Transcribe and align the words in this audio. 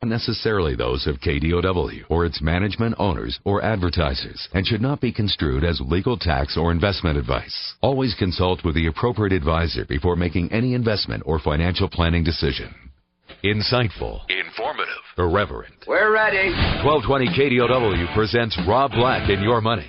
Not 0.00 0.10
necessarily 0.10 0.76
those 0.76 1.08
of 1.08 1.16
KDOW 1.16 2.04
or 2.08 2.24
its 2.24 2.40
management, 2.40 2.94
owners, 3.00 3.40
or 3.44 3.64
advertisers, 3.64 4.48
and 4.54 4.64
should 4.64 4.80
not 4.80 5.00
be 5.00 5.10
construed 5.12 5.64
as 5.64 5.80
legal 5.80 6.16
tax 6.16 6.56
or 6.56 6.70
investment 6.70 7.18
advice. 7.18 7.74
Always 7.80 8.14
consult 8.14 8.64
with 8.64 8.76
the 8.76 8.86
appropriate 8.86 9.32
advisor 9.32 9.84
before 9.86 10.14
making 10.14 10.52
any 10.52 10.74
investment 10.74 11.24
or 11.26 11.40
financial 11.40 11.88
planning 11.88 12.22
decision. 12.22 12.72
Insightful, 13.42 14.20
informative, 14.28 15.02
irreverent. 15.18 15.74
We're 15.88 16.12
ready. 16.12 16.50
1220 16.84 17.26
KDOW 17.36 18.14
presents 18.14 18.56
Rob 18.68 18.92
Black 18.92 19.28
in 19.28 19.42
Your 19.42 19.60
Money, 19.60 19.88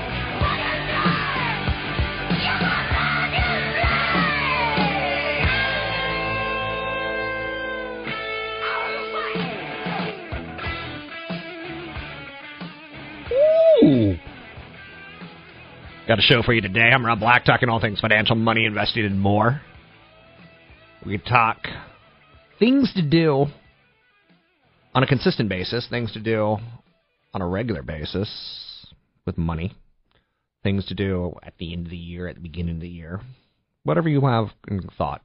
Got 16.11 16.19
a 16.19 16.23
show 16.23 16.41
for 16.43 16.51
you 16.51 16.59
today. 16.59 16.89
I'm 16.93 17.05
Rob 17.05 17.21
Black, 17.21 17.45
talking 17.45 17.69
all 17.69 17.79
things 17.79 18.01
financial, 18.01 18.35
money, 18.35 18.65
investing, 18.65 19.05
and 19.05 19.17
more. 19.17 19.61
We 21.05 21.17
talk 21.19 21.67
things 22.59 22.91
to 22.95 23.01
do 23.01 23.45
on 24.93 25.03
a 25.03 25.07
consistent 25.07 25.47
basis, 25.47 25.87
things 25.89 26.11
to 26.11 26.19
do 26.19 26.57
on 27.33 27.41
a 27.41 27.47
regular 27.47 27.81
basis 27.81 28.29
with 29.25 29.37
money, 29.37 29.73
things 30.63 30.85
to 30.87 30.95
do 30.95 31.35
at 31.43 31.53
the 31.57 31.73
end 31.73 31.87
of 31.87 31.91
the 31.91 31.97
year, 31.97 32.27
at 32.27 32.35
the 32.35 32.41
beginning 32.41 32.75
of 32.75 32.81
the 32.81 32.87
year, 32.87 33.21
whatever 33.83 34.09
you 34.09 34.21
have 34.25 34.47
in 34.67 34.81
thought. 34.97 35.21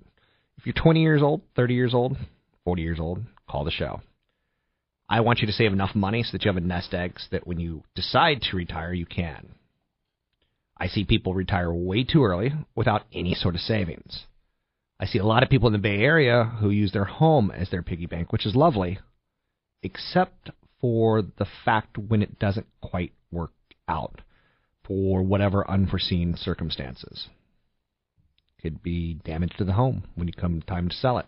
If 0.59 0.67
you're 0.67 0.73
20 0.73 1.03
years 1.03 1.23
old, 1.23 1.43
30 1.55 1.75
years 1.75 1.95
old, 1.95 2.17
40 2.65 2.83
years 2.83 2.99
old, 3.01 3.23
call 3.49 3.65
the 3.65 3.71
show. 3.71 4.01
I 5.09 5.21
want 5.21 5.41
you 5.41 5.47
to 5.47 5.53
save 5.53 5.73
enough 5.73 5.95
money 5.95 6.23
so 6.23 6.33
that 6.33 6.45
you 6.45 6.49
have 6.49 6.57
a 6.57 6.67
nest 6.67 6.93
egg 6.93 7.15
so 7.19 7.27
that 7.31 7.47
when 7.47 7.61
you 7.61 7.85
decide 7.95 8.43
to 8.43 8.57
retire, 8.57 8.93
you 8.93 9.07
can. 9.07 9.51
I 10.79 10.89
see 10.89 11.05
people 11.05 11.33
retire 11.33 11.73
way 11.73 12.05
too 12.05 12.25
early 12.25 12.53
without 12.75 13.05
any 13.13 13.35
sort 13.35 13.55
of 13.55 13.61
savings. 13.61 14.25
I 14.99 15.07
see 15.07 15.19
a 15.19 15.25
lot 15.25 15.43
of 15.43 15.49
people 15.49 15.69
in 15.69 15.73
the 15.73 15.79
Bay 15.79 16.01
Area 16.01 16.45
who 16.61 16.71
use 16.71 16.93
their 16.93 17.05
home 17.05 17.51
as 17.51 17.71
their 17.71 17.83
piggy 17.83 18.07
bank, 18.07 18.33
which 18.33 18.47
is 18.47 18.57
lovely, 18.57 18.99
except 19.83 20.51
for 20.81 21.23
the 21.23 21.47
fact 21.65 21.99
when 21.99 22.23
it 22.23 22.39
doesn't 22.39 22.67
quite 22.81 23.13
work 23.31 23.53
out 23.89 24.23
for 24.87 25.23
whatever 25.23 25.69
unforeseen 25.71 26.37
circumstances. 26.37 27.29
Could 28.61 28.83
be 28.83 29.15
damage 29.25 29.53
to 29.59 29.65
the 29.65 29.73
home 29.73 30.05
when 30.15 30.29
you 30.29 30.35
come 30.35 30.63
time 30.63 30.89
to 30.89 30.95
sell 30.95 31.19
it. 31.19 31.27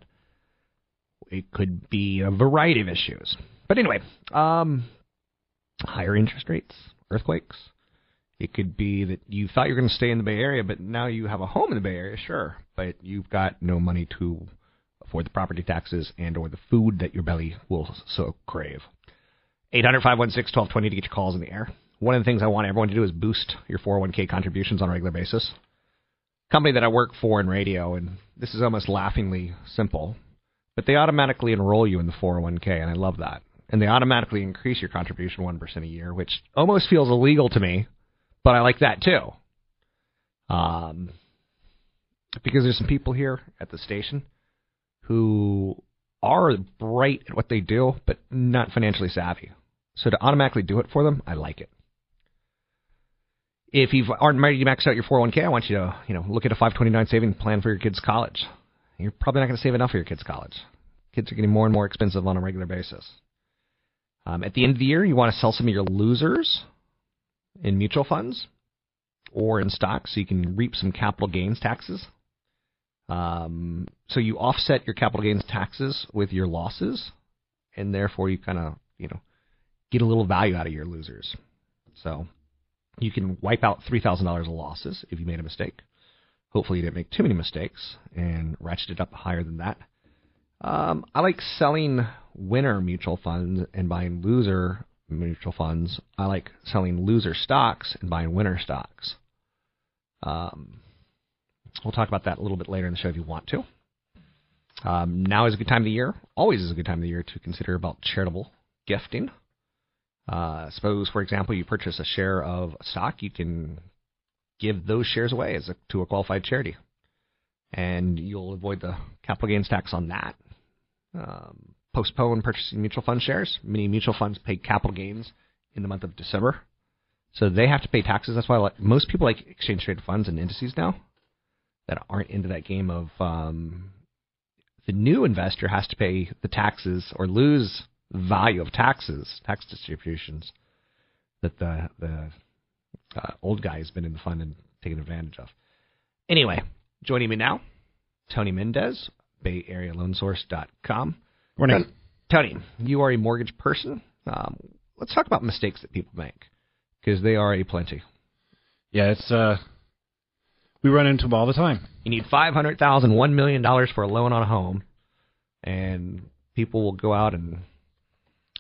It 1.30 1.50
could 1.50 1.90
be 1.90 2.20
a 2.20 2.30
variety 2.30 2.80
of 2.80 2.88
issues. 2.88 3.36
But 3.68 3.78
anyway, 3.78 4.00
um, 4.32 4.84
higher 5.82 6.16
interest 6.16 6.48
rates, 6.48 6.74
earthquakes. 7.10 7.56
It 8.40 8.54
could 8.54 8.76
be 8.76 9.04
that 9.04 9.20
you 9.28 9.48
thought 9.48 9.66
you 9.66 9.74
were 9.74 9.80
going 9.80 9.88
to 9.88 9.94
stay 9.94 10.10
in 10.10 10.18
the 10.18 10.24
Bay 10.24 10.38
Area, 10.38 10.62
but 10.62 10.80
now 10.80 11.06
you 11.06 11.26
have 11.26 11.40
a 11.40 11.46
home 11.46 11.70
in 11.70 11.74
the 11.74 11.80
Bay 11.80 11.96
Area, 11.96 12.16
sure, 12.16 12.56
but 12.76 12.94
you've 13.02 13.28
got 13.28 13.60
no 13.60 13.80
money 13.80 14.06
to 14.18 14.46
afford 15.04 15.26
the 15.26 15.30
property 15.30 15.62
taxes 15.62 16.12
and 16.18 16.36
or 16.36 16.48
the 16.48 16.58
food 16.70 17.00
that 17.00 17.14
your 17.14 17.24
belly 17.24 17.56
will 17.68 17.94
so 18.06 18.36
crave. 18.46 18.80
800-516-1220 19.74 20.72
to 20.72 20.90
get 20.90 21.04
your 21.04 21.12
calls 21.12 21.34
in 21.34 21.40
the 21.40 21.50
air. 21.50 21.68
One 22.00 22.14
of 22.14 22.20
the 22.20 22.24
things 22.24 22.42
I 22.42 22.46
want 22.46 22.68
everyone 22.68 22.88
to 22.88 22.94
do 22.94 23.04
is 23.04 23.10
boost 23.10 23.56
your 23.66 23.78
401k 23.78 24.28
contributions 24.28 24.82
on 24.82 24.88
a 24.88 24.92
regular 24.92 25.10
basis. 25.10 25.50
Company 26.50 26.72
that 26.72 26.84
I 26.84 26.88
work 26.88 27.10
for 27.20 27.40
in 27.40 27.48
radio, 27.48 27.94
and 27.94 28.18
this 28.36 28.54
is 28.54 28.62
almost 28.62 28.88
laughingly 28.88 29.52
simple, 29.66 30.16
but 30.76 30.86
they 30.86 30.96
automatically 30.96 31.52
enroll 31.52 31.86
you 31.86 32.00
in 32.00 32.06
the 32.06 32.12
401k, 32.12 32.68
and 32.68 32.90
I 32.90 32.94
love 32.94 33.18
that 33.18 33.42
and 33.70 33.82
they 33.82 33.86
automatically 33.86 34.42
increase 34.42 34.80
your 34.80 34.88
contribution 34.88 35.44
1% 35.44 35.82
a 35.82 35.86
year, 35.86 36.14
which 36.14 36.42
almost 36.56 36.88
feels 36.88 37.08
illegal 37.08 37.48
to 37.50 37.60
me, 37.60 37.86
but 38.42 38.54
I 38.54 38.60
like 38.60 38.78
that 38.78 39.02
too. 39.02 39.32
Um, 40.52 41.10
because 42.42 42.64
there's 42.64 42.78
some 42.78 42.86
people 42.86 43.12
here 43.12 43.40
at 43.60 43.70
the 43.70 43.78
station 43.78 44.22
who 45.02 45.82
are 46.22 46.56
bright 46.78 47.24
at 47.28 47.36
what 47.36 47.48
they 47.48 47.60
do, 47.60 47.94
but 48.06 48.18
not 48.30 48.72
financially 48.72 49.08
savvy. 49.08 49.52
So 49.96 50.10
to 50.10 50.22
automatically 50.22 50.62
do 50.62 50.80
it 50.80 50.86
for 50.92 51.04
them, 51.04 51.22
I 51.26 51.34
like 51.34 51.60
it. 51.60 51.68
If 53.70 53.92
you 53.92 54.04
aren't 54.18 54.40
ready 54.40 54.64
already 54.64 54.64
maxed 54.64 54.86
out 54.86 54.94
your 54.94 55.04
401k, 55.04 55.44
I 55.44 55.48
want 55.48 55.68
you 55.68 55.76
to, 55.76 55.94
you 56.06 56.14
know, 56.14 56.24
look 56.26 56.46
at 56.46 56.52
a 56.52 56.54
529 56.54 57.06
saving 57.06 57.34
plan 57.34 57.60
for 57.60 57.68
your 57.68 57.78
kids' 57.78 58.00
college. 58.00 58.44
You're 58.98 59.12
probably 59.12 59.40
not 59.40 59.46
going 59.46 59.56
to 59.56 59.62
save 59.62 59.74
enough 59.74 59.90
for 59.90 59.98
your 59.98 60.06
kids' 60.06 60.22
college. 60.22 60.56
Kids 61.14 61.30
are 61.30 61.34
getting 61.34 61.50
more 61.50 61.66
and 61.66 61.72
more 61.72 61.84
expensive 61.84 62.26
on 62.26 62.36
a 62.36 62.40
regular 62.40 62.66
basis. 62.66 63.06
Um, 64.26 64.42
at 64.42 64.54
the 64.54 64.64
end 64.64 64.74
of 64.74 64.78
the 64.78 64.84
year, 64.84 65.04
you 65.04 65.16
want 65.16 65.32
to 65.32 65.38
sell 65.38 65.52
some 65.52 65.68
of 65.68 65.72
your 65.72 65.84
losers 65.84 66.64
in 67.62 67.78
mutual 67.78 68.04
funds 68.04 68.46
or 69.32 69.60
in 69.60 69.70
stocks 69.70 70.14
so 70.14 70.20
you 70.20 70.26
can 70.26 70.56
reap 70.56 70.74
some 70.74 70.92
capital 70.92 71.28
gains 71.28 71.60
taxes. 71.60 72.06
Um, 73.08 73.86
so 74.08 74.20
you 74.20 74.38
offset 74.38 74.86
your 74.86 74.94
capital 74.94 75.22
gains 75.22 75.44
taxes 75.48 76.06
with 76.12 76.32
your 76.32 76.46
losses, 76.46 77.10
and 77.76 77.94
therefore 77.94 78.28
you 78.28 78.38
kind 78.38 78.58
of 78.58 78.74
you 78.98 79.08
know 79.08 79.20
get 79.90 80.02
a 80.02 80.06
little 80.06 80.26
value 80.26 80.56
out 80.56 80.66
of 80.66 80.72
your 80.72 80.84
losers. 80.84 81.34
So 82.02 82.26
you 83.00 83.10
can 83.10 83.38
wipe 83.40 83.64
out 83.64 83.82
three 83.86 84.00
thousand 84.00 84.26
dollars 84.26 84.46
of 84.46 84.52
losses 84.52 85.04
if 85.10 85.18
you 85.18 85.26
made 85.26 85.40
a 85.40 85.44
mistake. 85.44 85.80
Hopefully 86.50 86.78
you 86.78 86.84
didn't 86.84 86.96
make 86.96 87.10
too 87.10 87.22
many 87.22 87.34
mistakes 87.34 87.96
and 88.16 88.56
ratchet 88.58 88.90
it 88.90 89.00
up 89.00 89.12
higher 89.12 89.42
than 89.42 89.58
that. 89.58 89.76
Um, 90.60 91.04
I 91.14 91.20
like 91.20 91.40
selling 91.40 92.06
winner 92.34 92.80
mutual 92.80 93.18
funds 93.22 93.62
and 93.74 93.88
buying 93.88 94.22
loser 94.22 94.84
mutual 95.08 95.52
funds. 95.52 96.00
I 96.16 96.26
like 96.26 96.50
selling 96.64 97.04
loser 97.04 97.34
stocks 97.34 97.96
and 98.00 98.10
buying 98.10 98.34
winner 98.34 98.58
stocks. 98.58 99.14
Um, 100.22 100.80
we'll 101.84 101.92
talk 101.92 102.08
about 102.08 102.24
that 102.24 102.38
a 102.38 102.42
little 102.42 102.56
bit 102.56 102.68
later 102.68 102.86
in 102.86 102.94
the 102.94 102.98
show 102.98 103.08
if 103.08 103.16
you 103.16 103.22
want 103.22 103.46
to. 103.48 103.64
Um, 104.84 105.24
now 105.24 105.46
is 105.46 105.54
a 105.54 105.56
good 105.56 105.68
time 105.68 105.82
of 105.82 105.86
the 105.86 105.90
year. 105.90 106.14
Always 106.36 106.60
is 106.60 106.70
a 106.70 106.74
good 106.74 106.86
time 106.86 106.98
of 106.98 107.02
the 107.02 107.08
year 107.08 107.22
to 107.22 107.38
consider 107.40 107.74
about 107.74 108.00
charitable 108.00 108.52
gifting. 108.86 109.30
Uh, 110.28 110.68
suppose, 110.70 111.08
for 111.08 111.22
example, 111.22 111.54
you 111.54 111.64
purchase 111.64 111.98
a 111.98 112.04
share 112.04 112.42
of 112.42 112.76
stock, 112.82 113.22
you 113.22 113.30
can 113.30 113.80
give 114.60 114.86
those 114.86 115.06
shares 115.06 115.32
away 115.32 115.56
as 115.56 115.68
a, 115.68 115.76
to 115.90 116.02
a 116.02 116.06
qualified 116.06 116.44
charity, 116.44 116.76
and 117.72 118.18
you'll 118.18 118.52
avoid 118.52 118.80
the 118.80 118.96
capital 119.22 119.48
gains 119.48 119.68
tax 119.68 119.94
on 119.94 120.08
that. 120.08 120.34
Um, 121.14 121.74
postpone 121.94 122.42
purchasing 122.42 122.80
mutual 122.80 123.02
fund 123.02 123.22
shares. 123.22 123.58
Many 123.62 123.88
mutual 123.88 124.14
funds 124.18 124.38
pay 124.38 124.56
capital 124.56 124.94
gains 124.94 125.32
in 125.74 125.82
the 125.82 125.88
month 125.88 126.04
of 126.04 126.16
December, 126.16 126.60
so 127.32 127.48
they 127.48 127.66
have 127.68 127.82
to 127.82 127.88
pay 127.88 128.02
taxes. 128.02 128.34
That's 128.34 128.48
why 128.48 128.70
most 128.78 129.08
people 129.08 129.26
like 129.26 129.46
exchange 129.46 129.82
traded 129.82 130.04
funds 130.04 130.28
and 130.28 130.38
indices 130.38 130.74
now 130.76 130.96
that 131.86 132.04
aren't 132.10 132.30
into 132.30 132.48
that 132.48 132.66
game 132.66 132.90
of 132.90 133.08
um, 133.18 133.92
the 134.86 134.92
new 134.92 135.24
investor 135.24 135.68
has 135.68 135.86
to 135.86 135.96
pay 135.96 136.30
the 136.42 136.48
taxes 136.48 137.12
or 137.16 137.26
lose 137.26 137.84
value 138.12 138.62
of 138.62 138.72
taxes, 138.72 139.40
tax 139.44 139.66
distributions 139.66 140.52
that 141.42 141.58
the 141.58 141.88
the 141.98 142.30
uh, 143.16 143.32
old 143.42 143.62
guy 143.62 143.78
has 143.78 143.90
been 143.90 144.04
in 144.04 144.12
the 144.12 144.18
fund 144.18 144.42
and 144.42 144.54
taken 144.82 144.98
advantage 144.98 145.38
of. 145.38 145.48
Anyway, 146.28 146.60
joining 147.02 147.28
me 147.28 147.36
now, 147.36 147.60
Tony 148.34 148.52
Mendez, 148.52 149.10
Bay 149.42 149.64
Area 149.68 149.92
BayAreaLoanSource.com. 149.92 151.16
Morning. 151.56 151.84
Tony, 152.30 152.56
you 152.78 153.00
are 153.00 153.10
a 153.10 153.16
mortgage 153.16 153.56
person. 153.56 154.02
Um, 154.26 154.56
let's 154.98 155.14
talk 155.14 155.26
about 155.26 155.42
mistakes 155.42 155.80
that 155.80 155.92
people 155.92 156.12
make 156.14 156.44
because 157.00 157.22
they 157.22 157.36
are 157.36 157.54
a 157.54 157.64
plenty. 157.64 158.02
Yeah, 158.92 159.10
it's 159.10 159.30
uh, 159.30 159.56
we 160.82 160.90
run 160.90 161.06
into 161.06 161.24
them 161.24 161.34
all 161.34 161.46
the 161.46 161.52
time. 161.52 161.86
You 162.04 162.10
need 162.10 162.24
five 162.30 162.54
hundred 162.54 162.78
thousand, 162.78 163.14
one 163.14 163.34
million 163.34 163.62
dollars 163.62 163.90
for 163.94 164.02
a 164.02 164.08
loan 164.08 164.32
on 164.32 164.42
a 164.42 164.46
home, 164.46 164.82
and 165.64 166.28
people 166.54 166.82
will 166.82 166.92
go 166.92 167.12
out 167.12 167.34
and 167.34 167.58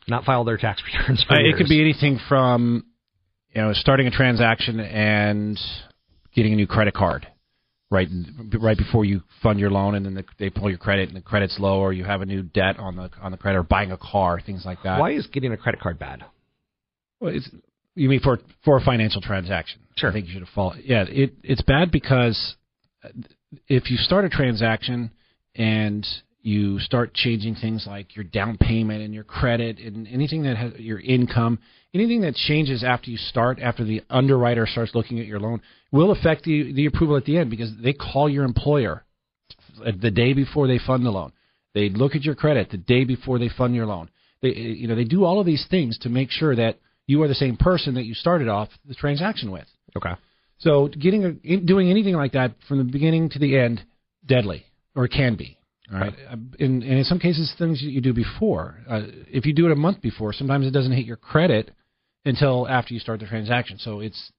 not 0.08 0.24
file 0.24 0.44
their 0.44 0.56
tax 0.56 0.82
returns. 0.98 1.24
For 1.26 1.34
Uh, 1.34 1.40
it 1.40 1.56
could 1.56 1.68
be 1.68 1.80
anything 1.80 2.18
from 2.28 2.84
you 3.54 3.62
know 3.62 3.72
starting 3.72 4.06
a 4.06 4.10
transaction 4.10 4.80
and 4.80 5.58
getting 6.34 6.52
a 6.52 6.56
new 6.56 6.66
credit 6.66 6.94
card 6.94 7.26
right 7.90 8.08
right 8.60 8.76
before 8.76 9.04
you 9.04 9.22
fund 9.42 9.58
your 9.58 9.70
loan, 9.70 9.94
and 9.94 10.04
then 10.04 10.14
the, 10.14 10.24
they 10.38 10.50
pull 10.50 10.68
your 10.68 10.78
credit 10.78 11.08
and 11.08 11.16
the 11.16 11.22
credit's 11.22 11.58
low, 11.58 11.80
or 11.80 11.92
you 11.92 12.04
have 12.04 12.20
a 12.20 12.26
new 12.26 12.42
debt 12.42 12.78
on 12.78 12.96
the 12.96 13.10
on 13.20 13.32
the 13.32 13.38
credit, 13.38 13.58
or 13.58 13.62
buying 13.62 13.92
a 13.92 13.98
car, 13.98 14.40
things 14.40 14.64
like 14.64 14.82
that. 14.84 15.00
Why 15.00 15.12
is 15.12 15.26
getting 15.28 15.52
a 15.52 15.56
credit 15.56 15.80
card 15.80 15.98
bad? 15.98 16.24
Well, 17.20 17.34
it's, 17.34 17.48
you 17.94 18.08
mean 18.08 18.20
for 18.20 18.38
for 18.64 18.76
a 18.76 18.80
financial 18.80 19.20
transaction? 19.20 19.80
Sure. 19.96 20.10
I 20.10 20.12
think 20.12 20.26
you 20.26 20.32
should 20.32 20.42
have 20.42 20.54
followed. 20.54 20.82
Yeah, 20.84 21.04
it 21.08 21.34
it's 21.42 21.62
bad 21.62 21.90
because 21.90 22.56
if 23.66 23.90
you 23.90 23.96
start 23.96 24.24
a 24.24 24.28
transaction 24.28 25.10
and 25.54 26.06
you 26.48 26.80
start 26.80 27.12
changing 27.12 27.54
things 27.54 27.84
like 27.86 28.16
your 28.16 28.24
down 28.24 28.56
payment 28.56 29.02
and 29.02 29.12
your 29.12 29.22
credit 29.22 29.78
and 29.78 30.08
anything 30.08 30.44
that 30.44 30.56
has 30.56 30.72
your 30.78 30.98
income, 30.98 31.58
anything 31.92 32.22
that 32.22 32.34
changes 32.34 32.82
after 32.82 33.10
you 33.10 33.18
start, 33.18 33.60
after 33.60 33.84
the 33.84 34.02
underwriter 34.08 34.66
starts 34.66 34.94
looking 34.94 35.20
at 35.20 35.26
your 35.26 35.38
loan, 35.38 35.60
will 35.92 36.10
affect 36.10 36.44
the 36.44 36.72
the 36.72 36.86
approval 36.86 37.16
at 37.16 37.26
the 37.26 37.36
end 37.36 37.50
because 37.50 37.70
they 37.82 37.92
call 37.92 38.30
your 38.30 38.44
employer 38.44 39.04
the 40.00 40.10
day 40.10 40.32
before 40.32 40.66
they 40.66 40.78
fund 40.78 41.04
the 41.04 41.10
loan. 41.10 41.32
They 41.74 41.90
look 41.90 42.16
at 42.16 42.22
your 42.22 42.34
credit 42.34 42.70
the 42.70 42.78
day 42.78 43.04
before 43.04 43.38
they 43.38 43.50
fund 43.50 43.74
your 43.74 43.86
loan. 43.86 44.08
They 44.40 44.48
you 44.54 44.88
know 44.88 44.94
they 44.94 45.04
do 45.04 45.24
all 45.24 45.40
of 45.40 45.46
these 45.46 45.66
things 45.70 45.98
to 45.98 46.08
make 46.08 46.30
sure 46.30 46.56
that 46.56 46.78
you 47.06 47.22
are 47.22 47.28
the 47.28 47.34
same 47.34 47.58
person 47.58 47.94
that 47.94 48.04
you 48.04 48.14
started 48.14 48.48
off 48.48 48.70
the 48.86 48.94
transaction 48.94 49.50
with. 49.50 49.66
Okay. 49.96 50.14
So 50.60 50.88
getting 50.88 51.24
a, 51.24 51.56
doing 51.58 51.90
anything 51.90 52.14
like 52.14 52.32
that 52.32 52.54
from 52.66 52.78
the 52.78 52.84
beginning 52.84 53.28
to 53.30 53.38
the 53.38 53.56
end, 53.58 53.82
deadly, 54.26 54.64
or 54.96 55.04
it 55.04 55.12
can 55.12 55.36
be. 55.36 55.57
All 55.92 56.00
right. 56.00 56.14
Uh, 56.30 56.36
In, 56.58 56.82
and 56.82 56.98
in 56.98 57.04
some 57.04 57.18
cases, 57.18 57.52
things 57.58 57.80
that 57.80 57.90
you 57.90 58.00
do 58.00 58.12
before. 58.12 58.78
Uh, 58.88 59.02
if 59.28 59.46
you 59.46 59.54
do 59.54 59.66
it 59.66 59.72
a 59.72 59.76
month 59.76 60.00
before, 60.02 60.32
sometimes 60.32 60.66
it 60.66 60.70
doesn't 60.70 60.92
hit 60.92 61.06
your 61.06 61.16
credit 61.16 61.70
until 62.24 62.68
after 62.68 62.92
you 62.94 63.00
start 63.00 63.20
the 63.20 63.26
transaction. 63.26 63.78
So 63.78 64.00
it's 64.00 64.32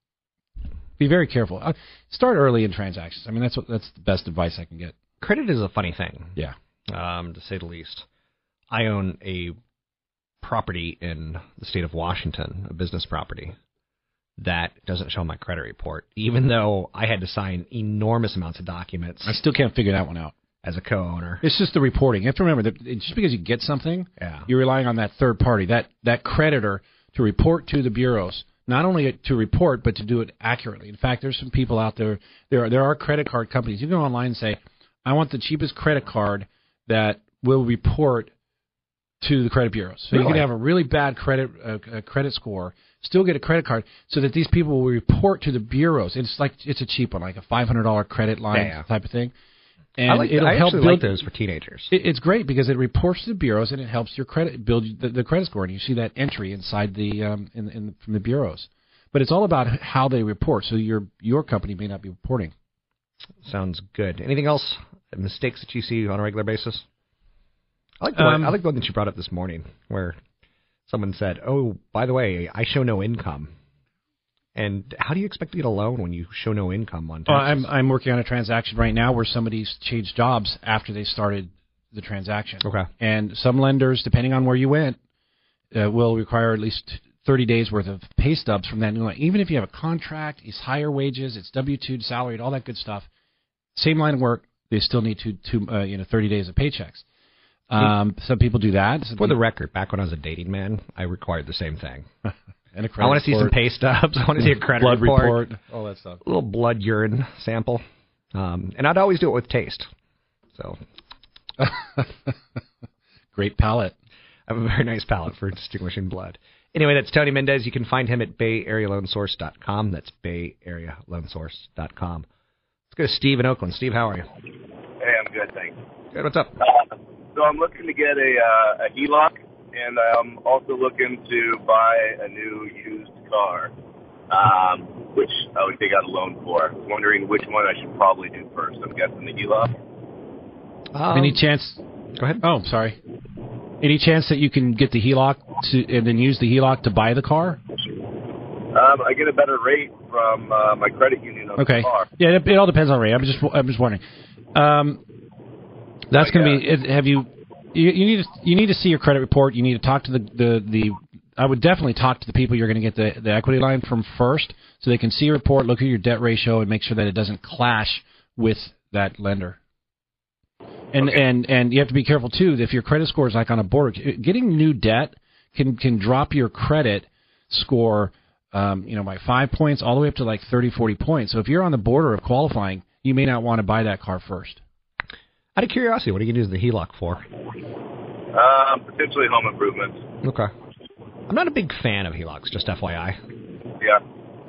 be 0.99 1.07
very 1.07 1.27
careful. 1.27 1.59
Uh, 1.61 1.73
start 2.11 2.37
early 2.37 2.63
in 2.65 2.71
transactions. 2.73 3.25
I 3.27 3.31
mean, 3.31 3.41
that's 3.41 3.57
what 3.57 3.67
that's 3.67 3.89
the 3.95 4.01
best 4.01 4.27
advice 4.27 4.57
I 4.59 4.65
can 4.65 4.77
get. 4.77 4.93
Credit 5.21 5.49
is 5.49 5.59
a 5.59 5.69
funny 5.69 5.93
thing. 5.97 6.25
Yeah. 6.35 6.53
um, 6.93 7.33
to 7.33 7.41
say 7.41 7.57
the 7.57 7.65
least. 7.65 8.03
I 8.69 8.85
own 8.85 9.17
a 9.25 9.51
property 10.45 10.97
in 11.01 11.37
the 11.57 11.65
state 11.65 11.83
of 11.83 11.93
Washington, 11.93 12.67
a 12.69 12.73
business 12.73 13.05
property 13.05 13.55
that 14.45 14.71
doesn't 14.85 15.11
show 15.11 15.23
my 15.23 15.35
credit 15.35 15.61
report, 15.61 16.05
even 16.15 16.47
though 16.47 16.89
I 16.93 17.05
had 17.07 17.21
to 17.21 17.27
sign 17.27 17.65
enormous 17.71 18.35
amounts 18.35 18.59
of 18.59 18.65
documents 18.65 19.23
I 19.27 19.33
still 19.33 19.51
can't 19.51 19.75
figure 19.75 19.91
that 19.91 20.07
one 20.07 20.17
out. 20.17 20.33
As 20.63 20.77
a 20.77 20.81
co-owner. 20.81 21.39
It's 21.41 21.57
just 21.57 21.73
the 21.73 21.81
reporting. 21.81 22.23
You 22.23 22.27
have 22.27 22.35
to 22.35 22.43
remember 22.43 22.63
that 22.63 22.83
just 22.83 23.15
because 23.15 23.31
you 23.31 23.37
get 23.37 23.61
something, 23.61 24.07
Yeah. 24.21 24.43
you're 24.47 24.59
relying 24.59 24.87
on 24.87 24.97
that 24.97 25.11
third 25.19 25.39
party, 25.39 25.65
that 25.67 25.87
that 26.03 26.23
creditor, 26.23 26.81
to 27.15 27.23
report 27.23 27.67
to 27.67 27.81
the 27.81 27.89
bureaus. 27.89 28.43
Not 28.67 28.85
only 28.85 29.19
to 29.25 29.35
report, 29.35 29.83
but 29.83 29.95
to 29.95 30.05
do 30.05 30.21
it 30.21 30.35
accurately. 30.39 30.89
In 30.89 30.95
fact, 30.95 31.23
there's 31.23 31.37
some 31.39 31.49
people 31.49 31.79
out 31.79 31.95
there. 31.95 32.19
There 32.51 32.65
are 32.65 32.69
there 32.69 32.83
are 32.83 32.95
credit 32.95 33.27
card 33.27 33.49
companies. 33.49 33.81
You 33.81 33.87
can 33.87 33.97
go 33.97 34.03
online 34.03 34.27
and 34.27 34.37
say, 34.37 34.57
"I 35.05 35.13
want 35.13 35.31
the 35.31 35.39
cheapest 35.39 35.73
credit 35.75 36.05
card 36.05 36.45
that 36.87 37.21
will 37.41 37.65
report 37.65 38.29
to 39.23 39.43
the 39.43 39.49
credit 39.49 39.71
bureaus." 39.71 40.05
So 40.09 40.17
you 40.17 40.23
can 40.23 40.35
have 40.35 40.51
a 40.51 40.55
really 40.55 40.83
bad 40.83 41.15
credit 41.15 41.49
uh, 41.65 41.77
uh, 41.91 42.01
credit 42.01 42.33
score, 42.33 42.75
still 43.01 43.23
get 43.23 43.35
a 43.35 43.39
credit 43.39 43.65
card, 43.65 43.85
so 44.09 44.21
that 44.21 44.33
these 44.33 44.47
people 44.51 44.81
will 44.81 44.91
report 44.91 45.41
to 45.43 45.51
the 45.51 45.59
bureaus. 45.59 46.15
It's 46.15 46.39
like 46.39 46.51
it's 46.63 46.81
a 46.81 46.85
cheap 46.85 47.13
one, 47.13 47.23
like 47.23 47.37
a 47.37 47.41
five 47.41 47.67
hundred 47.67 47.83
dollar 47.83 48.03
credit 48.03 48.39
line 48.39 48.67
yeah. 48.67 48.83
type 48.83 49.03
of 49.03 49.09
thing. 49.09 49.31
And 49.99 50.17
like. 50.19 50.31
it'll 50.31 50.47
I 50.47 50.55
help 50.55 50.71
build 50.73 50.85
like 50.85 51.01
those 51.01 51.21
for 51.21 51.29
teenagers. 51.29 51.87
it, 51.91 52.05
it's 52.05 52.19
great 52.19 52.47
because 52.47 52.69
it 52.69 52.77
reports 52.77 53.23
to 53.25 53.31
the 53.31 53.35
bureaus 53.35 53.71
and 53.71 53.81
it 53.81 53.87
helps 53.87 54.17
your 54.17 54.25
credit 54.25 54.63
build 54.63 54.85
the, 55.01 55.09
the 55.09 55.23
credit 55.23 55.47
score, 55.47 55.63
and 55.65 55.73
you 55.73 55.79
see 55.79 55.93
that 55.95 56.11
entry 56.15 56.53
inside 56.53 56.95
the 56.95 57.23
um, 57.23 57.49
in, 57.53 57.69
in 57.69 57.95
from 58.03 58.13
the 58.13 58.19
bureaus. 58.19 58.67
But 59.11 59.21
it's 59.21 59.31
all 59.31 59.43
about 59.43 59.67
how 59.81 60.07
they 60.07 60.23
report. 60.23 60.63
So 60.65 60.75
your 60.75 61.07
your 61.19 61.43
company 61.43 61.75
may 61.75 61.87
not 61.87 62.01
be 62.01 62.09
reporting. 62.09 62.53
Sounds 63.43 63.81
good. 63.93 64.21
Anything 64.21 64.45
else? 64.45 64.75
Mistakes 65.17 65.59
that 65.61 65.73
you 65.75 65.81
see 65.81 66.07
on 66.07 66.19
a 66.19 66.23
regular 66.23 66.43
basis? 66.43 66.83
I 67.99 68.05
like 68.05 68.15
the 68.15 68.21
Um, 68.23 68.33
one, 68.33 68.43
I 68.45 68.49
like 68.49 68.61
the 68.61 68.67
one 68.67 68.75
that 68.75 68.85
you 68.85 68.93
brought 68.93 69.07
up 69.07 69.15
this 69.17 69.31
morning, 69.31 69.65
where 69.89 70.15
someone 70.87 71.13
said, 71.13 71.39
"Oh, 71.45 71.75
by 71.91 72.05
the 72.05 72.13
way, 72.13 72.47
I 72.53 72.63
show 72.63 72.83
no 72.83 73.03
income." 73.03 73.49
And 74.55 74.95
how 74.97 75.13
do 75.13 75.19
you 75.19 75.25
expect 75.25 75.51
to 75.51 75.57
get 75.57 75.65
a 75.65 75.69
loan 75.69 76.01
when 76.01 76.11
you 76.11 76.25
show 76.33 76.53
no 76.53 76.73
income 76.73 77.09
on 77.11 77.23
Well, 77.27 77.39
taxes? 77.39 77.65
I'm 77.65 77.71
I'm 77.71 77.89
working 77.89 78.11
on 78.11 78.19
a 78.19 78.23
transaction 78.23 78.77
right 78.77 78.93
now 78.93 79.13
where 79.13 79.25
somebody's 79.25 79.73
changed 79.81 80.15
jobs 80.15 80.57
after 80.63 80.91
they 80.91 81.03
started 81.03 81.49
the 81.93 82.01
transaction. 82.01 82.59
Okay. 82.63 82.83
And 82.99 83.35
some 83.37 83.59
lenders, 83.59 84.01
depending 84.03 84.33
on 84.33 84.45
where 84.45 84.55
you 84.55 84.69
went, 84.69 84.97
uh, 85.75 85.89
will 85.89 86.15
require 86.15 86.53
at 86.53 86.59
least 86.59 86.99
30 87.25 87.45
days 87.45 87.71
worth 87.71 87.87
of 87.87 88.01
pay 88.17 88.33
stubs 88.33 88.67
from 88.67 88.79
that 88.79 88.93
new 88.93 89.03
line. 89.03 89.17
Even 89.17 89.41
if 89.41 89.49
you 89.49 89.59
have 89.59 89.67
a 89.67 89.71
contract, 89.71 90.41
it's 90.43 90.59
higher 90.59 90.91
wages, 90.91 91.37
it's 91.37 91.51
W-2 91.51 92.01
salaried, 92.01 92.41
all 92.41 92.51
that 92.51 92.65
good 92.65 92.77
stuff. 92.77 93.03
Same 93.75 93.99
line 93.99 94.15
of 94.15 94.19
work, 94.19 94.43
they 94.71 94.79
still 94.79 95.01
need 95.01 95.19
to, 95.19 95.33
to 95.51 95.71
uh, 95.71 95.83
you 95.83 95.97
know 95.97 96.05
30 96.09 96.29
days 96.29 96.49
of 96.49 96.55
paychecks. 96.55 97.03
Um, 97.69 98.15
some 98.25 98.39
people 98.39 98.59
do 98.59 98.71
that. 98.71 99.03
Some 99.03 99.17
For 99.17 99.27
the 99.27 99.35
record, 99.35 99.73
back 99.73 99.91
when 99.91 99.99
I 99.99 100.03
was 100.03 100.11
a 100.11 100.17
dating 100.17 100.49
man, 100.49 100.81
I 100.95 101.03
required 101.03 101.45
the 101.45 101.53
same 101.53 101.77
thing. 101.77 102.05
and 102.75 102.85
a 102.85 102.89
I 102.97 103.05
want 103.05 103.23
to 103.23 103.25
see 103.25 103.37
some 103.37 103.49
pay 103.49 103.69
stubs. 103.69 104.17
I 104.17 104.25
want 104.27 104.39
to 104.39 104.45
see 104.45 104.51
a 104.51 104.55
credit 104.59 104.83
blood 104.83 105.01
report, 105.01 105.49
report, 105.49 105.59
all 105.73 105.85
that 105.85 105.97
stuff. 105.97 106.19
a 106.25 106.29
little 106.29 106.41
blood 106.41 106.81
urine 106.81 107.25
sample, 107.39 107.81
um, 108.33 108.71
and 108.77 108.87
I'd 108.87 108.97
always 108.97 109.19
do 109.19 109.29
it 109.29 109.33
with 109.33 109.47
taste. 109.47 109.85
So 110.55 110.77
Great 113.33 113.57
palate. 113.57 113.93
I 114.47 114.53
have 114.53 114.61
a 114.61 114.67
very 114.67 114.83
nice 114.83 115.05
palate 115.05 115.35
for 115.39 115.49
distinguishing 115.51 116.09
blood. 116.09 116.37
Anyway, 116.75 116.93
that's 116.93 117.09
Tony 117.11 117.31
Mendez. 117.31 117.65
You 117.65 117.71
can 117.71 117.85
find 117.85 118.07
him 118.07 118.21
at 118.21 118.37
BayAreaLoanSource.com. 118.37 119.91
That's 119.91 120.11
BayAreaLoanSource.com. 120.23 122.25
Let's 122.25 122.95
go 122.95 123.03
to 123.03 123.07
Steve 123.09 123.39
in 123.39 123.45
Oakland. 123.45 123.73
Steve, 123.73 123.93
how 123.93 124.09
are 124.09 124.17
you? 124.17 124.23
Hey, 124.43 125.13
I'm 125.19 125.25
good, 125.31 125.53
thanks. 125.53 125.77
Good. 126.13 126.23
What's 126.23 126.37
up? 126.37 126.53
Uh, 126.55 126.95
so 127.35 127.43
I'm 127.43 127.57
looking 127.57 127.85
to 127.87 127.93
get 127.93 128.17
a 128.17 128.35
uh, 128.39 128.85
a 128.85 128.89
HELOC, 128.89 129.37
and 129.73 129.97
I'm 130.17 130.39
also 130.45 130.75
looking 130.77 131.23
to 131.29 131.57
buy 131.65 131.95
a 132.21 132.27
new 132.27 132.69
used 132.85 133.11
car, 133.29 133.71
um, 134.31 134.81
which 135.15 135.31
I 135.59 135.65
would 135.65 135.79
take 135.79 135.91
out 135.97 136.03
a 136.03 136.11
loan 136.11 136.39
for. 136.43 136.71
Wondering 136.87 137.27
which 137.27 137.43
one 137.47 137.65
I 137.65 137.79
should 137.79 137.95
probably 137.97 138.29
do 138.29 138.49
first. 138.55 138.79
I'm 138.83 138.95
guessing 138.95 139.25
the 139.25 139.33
HELOC. 139.33 140.95
Um, 140.95 141.17
Any 141.17 141.31
chance? 141.33 141.79
Go 142.19 142.25
ahead. 142.25 142.39
Oh, 142.43 142.61
sorry. 142.65 143.01
Any 143.81 143.97
chance 143.97 144.27
that 144.29 144.39
you 144.39 144.49
can 144.49 144.73
get 144.73 144.91
the 144.91 145.01
HELOC 145.01 145.35
to 145.71 145.95
and 145.97 146.05
then 146.05 146.17
use 146.17 146.39
the 146.39 146.47
HELOC 146.57 146.83
to 146.83 146.89
buy 146.89 147.13
the 147.13 147.21
car? 147.21 147.59
Um, 147.69 149.01
I 149.05 149.13
get 149.17 149.27
a 149.27 149.33
better 149.33 149.57
rate 149.63 149.91
from 150.09 150.51
uh, 150.51 150.75
my 150.75 150.89
credit 150.89 151.23
union 151.23 151.49
on 151.49 151.59
Okay. 151.61 151.77
the 151.77 151.83
car. 151.83 152.01
Okay. 152.03 152.15
Yeah, 152.19 152.29
it, 152.35 152.47
it 152.47 152.57
all 152.57 152.65
depends 152.65 152.91
on 152.91 152.99
rate. 152.99 153.13
I'm 153.13 153.21
just 153.23 153.39
I'm 153.53 153.67
just 153.67 153.79
wondering. 153.79 154.01
Um, 154.55 155.05
that's 156.11 156.31
going 156.31 156.45
to 156.45 156.59
be. 156.59 156.67
it- 156.67 156.89
Have 156.89 157.05
you, 157.05 157.25
you? 157.73 157.89
You 157.89 158.05
need 158.05 158.23
to 158.23 158.29
you 158.43 158.55
need 158.55 158.67
to 158.67 158.73
see 158.73 158.89
your 158.89 158.99
credit 158.99 159.19
report. 159.19 159.53
You 159.53 159.63
need 159.63 159.73
to 159.73 159.85
talk 159.85 160.03
to 160.03 160.11
the 160.11 160.19
the 160.19 160.65
the. 160.67 160.91
I 161.37 161.45
would 161.45 161.61
definitely 161.61 161.93
talk 161.93 162.19
to 162.19 162.27
the 162.27 162.33
people 162.33 162.57
you're 162.57 162.67
going 162.67 162.81
to 162.81 162.89
get 162.89 162.95
the 162.95 163.21
the 163.21 163.33
equity 163.33 163.59
line 163.59 163.81
from 163.81 164.05
first, 164.17 164.53
so 164.79 164.89
they 164.89 164.97
can 164.97 165.11
see 165.11 165.25
your 165.25 165.35
report, 165.35 165.65
look 165.65 165.81
at 165.81 165.87
your 165.87 165.97
debt 165.97 166.21
ratio, 166.21 166.59
and 166.59 166.69
make 166.69 166.83
sure 166.83 166.95
that 166.95 167.07
it 167.07 167.13
doesn't 167.13 167.41
clash 167.41 168.03
with 168.35 168.57
that 168.91 169.19
lender. 169.19 169.57
And 170.93 171.09
and 171.09 171.49
and 171.49 171.71
you 171.71 171.79
have 171.79 171.87
to 171.87 171.93
be 171.93 172.03
careful 172.03 172.29
too. 172.29 172.55
If 172.59 172.73
your 172.73 172.81
credit 172.81 173.07
score 173.07 173.27
is 173.27 173.35
like 173.35 173.51
on 173.51 173.59
a 173.59 173.63
border, 173.63 173.91
getting 173.91 174.57
new 174.57 174.73
debt 174.73 175.15
can 175.55 175.77
can 175.77 175.99
drop 175.99 176.33
your 176.33 176.49
credit 176.49 177.05
score, 177.49 178.11
um, 178.53 178.83
you 178.85 178.95
know, 178.95 179.03
by 179.03 179.17
five 179.25 179.51
points 179.51 179.81
all 179.83 179.95
the 179.95 180.01
way 180.01 180.07
up 180.07 180.15
to 180.15 180.23
like 180.23 180.41
30, 180.49 180.71
40 180.71 180.95
points. 180.95 181.31
So 181.31 181.39
if 181.39 181.47
you're 181.47 181.63
on 181.63 181.71
the 181.71 181.77
border 181.77 182.13
of 182.13 182.23
qualifying, 182.23 182.83
you 183.03 183.13
may 183.13 183.25
not 183.25 183.43
want 183.43 183.59
to 183.59 183.63
buy 183.63 183.83
that 183.83 184.01
car 184.01 184.21
first. 184.27 184.61
Out 185.57 185.63
of 185.63 185.69
curiosity, 185.69 186.11
what 186.11 186.21
are 186.21 186.25
you 186.25 186.33
going 186.33 186.47
to 186.47 186.51
use 186.51 186.61
the 186.61 186.69
HELOC 186.69 186.87
for? 186.99 187.17
Um, 187.17 188.85
potentially 188.85 189.25
home 189.29 189.47
improvements. 189.51 189.97
Okay. 190.25 190.45
I'm 191.27 191.35
not 191.35 191.47
a 191.47 191.51
big 191.51 191.71
fan 191.81 192.05
of 192.05 192.13
HELOCs, 192.13 192.51
just 192.51 192.67
FYI. 192.67 193.15
Yeah. 193.81 193.99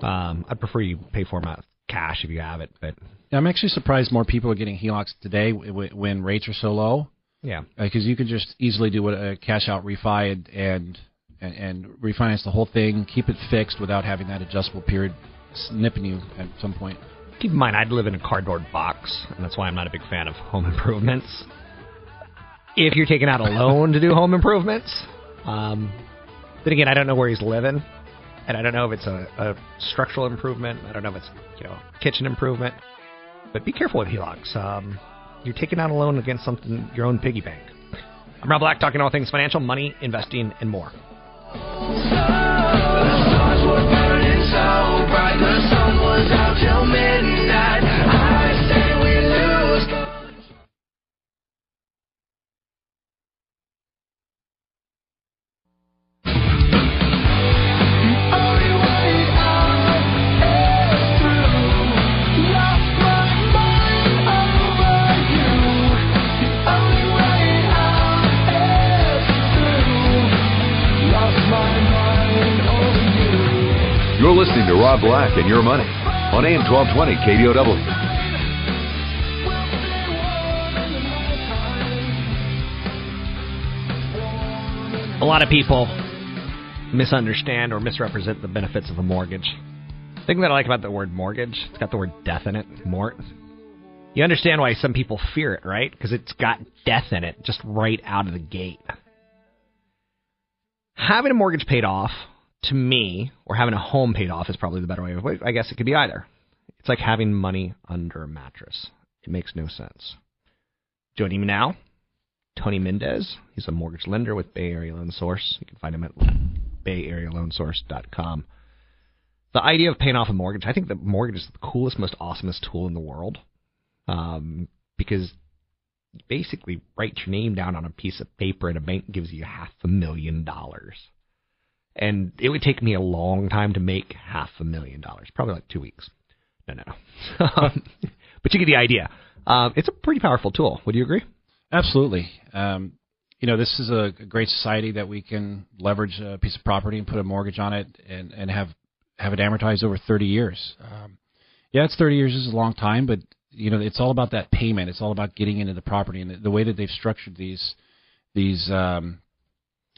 Um, 0.02 0.45
I'd 0.49 0.61
prefer 0.61 0.80
you 0.80 0.99
pay 1.12 1.25
for 1.25 1.40
them 1.40 1.49
out 1.49 1.64
cash 1.88 2.25
if 2.25 2.30
you 2.30 2.40
have 2.40 2.61
it, 2.61 2.71
but 2.80 2.95
I'm 3.33 3.47
actually 3.47 3.71
surprised 3.71 4.12
more 4.12 4.25
people 4.25 4.50
are 4.50 4.54
getting 4.54 4.78
HELOCs 4.78 5.14
today 5.21 5.52
w- 5.52 5.71
w- 5.73 5.90
when 5.95 6.23
rates 6.23 6.49
are 6.49 6.52
so 6.54 6.73
low 6.73 7.09
yeah. 7.42 7.62
because 7.78 8.04
you 8.04 8.16
could 8.16 8.26
just 8.26 8.54
easily 8.59 8.90
do 8.90 9.09
a 9.09 9.37
cash 9.37 9.69
out 9.69 9.85
refi 9.85 10.33
and, 10.33 10.49
and 10.50 10.99
and 11.40 11.54
and 11.54 11.87
refinance 12.00 12.45
the 12.45 12.50
whole 12.50 12.69
thing, 12.73 13.07
keep 13.12 13.28
it 13.28 13.37
fixed 13.50 13.80
without 13.80 14.04
having 14.04 14.28
that 14.28 14.42
adjustable 14.42 14.83
period 14.83 15.14
snipping 15.54 16.04
you 16.04 16.21
at 16.38 16.47
some 16.61 16.75
point. 16.75 16.99
Keep 17.40 17.52
in 17.52 17.56
mind, 17.56 17.75
I'd 17.75 17.88
live 17.88 18.06
in 18.06 18.14
a 18.14 18.20
cardboard 18.20 18.66
box, 18.70 19.26
and 19.35 19.42
that's 19.42 19.56
why 19.56 19.66
I'm 19.66 19.75
not 19.75 19.87
a 19.87 19.90
big 19.90 20.02
fan 20.11 20.28
of 20.28 20.35
home 20.35 20.66
improvements. 20.66 21.44
if 22.76 22.94
you're 22.94 23.06
taking 23.06 23.28
out 23.28 23.40
a 23.40 23.44
loan 23.44 23.92
to 23.92 24.00
do 24.00 24.12
home 24.12 24.35
improvements. 24.35 25.04
Um, 25.47 25.90
then 26.64 26.75
again, 26.75 26.87
I 26.87 26.92
don't 26.92 27.06
know 27.06 27.14
where 27.14 27.30
he's 27.30 27.40
living, 27.40 27.82
and 28.47 28.56
I 28.59 28.62
don't 28.62 28.75
know 28.75 28.90
if 28.90 28.99
it's 28.99 29.06
a, 29.06 29.26
a 29.38 29.56
structural 29.78 30.26
improvement. 30.26 30.80
I 30.85 30.92
don't 30.92 31.02
know 31.02 31.09
if 31.09 31.16
it's 31.16 31.30
you 31.56 31.64
know 31.64 31.78
kitchen 32.02 32.26
improvement. 32.26 32.75
But 33.54 33.64
be 33.64 33.73
careful 33.73 34.00
with 34.00 34.09
HELOCs. 34.09 34.54
Um, 34.54 34.99
you're 35.42 35.54
taking 35.54 35.80
out 35.80 35.90
a 35.90 35.94
loan 35.94 36.18
against 36.18 36.44
something 36.44 36.90
your 36.94 37.06
own 37.06 37.18
piggy 37.18 37.40
bank. 37.40 37.62
I'm 38.42 38.50
Rob 38.50 38.61
Black, 38.61 38.80
talking 38.80 39.00
all 39.00 39.11
things 39.11 39.30
financial, 39.30 39.61
money, 39.61 39.94
investing, 40.02 40.52
and 40.61 40.68
more. 40.68 40.92
You're 46.62 47.00
Rob 74.90 75.02
Black 75.02 75.38
and 75.38 75.49
Your 75.49 75.62
Money 75.62 75.85
on 75.85 76.44
AM 76.44 76.68
1220 76.68 77.14
KDOW. 77.23 77.54
A 85.20 85.25
lot 85.25 85.42
of 85.42 85.49
people 85.49 85.87
misunderstand 86.92 87.73
or 87.73 87.78
misrepresent 87.78 88.42
the 88.42 88.49
benefits 88.49 88.90
of 88.90 88.99
a 88.99 89.02
mortgage. 89.04 89.49
The 90.16 90.26
thing 90.26 90.40
that 90.40 90.50
I 90.50 90.54
like 90.54 90.66
about 90.66 90.82
the 90.82 90.90
word 90.90 91.12
mortgage, 91.12 91.56
it's 91.68 91.78
got 91.78 91.92
the 91.92 91.97
word 91.97 92.11
death 92.25 92.49
in 92.49 92.56
it, 92.56 92.66
mort. 92.85 93.14
You 94.14 94.25
understand 94.25 94.61
why 94.61 94.75
some 94.75 94.92
people 94.92 95.20
fear 95.37 95.54
it, 95.54 95.64
right? 95.64 95.92
Because 95.92 96.11
it's 96.11 96.32
got 96.32 96.59
death 96.85 97.12
in 97.12 97.23
it 97.23 97.44
just 97.44 97.61
right 97.62 98.00
out 98.04 98.26
of 98.26 98.32
the 98.32 98.40
gate. 98.40 98.80
Having 100.94 101.30
a 101.30 101.35
mortgage 101.35 101.64
paid 101.68 101.85
off 101.85 102.11
to 102.64 102.74
me, 102.74 103.32
or 103.46 103.56
having 103.56 103.74
a 103.74 103.80
home 103.80 104.14
paid 104.14 104.30
off 104.30 104.48
is 104.48 104.56
probably 104.56 104.80
the 104.80 104.86
better 104.86 105.02
way. 105.02 105.12
Of, 105.12 105.24
I 105.44 105.52
guess 105.52 105.70
it 105.70 105.76
could 105.76 105.86
be 105.86 105.94
either. 105.94 106.26
It's 106.78 106.88
like 106.88 106.98
having 106.98 107.32
money 107.32 107.74
under 107.88 108.22
a 108.22 108.28
mattress. 108.28 108.88
It 109.22 109.30
makes 109.30 109.54
no 109.54 109.66
sense. 109.66 110.16
Joining 111.16 111.40
me 111.40 111.46
now, 111.46 111.76
Tony 112.58 112.78
Mendez. 112.78 113.36
He's 113.54 113.68
a 113.68 113.72
mortgage 113.72 114.06
lender 114.06 114.34
with 114.34 114.54
Bay 114.54 114.70
Area 114.70 114.94
Loan 114.94 115.10
Source. 115.10 115.58
You 115.60 115.66
can 115.66 115.76
find 115.76 115.94
him 115.94 116.04
at 116.04 116.12
bayarealoansource.com. 116.86 118.44
The 119.52 119.62
idea 119.62 119.90
of 119.90 119.98
paying 119.98 120.16
off 120.16 120.28
a 120.28 120.32
mortgage, 120.32 120.64
I 120.64 120.72
think 120.72 120.88
the 120.88 120.94
mortgage 120.94 121.40
is 121.40 121.48
the 121.52 121.58
coolest, 121.58 121.98
most 121.98 122.16
awesomest 122.20 122.70
tool 122.70 122.86
in 122.86 122.94
the 122.94 123.00
world 123.00 123.38
um, 124.06 124.68
because 124.96 125.32
you 126.12 126.20
basically 126.28 126.80
write 126.96 127.18
your 127.18 127.32
name 127.32 127.54
down 127.54 127.74
on 127.74 127.84
a 127.84 127.90
piece 127.90 128.20
of 128.20 128.36
paper 128.36 128.68
and 128.68 128.78
a 128.78 128.80
bank 128.80 129.10
gives 129.10 129.32
you 129.32 129.44
half 129.44 129.70
a 129.82 129.88
million 129.88 130.44
dollars 130.44 130.96
and 131.97 132.32
it 132.38 132.49
would 132.49 132.62
take 132.62 132.82
me 132.82 132.94
a 132.94 133.00
long 133.00 133.49
time 133.49 133.73
to 133.75 133.80
make 133.80 134.14
half 134.14 134.50
a 134.59 134.64
million 134.64 135.00
dollars, 135.00 135.28
probably 135.35 135.54
like 135.54 135.68
two 135.68 135.80
weeks. 135.80 136.09
No, 136.68 136.75
no, 136.75 136.82
no. 136.87 137.47
um, 137.56 137.82
but 138.42 138.54
you 138.54 138.61
get 138.61 138.66
the 138.66 138.76
idea. 138.76 139.11
Um, 139.47 139.73
it's 139.76 139.88
a 139.88 139.92
pretty 139.92 140.20
powerful 140.20 140.50
tool. 140.50 140.80
Would 140.87 140.94
you 140.94 141.02
agree? 141.02 141.25
Absolutely. 141.73 142.30
Um, 142.52 142.92
you 143.40 143.47
know, 143.47 143.56
this 143.56 143.78
is 143.80 143.90
a, 143.90 144.12
great 144.28 144.49
society 144.49 144.92
that 144.92 145.09
we 145.09 145.23
can 145.23 145.66
leverage 145.78 146.20
a 146.20 146.38
piece 146.38 146.56
of 146.56 146.64
property 146.64 146.99
and 146.99 147.06
put 147.06 147.18
a 147.18 147.25
mortgage 147.25 147.59
on 147.59 147.73
it 147.73 147.87
and, 148.09 148.32
and 148.32 148.50
have 148.50 148.68
have 149.18 149.32
it 149.35 149.38
amortized 149.38 149.85
over 149.85 149.99
30 149.99 150.26
years. 150.26 150.75
Um, 150.80 151.18
yeah, 151.73 151.85
it's 151.85 151.97
30 151.97 152.16
years 152.16 152.35
is 152.35 152.47
a 152.52 152.56
long 152.56 152.75
time, 152.75 153.06
but 153.06 153.18
you 153.50 153.70
know, 153.70 153.80
it's 153.80 154.00
all 154.00 154.11
about 154.11 154.30
that 154.30 154.50
payment. 154.50 154.88
It's 154.88 155.02
all 155.02 155.12
about 155.12 155.35
getting 155.35 155.59
into 155.59 155.75
the 155.75 155.82
property 155.82 156.20
and 156.23 156.30
the, 156.30 156.37
the 156.37 156.50
way 156.50 156.64
that 156.64 156.76
they've 156.76 156.88
structured 156.88 157.37
these 157.37 157.75
these 158.35 158.70
um, 158.70 159.20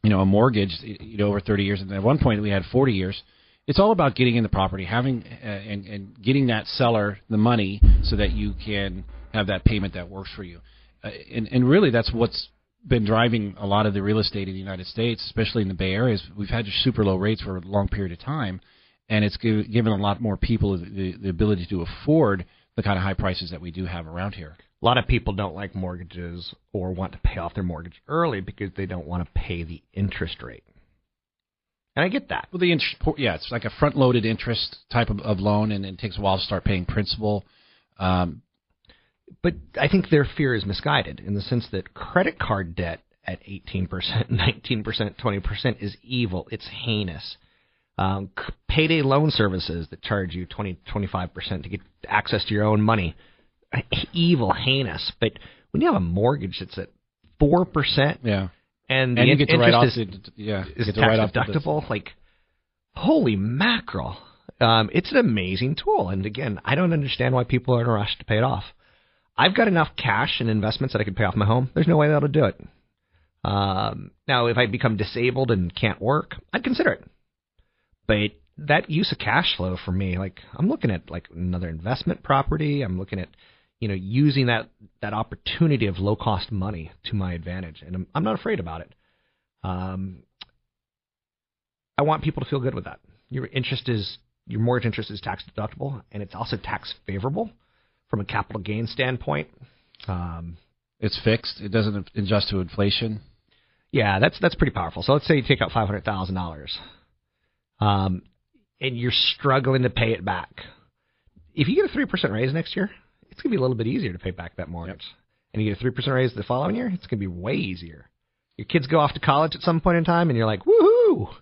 you 0.03 0.11
know, 0.11 0.21
a 0.21 0.27
mortgage, 0.27 0.77
you 0.83 1.17
know, 1.17 1.29
over 1.29 1.41
30 1.41 1.63
years, 1.65 1.81
and 1.81 1.93
at 1.93 2.03
one 2.03 2.19
point 2.19 2.43
we 2.43 2.51
had 2.51 2.63
40 2.73 2.93
years. 2.93 3.23
It's 3.69 3.79
all 3.79 3.93
about 3.93 4.17
getting 4.17 4.35
in 4.35 4.43
the 4.43 4.49
property, 4.49 4.85
having 4.85 5.25
uh, 5.43 5.47
and 5.47 5.87
and 5.87 6.21
getting 6.21 6.49
that 6.49 6.67
seller 6.67 7.19
the 7.31 7.37
money 7.37 7.81
so 8.03 8.17
that 8.17 8.33
you 8.33 8.55
can 8.65 9.05
have 9.33 9.47
that 9.47 9.65
payment 9.65 9.95
that 9.95 10.11
works 10.11 10.31
for 10.35 10.43
you. 10.43 10.59
Uh, 11.05 11.11
and 11.33 11.47
and 11.53 11.69
really, 11.69 11.91
that's 11.91 12.13
what's 12.13 12.49
been 12.85 13.05
driving 13.05 13.55
a 13.59 13.67
lot 13.67 13.87
of 13.87 13.95
the 13.95 14.03
real 14.03 14.19
estate 14.19 14.49
in 14.49 14.55
the 14.55 14.61
United 14.61 14.87
States, 14.87 15.25
especially 15.27 15.63
in 15.63 15.69
the 15.69 15.75
Bay 15.75 15.93
Area. 15.93 16.15
Is 16.15 16.23
we've 16.37 16.49
had 16.49 16.67
super 16.83 17.05
low 17.05 17.15
rates 17.15 17.41
for 17.41 17.57
a 17.57 17.61
long 17.61 17.87
period 17.87 18.11
of 18.11 18.19
time, 18.19 18.61
and 19.09 19.25
it's 19.25 19.37
given 19.37 19.93
a 19.93 19.97
lot 19.97 20.21
more 20.21 20.37
people 20.37 20.77
the, 20.77 21.15
the 21.23 21.29
ability 21.29 21.67
to 21.71 21.83
afford 21.83 22.45
the 22.75 22.83
kind 22.83 22.99
of 22.99 23.05
high 23.05 23.15
prices 23.15 23.53
that 23.53 23.61
we 23.61 23.71
do 23.71 23.87
have 23.87 24.09
around 24.09 24.33
here 24.33 24.57
a 24.83 24.85
lot 24.85 24.99
of 24.99 25.07
people 25.07 25.33
don't 25.33 25.55
like 25.55 25.75
mortgages 25.75 26.55
or 26.73 26.93
want 26.93 27.13
to 27.13 27.19
pay 27.19 27.39
off 27.39 27.55
their 27.55 27.63
mortgage 27.63 28.03
early 28.09 28.41
because 28.41 28.71
they 28.77 28.87
don't 28.87 29.07
want 29.07 29.25
to 29.25 29.31
pay 29.33 29.63
the 29.63 29.81
interest 29.93 30.43
rate. 30.43 30.65
And 31.95 32.05
I 32.05 32.09
get 32.09 32.31
that. 32.31 32.49
Well, 32.51 32.59
the 32.59 32.73
interest, 32.73 32.97
yeah, 33.17 33.35
it's 33.35 33.53
like 33.53 33.65
a 33.65 33.71
front-loaded 33.71 34.25
interest 34.25 34.79
type 34.91 35.11
of, 35.11 35.21
of 35.21 35.39
loan, 35.39 35.73
and 35.73 35.85
it 35.85 35.99
takes 35.99 36.19
a 36.19 36.21
while 36.21 36.39
to 36.39 36.43
start 36.43 36.65
paying 36.65 36.87
principal. 36.87 37.45
Um, 37.99 38.43
but 39.43 39.55
I 39.81 39.89
think 39.89 40.09
their 40.09 40.27
fear 40.37 40.55
is 40.55 40.67
misguided 40.67 41.21
in 41.21 41.35
the 41.35 41.43
sense 41.43 41.67
that 41.71 41.95
credit 41.95 42.39
card 42.39 42.75
debt 42.75 43.01
at 43.25 43.41
18%, 43.45 43.89
19%, 44.31 44.85
20% 45.17 45.83
is 45.83 45.97
evil. 46.03 46.49
It's 46.51 46.67
heinous. 46.85 47.37
Um, 47.99 48.31
payday 48.69 49.03
loan 49.03 49.31
services 49.31 49.87
that 49.91 50.03
charge 50.03 50.35
you 50.35 50.47
20, 50.47 50.79
25% 50.93 51.63
to 51.63 51.69
get 51.69 51.81
access 52.09 52.45
to 52.47 52.55
your 52.55 52.65
own 52.65 52.81
money 52.81 53.15
evil, 54.13 54.53
heinous. 54.53 55.13
But 55.21 55.33
when 55.71 55.81
you 55.81 55.93
have 55.93 55.97
a 55.97 56.05
mortgage 56.05 56.59
that's 56.61 56.79
at 56.79 56.89
four 57.39 57.65
percent, 57.65 58.21
yeah, 58.23 58.49
and, 58.89 59.19
and 59.19 59.29
you 59.29 59.37
get 59.37 59.49
to 59.49 59.59
write 59.59 59.75
off 59.75 59.87
is, 59.87 59.97
the, 59.97 60.21
yeah, 60.37 60.65
is 60.77 60.87
tax 60.95 61.33
deductible, 61.33 61.89
like 61.89 62.11
holy 62.95 63.37
mackerel. 63.37 64.17
Um, 64.61 64.91
it's 64.93 65.11
an 65.11 65.19
amazing 65.19 65.77
tool, 65.83 66.09
and 66.09 66.25
again, 66.27 66.61
I 66.65 66.75
don't 66.75 66.93
understand 66.93 67.35
why 67.35 67.45
people 67.45 67.75
are 67.77 67.81
in 67.81 67.87
a 67.87 67.93
rush 67.93 68.17
to 68.19 68.25
pay 68.25 68.37
it 68.37 68.45
off. 68.45 68.65
I've 69.37 69.57
got 69.57 69.67
enough 69.67 69.89
cash 69.97 70.37
and 70.41 70.51
investments 70.51 70.93
that 70.93 71.01
I 71.01 71.05
could 71.05 71.17
pay 71.17 71.25
off 71.25 71.35
my 71.35 71.47
home. 71.47 71.71
There's 71.75 71.89
no 71.89 71.97
way 71.97 72.09
that'll 72.09 72.29
do 72.29 72.45
it. 72.45 72.61
Um, 73.45 74.13
now, 74.29 74.47
if 74.47 74.57
I 74.57 74.67
become 74.67 74.97
disabled 74.97 75.51
and 75.51 75.75
can't 75.75 76.01
work, 76.01 76.37
I'd 76.53 76.63
consider 76.63 76.93
it. 76.93 77.05
But 78.07 78.33
that 78.59 78.91
use 78.91 79.11
of 79.11 79.19
cash 79.19 79.57
flow 79.57 79.77
for 79.85 79.93
me, 79.93 80.19
like 80.19 80.41
I'm 80.57 80.69
looking 80.69 80.91
at 80.91 81.11
like 81.11 81.29
another 81.35 81.69
investment 81.69 82.23
property. 82.23 82.83
I'm 82.83 82.99
looking 82.99 83.19
at 83.19 83.29
you 83.83 83.89
know, 83.89 83.95
using 83.95 84.47
that 84.47 84.69
that 85.01 85.13
opportunity 85.13 85.89
of 85.89 85.99
low 85.99 86.15
cost 86.15 86.53
money 86.53 86.93
to 87.07 87.17
my 87.17 87.33
advantage, 87.33 87.83
and 87.85 87.97
I'm, 87.97 88.07
I'm 88.15 88.23
not 88.23 88.39
afraid 88.39 88.61
about 88.61 88.81
it. 88.81 88.95
Um, 89.65 90.19
I 91.99 92.03
want 92.03 92.23
people 92.23 92.45
to 92.45 92.49
feel 92.49 92.61
good 92.61 92.77
with 92.77 92.85
that. 92.85 93.01
Your 93.29 93.47
interest 93.47 93.89
is 93.89 94.19
your 94.47 94.61
mortgage 94.61 94.87
interest 94.87 95.11
is 95.11 95.21
tax 95.21 95.43
deductible, 95.51 96.01
and 96.13 96.23
it's 96.23 96.33
also 96.33 96.57
tax 96.57 96.95
favorable 97.09 97.51
from 98.09 98.21
a 98.21 98.25
capital 98.25 98.61
gain 98.61 98.87
standpoint. 98.87 99.49
Um, 100.07 100.59
it's 101.01 101.21
fixed; 101.25 101.61
it 101.61 101.73
doesn't 101.73 102.09
adjust 102.15 102.51
to 102.51 102.61
inflation. 102.61 103.21
Yeah, 103.91 104.21
that's 104.21 104.39
that's 104.39 104.55
pretty 104.55 104.75
powerful. 104.75 105.03
So 105.03 105.13
let's 105.13 105.27
say 105.27 105.35
you 105.35 105.43
take 105.43 105.61
out 105.61 105.73
five 105.73 105.89
hundred 105.89 106.05
thousand 106.05 106.37
dollars, 106.37 106.79
um, 107.81 108.23
and 108.81 108.97
you're 108.97 109.11
struggling 109.11 109.83
to 109.83 109.91
pay 109.91 110.13
it 110.13 110.25
back. 110.25 110.51
If 111.53 111.67
you 111.67 111.75
get 111.75 111.91
a 111.91 111.93
three 111.93 112.07
percent 112.07 112.33
raise 112.33 112.55
next 112.55 112.77
year, 112.77 112.93
it's 113.43 113.49
going 113.49 113.51
to 113.51 113.57
be 113.57 113.59
a 113.59 113.61
little 113.61 113.77
bit 113.77 113.89
easier 113.89 114.13
to 114.13 114.19
pay 114.21 114.31
back 114.31 114.57
that 114.57 114.69
mortgage. 114.69 115.03
Yep. 115.03 115.19
And 115.55 115.63
you 115.65 115.75
get 115.75 115.83
a 115.83 115.85
3% 115.85 116.15
raise 116.15 116.33
the 116.33 116.45
following 116.45 116.77
year, 116.77 116.87
it's 116.87 117.09
going 117.09 117.19
to 117.21 117.27
be 117.27 117.27
way 117.27 117.55
easier. 117.55 118.09
Your 118.57 118.67
kids 118.67 118.87
go 118.87 119.01
off 119.01 119.15
to 119.15 119.21
college 119.21 119.57
at 119.57 119.63
some 119.63 119.81
point 119.81 119.97
in 119.97 120.05
time, 120.05 120.31
and 120.31 120.37
you're 120.37 120.47
like, 120.47 120.61
woohoo! 120.61 121.35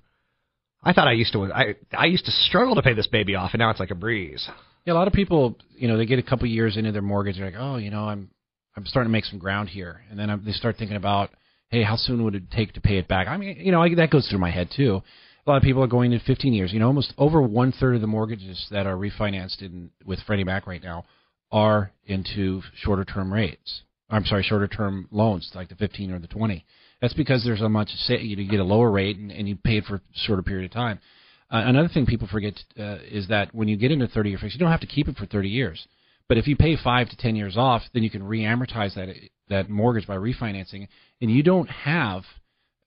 I 0.83 0.95
thought 0.95 1.09
I 1.09 1.13
used 1.13 1.35
to 1.35 1.53
I 1.53 1.75
I 1.93 2.07
used 2.07 2.25
to 2.25 2.31
struggle 2.31 2.75
to 2.77 2.83
pay 2.83 2.95
this 2.95 3.07
baby 3.07 3.35
off, 3.35 3.51
and 3.53 3.59
now 3.59 3.69
it's 3.69 3.81
like 3.81 3.91
a 3.91 3.95
breeze. 3.95 4.49
Yeah, 4.87 4.95
a 4.95 4.95
lot 4.95 5.09
of 5.09 5.13
people, 5.13 5.59
you 5.77 5.89
know, 5.89 5.99
they 5.99 6.07
get 6.07 6.19
a 6.19 6.23
couple 6.23 6.47
years 6.47 6.79
into 6.79 6.93
their 6.93 7.03
mortgage, 7.03 7.37
they're 7.37 7.51
like, 7.51 7.61
oh, 7.61 7.77
you 7.77 7.91
know, 7.91 8.05
I'm 8.05 8.31
I'm 8.75 8.87
starting 8.87 9.11
to 9.11 9.13
make 9.13 9.27
some 9.27 9.39
ground 9.39 9.69
here, 9.69 10.01
and 10.09 10.19
then 10.19 10.31
um, 10.31 10.43
they 10.47 10.53
start 10.53 10.77
thinking 10.79 10.97
about, 10.97 11.31
hey, 11.69 11.83
how 11.83 11.97
soon 11.97 12.25
would 12.25 12.35
it 12.35 12.51
take 12.51 12.73
to 12.75 12.81
pay 12.81 12.97
it 12.97 13.09
back? 13.09 13.29
I 13.29 13.37
mean, 13.37 13.59
you 13.61 13.73
know, 13.73 13.83
I, 13.83 13.95
that 13.97 14.11
goes 14.11 14.27
through 14.29 14.39
my 14.39 14.51
head 14.51 14.71
too. 14.75 15.03
A 15.47 15.51
lot 15.51 15.57
of 15.59 15.63
people 15.63 15.83
are 15.83 15.89
going 15.89 16.13
in 16.13 16.21
15 16.21 16.55
years. 16.55 16.73
You 16.73 16.79
know, 16.79 16.87
almost 16.87 17.13
over 17.19 17.43
one 17.43 17.73
third 17.73 17.97
of 17.97 18.01
the 18.01 18.07
mortgages 18.07 18.67
that 18.71 18.87
are 18.87 18.97
refinanced 18.97 19.61
in 19.61 19.91
with 20.07 20.21
Freddie 20.21 20.45
Mac 20.45 20.67
right 20.67 20.83
now 20.83 21.05
are 21.53 21.93
into 22.07 22.63
shorter 22.77 23.05
term 23.05 23.33
rates. 23.33 23.83
I'm 24.09 24.25
sorry, 24.25 24.43
shorter 24.43 24.69
term 24.69 25.09
loans 25.11 25.51
like 25.55 25.69
the 25.69 25.77
15 25.77 26.13
or 26.13 26.19
the 26.19 26.27
20. 26.27 26.65
That's 27.01 27.15
because 27.15 27.45
there's 27.45 27.61
a 27.61 27.69
much 27.69 27.91
you 28.09 28.49
get 28.49 28.61
a 28.61 28.65
lower 28.65 28.91
rate 28.91 29.17
and, 29.17 29.31
and 29.31 29.49
you 29.49 29.57
pay 29.57 29.79
it 29.79 29.85
for 29.85 29.97
a 29.97 30.01
shorter 30.13 30.43
period 30.43 30.67
of 30.67 30.73
time. 30.73 30.99
Uh, 31.51 31.63
another 31.67 31.89
thing 31.89 32.07
people 32.07 32.29
forget 32.31 32.55
uh, 32.79 32.99
is 33.11 33.29
that 33.29 33.55
when 33.55 33.69
you 33.69 33.77
get 33.77 33.91
into 33.91 34.07
30 34.07 34.31
year 34.31 34.39
fix, 34.41 34.55
you 34.55 34.61
don't 34.61 34.71
have 34.71 34.81
to 34.81 34.87
keep 34.87 35.09
it 35.09 35.17
for 35.17 35.27
30 35.27 35.49
years. 35.49 35.87
But 36.29 36.39
if 36.39 36.47
you 36.47 36.55
pay 36.57 36.77
five 36.77 37.09
to 37.09 37.17
10 37.17 37.35
years 37.35 37.57
off, 37.57 37.83
then 37.93 38.05
you 38.05 38.11
can 38.11 38.23
re-amortize 38.23 38.95
that 38.95 39.09
that 39.49 39.69
mortgage 39.69 40.07
by 40.07 40.15
refinancing, 40.15 40.87
and 41.21 41.29
you 41.31 41.43
don't 41.43 41.69
have 41.69 42.23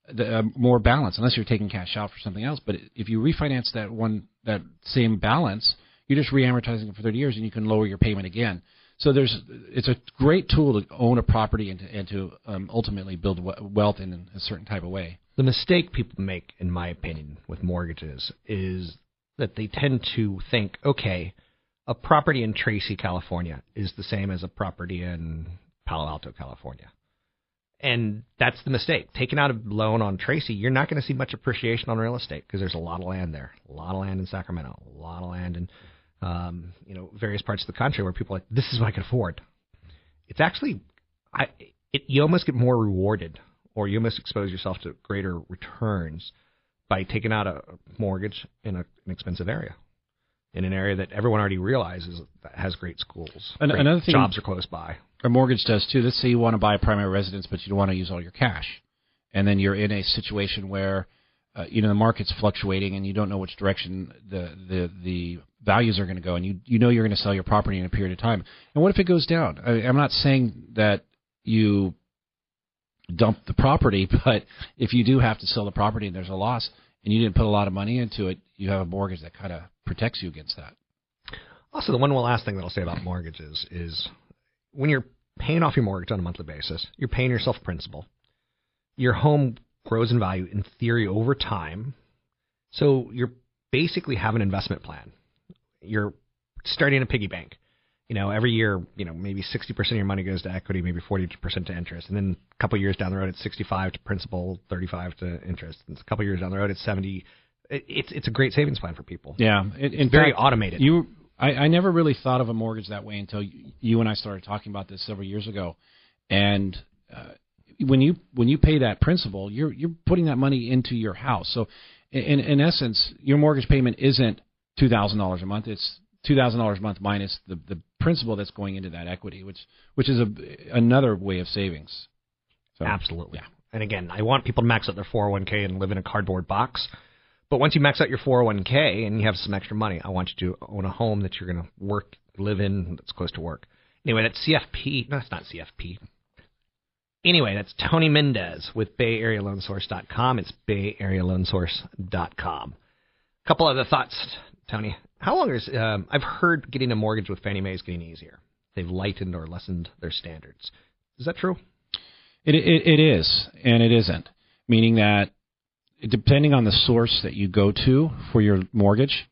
the, 0.08 0.40
uh, 0.40 0.42
more 0.56 0.80
balance 0.80 1.18
unless 1.18 1.36
you're 1.36 1.46
taking 1.46 1.70
cash 1.70 1.98
out 1.98 2.10
for 2.10 2.20
something 2.20 2.44
else. 2.44 2.62
But 2.66 2.76
if 2.96 3.10
you 3.10 3.20
refinance 3.20 3.72
that 3.74 3.92
one 3.92 4.30
that 4.46 4.62
same 4.84 5.18
balance, 5.18 5.76
you're 6.08 6.20
just 6.20 6.32
re-amortizing 6.32 6.90
it 6.90 6.96
for 6.96 7.02
30 7.02 7.18
years, 7.18 7.36
and 7.36 7.46
you 7.46 7.52
can 7.52 7.66
lower 7.66 7.86
your 7.86 7.98
payment 7.98 8.26
again. 8.26 8.62
So 8.98 9.12
there's 9.12 9.42
it's 9.70 9.88
a 9.88 9.96
great 10.18 10.50
tool 10.50 10.80
to 10.82 10.88
own 10.94 11.18
a 11.18 11.24
property 11.24 11.70
and 11.70 11.80
to, 11.80 11.86
and 11.86 12.08
to 12.10 12.32
um, 12.46 12.70
ultimately 12.72 13.16
build 13.16 13.42
wealth 13.62 14.00
in 14.00 14.30
a 14.36 14.40
certain 14.40 14.66
type 14.66 14.84
of 14.84 14.90
way. 14.90 15.20
The 15.36 15.44
mistake 15.44 15.92
people 15.92 16.24
make, 16.24 16.54
in 16.60 16.70
my 16.70 16.90
opinion, 16.90 17.40
with 17.48 17.64
mortgages 17.64 18.32
is 18.46 18.98
that 19.38 19.56
they 19.56 19.68
tend 19.68 20.08
to 20.16 20.40
think, 20.52 20.78
okay, 20.86 21.34
a 21.88 21.96
property 21.96 22.44
in 22.44 22.54
Tracy, 22.54 22.96
California, 22.96 23.64
is 23.76 23.92
the 23.98 24.04
same 24.04 24.30
as 24.30 24.44
a 24.44 24.48
property 24.48 25.04
in 25.04 25.48
Palo 25.88 26.08
Alto, 26.08 26.32
California. 26.32 26.90
And 27.80 28.24
that's 28.40 28.64
the 28.64 28.70
mistake. 28.70 29.12
Taking 29.14 29.40
out 29.40 29.52
a 29.52 29.60
loan 29.66 30.02
on 30.02 30.18
Tracy, 30.18 30.54
you're 30.54 30.72
not 30.72 30.88
going 30.88 31.02
to 31.02 31.06
see 31.06 31.14
much 31.14 31.34
appreciation 31.34 31.90
on 31.90 31.98
real 31.98 32.16
estate 32.16 32.46
because 32.48 32.62
there's 32.62 32.76
a 32.76 32.78
lot 32.78 33.02
of 33.02 33.08
land 33.08 33.34
there, 33.34 33.52
a 33.68 33.74
lot 33.74 33.94
of 33.94 34.02
land 34.02 34.22
in 34.22 34.26
Sacramento, 34.28 34.82
a 34.96 35.02
lot 35.02 35.24
of 35.24 35.32
land 35.32 35.58
in 35.58 35.68
um, 36.24 36.74
you 36.86 36.96
know 36.96 37.10
various 37.20 37.42
parts 37.42 37.64
of 37.64 37.68
the 37.68 37.78
country 37.78 38.04
where 38.04 38.14
people 38.14 38.36
are 38.36 38.40
like 38.40 38.48
this 38.50 38.72
is 38.72 38.80
what 38.80 38.88
I 38.88 38.92
can 38.92 39.04
afford. 39.04 39.42
It's 40.28 40.40
actually, 40.40 40.80
I 41.34 41.48
it, 41.92 42.04
you 42.08 42.22
almost 42.22 42.46
get 42.46 42.56
more 42.56 42.78
rewarded, 42.78 43.40
or 43.76 43.88
you 43.88 43.98
almost 43.98 44.20
expose 44.20 44.52
yourself 44.52 44.78
to 44.84 44.96
greater 45.04 45.40
returns 45.50 46.32
by 46.90 47.04
taking 47.04 47.32
out 47.34 47.48
a 47.48 47.62
mortgage 47.98 48.48
in 48.64 48.76
a, 48.76 48.86
an 49.06 49.12
expensive 49.12 49.50
area 49.50 49.76
in 50.54 50.66
an 50.66 50.74
area 50.74 50.96
that 50.96 51.12
everyone 51.12 51.40
already 51.40 51.58
realizes 51.58 52.22
has 52.54 52.76
great 52.76 53.00
schools. 53.00 53.54
An- 53.60 53.70
great 53.70 53.82
another 53.82 54.02
thing, 54.02 54.14
jobs 54.14 54.38
are 54.38 54.42
close 54.42 54.66
by. 54.66 54.98
A 55.24 55.30
mortgage 55.30 55.64
does 55.66 55.88
too. 55.92 56.02
Let's 56.02 56.22
say 56.22 56.28
you 56.30 56.40
want 56.40 56.54
to 56.54 56.60
buy 56.60 56.76
a 56.76 56.80
primary 56.80 57.10
residence, 57.10 57.48
but 57.50 57.62
you 57.62 57.70
don't 57.70 57.78
want 57.78 57.92
to 57.92 57.98
use 57.98 58.12
all 58.12 58.22
your 58.22 58.32
cash, 58.32 58.66
and 59.34 59.48
then 59.48 59.60
you're 59.60 59.76
in 59.76 59.92
a 59.92 60.04
situation 60.04 60.70
where 60.70 61.08
uh, 61.56 61.66
you 61.70 61.82
know 61.82 61.88
the 61.88 61.94
market's 61.94 62.34
fluctuating 62.40 62.96
and 62.96 63.06
you 63.06 63.14
don't 63.14 63.30
know 63.30 63.38
which 63.38 63.56
direction 63.58 64.14
the 64.30 64.56
the 64.68 64.92
the 65.04 65.40
values 65.64 66.00
are 66.00 66.06
going 66.06 66.18
to 66.18 66.22
go, 66.22 66.36
and 66.36 66.46
you 66.46 66.56
you 66.66 66.80
know 66.80 66.90
you're 66.90 67.04
going 67.04 67.16
to 67.16 67.22
sell 67.22 67.34
your 67.34 67.44
property 67.44 67.80
in 67.80 67.86
a 67.86 67.90
period 67.90 68.12
of 68.12 68.20
time. 68.20 68.44
And 68.74 68.82
what 68.82 68.94
if 68.94 69.00
it 69.00 69.06
goes 69.06 69.26
down? 69.26 69.60
I, 69.66 69.88
I'm 69.88 69.98
not 69.98 70.12
saying 70.12 70.54
that 70.76 71.06
you 71.44 71.94
dump 73.16 73.40
the 73.46 73.54
property, 73.54 74.08
but 74.26 74.44
if 74.78 74.94
you 74.94 75.04
do 75.04 75.20
have 75.20 75.40
to 75.40 75.48
sell 75.48 75.66
the 75.66 75.72
property 75.72 76.08
and 76.08 76.16
there's 76.16 76.30
a 76.30 76.36
loss 76.36 76.70
and 77.04 77.14
you 77.14 77.22
didn't 77.22 77.36
put 77.36 77.46
a 77.46 77.50
lot 77.50 77.68
of 77.68 77.74
money 77.74 78.00
into 78.00 78.28
it, 78.28 78.40
you 78.56 78.70
have 78.70 78.82
a 78.82 78.86
mortgage 78.86 79.22
that 79.22 79.34
kind 79.34 79.54
of 79.54 79.64
protects 79.86 80.22
you 80.22 80.30
against 80.30 80.56
that. 80.56 80.74
Also, 81.72 81.92
the 81.92 81.98
one 81.98 82.14
last 82.14 82.46
thing 82.46 82.56
that 82.56 82.64
I'll 82.64 82.70
say 82.70 82.84
about 82.84 83.04
mortgages 83.04 83.66
is 83.72 84.08
when 84.72 84.90
you're 84.90 85.06
paying 85.40 85.64
off 85.64 85.76
your 85.76 85.84
mortgage 85.84 86.12
on 86.12 86.20
a 86.20 86.22
monthly 86.22 86.46
basis, 86.46 86.86
you're 86.98 87.08
paying 87.08 87.32
yourself 87.32 87.58
principal. 87.64 88.06
Your 88.96 89.14
home 89.14 89.58
grows 89.86 90.12
in 90.12 90.20
value 90.20 90.48
in 90.52 90.64
theory 90.80 91.08
over 91.08 91.36
time. 91.36 91.94
So 92.72 93.10
you're 93.14 93.32
basically 93.72 94.16
have 94.16 94.36
an 94.36 94.42
investment 94.42 94.84
plan. 94.84 95.12
You're 95.82 96.14
starting 96.66 97.02
a 97.02 97.06
piggy 97.06 97.28
bank. 97.28 97.58
You 98.10 98.16
know, 98.16 98.30
every 98.30 98.52
year, 98.52 98.82
you 98.96 99.06
know, 99.06 99.14
maybe 99.14 99.42
60% 99.42 99.80
of 99.80 99.92
your 99.92 100.06
money 100.06 100.24
goes 100.24 100.42
to 100.44 100.52
equity, 100.52 100.82
maybe 100.82 101.02
40% 101.02 101.66
to 101.68 101.76
interest. 101.76 102.10
And 102.10 102.18
then 102.18 102.36
a 102.52 102.62
couple 102.62 102.76
of 102.76 102.82
years 102.82 102.96
down 102.96 103.12
the 103.12 103.18
road, 103.18 103.30
it's 103.30 103.42
65 103.42 103.94
to 103.94 104.00
principal, 104.00 104.60
35 104.70 105.16
to 105.18 105.42
interest. 105.44 105.80
And 105.88 105.98
a 105.98 106.04
couple 106.04 106.26
years 106.26 106.42
down 106.42 106.52
the 106.52 106.58
road, 106.58 106.70
it's 106.70 106.84
70. 106.84 107.24
It's 107.70 108.12
it's 108.12 108.28
a 108.28 108.32
great 108.32 108.52
savings 108.52 108.80
plan 108.80 108.94
for 108.94 109.04
people. 109.04 109.36
Yeah, 109.40 109.64
it, 109.78 109.94
it's 109.94 110.12
very 110.12 110.32
fact, 110.32 110.44
automated. 110.44 110.82
You 110.82 111.08
I, 111.40 111.54
I 111.54 111.68
never 111.68 111.92
really 111.92 112.16
thought 112.22 112.42
of 112.42 112.50
a 112.50 112.54
mortgage 112.54 112.90
that 112.90 113.04
way 113.04 113.18
until 113.18 113.44
you 113.80 114.00
and 114.00 114.08
I 114.08 114.14
started 114.14 114.44
talking 114.44 114.72
about 114.72 114.88
this 114.88 115.06
several 115.06 115.26
years 115.26 115.48
ago. 115.48 115.76
And 116.30 116.78
uh, 117.14 117.32
when 117.80 118.02
you 118.02 118.16
when 118.34 118.48
you 118.48 118.58
pay 118.58 118.80
that 118.80 119.02
principal, 119.02 119.52
you're 119.52 119.72
you're 119.72 119.92
putting 120.06 120.26
that 120.26 120.38
money 120.38 120.72
into 120.72 120.96
your 120.96 121.14
house. 121.14 121.52
So 121.54 121.68
in 122.12 122.40
in 122.40 122.62
essence, 122.62 123.14
your 123.20 123.38
mortgage 123.38 123.68
payment 123.68 123.98
isn't 124.00 124.42
two 124.80 124.90
thousand 124.90 125.20
dollars 125.20 125.42
a 125.42 125.46
month. 125.46 125.68
It's 125.68 126.00
two 126.26 126.36
thousand 126.36 126.60
dollars 126.60 126.80
a 126.80 126.82
month 126.82 127.00
minus 127.02 127.40
the 127.48 127.60
the 127.68 127.80
principal 128.00 128.36
that's 128.36 128.52
going 128.52 128.76
into 128.76 128.92
that 128.92 129.08
equity, 129.08 129.44
which 129.44 129.60
which 129.96 130.10
is 130.10 130.20
a 130.20 130.28
another 130.76 131.16
way 131.16 131.40
of 131.40 131.48
savings. 131.48 132.08
So, 132.78 132.86
Absolutely. 132.86 133.40
Yeah. 133.42 133.48
And 133.72 133.82
again, 133.82 134.10
I 134.12 134.22
want 134.22 134.46
people 134.46 134.62
to 134.62 134.68
max 134.68 134.88
out 134.88 134.96
their 134.96 135.06
401k 135.06 135.66
and 135.66 135.80
live 135.80 135.92
in 135.92 135.98
a 135.98 136.04
cardboard 136.04 136.48
box. 136.48 136.88
But 137.50 137.60
once 137.60 137.76
you 137.76 137.82
max 137.82 138.02
out 138.02 138.10
your 138.10 138.20
401k 138.20 139.06
and 139.06 139.20
you 139.20 139.26
have 139.26 139.36
some 139.36 139.54
extra 139.54 139.76
money, 139.76 140.02
I 140.04 140.10
want 140.10 140.32
you 140.36 140.52
to 140.52 140.58
own 140.68 140.86
a 140.86 140.92
home 140.92 141.22
that 141.22 141.40
you're 141.40 141.52
going 141.52 141.64
to 141.64 141.70
work, 141.80 142.16
live 142.38 142.60
in, 142.60 142.96
that's 142.96 143.12
close 143.12 143.32
to 143.34 143.42
work. 143.42 143.66
Anyway, 144.06 144.24
that's 144.24 144.48
CFP. 144.48 145.10
No, 145.10 145.18
that's 145.18 145.32
not 145.32 145.44
CFP. 145.44 145.98
Anyway, 147.26 147.56
that's 147.56 147.74
Tony 147.90 148.10
Mendez 148.10 148.70
with 148.76 148.98
BayAreaLoanSource.com. 148.98 150.40
It's 150.40 150.52
BayAreaLoanSource.com. 150.68 152.74
A 152.74 153.48
couple 153.48 153.68
other 153.68 153.86
thoughts, 153.86 154.36
Tony. 154.70 154.98
How 155.20 155.38
long 155.38 155.50
is 155.52 155.70
um, 155.74 156.06
I've 156.12 156.24
heard 156.24 156.70
getting 156.70 156.92
a 156.92 156.96
mortgage 156.96 157.30
with 157.30 157.40
Fannie 157.40 157.62
Mae 157.62 157.74
is 157.74 157.82
getting 157.82 158.02
easier. 158.02 158.40
They've 158.76 158.88
lightened 158.88 159.36
or 159.36 159.48
lessened 159.48 159.88
their 160.02 160.12
standards. 160.12 160.70
Is 161.18 161.26
that 161.26 161.38
true? 161.38 161.56
It, 162.44 162.56
it, 162.56 162.86
it 162.86 163.00
is, 163.00 163.48
and 163.64 163.82
it 163.82 163.94
isn't. 163.94 164.28
Meaning 164.68 164.96
that 164.96 165.30
depending 166.10 166.54
on 166.54 166.66
the 166.66 166.72
source 166.72 167.22
that 167.24 167.36
you 167.36 167.48
go 167.48 167.72
to 167.72 168.10
for 168.34 168.42
your 168.42 168.60
mortgage, 168.74 169.30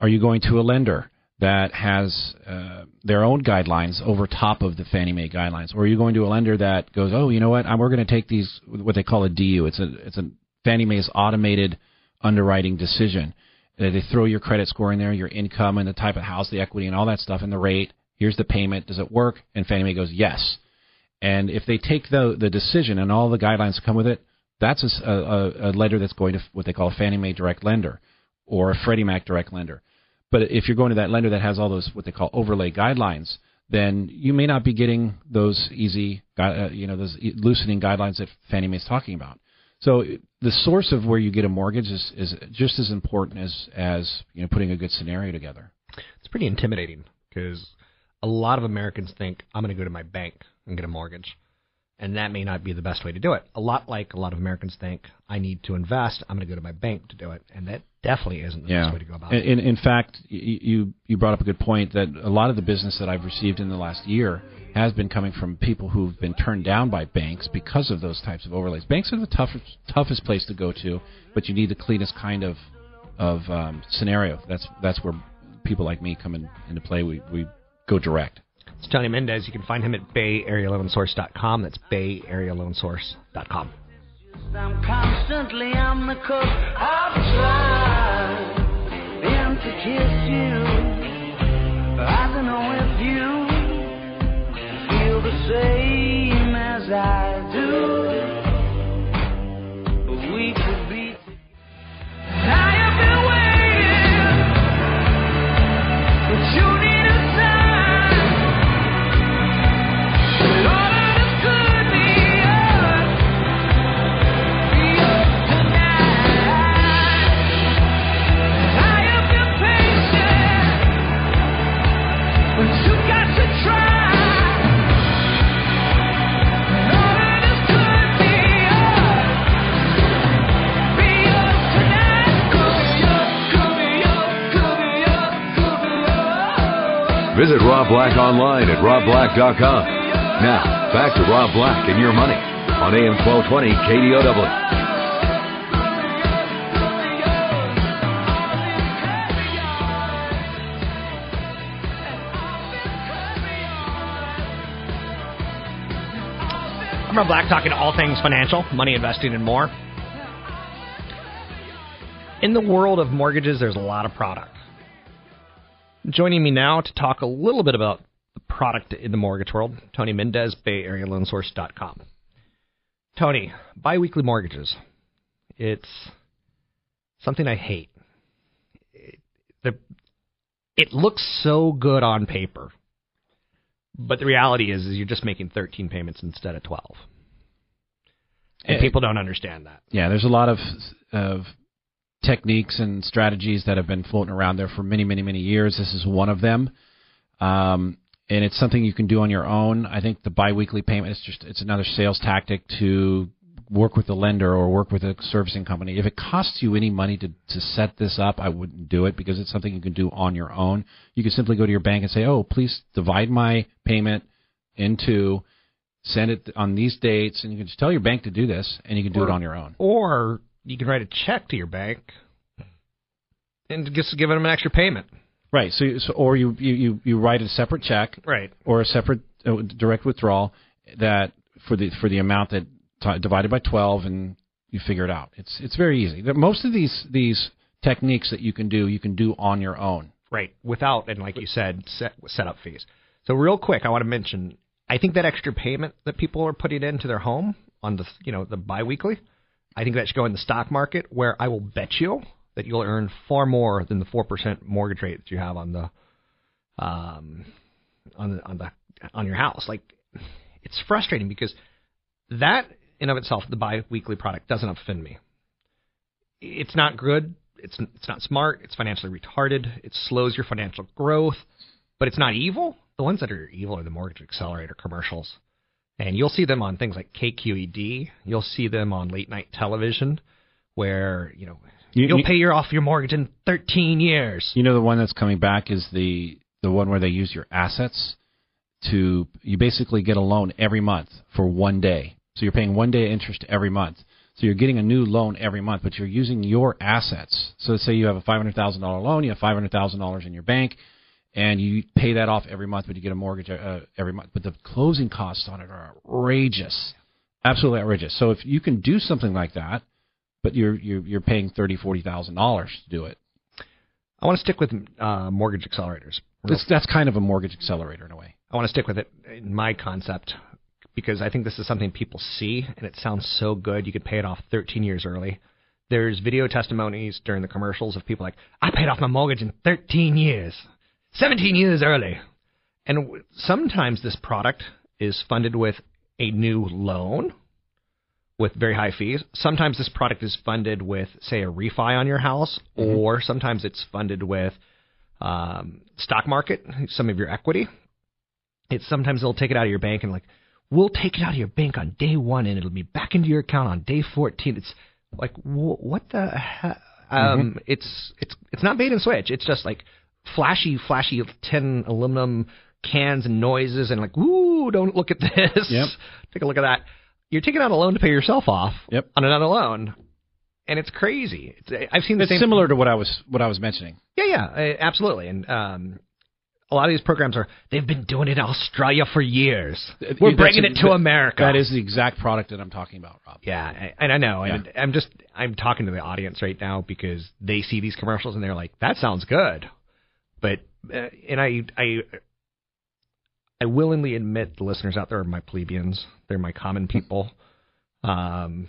are 0.00 0.08
you 0.08 0.20
going 0.20 0.40
to 0.40 0.58
a 0.58 0.62
lender 0.62 1.08
that 1.42 1.74
has 1.74 2.34
uh, 2.46 2.84
their 3.02 3.24
own 3.24 3.42
guidelines 3.42 4.00
over 4.00 4.28
top 4.28 4.62
of 4.62 4.76
the 4.76 4.84
Fannie 4.84 5.12
Mae 5.12 5.28
guidelines, 5.28 5.74
or 5.74 5.80
are 5.80 5.86
you 5.88 5.96
going 5.96 6.14
to 6.14 6.24
a 6.24 6.28
lender 6.28 6.56
that 6.56 6.92
goes, 6.92 7.10
oh, 7.12 7.30
you 7.30 7.40
know 7.40 7.50
what, 7.50 7.66
we're 7.78 7.88
going 7.88 8.04
to 8.04 8.10
take 8.10 8.28
these 8.28 8.60
what 8.64 8.94
they 8.94 9.02
call 9.02 9.24
a 9.24 9.28
DU. 9.28 9.66
It's 9.66 9.80
a 9.80 9.92
it's 10.06 10.16
a 10.16 10.30
Fannie 10.64 10.84
Mae's 10.84 11.10
automated 11.12 11.78
underwriting 12.20 12.76
decision. 12.76 13.34
Uh, 13.76 13.90
they 13.90 14.02
throw 14.12 14.24
your 14.24 14.38
credit 14.38 14.68
score 14.68 14.92
in 14.92 15.00
there, 15.00 15.12
your 15.12 15.26
income, 15.26 15.78
and 15.78 15.88
the 15.88 15.92
type 15.92 16.14
of 16.14 16.22
house, 16.22 16.48
the 16.48 16.60
equity, 16.60 16.86
and 16.86 16.94
all 16.94 17.06
that 17.06 17.18
stuff, 17.18 17.40
and 17.42 17.52
the 17.52 17.58
rate. 17.58 17.92
Here's 18.18 18.36
the 18.36 18.44
payment. 18.44 18.86
Does 18.86 19.00
it 19.00 19.10
work? 19.10 19.40
And 19.52 19.66
Fannie 19.66 19.82
Mae 19.82 19.94
goes 19.94 20.12
yes. 20.12 20.58
And 21.20 21.50
if 21.50 21.64
they 21.66 21.76
take 21.76 22.08
the 22.08 22.36
the 22.38 22.50
decision 22.50 23.00
and 23.00 23.10
all 23.10 23.30
the 23.30 23.38
guidelines 23.38 23.84
come 23.84 23.96
with 23.96 24.06
it, 24.06 24.24
that's 24.60 24.84
a, 25.04 25.10
a, 25.10 25.70
a 25.70 25.72
lender 25.72 25.98
that's 25.98 26.12
going 26.12 26.34
to 26.34 26.42
what 26.52 26.66
they 26.66 26.72
call 26.72 26.86
a 26.86 26.94
Fannie 26.94 27.16
Mae 27.16 27.32
direct 27.32 27.64
lender 27.64 28.00
or 28.46 28.70
a 28.70 28.76
Freddie 28.84 29.02
Mac 29.02 29.24
direct 29.24 29.52
lender. 29.52 29.82
But 30.32 30.50
if 30.50 30.66
you're 30.66 30.76
going 30.76 30.88
to 30.88 30.96
that 30.96 31.10
lender 31.10 31.30
that 31.30 31.42
has 31.42 31.58
all 31.58 31.68
those 31.68 31.90
what 31.92 32.06
they 32.06 32.10
call 32.10 32.30
overlay 32.32 32.72
guidelines, 32.72 33.36
then 33.70 34.08
you 34.10 34.32
may 34.32 34.46
not 34.46 34.64
be 34.64 34.72
getting 34.72 35.14
those 35.30 35.68
easy, 35.72 36.22
uh, 36.38 36.70
you 36.72 36.86
know, 36.86 36.96
those 36.96 37.16
loosening 37.36 37.80
guidelines 37.80 38.16
that 38.16 38.28
Fannie 38.50 38.66
Mae 38.66 38.78
is 38.78 38.86
talking 38.88 39.14
about. 39.14 39.38
So 39.80 40.04
the 40.40 40.50
source 40.50 40.92
of 40.92 41.04
where 41.04 41.18
you 41.18 41.30
get 41.30 41.44
a 41.44 41.48
mortgage 41.48 41.90
is, 41.90 42.12
is 42.16 42.34
just 42.50 42.78
as 42.78 42.90
important 42.90 43.40
as 43.40 43.68
as 43.76 44.22
you 44.32 44.42
know 44.42 44.48
putting 44.48 44.70
a 44.70 44.76
good 44.76 44.90
scenario 44.90 45.32
together. 45.32 45.70
It's 46.18 46.28
pretty 46.30 46.46
intimidating 46.46 47.04
because 47.28 47.68
a 48.22 48.26
lot 48.26 48.58
of 48.58 48.64
Americans 48.64 49.12
think 49.18 49.42
I'm 49.54 49.62
going 49.62 49.74
to 49.74 49.78
go 49.78 49.84
to 49.84 49.90
my 49.90 50.02
bank 50.02 50.34
and 50.66 50.76
get 50.76 50.84
a 50.84 50.88
mortgage 50.88 51.36
and 52.02 52.16
that 52.16 52.32
may 52.32 52.42
not 52.42 52.64
be 52.64 52.72
the 52.72 52.82
best 52.82 53.04
way 53.04 53.12
to 53.12 53.20
do 53.20 53.32
it. 53.32 53.44
A 53.54 53.60
lot 53.60 53.88
like 53.88 54.12
a 54.12 54.18
lot 54.18 54.32
of 54.32 54.40
Americans 54.40 54.76
think, 54.78 55.06
I 55.28 55.38
need 55.38 55.62
to 55.62 55.76
invest. 55.76 56.24
I'm 56.28 56.36
going 56.36 56.46
to 56.46 56.50
go 56.50 56.56
to 56.56 56.60
my 56.60 56.72
bank 56.72 57.06
to 57.10 57.16
do 57.16 57.30
it, 57.30 57.42
and 57.54 57.68
that 57.68 57.82
definitely 58.02 58.40
isn't 58.40 58.64
the 58.64 58.68
yeah. 58.68 58.82
best 58.82 58.94
way 58.94 58.98
to 58.98 59.04
go 59.04 59.14
about 59.14 59.32
it. 59.32 59.46
In, 59.46 59.60
in 59.60 59.76
fact, 59.76 60.18
you 60.28 60.92
you 61.06 61.16
brought 61.16 61.32
up 61.32 61.40
a 61.40 61.44
good 61.44 61.60
point 61.60 61.92
that 61.92 62.12
a 62.22 62.28
lot 62.28 62.50
of 62.50 62.56
the 62.56 62.62
business 62.62 62.98
that 62.98 63.08
I've 63.08 63.24
received 63.24 63.60
in 63.60 63.68
the 63.68 63.76
last 63.76 64.04
year 64.04 64.42
has 64.74 64.92
been 64.92 65.08
coming 65.08 65.30
from 65.30 65.56
people 65.56 65.90
who've 65.90 66.18
been 66.18 66.34
turned 66.34 66.64
down 66.64 66.90
by 66.90 67.04
banks 67.04 67.48
because 67.52 67.92
of 67.92 68.00
those 68.00 68.20
types 68.22 68.46
of 68.46 68.52
overlays. 68.52 68.84
Banks 68.84 69.12
are 69.12 69.20
the 69.20 69.26
toughest 69.28 69.78
toughest 69.94 70.24
place 70.24 70.44
to 70.46 70.54
go 70.54 70.72
to, 70.82 71.00
but 71.34 71.46
you 71.46 71.54
need 71.54 71.68
the 71.68 71.76
cleanest 71.76 72.14
kind 72.16 72.42
of 72.42 72.56
of 73.16 73.42
um, 73.48 73.80
scenario. 73.90 74.40
That's 74.48 74.66
that's 74.82 75.04
where 75.04 75.14
people 75.64 75.84
like 75.84 76.02
me 76.02 76.18
come 76.20 76.34
in, 76.34 76.50
into 76.68 76.80
play. 76.80 77.04
We 77.04 77.22
we 77.32 77.46
go 77.88 78.00
direct. 78.00 78.40
It's 78.82 78.90
Tony 78.90 79.08
Mendez. 79.08 79.46
You 79.46 79.52
can 79.52 79.62
find 79.62 79.82
him 79.82 79.94
at 79.94 80.02
BayAreaLoanSource.com. 80.14 81.62
That's 81.62 81.78
BayAreaLoanSource.com. 81.90 83.72
I'm 84.54 84.84
constantly 84.84 85.72
on 85.72 86.06
the 86.06 86.14
cook. 86.26 86.44
I've 86.44 87.14
tried 87.14 88.62
to 89.62 89.70
kiss 89.70 90.12
you. 90.26 90.58
I 92.02 92.26
don't 92.34 92.46
know 92.46 92.66
if 92.82 92.98
you 92.98 93.22
feel 94.90 95.22
the 95.22 95.34
same 95.46 95.81
Rob 137.82 137.90
Black 137.90 138.16
online 138.16 138.70
at 138.70 138.78
robblack.com. 138.78 139.84
Now, 140.40 140.92
back 140.92 141.16
to 141.16 141.22
Rob 141.22 141.52
Black 141.52 141.88
and 141.88 141.98
your 141.98 142.12
money 142.12 142.34
on 142.34 142.94
AM 142.94 143.18
1220 143.26 143.70
KDOW. 143.70 144.22
I'm 157.08 157.18
Rob 157.18 157.26
Black 157.26 157.48
talking 157.48 157.72
all 157.72 157.96
things 157.96 158.20
financial, 158.22 158.64
money 158.72 158.94
investing, 158.94 159.34
and 159.34 159.42
more. 159.42 159.68
In 162.42 162.54
the 162.54 162.60
world 162.60 163.00
of 163.00 163.08
mortgages, 163.08 163.58
there's 163.58 163.74
a 163.74 163.80
lot 163.80 164.06
of 164.06 164.14
product. 164.14 164.52
Joining 166.08 166.42
me 166.42 166.50
now 166.50 166.80
to 166.80 166.94
talk 166.94 167.20
a 167.20 167.26
little 167.26 167.62
bit 167.62 167.74
about 167.74 168.00
the 168.34 168.40
product 168.40 168.92
in 168.92 169.12
the 169.12 169.16
mortgage 169.16 169.52
world, 169.52 169.72
Tony 169.94 170.12
Mendez, 170.12 170.56
Bay 170.64 170.82
Area 170.82 171.06
Loansource.com. 171.06 172.00
Tony, 173.16 173.52
biweekly 173.76 174.22
mortgages. 174.22 174.74
It's 175.56 175.88
something 177.20 177.46
I 177.46 177.54
hate. 177.54 177.90
It, 178.92 179.80
it 180.76 180.92
looks 180.92 181.22
so 181.44 181.72
good 181.72 182.02
on 182.02 182.26
paper. 182.26 182.72
But 183.96 184.18
the 184.18 184.26
reality 184.26 184.72
is, 184.72 184.84
is 184.86 184.96
you're 184.96 185.06
just 185.06 185.24
making 185.24 185.50
13 185.50 185.88
payments 185.88 186.22
instead 186.22 186.56
of 186.56 186.62
12. 186.64 186.96
And 188.64 188.80
people 188.80 189.00
don't 189.00 189.18
understand 189.18 189.66
that. 189.66 189.82
Yeah, 189.90 190.08
there's 190.08 190.24
a 190.24 190.28
lot 190.28 190.48
of 190.48 190.58
of 191.12 191.42
techniques 192.24 192.78
and 192.78 193.04
strategies 193.04 193.64
that 193.66 193.76
have 193.76 193.86
been 193.86 194.04
floating 194.04 194.32
around 194.32 194.56
there 194.56 194.68
for 194.68 194.82
many, 194.82 195.04
many, 195.04 195.22
many 195.22 195.40
years. 195.40 195.76
This 195.76 195.92
is 195.94 196.06
one 196.06 196.28
of 196.28 196.40
them, 196.40 196.70
um, 197.40 197.98
and 198.30 198.44
it's 198.44 198.58
something 198.58 198.84
you 198.84 198.94
can 198.94 199.06
do 199.06 199.20
on 199.20 199.30
your 199.30 199.46
own. 199.46 199.86
I 199.86 200.00
think 200.00 200.22
the 200.22 200.30
biweekly 200.30 200.82
payment 200.82 201.12
is 201.12 201.22
just 201.24 201.44
it's 201.44 201.62
another 201.62 201.84
sales 201.84 202.18
tactic 202.22 202.62
to 202.78 203.28
work 203.72 203.96
with 203.96 204.06
the 204.06 204.14
lender 204.14 204.54
or 204.54 204.70
work 204.70 204.90
with 204.92 205.02
a 205.02 205.14
servicing 205.20 205.64
company. 205.64 205.98
If 205.98 206.04
it 206.04 206.14
costs 206.14 206.58
you 206.60 206.76
any 206.76 206.90
money 206.90 207.16
to, 207.16 207.28
to 207.28 207.60
set 207.60 207.96
this 207.96 208.18
up, 208.20 208.38
I 208.38 208.50
wouldn't 208.50 208.88
do 208.90 209.06
it 209.06 209.16
because 209.16 209.40
it's 209.40 209.50
something 209.50 209.74
you 209.74 209.80
can 209.80 209.94
do 209.94 210.10
on 210.10 210.34
your 210.34 210.52
own. 210.52 210.84
You 211.14 211.22
can 211.22 211.32
simply 211.32 211.56
go 211.56 211.64
to 211.64 211.70
your 211.70 211.80
bank 211.80 212.02
and 212.02 212.10
say, 212.10 212.24
oh, 212.24 212.42
please 212.42 212.82
divide 212.94 213.30
my 213.30 213.66
payment 213.86 214.24
into, 214.76 215.42
send 216.04 216.30
it 216.30 216.50
on 216.54 216.74
these 216.74 216.98
dates, 217.00 217.42
and 217.42 217.52
you 217.52 217.58
can 217.58 217.66
just 217.66 217.78
tell 217.78 217.90
your 217.90 218.02
bank 218.02 218.24
to 218.24 218.30
do 218.30 218.46
this, 218.46 218.78
and 218.84 218.98
you 218.98 219.04
can 219.04 219.12
do 219.12 219.20
or, 219.20 219.28
it 219.28 219.30
on 219.30 219.40
your 219.40 219.56
own. 219.56 219.74
Or 219.78 220.42
you 220.64 220.78
can 220.78 220.86
write 220.86 221.02
a 221.02 221.08
check 221.26 221.48
to 221.48 221.56
your 221.56 221.66
bank 221.66 222.00
and 223.68 223.90
just 223.92 224.16
give 224.16 224.28
them 224.28 224.44
an 224.44 224.50
extra 224.50 224.70
payment. 224.70 225.06
Right. 225.52 225.72
So, 225.72 225.84
so 225.98 226.12
or 226.14 226.36
you, 226.36 226.56
you, 226.58 227.00
you 227.04 227.18
write 227.18 227.42
a 227.42 227.48
separate 227.48 227.82
check. 227.82 228.18
Right. 228.26 228.52
Or 228.64 228.80
a 228.80 228.84
separate 228.84 229.20
uh, 229.44 229.62
direct 229.76 230.04
withdrawal 230.04 230.52
that 230.98 231.32
for 231.68 231.76
the 231.76 231.90
for 232.00 232.08
the 232.08 232.18
amount 232.18 232.50
that 232.50 232.66
t- 233.02 233.18
divided 233.18 233.50
by 233.50 233.58
12 233.58 234.04
and 234.04 234.36
you 234.70 234.80
figure 234.84 235.04
it 235.04 235.10
out. 235.10 235.30
It's 235.36 235.58
it's 235.60 235.76
very 235.76 236.02
easy. 236.02 236.22
Most 236.22 236.64
of 236.64 236.72
these 236.72 237.06
these 237.10 237.50
techniques 237.82 238.30
that 238.30 238.40
you 238.40 238.52
can 238.52 238.68
do, 238.68 238.88
you 238.88 238.98
can 238.98 239.14
do 239.14 239.34
on 239.38 239.60
your 239.60 239.78
own. 239.78 240.12
Right, 240.30 240.54
without 240.64 241.08
and 241.08 241.18
like 241.18 241.38
you 241.38 241.46
said, 241.46 241.84
set 241.86 242.14
setup 242.26 242.56
fees. 242.64 242.86
So 243.26 243.34
real 243.34 243.58
quick, 243.58 243.82
I 243.84 243.90
want 243.90 244.02
to 244.02 244.08
mention. 244.08 244.56
I 244.88 244.98
think 244.98 245.14
that 245.14 245.24
extra 245.24 245.52
payment 245.52 245.94
that 246.04 246.16
people 246.16 246.42
are 246.46 246.52
putting 246.52 246.82
into 246.82 247.06
their 247.06 247.18
home 247.18 247.54
on 247.82 247.96
the 247.96 248.04
you 248.24 248.32
know 248.32 248.44
the 248.44 248.56
biweekly, 248.56 249.20
I 249.76 249.84
think 249.84 249.96
that 249.96 250.06
should 250.06 250.16
go 250.16 250.24
in 250.24 250.32
the 250.32 250.38
stock 250.38 250.70
market, 250.70 251.06
where 251.10 251.40
I 251.40 251.48
will 251.48 251.60
bet 251.60 251.92
you 252.00 252.22
that 252.56 252.66
you'll 252.66 252.82
earn 252.82 253.10
far 253.28 253.46
more 253.46 253.84
than 253.84 253.98
the 253.98 254.04
four 254.04 254.24
percent 254.24 254.66
mortgage 254.66 255.02
rate 255.02 255.18
that 255.18 255.30
you 255.30 255.38
have 255.38 255.56
on 255.56 255.72
the 255.72 255.90
um 256.78 257.44
on 258.16 258.36
the 258.36 258.46
on 258.46 258.58
the 258.58 258.70
on 259.14 259.26
your 259.26 259.36
house. 259.36 259.66
Like 259.68 259.82
it's 260.62 260.82
frustrating 260.86 261.28
because 261.28 261.54
that 262.30 262.66
in 263.00 263.10
of 263.10 263.16
itself, 263.16 263.42
the 263.50 263.56
bi-weekly 263.56 264.16
product 264.16 264.48
doesn't 264.48 264.68
offend 264.68 265.02
me. 265.02 265.18
It's 266.40 266.76
not 266.76 266.96
good. 266.96 267.34
It's 267.58 267.76
it's 267.96 268.08
not 268.08 268.22
smart. 268.22 268.60
It's 268.62 268.74
financially 268.74 269.12
retarded. 269.12 269.66
It 269.84 269.92
slows 269.92 270.36
your 270.36 270.44
financial 270.44 270.86
growth, 270.94 271.36
but 271.98 272.08
it's 272.08 272.18
not 272.18 272.34
evil. 272.34 272.76
The 272.98 273.04
ones 273.04 273.20
that 273.20 273.32
are 273.32 273.48
evil 273.48 273.78
are 273.78 273.82
the 273.82 273.90
mortgage 273.90 274.22
accelerator 274.22 274.74
commercials, 274.74 275.36
and 276.02 276.16
you'll 276.16 276.28
see 276.28 276.44
them 276.44 276.62
on 276.62 276.76
things 276.76 276.96
like 276.96 277.12
KQED. 277.12 278.10
You'll 278.24 278.42
see 278.42 278.68
them 278.68 278.92
on 278.92 279.08
late 279.08 279.28
night 279.28 279.48
television, 279.52 280.20
where 280.74 281.32
you 281.36 281.46
know 281.46 281.58
you, 281.92 282.14
will 282.14 282.24
pay 282.24 282.34
your 282.34 282.52
off 282.52 282.72
your 282.72 282.82
mortgage 282.82 283.12
in 283.12 283.28
13 283.46 284.00
years. 284.00 284.50
You 284.54 284.62
know 284.62 284.74
the 284.74 284.80
one 284.80 284.98
that's 284.98 285.12
coming 285.12 285.38
back 285.38 285.70
is 285.70 285.86
the 285.92 286.38
the 286.62 286.70
one 286.70 286.88
where 286.88 287.00
they 287.00 287.08
use 287.08 287.34
your 287.34 287.46
assets 287.50 288.16
to 288.90 289.26
you 289.42 289.58
basically 289.58 290.02
get 290.02 290.16
a 290.16 290.20
loan 290.20 290.52
every 290.58 290.80
month 290.80 291.08
for 291.36 291.46
one 291.46 291.80
day 291.80 292.16
so 292.34 292.44
you're 292.44 292.52
paying 292.52 292.74
one 292.74 292.90
day 292.90 293.10
interest 293.10 293.44
every 293.48 293.70
month. 293.70 293.98
So 294.34 294.46
you're 294.46 294.54
getting 294.54 294.78
a 294.78 294.82
new 294.82 295.04
loan 295.04 295.36
every 295.38 295.60
month, 295.60 295.82
but 295.82 295.96
you're 295.96 296.08
using 296.08 296.42
your 296.42 296.76
assets. 296.80 297.52
So 297.58 297.72
let's 297.72 297.84
say 297.84 297.92
you 297.92 298.06
have 298.06 298.16
a 298.16 298.22
$500,000 298.22 298.80
loan, 298.80 299.24
you 299.24 299.30
have 299.30 299.38
$500,000 299.38 300.26
in 300.26 300.32
your 300.32 300.42
bank, 300.42 300.76
and 301.34 301.60
you 301.60 301.84
pay 301.96 302.14
that 302.14 302.28
off 302.28 302.44
every 302.48 302.66
month, 302.66 302.86
but 302.86 302.96
you 302.96 303.02
get 303.02 303.12
a 303.12 303.16
mortgage 303.16 303.50
uh, 303.50 303.80
every 303.96 304.12
month. 304.12 304.30
But 304.32 304.42
the 304.42 304.54
closing 304.62 305.08
costs 305.08 305.48
on 305.50 305.60
it 305.60 305.70
are 305.70 305.94
outrageous, 306.06 306.94
absolutely 307.44 307.80
outrageous. 307.80 308.18
So 308.18 308.30
if 308.30 308.44
you 308.44 308.60
can 308.60 308.80
do 308.80 308.98
something 308.98 309.32
like 309.32 309.54
that, 309.54 309.82
but 310.42 310.54
you're 310.54 310.74
you're, 310.74 311.00
you're 311.00 311.20
paying 311.20 311.50
thirty, 311.50 311.76
forty 311.76 312.02
thousand 312.02 312.34
dollars 312.34 312.70
to 312.84 312.90
do 312.90 313.04
it. 313.06 313.18
I 314.20 314.26
want 314.26 314.38
to 314.38 314.40
stick 314.40 314.60
with 314.60 314.72
uh, 315.00 315.30
mortgage 315.32 315.68
accelerators. 315.68 316.20
That's, 316.44 316.64
that's 316.68 316.86
kind 316.86 317.08
of 317.08 317.16
a 317.16 317.20
mortgage 317.20 317.52
accelerator 317.52 318.06
in 318.06 318.12
a 318.12 318.16
way. 318.16 318.36
I 318.52 318.56
want 318.56 318.66
to 318.66 318.68
stick 318.68 318.86
with 318.86 318.98
it 318.98 319.10
in 319.28 319.52
my 319.52 319.74
concept 319.74 320.34
because 320.94 321.20
I 321.20 321.28
think 321.28 321.44
this 321.44 321.58
is 321.58 321.66
something 321.66 321.90
people 321.90 322.20
see 322.38 322.66
and 322.76 322.86
it 322.86 322.94
sounds 322.96 323.26
so 323.40 323.54
good. 323.54 323.86
You 323.86 323.92
could 323.92 324.04
pay 324.04 324.18
it 324.18 324.24
off 324.24 324.38
13 324.50 324.82
years 324.82 325.04
early. 325.06 325.40
There's 325.90 326.20
video 326.20 326.46
testimonies 326.46 327.20
during 327.24 327.42
the 327.42 327.48
commercials 327.48 327.96
of 327.96 328.06
people 328.06 328.24
like, 328.24 328.36
I 328.60 328.70
paid 328.70 328.88
off 328.88 329.00
my 329.00 329.08
mortgage 329.08 329.42
in 329.42 329.52
13 329.64 330.16
years, 330.16 330.54
17 331.14 331.54
years 331.54 331.82
early. 331.82 332.18
And 332.86 333.22
sometimes 333.32 334.02
this 334.02 334.16
product 334.22 334.62
is 334.98 335.22
funded 335.28 335.54
with 335.54 335.76
a 336.18 336.30
new 336.30 336.66
loan 336.70 337.32
with 338.38 338.54
very 338.54 338.74
high 338.74 338.90
fees. 338.96 339.22
Sometimes 339.34 339.78
this 339.78 339.90
product 339.94 340.22
is 340.22 340.36
funded 340.44 340.82
with, 340.82 341.08
say, 341.20 341.42
a 341.42 341.50
refi 341.50 341.98
on 341.98 342.06
your 342.06 342.18
house, 342.18 342.58
mm-hmm. 342.76 342.96
or 342.96 343.20
sometimes 343.20 343.64
it's 343.64 343.84
funded 343.92 344.22
with 344.22 344.52
um, 345.20 345.82
stock 345.96 346.26
market, 346.26 346.64
some 346.88 347.08
of 347.08 347.18
your 347.18 347.30
equity. 347.30 347.68
It's 348.70 348.88
sometimes 348.88 349.20
they'll 349.20 349.34
take 349.34 349.50
it 349.50 349.56
out 349.56 349.64
of 349.64 349.70
your 349.70 349.78
bank 349.78 350.02
and 350.02 350.10
like, 350.10 350.24
we'll 350.70 350.88
take 350.88 351.18
it 351.18 351.22
out 351.22 351.32
of 351.32 351.38
your 351.38 351.48
bank 351.48 351.78
on 351.78 351.94
day 351.98 352.16
one 352.16 352.46
and 352.46 352.58
it'll 352.58 352.70
be 352.70 352.82
back 352.82 353.14
into 353.14 353.28
your 353.28 353.40
account 353.40 353.68
on 353.68 353.80
day 353.80 354.02
14. 354.14 354.56
It's 354.56 354.74
like, 355.16 355.32
what 355.44 356.02
the 356.10 356.26
hell? 356.26 356.76
Um, 357.10 357.18
mm-hmm. 357.20 357.58
It's 357.66 358.12
it's 358.18 358.34
it's 358.52 358.62
not 358.62 358.78
bait 358.78 358.90
and 358.90 359.00
switch. 359.00 359.30
It's 359.30 359.44
just 359.44 359.66
like 359.66 359.84
flashy, 360.34 360.78
flashy 360.86 361.22
tin 361.42 361.84
aluminum 361.86 362.46
cans 362.82 363.26
and 363.26 363.40
noises 363.40 363.90
and 363.90 364.00
like, 364.00 364.16
ooh, 364.16 364.70
don't 364.70 364.94
look 364.96 365.10
at 365.10 365.20
this. 365.20 365.68
Yep. 365.70 365.88
Take 366.32 366.42
a 366.42 366.46
look 366.46 366.56
at 366.56 366.62
that. 366.62 366.80
You're 367.30 367.40
taking 367.40 367.62
out 367.62 367.70
a 367.70 367.76
loan 367.76 367.94
to 367.94 368.00
pay 368.00 368.08
yourself 368.08 368.44
off. 368.48 368.74
Yep. 368.90 369.10
On 369.16 369.24
another 369.24 369.46
loan, 369.46 369.94
and 370.66 370.78
it's 370.78 370.90
crazy. 370.90 371.54
It's, 371.58 371.88
I've 371.92 372.02
seen 372.02 372.18
the 372.18 372.24
it's 372.24 372.32
same. 372.32 372.40
similar 372.40 372.68
to 372.68 372.76
what 372.76 372.88
I 372.88 372.94
was 372.94 373.22
what 373.28 373.40
I 373.40 373.46
was 373.46 373.58
mentioning. 373.58 373.98
Yeah, 374.16 374.24
yeah, 374.56 374.74
absolutely. 374.78 375.28
And 375.28 375.48
um, 375.48 375.98
a 376.70 376.74
lot 376.74 376.84
of 376.84 376.92
these 376.92 377.00
programs 377.00 377.36
are 377.36 377.48
they've 377.70 377.86
been 377.86 378.04
doing 378.04 378.28
it 378.28 378.38
in 378.38 378.44
Australia 378.44 379.04
for 379.12 379.20
years. 379.20 379.92
We're 380.00 380.30
That's 380.30 380.36
bringing 380.36 380.64
it 380.64 380.74
to 380.76 380.88
that, 380.88 380.92
America. 380.92 381.42
That 381.42 381.56
is 381.56 381.70
the 381.70 381.78
exact 381.78 382.18
product 382.18 382.50
that 382.50 382.60
I'm 382.60 382.70
talking 382.70 382.98
about, 382.98 383.20
Rob. 383.26 383.38
Yeah, 383.42 383.90
and 383.98 384.12
I 384.12 384.18
know, 384.18 384.44
yeah. 384.44 384.54
and 384.54 384.72
I'm 384.76 384.92
just 384.92 385.08
I'm 385.34 385.54
talking 385.54 385.86
to 385.86 385.92
the 385.92 386.00
audience 386.00 386.42
right 386.42 386.58
now 386.60 386.80
because 386.80 387.28
they 387.40 387.62
see 387.62 387.80
these 387.80 387.96
commercials 387.96 388.34
and 388.34 388.42
they're 388.42 388.54
like, 388.54 388.78
"That 388.80 388.96
sounds 388.96 389.24
good," 389.24 389.68
but 390.42 390.58
uh, 390.92 391.08
and 391.28 391.40
I 391.40 391.62
I 391.78 391.98
I 393.60 393.64
willingly 393.66 394.16
admit 394.16 394.56
the 394.58 394.64
listeners 394.64 394.96
out 394.96 395.08
there 395.08 395.20
are 395.20 395.24
my 395.24 395.40
plebeians. 395.40 396.04
They're 396.28 396.38
my 396.38 396.52
common 396.52 396.88
people. 396.88 397.30
Um, 398.02 398.68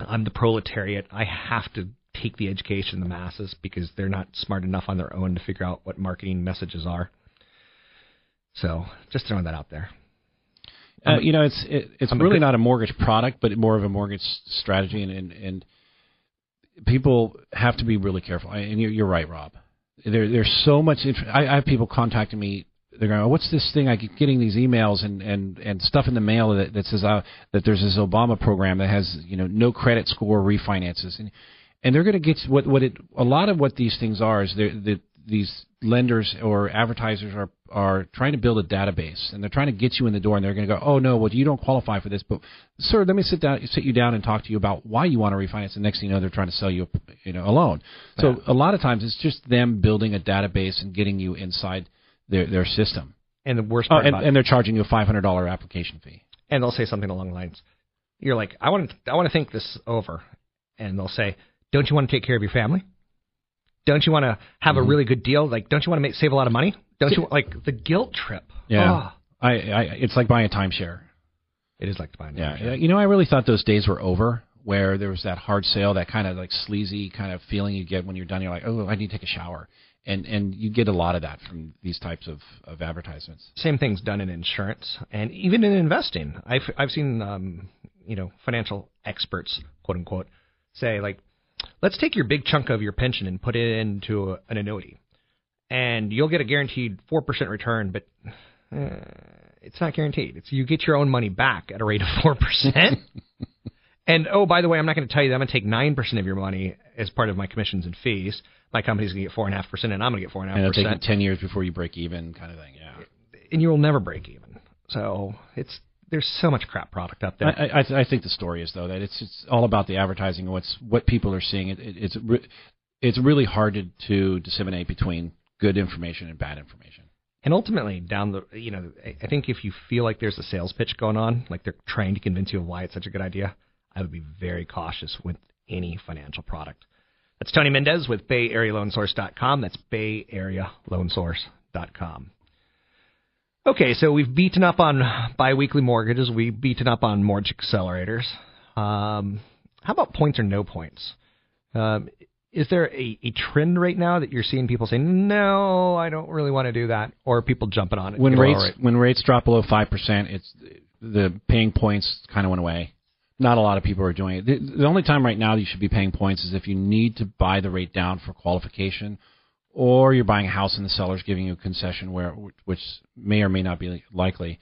I'm 0.00 0.24
the 0.24 0.30
proletariat. 0.30 1.06
I 1.10 1.24
have 1.24 1.72
to 1.72 1.88
take 2.20 2.36
the 2.36 2.48
education 2.48 2.98
of 2.98 3.04
the 3.04 3.08
masses 3.08 3.54
because 3.62 3.90
they're 3.96 4.08
not 4.08 4.28
smart 4.34 4.64
enough 4.64 4.84
on 4.88 4.98
their 4.98 5.14
own 5.14 5.34
to 5.36 5.40
figure 5.44 5.64
out 5.64 5.80
what 5.84 5.98
marketing 5.98 6.44
messages 6.44 6.84
are. 6.86 7.10
So 8.54 8.84
just 9.10 9.26
throwing 9.26 9.44
that 9.44 9.54
out 9.54 9.70
there. 9.70 9.88
Uh, 11.06 11.18
you 11.20 11.32
know, 11.32 11.42
it's 11.42 11.64
it, 11.68 11.90
it's 12.00 12.12
I'm 12.12 12.20
really 12.20 12.40
not 12.40 12.54
a 12.54 12.58
mortgage 12.58 12.92
product, 12.98 13.38
but 13.40 13.56
more 13.56 13.76
of 13.76 13.84
a 13.84 13.88
mortgage 13.88 14.20
strategy, 14.46 15.02
and 15.02 15.12
and, 15.12 15.32
and 15.32 15.64
people 16.86 17.36
have 17.52 17.76
to 17.78 17.84
be 17.84 17.96
really 17.96 18.20
careful. 18.20 18.50
And 18.50 18.80
you're, 18.80 18.90
you're 18.90 19.06
right, 19.06 19.28
Rob. 19.28 19.52
There, 20.04 20.28
there's 20.28 20.62
so 20.64 20.82
much. 20.82 20.98
Int- 21.04 21.18
I, 21.32 21.46
I 21.46 21.54
have 21.56 21.64
people 21.64 21.86
contacting 21.86 22.38
me. 22.38 22.66
They're 22.98 23.08
going, 23.08 23.20
oh, 23.20 23.28
"What's 23.28 23.50
this 23.50 23.70
thing? 23.72 23.88
I 23.88 23.96
keep 23.96 24.16
getting 24.16 24.40
these 24.40 24.56
emails 24.56 25.04
and 25.04 25.22
and 25.22 25.58
and 25.58 25.80
stuff 25.82 26.06
in 26.08 26.14
the 26.14 26.20
mail 26.20 26.54
that, 26.56 26.72
that 26.72 26.84
says 26.86 27.04
uh, 27.04 27.22
that 27.52 27.64
there's 27.64 27.80
this 27.80 27.96
Obama 27.98 28.38
program 28.38 28.78
that 28.78 28.90
has 28.90 29.18
you 29.24 29.36
know 29.36 29.46
no 29.46 29.72
credit 29.72 30.08
score 30.08 30.40
refinances." 30.40 31.18
And 31.18 31.30
and 31.82 31.94
they're 31.94 32.04
going 32.04 32.14
to 32.14 32.20
get 32.20 32.38
what 32.48 32.66
what 32.66 32.82
it 32.82 32.96
a 33.16 33.24
lot 33.24 33.48
of 33.48 33.58
what 33.58 33.76
these 33.76 33.96
things 34.00 34.20
are 34.20 34.42
is 34.42 34.54
the 34.56 35.00
these 35.26 35.66
lenders 35.82 36.34
or 36.42 36.68
advertisers 36.70 37.34
are 37.34 37.50
are 37.70 38.08
trying 38.14 38.32
to 38.32 38.38
build 38.38 38.58
a 38.58 38.62
database 38.66 39.32
and 39.32 39.42
they're 39.42 39.50
trying 39.50 39.66
to 39.66 39.72
get 39.72 39.94
you 40.00 40.06
in 40.06 40.12
the 40.14 40.18
door 40.20 40.36
and 40.36 40.44
they're 40.44 40.54
going 40.54 40.66
to 40.66 40.74
go, 40.74 40.80
oh 40.82 40.98
no, 40.98 41.18
well 41.18 41.30
you 41.32 41.44
don't 41.44 41.60
qualify 41.60 42.00
for 42.00 42.08
this, 42.08 42.22
but 42.22 42.40
sir, 42.78 43.04
let 43.04 43.14
me 43.14 43.22
sit 43.22 43.40
down, 43.40 43.60
sit 43.66 43.84
you 43.84 43.92
down 43.92 44.14
and 44.14 44.24
talk 44.24 44.42
to 44.44 44.50
you 44.50 44.56
about 44.56 44.86
why 44.86 45.04
you 45.04 45.18
want 45.18 45.34
to 45.34 45.36
refinance. 45.36 45.74
And 45.74 45.82
next 45.82 46.00
thing 46.00 46.08
you 46.08 46.14
know, 46.14 46.20
they're 46.20 46.30
trying 46.30 46.46
to 46.48 46.52
sell 46.54 46.70
you, 46.70 46.84
a, 46.84 46.98
you 47.24 47.32
know, 47.34 47.44
a 47.46 47.52
loan. 47.52 47.82
So 48.18 48.40
a 48.46 48.54
lot 48.54 48.72
of 48.74 48.80
times 48.80 49.04
it's 49.04 49.18
just 49.22 49.46
them 49.48 49.80
building 49.82 50.14
a 50.14 50.18
database 50.18 50.80
and 50.80 50.94
getting 50.94 51.18
you 51.20 51.34
inside 51.34 51.88
their 52.28 52.46
their 52.46 52.64
system. 52.64 53.14
And 53.44 53.58
the 53.58 53.62
worst 53.62 53.88
Oh, 53.90 53.96
part 53.96 54.06
and, 54.06 54.14
about 54.14 54.24
and 54.26 54.34
they're 54.34 54.42
charging 54.42 54.74
you 54.76 54.80
a 54.82 54.88
five 54.88 55.06
hundred 55.06 55.20
dollar 55.22 55.46
application 55.46 56.00
fee. 56.02 56.22
and 56.50 56.62
they'll 56.62 56.70
say 56.70 56.86
something 56.86 57.10
along 57.10 57.28
the 57.28 57.34
lines, 57.34 57.60
"You're 58.18 58.34
like, 58.36 58.56
I 58.60 58.70
want 58.70 58.90
to, 58.90 59.10
I 59.12 59.14
want 59.14 59.26
to 59.28 59.32
think 59.32 59.52
this 59.52 59.78
over," 59.86 60.22
and 60.78 60.98
they'll 60.98 61.08
say, 61.08 61.36
"Don't 61.72 61.88
you 61.88 61.94
want 61.94 62.08
to 62.10 62.16
take 62.16 62.24
care 62.26 62.34
of 62.36 62.42
your 62.42 62.50
family? 62.50 62.82
Don't 63.88 64.04
you 64.06 64.12
want 64.12 64.24
to 64.24 64.38
have 64.60 64.76
Mm-hmm. 64.76 64.84
a 64.84 64.88
really 64.90 65.04
good 65.04 65.22
deal? 65.22 65.48
Like, 65.48 65.68
don't 65.70 65.84
you 65.84 65.90
want 65.90 65.98
to 65.98 66.02
make 66.08 66.14
save 66.14 66.32
a 66.32 66.34
lot 66.36 66.46
of 66.46 66.52
money? 66.52 66.74
Don't 67.00 67.12
you 67.12 67.26
like 67.30 67.64
the 67.64 67.72
guilt 67.72 68.12
trip? 68.12 68.44
Yeah, 68.68 68.92
Oh, 68.92 69.12
I, 69.40 69.52
I 69.80 69.82
it's 70.04 70.14
like 70.16 70.28
buying 70.28 70.46
a 70.46 70.54
timeshare. 70.58 71.00
it 71.80 71.88
is 71.88 71.98
like 71.98 72.16
buying. 72.18 72.36
A 72.36 72.40
Yeah, 72.40 72.56
yeah. 72.64 72.74
You 72.74 72.88
know, 72.88 72.98
I 72.98 73.04
really 73.04 73.24
thought 73.24 73.46
those 73.46 73.64
days 73.64 73.86
were 73.88 74.00
over 74.00 74.42
where 74.64 74.98
there 74.98 75.08
was 75.08 75.22
that 75.22 75.38
hard 75.38 75.64
sale, 75.64 75.94
that 75.94 76.08
kind 76.08 76.26
of 76.26 76.36
like 76.36 76.50
sleazy 76.66 77.08
kind 77.08 77.32
of 77.32 77.40
feeling 77.48 77.74
you 77.74 77.84
get 77.86 78.04
when 78.04 78.14
you're 78.16 78.26
done. 78.26 78.42
You're 78.42 78.50
like, 78.50 78.64
oh, 78.66 78.86
I 78.86 78.94
need 78.96 79.06
to 79.10 79.12
take 79.16 79.22
a 79.22 79.32
shower, 79.38 79.68
and 80.04 80.26
and 80.26 80.54
you 80.54 80.68
get 80.70 80.88
a 80.88 80.92
lot 80.92 81.14
of 81.14 81.22
that 81.22 81.38
from 81.48 81.72
these 81.82 81.98
types 81.98 82.26
of 82.28 82.40
of 82.64 82.82
advertisements. 82.82 83.42
Same 83.56 83.78
thing's 83.78 84.00
done 84.02 84.20
in 84.20 84.28
insurance 84.28 84.98
and 85.12 85.30
even 85.30 85.64
in 85.64 85.72
investing. 85.72 86.34
I've 86.44 86.68
I've 86.76 86.90
seen 86.90 87.22
um, 87.22 87.68
you 88.06 88.16
know 88.16 88.32
financial 88.44 88.90
experts 89.06 89.60
quote 89.84 89.96
unquote 89.96 90.26
say 90.74 91.00
like, 91.00 91.18
let's 91.82 91.98
take 91.98 92.16
your 92.16 92.24
big 92.24 92.44
chunk 92.44 92.70
of 92.70 92.82
your 92.82 92.92
pension 92.92 93.26
and 93.26 93.40
put 93.40 93.56
it 93.56 93.78
into 93.78 94.32
a, 94.32 94.38
an 94.48 94.56
annuity, 94.56 95.00
and 95.70 96.12
you'll 96.12 96.28
get 96.28 96.40
a 96.40 96.44
guaranteed 96.44 96.98
four 97.08 97.22
percent 97.22 97.50
return, 97.50 97.90
but 97.90 98.06
uh, 98.74 99.00
it's 99.62 99.80
not 99.80 99.94
guaranteed. 99.94 100.36
It's 100.36 100.52
you 100.52 100.66
get 100.66 100.86
your 100.86 100.96
own 100.96 101.08
money 101.08 101.28
back 101.28 101.70
at 101.74 101.80
a 101.80 101.84
rate 101.84 102.02
of 102.02 102.08
four 102.22 102.34
percent. 102.34 103.00
And 104.08 104.26
oh, 104.26 104.46
by 104.46 104.62
the 104.62 104.70
way, 104.70 104.78
I'm 104.78 104.86
not 104.86 104.96
going 104.96 105.06
to 105.06 105.12
tell 105.12 105.22
you 105.22 105.28
that 105.28 105.34
I'm 105.34 105.40
going 105.40 105.48
to 105.48 105.52
take 105.52 105.66
nine 105.66 105.94
percent 105.94 106.18
of 106.18 106.24
your 106.24 106.34
money 106.34 106.76
as 106.96 107.10
part 107.10 107.28
of 107.28 107.36
my 107.36 107.46
commissions 107.46 107.84
and 107.84 107.94
fees. 108.02 108.40
My 108.72 108.80
company's 108.80 109.12
going 109.12 109.24
to 109.24 109.28
get 109.28 109.34
four 109.34 109.44
and 109.46 109.54
a 109.54 109.60
half 109.60 109.70
percent, 109.70 109.92
and 109.92 110.02
I'm 110.02 110.12
going 110.12 110.22
to 110.22 110.26
get 110.26 110.32
four 110.32 110.42
and 110.42 110.50
a 110.50 110.54
And 110.54 110.62
it'll 110.62 110.72
take 110.72 110.86
percent 110.86 111.02
ten 111.02 111.20
years 111.20 111.38
before 111.38 111.62
you 111.62 111.72
break 111.72 111.98
even, 111.98 112.32
kind 112.32 112.50
of 112.50 112.56
thing. 112.56 112.72
Yeah. 112.74 113.04
and 113.52 113.60
you 113.60 113.68
will 113.68 113.76
never 113.76 114.00
break 114.00 114.26
even. 114.28 114.60
So 114.88 115.34
it's 115.56 115.78
there's 116.10 116.28
so 116.40 116.50
much 116.50 116.66
crap 116.68 116.90
product 116.90 117.22
out 117.22 117.38
there. 117.38 117.48
I, 117.48 117.80
I, 117.80 118.00
I 118.00 118.04
think 118.08 118.22
the 118.22 118.28
story 118.28 118.62
is 118.62 118.72
though 118.74 118.88
that 118.88 119.00
it's 119.02 119.20
it's 119.20 119.46
all 119.50 119.64
about 119.64 119.86
the 119.86 119.96
advertising 119.96 120.44
and 120.46 120.52
what's 120.52 120.76
what 120.88 121.06
people 121.06 121.34
are 121.34 121.40
seeing. 121.40 121.68
It, 121.68 121.78
it, 121.78 121.96
it's 121.98 122.16
re- 122.24 122.46
it's 123.00 123.18
really 123.22 123.44
hard 123.44 123.74
to, 123.74 123.86
to 124.08 124.40
disseminate 124.40 124.88
between 124.88 125.32
good 125.60 125.76
information 125.76 126.28
and 126.28 126.38
bad 126.38 126.58
information. 126.58 127.04
and 127.44 127.54
ultimately, 127.54 128.00
down 128.00 128.32
the 128.32 128.44
you 128.52 128.70
know, 128.70 128.90
I- 129.04 129.16
I 129.22 129.26
think 129.28 129.48
if 129.48 129.64
you 129.64 129.72
feel 129.88 130.04
like 130.04 130.20
there's 130.20 130.38
a 130.38 130.42
sales 130.42 130.72
pitch 130.72 130.96
going 130.98 131.16
on, 131.16 131.46
like 131.50 131.62
they're 131.64 131.74
trying 131.86 132.14
to 132.14 132.20
convince 132.20 132.52
you 132.52 132.60
of 132.60 132.66
why 132.66 132.82
it's 132.84 132.94
such 132.94 133.06
a 133.06 133.10
good 133.10 133.20
idea, 133.22 133.54
I 133.94 134.00
would 134.02 134.12
be 134.12 134.22
very 134.40 134.64
cautious 134.64 135.16
with 135.24 135.36
any 135.68 135.98
financial 136.06 136.42
product. 136.42 136.84
That's 137.38 137.52
Tony 137.52 137.70
Mendez 137.70 138.08
with 138.08 138.26
BayAreaLoanSource.com. 138.26 139.60
That's 139.60 139.76
BayAreaLoanSource.com. 139.92 142.30
Okay, 143.68 143.92
so 143.92 144.10
we've 144.10 144.34
beaten 144.34 144.62
up 144.64 144.80
on 144.80 145.02
biweekly 145.36 145.82
mortgages. 145.82 146.30
We've 146.30 146.58
beaten 146.58 146.88
up 146.88 147.02
on 147.02 147.22
mortgage 147.22 147.54
accelerators. 147.54 148.24
Um, 148.78 149.40
how 149.82 149.92
about 149.92 150.14
points 150.14 150.38
or 150.38 150.42
no 150.42 150.64
points? 150.64 151.12
Um, 151.74 152.08
is 152.50 152.66
there 152.70 152.90
a, 152.90 153.18
a 153.22 153.30
trend 153.30 153.78
right 153.78 153.96
now 153.96 154.20
that 154.20 154.32
you're 154.32 154.42
seeing 154.42 154.68
people 154.68 154.86
saying, 154.86 155.28
no, 155.28 155.96
I 155.96 156.08
don't 156.08 156.30
really 156.30 156.50
want 156.50 156.64
to 156.64 156.72
do 156.72 156.86
that, 156.86 157.12
or 157.26 157.42
people 157.42 157.68
jumping 157.68 157.98
on 157.98 158.14
it? 158.14 158.20
When 158.20 158.32
Get 158.32 158.38
a 158.38 158.40
lower 158.40 158.48
rates 158.48 158.64
rate? 158.64 158.82
when 158.82 158.96
rates 158.96 159.22
drop 159.22 159.44
below 159.44 159.62
five 159.68 159.90
percent, 159.90 160.28
it's 160.30 160.50
the 161.02 161.38
paying 161.46 161.70
points 161.70 162.26
kind 162.32 162.46
of 162.46 162.50
went 162.50 162.60
away. 162.60 162.94
Not 163.38 163.58
a 163.58 163.60
lot 163.60 163.76
of 163.76 163.84
people 163.84 164.02
are 164.02 164.14
doing 164.14 164.38
it. 164.38 164.46
The, 164.46 164.78
the 164.78 164.86
only 164.86 165.02
time 165.02 165.26
right 165.26 165.38
now 165.38 165.56
you 165.56 165.66
should 165.68 165.78
be 165.78 165.90
paying 165.90 166.10
points 166.10 166.42
is 166.42 166.54
if 166.54 166.66
you 166.66 166.74
need 166.74 167.16
to 167.16 167.26
buy 167.26 167.60
the 167.60 167.70
rate 167.70 167.92
down 167.92 168.18
for 168.24 168.32
qualification, 168.32 169.18
or 169.78 170.12
you're 170.12 170.24
buying 170.24 170.46
a 170.46 170.50
house 170.50 170.76
and 170.76 170.84
the 170.84 170.90
seller's 170.90 171.22
giving 171.22 171.46
you 171.46 171.52
a 171.52 171.56
concession 171.56 172.10
where 172.12 172.32
which 172.64 172.80
may 173.16 173.42
or 173.42 173.48
may 173.48 173.62
not 173.62 173.78
be 173.78 174.02
likely 174.12 174.58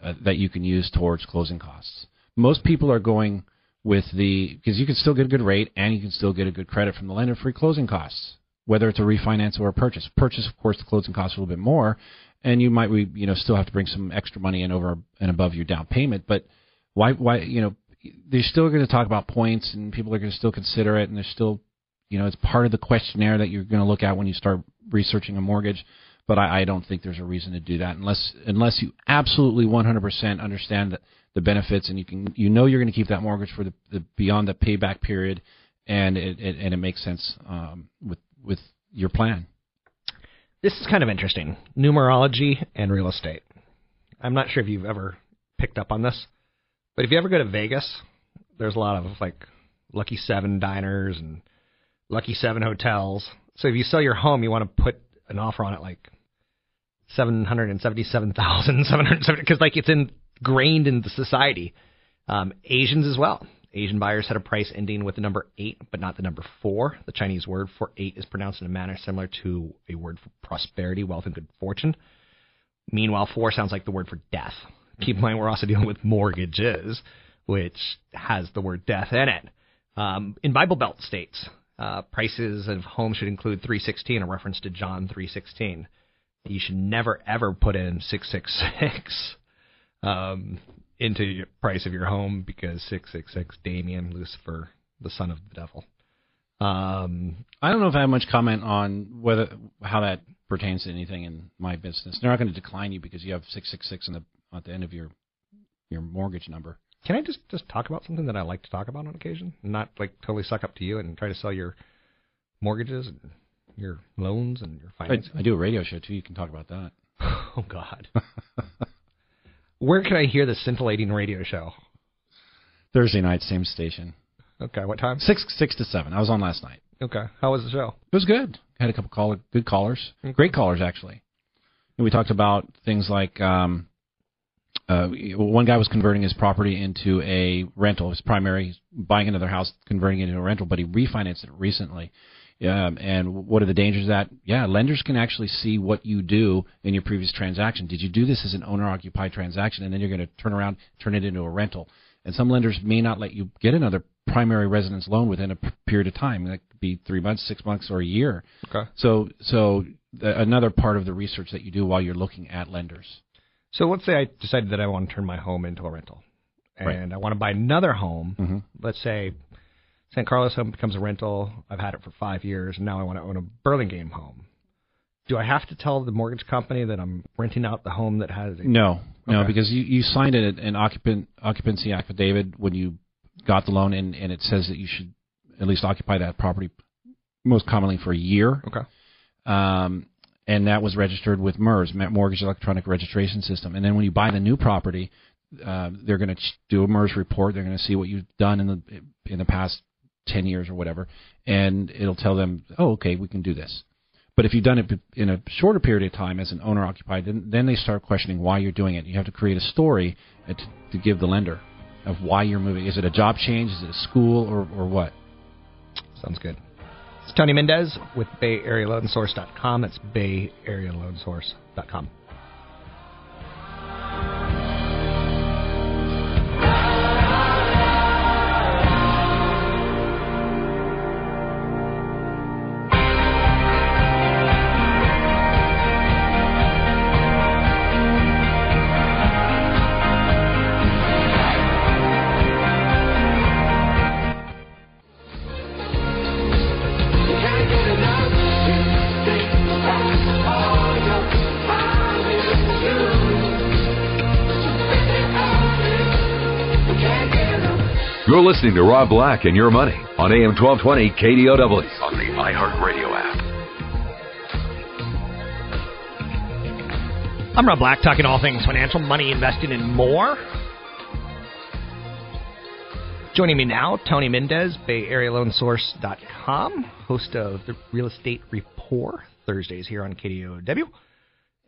uh, 0.00 0.12
that 0.24 0.36
you 0.36 0.48
can 0.48 0.62
use 0.62 0.88
towards 0.94 1.26
closing 1.26 1.58
costs. 1.58 2.06
Most 2.36 2.62
people 2.62 2.92
are 2.92 3.00
going 3.00 3.42
with 3.82 4.04
the 4.14 4.54
because 4.54 4.78
you 4.78 4.86
can 4.86 4.94
still 4.94 5.12
get 5.12 5.26
a 5.26 5.28
good 5.28 5.42
rate 5.42 5.72
and 5.74 5.92
you 5.92 6.00
can 6.00 6.12
still 6.12 6.32
get 6.32 6.46
a 6.46 6.52
good 6.52 6.68
credit 6.68 6.94
from 6.94 7.08
the 7.08 7.12
lender 7.12 7.34
for 7.34 7.50
closing 7.50 7.88
costs, 7.88 8.36
whether 8.64 8.88
it's 8.88 9.00
a 9.00 9.02
refinance 9.02 9.58
or 9.58 9.66
a 9.66 9.72
purchase. 9.72 10.08
Purchase, 10.16 10.46
of 10.48 10.56
course, 10.56 10.78
the 10.78 10.84
closing 10.84 11.12
costs 11.12 11.36
a 11.36 11.40
little 11.40 11.52
bit 11.52 11.58
more, 11.58 11.96
and 12.44 12.62
you 12.62 12.70
might 12.70 12.90
you 12.90 13.26
know 13.26 13.34
still 13.34 13.56
have 13.56 13.66
to 13.66 13.72
bring 13.72 13.86
some 13.86 14.12
extra 14.12 14.40
money 14.40 14.62
in 14.62 14.70
over 14.70 14.96
and 15.18 15.30
above 15.30 15.52
your 15.52 15.64
down 15.64 15.86
payment. 15.86 16.26
But 16.28 16.46
why 16.94 17.10
why 17.14 17.38
you 17.38 17.60
know 17.60 17.74
they're 18.30 18.42
still 18.42 18.68
going 18.68 18.86
to 18.86 18.92
talk 18.92 19.06
about 19.06 19.26
points 19.26 19.74
and 19.74 19.92
people 19.92 20.14
are 20.14 20.20
going 20.20 20.30
to 20.30 20.36
still 20.36 20.52
consider 20.52 20.96
it 20.96 21.08
and 21.08 21.16
there's 21.16 21.26
still 21.26 21.60
you 22.10 22.18
know 22.18 22.26
it's 22.26 22.36
part 22.36 22.66
of 22.66 22.72
the 22.72 22.78
questionnaire 22.78 23.38
that 23.38 23.48
you're 23.48 23.64
going 23.64 23.80
to 23.80 23.88
look 23.88 24.02
at 24.02 24.16
when 24.16 24.26
you 24.26 24.34
start 24.34 24.60
researching 24.90 25.36
a 25.38 25.40
mortgage. 25.40 25.84
But 26.26 26.38
I, 26.38 26.60
I 26.60 26.64
don't 26.64 26.84
think 26.84 27.02
there's 27.02 27.18
a 27.18 27.24
reason 27.24 27.54
to 27.54 27.60
do 27.60 27.78
that 27.78 27.96
unless 27.96 28.34
unless 28.46 28.82
you 28.82 28.92
absolutely 29.08 29.64
100% 29.64 30.40
understand 30.40 30.92
that 30.92 31.00
the 31.34 31.40
benefits 31.40 31.88
and 31.88 31.98
you 31.98 32.04
can 32.04 32.32
you 32.36 32.50
know 32.50 32.66
you're 32.66 32.80
going 32.80 32.92
to 32.92 32.94
keep 32.94 33.08
that 33.08 33.22
mortgage 33.22 33.50
for 33.56 33.64
the, 33.64 33.72
the 33.90 34.04
beyond 34.16 34.46
the 34.46 34.54
payback 34.54 35.00
period 35.00 35.40
and 35.86 36.16
it, 36.16 36.38
it 36.38 36.56
and 36.58 36.74
it 36.74 36.76
makes 36.76 37.02
sense 37.02 37.36
um, 37.48 37.88
with 38.04 38.18
with 38.44 38.58
your 38.92 39.08
plan. 39.08 39.46
This 40.62 40.72
is 40.74 40.86
kind 40.90 41.02
of 41.02 41.08
interesting. 41.08 41.56
Numerology 41.76 42.66
and 42.74 42.92
real 42.92 43.08
estate. 43.08 43.42
I'm 44.20 44.34
not 44.34 44.50
sure 44.50 44.62
if 44.62 44.68
you've 44.68 44.84
ever 44.84 45.16
picked 45.58 45.78
up 45.78 45.90
on 45.90 46.02
this, 46.02 46.26
but 46.96 47.04
if 47.04 47.10
you 47.10 47.18
ever 47.18 47.28
go 47.28 47.38
to 47.38 47.44
Vegas, 47.44 48.02
there's 48.58 48.76
a 48.76 48.78
lot 48.78 48.96
of 48.96 49.12
like 49.20 49.46
Lucky 49.92 50.16
Seven 50.16 50.58
diners 50.58 51.16
and 51.18 51.40
Lucky 52.10 52.34
Seven 52.34 52.62
hotels. 52.62 53.28
So 53.56 53.68
if 53.68 53.74
you 53.74 53.84
sell 53.84 54.02
your 54.02 54.14
home, 54.14 54.42
you 54.42 54.50
want 54.50 54.76
to 54.76 54.82
put 54.82 55.00
an 55.28 55.38
offer 55.38 55.64
on 55.64 55.74
it 55.74 55.80
like 55.80 56.08
seven 57.14 57.44
hundred 57.44 57.70
and 57.70 57.80
seventy-seven 57.80 58.32
thousand 58.34 58.84
seven 58.86 59.06
hundred 59.06 59.22
seventy 59.22 59.42
because 59.42 59.60
like 59.60 59.76
it's 59.76 59.88
ingrained 59.88 60.86
in 60.86 61.00
the 61.02 61.10
society. 61.10 61.74
Um, 62.28 62.52
Asians 62.64 63.06
as 63.06 63.16
well. 63.16 63.46
Asian 63.72 64.00
buyers 64.00 64.26
had 64.26 64.36
a 64.36 64.40
price 64.40 64.72
ending 64.74 65.04
with 65.04 65.14
the 65.14 65.20
number 65.20 65.46
eight, 65.56 65.80
but 65.92 66.00
not 66.00 66.16
the 66.16 66.22
number 66.22 66.42
four. 66.60 66.98
The 67.06 67.12
Chinese 67.12 67.46
word 67.46 67.68
for 67.78 67.92
eight 67.96 68.16
is 68.16 68.24
pronounced 68.24 68.60
in 68.60 68.66
a 68.66 68.70
manner 68.70 68.96
similar 69.04 69.28
to 69.44 69.72
a 69.88 69.94
word 69.94 70.18
for 70.22 70.30
prosperity, 70.42 71.04
wealth, 71.04 71.26
and 71.26 71.34
good 71.34 71.46
fortune. 71.60 71.94
Meanwhile, 72.90 73.28
four 73.32 73.52
sounds 73.52 73.70
like 73.70 73.84
the 73.84 73.92
word 73.92 74.08
for 74.08 74.18
death. 74.32 74.54
Keep 75.00 75.16
in 75.16 75.22
mind, 75.22 75.38
we're 75.38 75.48
also 75.48 75.66
dealing 75.66 75.86
with 75.86 76.02
mortgages, 76.02 77.00
which 77.46 77.78
has 78.12 78.48
the 78.54 78.60
word 78.60 78.84
death 78.86 79.12
in 79.12 79.28
it. 79.28 79.48
Um, 79.96 80.36
in 80.42 80.52
Bible 80.52 80.76
Belt 80.76 81.00
states, 81.00 81.48
uh, 81.80 82.02
prices 82.02 82.68
of 82.68 82.80
homes 82.82 83.16
should 83.16 83.28
include 83.28 83.62
316, 83.62 84.22
a 84.22 84.26
reference 84.26 84.60
to 84.60 84.70
John 84.70 85.08
316. 85.08 85.88
You 86.44 86.60
should 86.60 86.76
never 86.76 87.20
ever 87.26 87.54
put 87.54 87.74
in 87.74 88.00
666 88.00 89.36
um, 90.02 90.58
into 90.98 91.24
your 91.24 91.46
price 91.62 91.86
of 91.86 91.94
your 91.94 92.04
home 92.04 92.44
because 92.46 92.82
666 92.88 93.58
Damien 93.64 94.12
Lucifer, 94.12 94.68
the 95.00 95.10
son 95.10 95.30
of 95.30 95.38
the 95.48 95.54
devil. 95.54 95.84
Um, 96.60 97.46
I 97.62 97.70
don't 97.70 97.80
know 97.80 97.88
if 97.88 97.94
I 97.94 98.00
have 98.00 98.10
much 98.10 98.26
comment 98.30 98.62
on 98.62 99.22
whether 99.22 99.48
how 99.80 100.02
that 100.02 100.20
pertains 100.50 100.84
to 100.84 100.90
anything 100.90 101.24
in 101.24 101.50
my 101.58 101.76
business. 101.76 102.18
They're 102.20 102.30
not 102.30 102.38
going 102.38 102.52
to 102.52 102.60
decline 102.60 102.92
you 102.92 103.00
because 103.00 103.24
you 103.24 103.32
have 103.32 103.44
six 103.48 103.70
six 103.70 103.88
six 103.88 104.06
in 104.06 104.14
the 104.14 104.22
at 104.54 104.64
the 104.64 104.72
end 104.72 104.84
of 104.84 104.92
your 104.92 105.08
your 105.88 106.02
mortgage 106.02 106.48
number. 106.48 106.78
Can 107.06 107.16
I 107.16 107.22
just 107.22 107.38
just 107.50 107.68
talk 107.68 107.88
about 107.88 108.04
something 108.04 108.26
that 108.26 108.36
I 108.36 108.42
like 108.42 108.62
to 108.62 108.70
talk 108.70 108.88
about 108.88 109.06
on 109.06 109.14
occasion, 109.14 109.54
not 109.62 109.88
like 109.98 110.12
totally 110.20 110.42
suck 110.42 110.64
up 110.64 110.74
to 110.76 110.84
you 110.84 110.98
and 110.98 111.16
try 111.16 111.28
to 111.28 111.34
sell 111.34 111.52
your 111.52 111.74
mortgages 112.60 113.06
and 113.06 113.18
your 113.76 114.00
loans 114.16 114.60
and 114.62 114.80
your 114.80 114.92
I. 114.98 115.18
I 115.38 115.42
do 115.42 115.54
a 115.54 115.56
radio 115.56 115.82
show 115.82 115.98
too. 115.98 116.14
You 116.14 116.22
can 116.22 116.34
talk 116.34 116.50
about 116.50 116.68
that. 116.68 116.92
oh 117.20 117.64
God, 117.68 118.08
where 119.78 120.02
can 120.02 120.16
I 120.16 120.26
hear 120.26 120.44
the 120.46 120.54
scintillating 120.54 121.10
radio 121.12 121.42
show? 121.42 121.72
Thursday 122.92 123.20
night, 123.20 123.40
same 123.42 123.64
station, 123.64 124.14
Okay, 124.60 124.84
what 124.84 124.98
time? 124.98 125.18
six 125.20 125.44
six 125.56 125.76
to 125.76 125.84
seven. 125.84 126.12
I 126.12 126.20
was 126.20 126.28
on 126.28 126.40
last 126.40 126.62
night. 126.62 126.80
Okay, 127.00 127.24
how 127.40 127.52
was 127.52 127.64
the 127.64 127.70
show? 127.70 127.94
It 128.12 128.16
was 128.16 128.26
good. 128.26 128.58
Had 128.78 128.90
a 128.90 128.92
couple 128.92 129.10
caller, 129.10 129.38
good 129.52 129.64
callers, 129.64 130.12
great 130.34 130.52
callers 130.52 130.80
actually. 130.82 131.22
And 131.96 132.04
we 132.04 132.10
talked 132.10 132.30
about 132.30 132.66
things 132.84 133.08
like 133.10 133.40
um, 133.40 133.88
uh, 134.88 135.08
one 135.36 135.66
guy 135.66 135.76
was 135.76 135.88
converting 135.88 136.22
his 136.22 136.32
property 136.32 136.82
into 136.82 137.22
a 137.22 137.64
rental, 137.76 138.10
his 138.10 138.20
primary, 138.20 138.74
buying 138.92 139.28
another 139.28 139.46
house, 139.46 139.72
converting 139.86 140.20
it 140.20 140.28
into 140.28 140.38
a 140.38 140.42
rental, 140.42 140.66
but 140.66 140.78
he 140.78 140.84
refinanced 140.84 141.44
it 141.44 141.50
recently. 141.52 142.10
Um, 142.62 142.98
and 143.00 143.46
what 143.46 143.62
are 143.62 143.66
the 143.66 143.74
dangers 143.74 144.02
of 144.02 144.08
that? 144.08 144.28
Yeah, 144.44 144.66
lenders 144.66 145.02
can 145.02 145.16
actually 145.16 145.48
see 145.48 145.78
what 145.78 146.04
you 146.04 146.22
do 146.22 146.64
in 146.82 146.92
your 146.92 147.02
previous 147.02 147.32
transaction. 147.32 147.86
Did 147.86 148.02
you 148.02 148.08
do 148.08 148.26
this 148.26 148.44
as 148.44 148.52
an 148.52 148.64
owner-occupied 148.64 149.32
transaction, 149.32 149.84
and 149.84 149.92
then 149.92 150.00
you're 150.00 150.10
going 150.10 150.20
to 150.20 150.42
turn 150.42 150.52
around, 150.52 150.76
turn 151.02 151.14
it 151.14 151.24
into 151.24 151.40
a 151.40 151.48
rental? 151.48 151.88
And 152.24 152.34
some 152.34 152.50
lenders 152.50 152.78
may 152.82 153.00
not 153.00 153.18
let 153.18 153.32
you 153.32 153.48
get 153.60 153.72
another 153.72 154.04
primary 154.26 154.66
residence 154.66 155.08
loan 155.08 155.28
within 155.28 155.52
a 155.52 155.58
period 155.86 156.06
of 156.06 156.14
time. 156.14 156.44
That 156.44 156.60
could 156.68 156.80
be 156.80 157.00
three 157.06 157.20
months, 157.20 157.46
six 157.48 157.64
months, 157.64 157.90
or 157.90 158.00
a 158.00 158.04
year. 158.04 158.44
Okay. 158.68 158.90
So, 158.96 159.30
so 159.40 159.84
the, 160.12 160.38
another 160.38 160.68
part 160.68 160.98
of 160.98 161.06
the 161.06 161.14
research 161.14 161.52
that 161.52 161.62
you 161.62 161.70
do 161.70 161.86
while 161.86 162.00
you're 162.00 162.14
looking 162.14 162.50
at 162.50 162.70
lenders. 162.70 163.22
So 163.72 163.88
let's 163.88 164.04
say 164.04 164.14
I 164.16 164.28
decided 164.40 164.70
that 164.70 164.80
I 164.80 164.86
want 164.86 165.08
to 165.08 165.14
turn 165.14 165.24
my 165.24 165.36
home 165.36 165.64
into 165.64 165.84
a 165.86 165.90
rental, 165.90 166.22
and 166.76 166.86
Right. 166.86 167.12
I 167.12 167.16
want 167.16 167.32
to 167.32 167.38
buy 167.38 167.50
another 167.50 167.92
home. 167.92 168.36
Mhm. 168.38 168.62
Let's 168.82 169.00
say 169.00 169.32
San 170.14 170.24
Carlos 170.24 170.54
home 170.54 170.70
becomes 170.72 170.96
a 170.96 171.00
rental. 171.00 171.52
I've 171.70 171.78
had 171.78 171.94
it 171.94 172.02
for 172.02 172.10
five 172.12 172.44
years, 172.44 172.76
and 172.76 172.84
now 172.86 172.98
I 172.98 173.04
want 173.04 173.18
to 173.18 173.22
own 173.22 173.36
a 173.36 173.42
Burlingame 173.62 174.10
home. 174.10 174.44
Do 175.28 175.38
I 175.38 175.44
have 175.44 175.64
to 175.68 175.76
tell 175.76 176.02
the 176.02 176.10
mortgage 176.10 176.44
company 176.48 176.84
that 176.84 176.98
I'm 176.98 177.24
renting 177.38 177.64
out 177.64 177.84
the 177.84 177.90
home 177.90 178.18
that 178.18 178.30
has 178.32 178.58
a 178.58 178.64
No, 178.64 179.00
no, 179.26 179.44
because 179.44 179.70
you, 179.70 179.82
you 179.82 180.02
signed 180.02 180.34
an, 180.34 180.58
an 180.58 180.74
occupant 180.74 181.28
occupancy 181.40 181.92
affidavit 181.92 182.58
when 182.58 182.74
you 182.74 182.98
got 183.46 183.64
the 183.66 183.70
loan, 183.70 183.92
and, 183.92 184.16
and 184.16 184.32
it 184.32 184.40
says 184.42 184.66
that 184.66 184.76
you 184.76 184.88
should 184.88 185.14
at 185.60 185.68
least 185.68 185.84
occupy 185.84 186.18
that 186.18 186.36
property 186.36 186.70
most 187.44 187.66
commonly 187.66 187.96
for 187.98 188.12
a 188.12 188.16
year. 188.16 188.60
Okay. 188.66 188.80
Um, 189.46 190.06
and 190.50 190.66
that 190.66 190.82
was 190.82 190.96
registered 190.96 191.38
with 191.38 191.60
MERS, 191.60 191.92
Mortgage 191.94 192.42
Electronic 192.42 192.88
Registration 192.88 193.40
System. 193.40 193.76
And 193.76 193.84
then 193.84 193.94
when 193.94 194.04
you 194.04 194.10
buy 194.10 194.32
the 194.32 194.40
new 194.40 194.56
property, 194.56 195.12
uh, 195.64 195.90
they're 196.04 196.18
going 196.18 196.34
to 196.34 196.42
do 196.68 196.82
a 196.82 196.88
MERS 196.88 197.14
report. 197.16 197.54
They're 197.54 197.62
going 197.62 197.76
to 197.76 197.82
see 197.82 197.94
what 197.94 198.08
you've 198.08 198.26
done 198.36 198.58
in 198.58 198.66
the 198.66 198.82
in 199.26 199.38
the 199.38 199.44
past 199.44 199.80
ten 200.26 200.46
years 200.46 200.68
or 200.68 200.74
whatever, 200.74 201.06
and 201.46 201.88
it'll 201.90 202.16
tell 202.16 202.34
them, 202.34 202.64
oh, 202.78 202.92
okay, 202.92 203.14
we 203.14 203.28
can 203.28 203.42
do 203.42 203.54
this. 203.54 203.84
But 204.34 204.44
if 204.44 204.52
you've 204.52 204.64
done 204.64 204.78
it 204.78 204.90
in 205.14 205.30
a 205.30 205.40
shorter 205.46 205.78
period 205.78 206.12
of 206.12 206.18
time 206.18 206.40
as 206.40 206.50
an 206.50 206.60
owner 206.64 206.84
occupied, 206.84 207.26
then 207.26 207.44
then 207.46 207.66
they 207.66 207.76
start 207.76 208.02
questioning 208.02 208.40
why 208.40 208.58
you're 208.58 208.72
doing 208.72 208.96
it. 208.96 209.06
You 209.06 209.16
have 209.18 209.26
to 209.26 209.32
create 209.32 209.56
a 209.56 209.60
story 209.60 210.16
to, 210.48 210.54
to 210.92 210.98
give 210.98 211.20
the 211.20 211.26
lender 211.26 211.60
of 212.06 212.16
why 212.22 212.42
you're 212.42 212.58
moving. 212.58 212.86
Is 212.86 212.98
it 212.98 213.04
a 213.04 213.10
job 213.10 213.36
change? 213.36 213.70
Is 213.70 213.82
it 213.84 213.90
a 213.90 213.98
school 214.08 214.48
or 214.48 214.68
or 214.76 214.88
what? 214.88 215.12
Sounds 216.22 216.40
good. 216.40 216.56
It's 217.24 217.34
Tony 217.36 217.52
Mendez 217.52 217.98
with 218.16 218.28
BayAreaLoanSource.com. 218.42 219.84
It's 219.84 219.98
BayAreaLoanSource.com. 220.14 222.08
listening 258.50 258.74
to 258.74 258.82
Rob 258.82 259.08
Black 259.08 259.44
and 259.44 259.54
Your 259.54 259.70
Money 259.70 259.94
on 260.18 260.32
AM 260.32 260.56
1220 260.58 261.10
KDOW 261.10 262.02
on 262.02 262.18
the 262.18 262.24
iHeartRadio 262.34 263.06
app. 263.14 263.38
I'm 267.56 267.68
Rob 267.68 267.78
Black, 267.78 268.02
talking 268.02 268.26
all 268.26 268.40
things 268.40 268.64
financial, 268.66 268.98
money, 268.98 269.30
investing, 269.30 269.70
and 269.70 269.94
more. 269.94 270.36
Joining 273.36 273.56
me 273.56 273.66
now, 273.66 274.00
Tony 274.08 274.28
Mendez, 274.28 274.76
Bay 274.84 275.06
Area 275.06 275.30
BayAreaLoanSource.com, 275.30 276.82
host 277.06 277.36
of 277.36 277.60
the 277.68 277.76
Real 277.92 278.08
Estate 278.08 278.40
Report, 278.50 279.20
Thursdays 279.46 279.86
here 279.86 280.02
on 280.02 280.16
KDOW, 280.16 280.88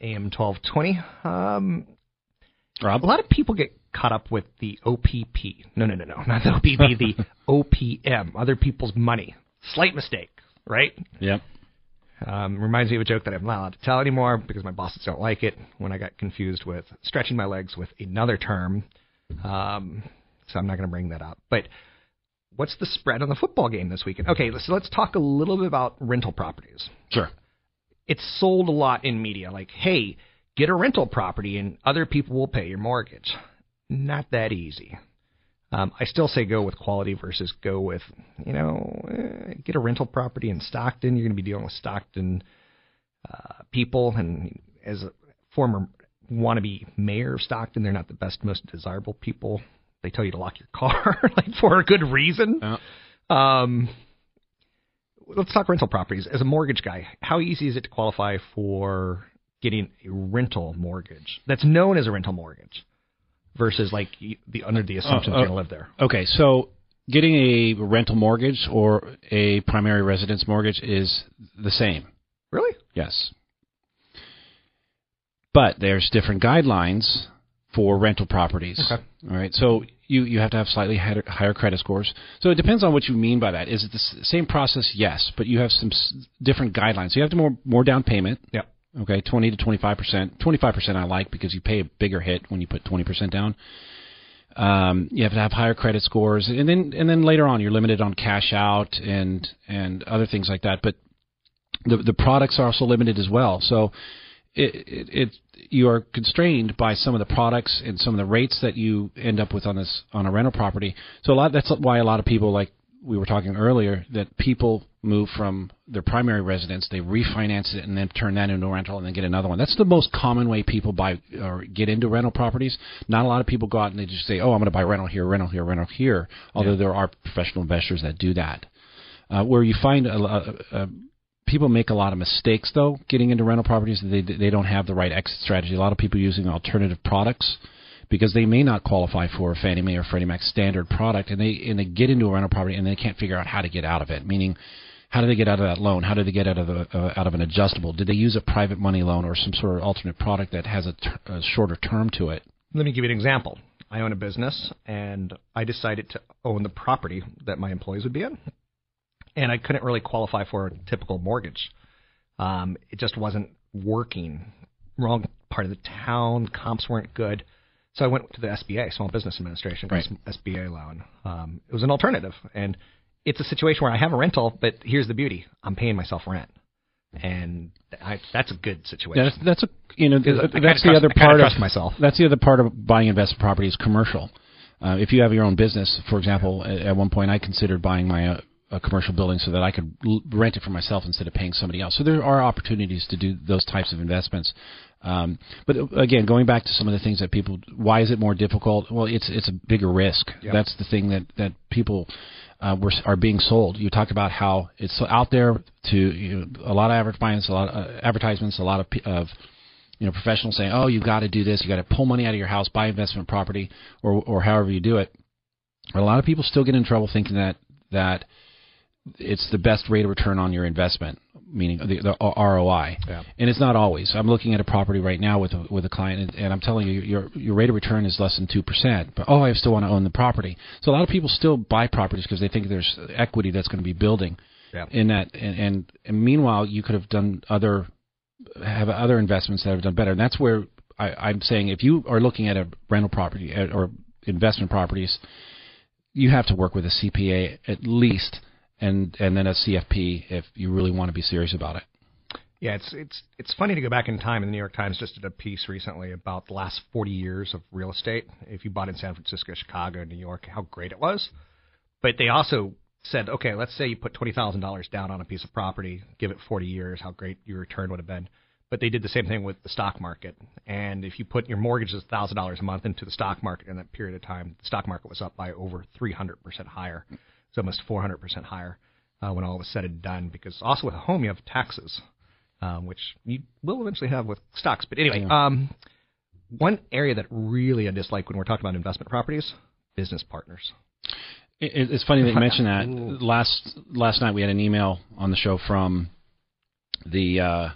AM 0.01 0.33
1220. 0.37 0.99
Um, 1.23 1.87
Rob? 2.83 3.05
a 3.05 3.07
lot 3.07 3.21
of 3.21 3.29
people 3.29 3.55
get 3.55 3.73
caught 3.95 4.13
up 4.13 4.31
with 4.31 4.45
the 4.61 4.79
OPP. 4.85 5.67
No, 5.77 5.87
no, 5.87 5.95
no, 5.95 6.05
no, 6.05 6.23
not 6.27 6.43
the 6.43 6.51
OPP, 6.51 6.99
the 6.99 7.15
OPM, 7.49 8.33
other 8.37 8.57
people's 8.57 8.93
money. 8.95 9.35
Slight 9.75 9.95
mistake, 9.95 10.31
right? 10.67 10.93
Yep. 11.21 11.43
Um, 12.27 12.61
reminds 12.61 12.91
me 12.91 12.97
of 12.97 13.03
a 13.03 13.05
joke 13.05 13.25
that 13.25 13.35
I'm 13.35 13.45
not 13.45 13.59
allowed 13.59 13.73
to 13.75 13.81
tell 13.81 14.01
anymore 14.01 14.39
because 14.39 14.65
my 14.65 14.71
bosses 14.71 15.03
don't 15.05 15.21
like 15.21 15.43
it 15.43 15.55
when 15.79 15.93
I 15.93 15.99
got 15.99 16.17
confused 16.19 16.65
with 16.65 16.85
stretching 17.03 17.37
my 17.37 17.47
legs 17.47 17.77
with 17.77 17.89
another 17.99 18.37
term. 18.37 18.85
Um, 19.43 20.03
so 20.49 20.59
I'm 20.59 20.67
not 20.67 20.77
going 20.77 20.89
to 20.89 20.91
bring 20.91 21.09
that 21.11 21.23
up. 21.23 21.39
But 21.51 21.69
what's 22.57 22.77
the 22.79 22.87
spread 22.87 23.23
on 23.23 23.29
the 23.29 23.35
football 23.35 23.69
game 23.69 23.89
this 23.89 24.05
weekend? 24.05 24.29
Okay, 24.29 24.51
so 24.59 24.73
let's 24.73 24.89
talk 24.91 25.15
a 25.15 25.21
little 25.21 25.57
bit 25.57 25.67
about 25.67 25.97
rental 26.01 26.33
properties. 26.33 26.89
Sure. 27.11 27.31
It's 28.07 28.23
sold 28.39 28.69
a 28.69 28.73
lot 28.73 29.05
in 29.05 29.21
media 29.21 29.51
like, 29.51 29.71
hey, 29.71 30.17
get 30.57 30.69
a 30.69 30.75
rental 30.75 31.07
property 31.07 31.59
and 31.59 31.79
other 31.85 32.07
people 32.07 32.37
will 32.37 32.49
pay 32.49 32.67
your 32.67 32.79
mortgage. 32.79 33.33
Not 33.89 34.27
that 34.31 34.53
easy. 34.53 34.99
Um, 35.73 35.93
I 35.99 36.05
still 36.05 36.29
say 36.29 36.45
go 36.45 36.63
with 36.63 36.79
quality 36.79 37.15
versus 37.15 37.53
go 37.63 37.81
with, 37.81 38.03
you 38.45 38.53
know, 38.53 39.05
eh, 39.11 39.55
get 39.65 39.75
a 39.75 39.79
rental 39.79 40.05
property 40.05 40.51
in 40.51 40.61
Stockton. 40.61 41.17
You're 41.17 41.27
going 41.27 41.37
to 41.37 41.43
be 41.43 41.49
dealing 41.49 41.65
with 41.65 41.73
Stockton 41.73 42.43
uh, 43.31 43.63
people, 43.71 44.13
and 44.17 44.61
as 44.85 45.03
a 45.03 45.13
former 45.55 45.89
wannabe 46.31 46.87
mayor 46.97 47.35
of 47.35 47.41
Stockton, 47.41 47.83
they're 47.83 47.93
not 47.93 48.09
the 48.09 48.15
best, 48.15 48.45
most 48.45 48.67
desirable 48.67 49.15
people. 49.15 49.63
They 50.03 50.11
tell 50.11 50.25
you 50.25 50.33
to 50.33 50.37
lock 50.37 50.61
your 50.61 50.69
car, 50.75 51.19
like 51.37 51.55
for 51.61 51.79
a 51.79 51.85
good 51.85 52.03
reason. 52.03 52.61
Yeah. 52.61 52.77
Um, 53.31 53.89
let's 55.27 55.55
talk 55.55 55.69
rental 55.69 55.89
properties. 55.89 56.27
As 56.31 56.41
a 56.41 56.45
mortgage 56.45 56.83
guy, 56.83 57.07
how 57.23 57.41
easy 57.41 57.69
is 57.69 57.77
it 57.77 57.85
to 57.85 57.89
qualify 57.89 58.39
for 58.55 59.25
getting 59.63 59.91
a 60.05 60.11
rental 60.11 60.75
mortgage 60.77 61.41
that's 61.47 61.65
known 61.65 61.97
as 61.97 62.07
a 62.07 62.11
rental 62.11 62.33
mortgage 62.33 62.85
versus 63.57 63.93
like 63.93 64.09
the 64.49 64.65
under 64.65 64.83
the 64.83 64.97
assumption 64.99 65.33
uh, 65.33 65.37
you're 65.39 65.47
going 65.47 65.57
to 65.57 65.63
live 65.63 65.69
there? 65.71 65.89
Okay, 66.01 66.25
so 66.25 66.69
getting 67.09 67.35
a 67.35 67.75
rental 67.75 68.15
mortgage 68.15 68.69
or 68.71 69.17
a 69.31 69.61
primary 69.63 70.03
residence 70.03 70.47
mortgage 70.47 70.81
is 70.83 71.25
the 71.63 71.71
same. 71.71 72.07
Really? 72.51 72.77
Yes. 72.95 73.33
But 75.55 75.77
there's 75.79 76.09
different 76.13 76.43
guidelines 76.43 77.27
for 77.75 77.99
rental 77.99 78.27
properties. 78.27 78.81
Okay. 78.91 79.03
All 79.31 79.37
right. 79.37 79.53
So 79.53 79.85
you, 80.07 80.25
you 80.25 80.39
have 80.41 80.51
to 80.51 80.57
have 80.59 80.67
slightly 80.67 80.97
higher, 80.97 81.23
higher 81.27 81.55
credit 81.55 81.79
scores. 81.79 82.13
So 82.41 82.51
it 82.51 82.55
depends 82.57 82.83
on 82.85 82.93
what 82.93 83.05
you 83.05 83.15
mean 83.15 83.39
by 83.41 83.51
that. 83.53 83.69
Is 83.69 83.85
it 83.85 83.93
the 83.93 84.25
same 84.25 84.47
process? 84.47 84.93
Yes, 84.95 85.31
but 85.37 85.47
you 85.47 85.59
have 85.61 85.71
some 85.71 85.91
s- 85.93 86.15
different 86.43 86.75
guidelines. 86.75 87.11
So 87.13 87.17
you 87.19 87.23
have 87.23 87.31
to 87.31 87.37
more 87.37 87.57
more 87.65 87.85
down 87.85 88.03
payment. 88.03 88.41
Yep. 88.53 88.67
Okay, 89.01 89.23
20 89.23 89.51
to 89.53 89.57
25 89.57 89.97
percent. 89.97 90.41
25 90.41 90.75
percent 90.75 90.99
I 90.99 91.05
like 91.05 91.31
because 91.31 91.55
you 91.55 91.61
pay 91.61 91.81
a 91.81 91.85
bigger 91.99 92.21
hit 92.21 92.51
when 92.51 92.61
you 92.61 92.67
put 92.67 92.85
20 92.85 93.05
percent 93.05 93.33
down. 93.33 93.55
Um, 94.55 95.09
you 95.11 95.23
have 95.23 95.33
to 95.33 95.39
have 95.39 95.53
higher 95.53 95.75
credit 95.75 96.03
scores, 96.03 96.49
and 96.49 96.69
then 96.69 96.93
and 96.95 97.09
then 97.09 97.23
later 97.23 97.47
on 97.47 97.61
you're 97.61 97.71
limited 97.71 98.03
on 98.03 98.13
cash 98.13 98.53
out 98.53 98.95
and 98.99 99.47
and 99.67 100.03
other 100.03 100.27
things 100.27 100.49
like 100.51 100.63
that. 100.63 100.81
But 100.83 100.97
the 101.87 101.97
the 101.99 102.13
products 102.13 102.59
are 102.59 102.67
also 102.67 102.85
limited 102.85 103.19
as 103.19 103.29
well. 103.31 103.61
So 103.63 103.93
it, 104.55 104.75
it, 104.87 105.09
it 105.11 105.37
you 105.71 105.89
are 105.89 106.03
constrained 106.13 106.77
by 106.77 106.95
some 106.95 107.15
of 107.15 107.27
the 107.27 107.35
products 107.35 107.83
and 107.85 107.99
some 107.99 108.13
of 108.13 108.19
the 108.19 108.31
rates 108.31 108.59
that 108.61 108.77
you 108.77 109.11
end 109.17 109.41
up 109.41 109.55
with 109.55 109.65
on 109.67 109.77
this 109.77 110.03
on 110.13 110.27
a 110.27 110.31
rental 110.31 110.53
property. 110.53 110.95
So 111.23 111.33
a 111.33 111.35
lot 111.35 111.53
that's 111.53 111.73
why 111.81 111.99
a 111.99 112.05
lot 112.05 112.21
of 112.21 112.27
people 112.27 112.53
like 112.53 112.73
we 113.03 113.17
were 113.17 113.27
talking 113.27 113.57
earlier 113.57 114.05
that 114.13 114.37
people 114.37 114.85
move 115.03 115.29
from 115.37 115.71
their 115.89 116.03
primary 116.03 116.41
residence, 116.41 116.87
they 116.91 117.01
refinance 117.01 117.75
it 117.75 117.85
and 117.85 117.97
then 117.97 118.09
turn 118.09 118.37
that 118.37 118.51
into 118.51 118.67
a 118.67 118.71
rental 118.71 118.99
and 118.99 119.07
then 119.07 119.13
get 119.13 119.25
another 119.25 119.49
one. 119.49 119.59
That's 119.59 119.77
the 119.77 119.85
most 119.85 120.13
common 120.13 120.49
way 120.49 120.63
people 120.63 120.93
buy 120.93 121.21
or 121.41 121.65
get 121.65 121.89
into 121.89 122.09
rental 122.09 122.31
properties. 122.31 122.79
Not 123.09 123.25
a 123.25 123.29
lot 123.29 123.41
of 123.41 123.47
people 123.47 123.69
go 123.69 123.79
out 123.79 123.91
and 123.91 123.99
they 123.99 124.07
just 124.07 124.27
say, 124.27 124.41
"Oh, 124.41 124.53
I'm 124.53 124.59
going 124.59 124.67
to 124.67 124.71
buy 124.71 124.83
rental 124.83 125.09
here, 125.09 125.27
rental 125.27 125.49
here, 125.49 125.65
rental 125.65 125.87
here." 125.87 126.29
Although 126.55 126.77
there 126.77 126.95
are 126.95 127.11
professional 127.25 127.63
investors 127.63 128.03
that 128.03 128.19
do 128.19 128.35
that. 128.35 128.67
Uh, 129.29 129.45
where 129.45 129.63
you 129.63 129.75
find 129.81 130.07
a, 130.07 130.15
a, 130.15 130.55
a 130.73 130.89
people 131.47 131.69
make 131.69 131.91
a 131.91 131.95
lot 131.95 132.13
of 132.13 132.19
mistakes 132.19 132.71
though 132.75 132.99
getting 133.09 133.31
into 133.31 133.45
rental 133.45 133.65
properties. 133.65 134.01
They 134.05 134.23
they 134.23 134.51
don't 134.51 134.67
have 134.67 134.87
the 134.87 134.95
right 134.95 135.11
exit 135.11 135.39
strategy. 135.41 135.75
A 135.75 135.81
lot 135.81 135.93
of 135.93 135.99
people 135.99 136.21
using 136.21 136.47
alternative 136.47 136.99
products 137.05 137.59
because 138.09 138.35
they 138.35 138.45
may 138.45 138.63
not 138.63 138.85
qualify 138.85 139.27
for 139.27 139.53
a 139.53 139.57
Fannie 139.57 139.81
Mae 139.81 139.97
or 139.97 140.05
Freddie 140.05 140.27
Mac 140.27 140.43
standard 140.43 140.89
product, 140.89 141.31
and 141.31 141.41
they 141.41 141.65
and 141.69 141.79
they 141.79 141.87
get 141.87 142.11
into 142.11 142.27
a 142.27 142.31
rental 142.31 142.51
property 142.51 142.77
and 142.77 142.87
they 142.87 142.95
can't 142.95 143.17
figure 143.17 143.39
out 143.39 143.47
how 143.47 143.63
to 143.63 143.69
get 143.69 143.85
out 143.85 144.03
of 144.03 144.11
it. 144.11 144.27
Meaning, 144.27 144.57
how 145.13 145.21
do 145.21 145.27
they 145.27 145.35
get 145.35 145.47
out 145.47 145.61
of 145.61 145.67
that 145.67 145.79
loan? 145.79 146.03
How 146.03 146.15
do 146.15 146.25
they 146.25 146.33
get 146.33 146.49
out 146.49 146.57
of 146.57 146.67
the, 146.67 146.89
uh, 146.97 147.13
out 147.17 147.27
of 147.27 147.35
an 147.35 147.43
adjustable? 147.43 147.93
Did 147.93 148.07
they 148.07 148.15
use 148.15 148.35
a 148.35 148.41
private 148.41 148.79
money 148.79 149.03
loan 149.03 149.27
or 149.27 149.35
some 149.35 149.53
sort 149.53 149.77
of 149.77 149.83
alternate 149.83 150.19
product 150.19 150.53
that 150.53 150.65
has 150.65 150.87
a, 150.87 150.95
ter- 150.95 151.19
a 151.27 151.43
shorter 151.43 151.77
term 151.77 152.09
to 152.15 152.31
it? 152.31 152.43
Let 152.73 152.87
me 152.87 152.93
give 152.93 153.05
you 153.05 153.11
an 153.11 153.17
example. 153.17 153.59
I 153.91 154.01
own 154.01 154.13
a 154.13 154.17
business, 154.17 154.73
and 154.87 155.35
I 155.55 155.65
decided 155.65 156.09
to 156.11 156.21
own 156.47 156.63
the 156.63 156.71
property 156.71 157.23
that 157.45 157.59
my 157.59 157.71
employees 157.71 158.05
would 158.05 158.15
be 158.15 158.23
in, 158.23 158.39
and 159.37 159.53
I 159.53 159.59
couldn't 159.59 159.85
really 159.85 160.01
qualify 160.01 160.45
for 160.45 160.69
a 160.69 160.71
typical 160.89 161.19
mortgage. 161.19 161.71
Um, 162.39 162.79
it 162.89 162.99
just 162.99 163.19
wasn't 163.19 163.51
working. 163.75 164.47
Wrong 164.97 165.27
part 165.51 165.67
of 165.67 165.71
the 165.71 165.79
town, 166.07 166.49
comps 166.49 166.89
weren't 166.89 167.13
good, 167.13 167.45
so 167.93 168.07
I 168.07 168.09
went 168.09 168.33
to 168.33 168.41
the 168.41 168.47
SBA, 168.47 168.95
Small 168.95 169.09
Business 169.09 169.37
Administration, 169.39 169.91
got 169.91 169.97
Right. 169.97 170.09
SBA 170.27 170.71
loan. 170.71 171.05
Um, 171.27 171.61
it 171.69 171.75
was 171.75 171.83
an 171.83 171.91
alternative, 171.91 172.33
and 172.55 172.79
it's 173.25 173.41
a 173.41 173.45
situation 173.45 173.83
where 173.83 173.93
I 173.93 173.97
have 173.97 174.13
a 174.13 174.17
rental, 174.17 174.57
but 174.61 174.75
here's 174.85 175.09
the 175.09 175.15
beauty: 175.15 175.47
I'm 175.63 175.77
paying 175.77 175.97
myself 175.97 176.23
rent. 176.27 176.51
and 177.23 177.71
I, 178.01 178.21
that's 178.33 178.51
a 178.51 178.55
good 178.57 178.87
situation. 178.87 179.25
That's, 179.25 179.45
that's 179.45 179.63
a 179.65 179.69
you 179.97 180.09
know 180.09 180.19
Because 180.19 180.39
I 180.39 180.47
kinda 180.49 180.61
that's 180.69 180.83
the 180.83 180.89
trust- 180.91 181.05
other 181.05 181.15
part 181.15 181.41
of 181.41 181.59
myself. 181.61 181.93
That's 182.01 182.19
the 182.19 182.27
other 182.27 182.37
part 182.37 182.61
of 182.61 182.87
buying 182.87 183.09
investment 183.09 183.41
property 183.41 183.69
is 183.69 183.77
commercial. 183.77 184.31
Uh, 184.81 184.97
if 184.99 185.13
you 185.13 185.23
have 185.23 185.33
your 185.33 185.45
own 185.45 185.55
business, 185.55 186.01
for 186.11 186.19
example, 186.19 186.65
at, 186.65 186.79
at 186.89 186.97
one 186.97 187.11
point 187.11 187.31
I 187.31 187.39
considered 187.39 187.81
buying 187.83 188.09
my 188.09 188.29
uh, 188.29 188.41
a 188.71 188.81
commercial 188.81 189.13
building 189.15 189.39
so 189.39 189.51
that 189.51 189.63
I 189.63 189.71
could 189.71 189.95
l- 190.07 190.23
rent 190.33 190.57
it 190.57 190.63
for 190.63 190.71
myself 190.71 191.05
instead 191.07 191.27
of 191.27 191.35
paying 191.35 191.53
somebody 191.53 191.81
else. 191.83 191.95
So 191.97 192.03
there 192.05 192.25
are 192.25 192.43
opportunities 192.43 193.07
to 193.11 193.17
do 193.19 193.37
those 193.47 193.65
types 193.67 193.93
of 193.93 194.01
investments. 194.01 194.53
Um, 195.03 195.39
but 195.67 195.77
uh, 195.77 195.85
again, 195.97 196.25
going 196.25 196.47
back 196.47 196.63
to 196.65 196.71
some 196.71 196.89
of 196.89 196.93
the 196.93 196.99
things 196.99 197.19
that 197.21 197.31
people, 197.31 197.59
why 197.77 198.01
is 198.01 198.11
it 198.11 198.19
more 198.19 198.35
difficult? 198.35 198.91
Well, 198.91 199.05
it's 199.07 199.29
it's 199.31 199.49
a 199.49 199.53
bigger 199.53 199.93
risk. 199.93 200.31
Yeah. 200.43 200.53
That's 200.53 200.75
the 200.79 200.85
thing 200.85 201.11
that 201.11 201.27
that 201.37 201.53
people 201.71 202.09
uh, 202.63 202.77
were 202.81 202.93
are 203.05 203.17
being 203.17 203.39
sold. 203.39 203.77
You 203.77 203.91
talked 203.91 204.13
about 204.13 204.31
how 204.31 204.71
it's 204.79 205.03
out 205.09 205.31
there 205.31 205.57
to 205.87 205.97
you 205.97 206.37
know, 206.37 206.47
a 206.65 206.73
lot 206.73 206.91
of 206.91 206.95
advertisements, 206.95 207.49
a 207.49 207.53
lot 207.53 207.69
of 207.69 207.75
uh, 207.75 208.01
advertisements, 208.03 208.59
a 208.59 208.63
lot 208.63 208.81
of, 208.81 208.87
of 209.05 209.27
you 209.99 210.07
know 210.07 210.13
professionals 210.13 210.57
saying, 210.57 210.71
"Oh, 210.73 210.87
you've 210.87 211.05
got 211.05 211.21
to 211.21 211.29
do 211.29 211.43
this. 211.45 211.63
You 211.63 211.69
got 211.69 211.87
to 211.87 211.97
pull 211.97 212.07
money 212.07 212.25
out 212.25 212.35
of 212.35 212.39
your 212.39 212.47
house, 212.47 212.69
buy 212.69 212.87
investment 212.87 213.29
property, 213.29 213.69
or 214.03 214.23
or 214.25 214.41
however 214.41 214.71
you 214.71 214.81
do 214.81 214.99
it." 214.99 215.13
But 215.93 216.01
A 216.01 216.05
lot 216.05 216.21
of 216.21 216.25
people 216.25 216.45
still 216.45 216.65
get 216.65 216.77
in 216.77 216.85
trouble 216.85 217.11
thinking 217.13 217.37
that 217.37 217.57
that 217.91 218.25
it's 219.19 219.49
the 219.51 219.59
best 219.59 219.89
rate 219.91 220.05
of 220.05 220.11
return 220.11 220.39
on 220.39 220.53
your 220.53 220.65
investment, 220.65 221.19
meaning 221.53 221.79
the, 221.79 222.01
the 222.01 222.17
uh, 222.23 222.33
ROI. 222.41 222.99
Yeah. 223.09 223.23
And 223.39 223.51
it's 223.51 223.59
not 223.61 223.75
always. 223.75 224.13
I'm 224.15 224.29
looking 224.29 224.55
at 224.55 224.61
a 224.61 224.65
property 224.65 225.01
right 225.01 225.19
now 225.19 225.39
with 225.41 225.53
a, 225.53 225.67
with 225.71 225.85
a 225.85 225.89
client, 225.89 226.21
and, 226.21 226.35
and 226.37 226.53
I'm 226.53 226.61
telling 226.61 226.87
you, 226.89 227.01
your 227.01 227.29
your 227.35 227.55
rate 227.55 227.69
of 227.69 227.75
return 227.75 228.07
is 228.07 228.17
less 228.21 228.37
than 228.37 228.47
two 228.51 228.63
percent. 228.63 229.15
But 229.17 229.27
oh, 229.29 229.43
I 229.43 229.53
still 229.55 229.73
want 229.73 229.85
to 229.85 229.89
own 229.89 230.05
the 230.05 230.11
property. 230.11 230.57
So 230.83 230.91
a 230.91 230.93
lot 230.93 231.03
of 231.03 231.09
people 231.09 231.29
still 231.29 231.57
buy 231.57 231.87
properties 231.89 232.25
because 232.25 232.41
they 232.41 232.49
think 232.49 232.69
there's 232.69 232.99
equity 233.15 233.51
that's 233.51 233.69
going 233.69 233.79
to 233.79 233.85
be 233.85 233.93
building 233.93 234.37
Yeah. 234.73 234.87
in 234.91 235.09
that. 235.09 235.35
And, 235.35 235.59
and 235.59 235.93
and 236.05 236.25
meanwhile, 236.25 236.65
you 236.65 236.83
could 236.83 236.95
have 236.95 237.09
done 237.09 237.43
other 237.49 237.87
have 238.65 238.89
other 238.89 239.19
investments 239.19 239.65
that 239.65 239.71
have 239.71 239.83
done 239.83 239.95
better. 239.95 240.13
And 240.13 240.21
that's 240.21 240.39
where 240.39 240.65
I, 240.99 241.11
I'm 241.15 241.41
saying 241.41 241.69
if 241.69 241.83
you 241.83 242.05
are 242.09 242.21
looking 242.21 242.49
at 242.49 242.57
a 242.57 242.69
rental 242.89 243.09
property 243.09 243.53
or 243.53 243.91
investment 244.27 244.71
properties, 244.71 245.19
you 246.13 246.31
have 246.31 246.47
to 246.47 246.55
work 246.55 246.75
with 246.75 246.85
a 246.85 246.89
CPA 246.91 247.59
at 247.67 247.85
least, 247.85 248.41
and 248.83 249.17
and 249.19 249.37
then 249.37 249.47
a 249.47 249.55
CFP 249.55 250.25
if 250.29 250.45
you 250.55 250.73
really 250.73 250.91
want 250.91 251.09
to 251.09 251.13
be 251.13 251.23
serious 251.23 251.55
about 251.55 251.77
it. 251.77 251.85
Yeah, 252.61 252.75
it's 252.75 252.93
it's 252.93 253.23
it's 253.39 253.55
funny 253.55 253.75
to 253.75 253.81
go 253.81 253.89
back 253.89 254.09
in 254.09 254.19
time. 254.19 254.43
And 254.43 254.51
the 254.51 254.53
New 254.53 254.59
York 254.59 254.75
Times 254.75 254.99
just 254.99 255.15
did 255.15 255.25
a 255.25 255.31
piece 255.31 255.69
recently 255.69 256.13
about 256.13 256.47
the 256.47 256.55
last 256.55 256.81
40 256.93 257.11
years 257.11 257.55
of 257.55 257.63
real 257.73 257.91
estate. 257.91 258.27
If 258.47 258.65
you 258.65 258.71
bought 258.71 258.89
in 258.89 258.97
San 258.97 259.15
Francisco, 259.15 259.55
Chicago, 259.55 260.05
New 260.05 260.17
York, 260.17 260.47
how 260.53 260.63
great 260.71 260.93
it 260.93 260.99
was. 260.99 261.31
But 262.03 262.17
they 262.19 262.29
also 262.29 262.75
said, 263.05 263.29
okay, 263.29 263.55
let's 263.55 263.77
say 263.77 263.87
you 263.87 263.97
put 263.97 264.15
twenty 264.15 264.33
thousand 264.33 264.61
dollars 264.61 264.89
down 264.93 265.11
on 265.11 265.21
a 265.21 265.25
piece 265.25 265.45
of 265.45 265.53
property, 265.53 266.03
give 266.19 266.31
it 266.31 266.37
40 266.49 266.67
years, 266.67 267.01
how 267.01 267.13
great 267.13 267.39
your 267.45 267.61
return 267.61 267.91
would 267.91 267.99
have 267.99 268.07
been. 268.07 268.29
But 268.71 268.81
they 268.81 268.89
did 268.89 269.03
the 269.03 269.09
same 269.09 269.27
thing 269.27 269.45
with 269.45 269.63
the 269.63 269.69
stock 269.69 270.01
market. 270.01 270.37
And 270.67 271.05
if 271.05 271.19
you 271.19 271.25
put 271.25 271.49
your 271.49 271.59
mortgage 271.59 271.95
thousand 272.11 272.37
dollars 272.37 272.59
a 272.61 272.65
month 272.65 272.85
into 272.85 273.05
the 273.05 273.11
stock 273.11 273.43
market 273.43 273.69
in 273.69 273.77
that 273.77 273.93
period 273.93 274.15
of 274.17 274.23
time, 274.23 274.57
the 274.61 274.67
stock 274.67 274.89
market 274.89 275.09
was 275.09 275.21
up 275.21 275.37
by 275.37 275.53
over 275.53 275.85
300 275.99 276.43
percent 276.43 276.69
higher. 276.69 277.05
It's 277.53 277.59
almost 277.59 277.83
400 277.87 278.19
percent 278.19 278.47
higher 278.47 278.79
uh, 279.21 279.33
when 279.33 279.45
all 279.45 279.59
was 279.59 279.69
said 279.69 279.85
and 279.85 280.03
done. 280.03 280.31
Because 280.33 280.59
also 280.61 280.87
with 280.87 280.95
a 280.95 280.99
home, 280.99 281.23
you 281.23 281.29
have 281.29 281.45
taxes 281.45 282.01
um, 282.63 282.87
which 282.87 283.01
you 283.25 283.41
will 283.63 283.83
eventually 283.83 284.09
have 284.09 284.25
with 284.25 284.39
stocks. 284.55 284.87
But 284.89 284.99
anyway, 284.99 285.27
um, 285.29 285.69
one 286.57 286.79
area 286.93 287.15
that 287.17 287.27
really 287.31 287.89
I 287.89 287.91
dislike 287.91 288.29
when 288.29 288.39
we're 288.39 288.45
talking 288.45 288.65
about 288.65 288.77
investment 288.77 289.11
properties, 289.11 289.53
business 289.97 290.25
partners. 290.29 290.73
It, 291.61 291.91
it's 291.91 292.05
funny 292.05 292.23
that 292.23 292.29
you 292.29 292.41
mentioned 292.41 292.67
that. 292.67 292.87
Last 293.21 293.79
last 293.93 294.23
night 294.23 294.33
we 294.33 294.41
had 294.41 294.51
an 294.51 294.61
email 294.61 295.01
on 295.19 295.31
the 295.31 295.37
show 295.37 295.59
from 295.67 296.09
the 297.05 297.41
uh, 297.41 297.69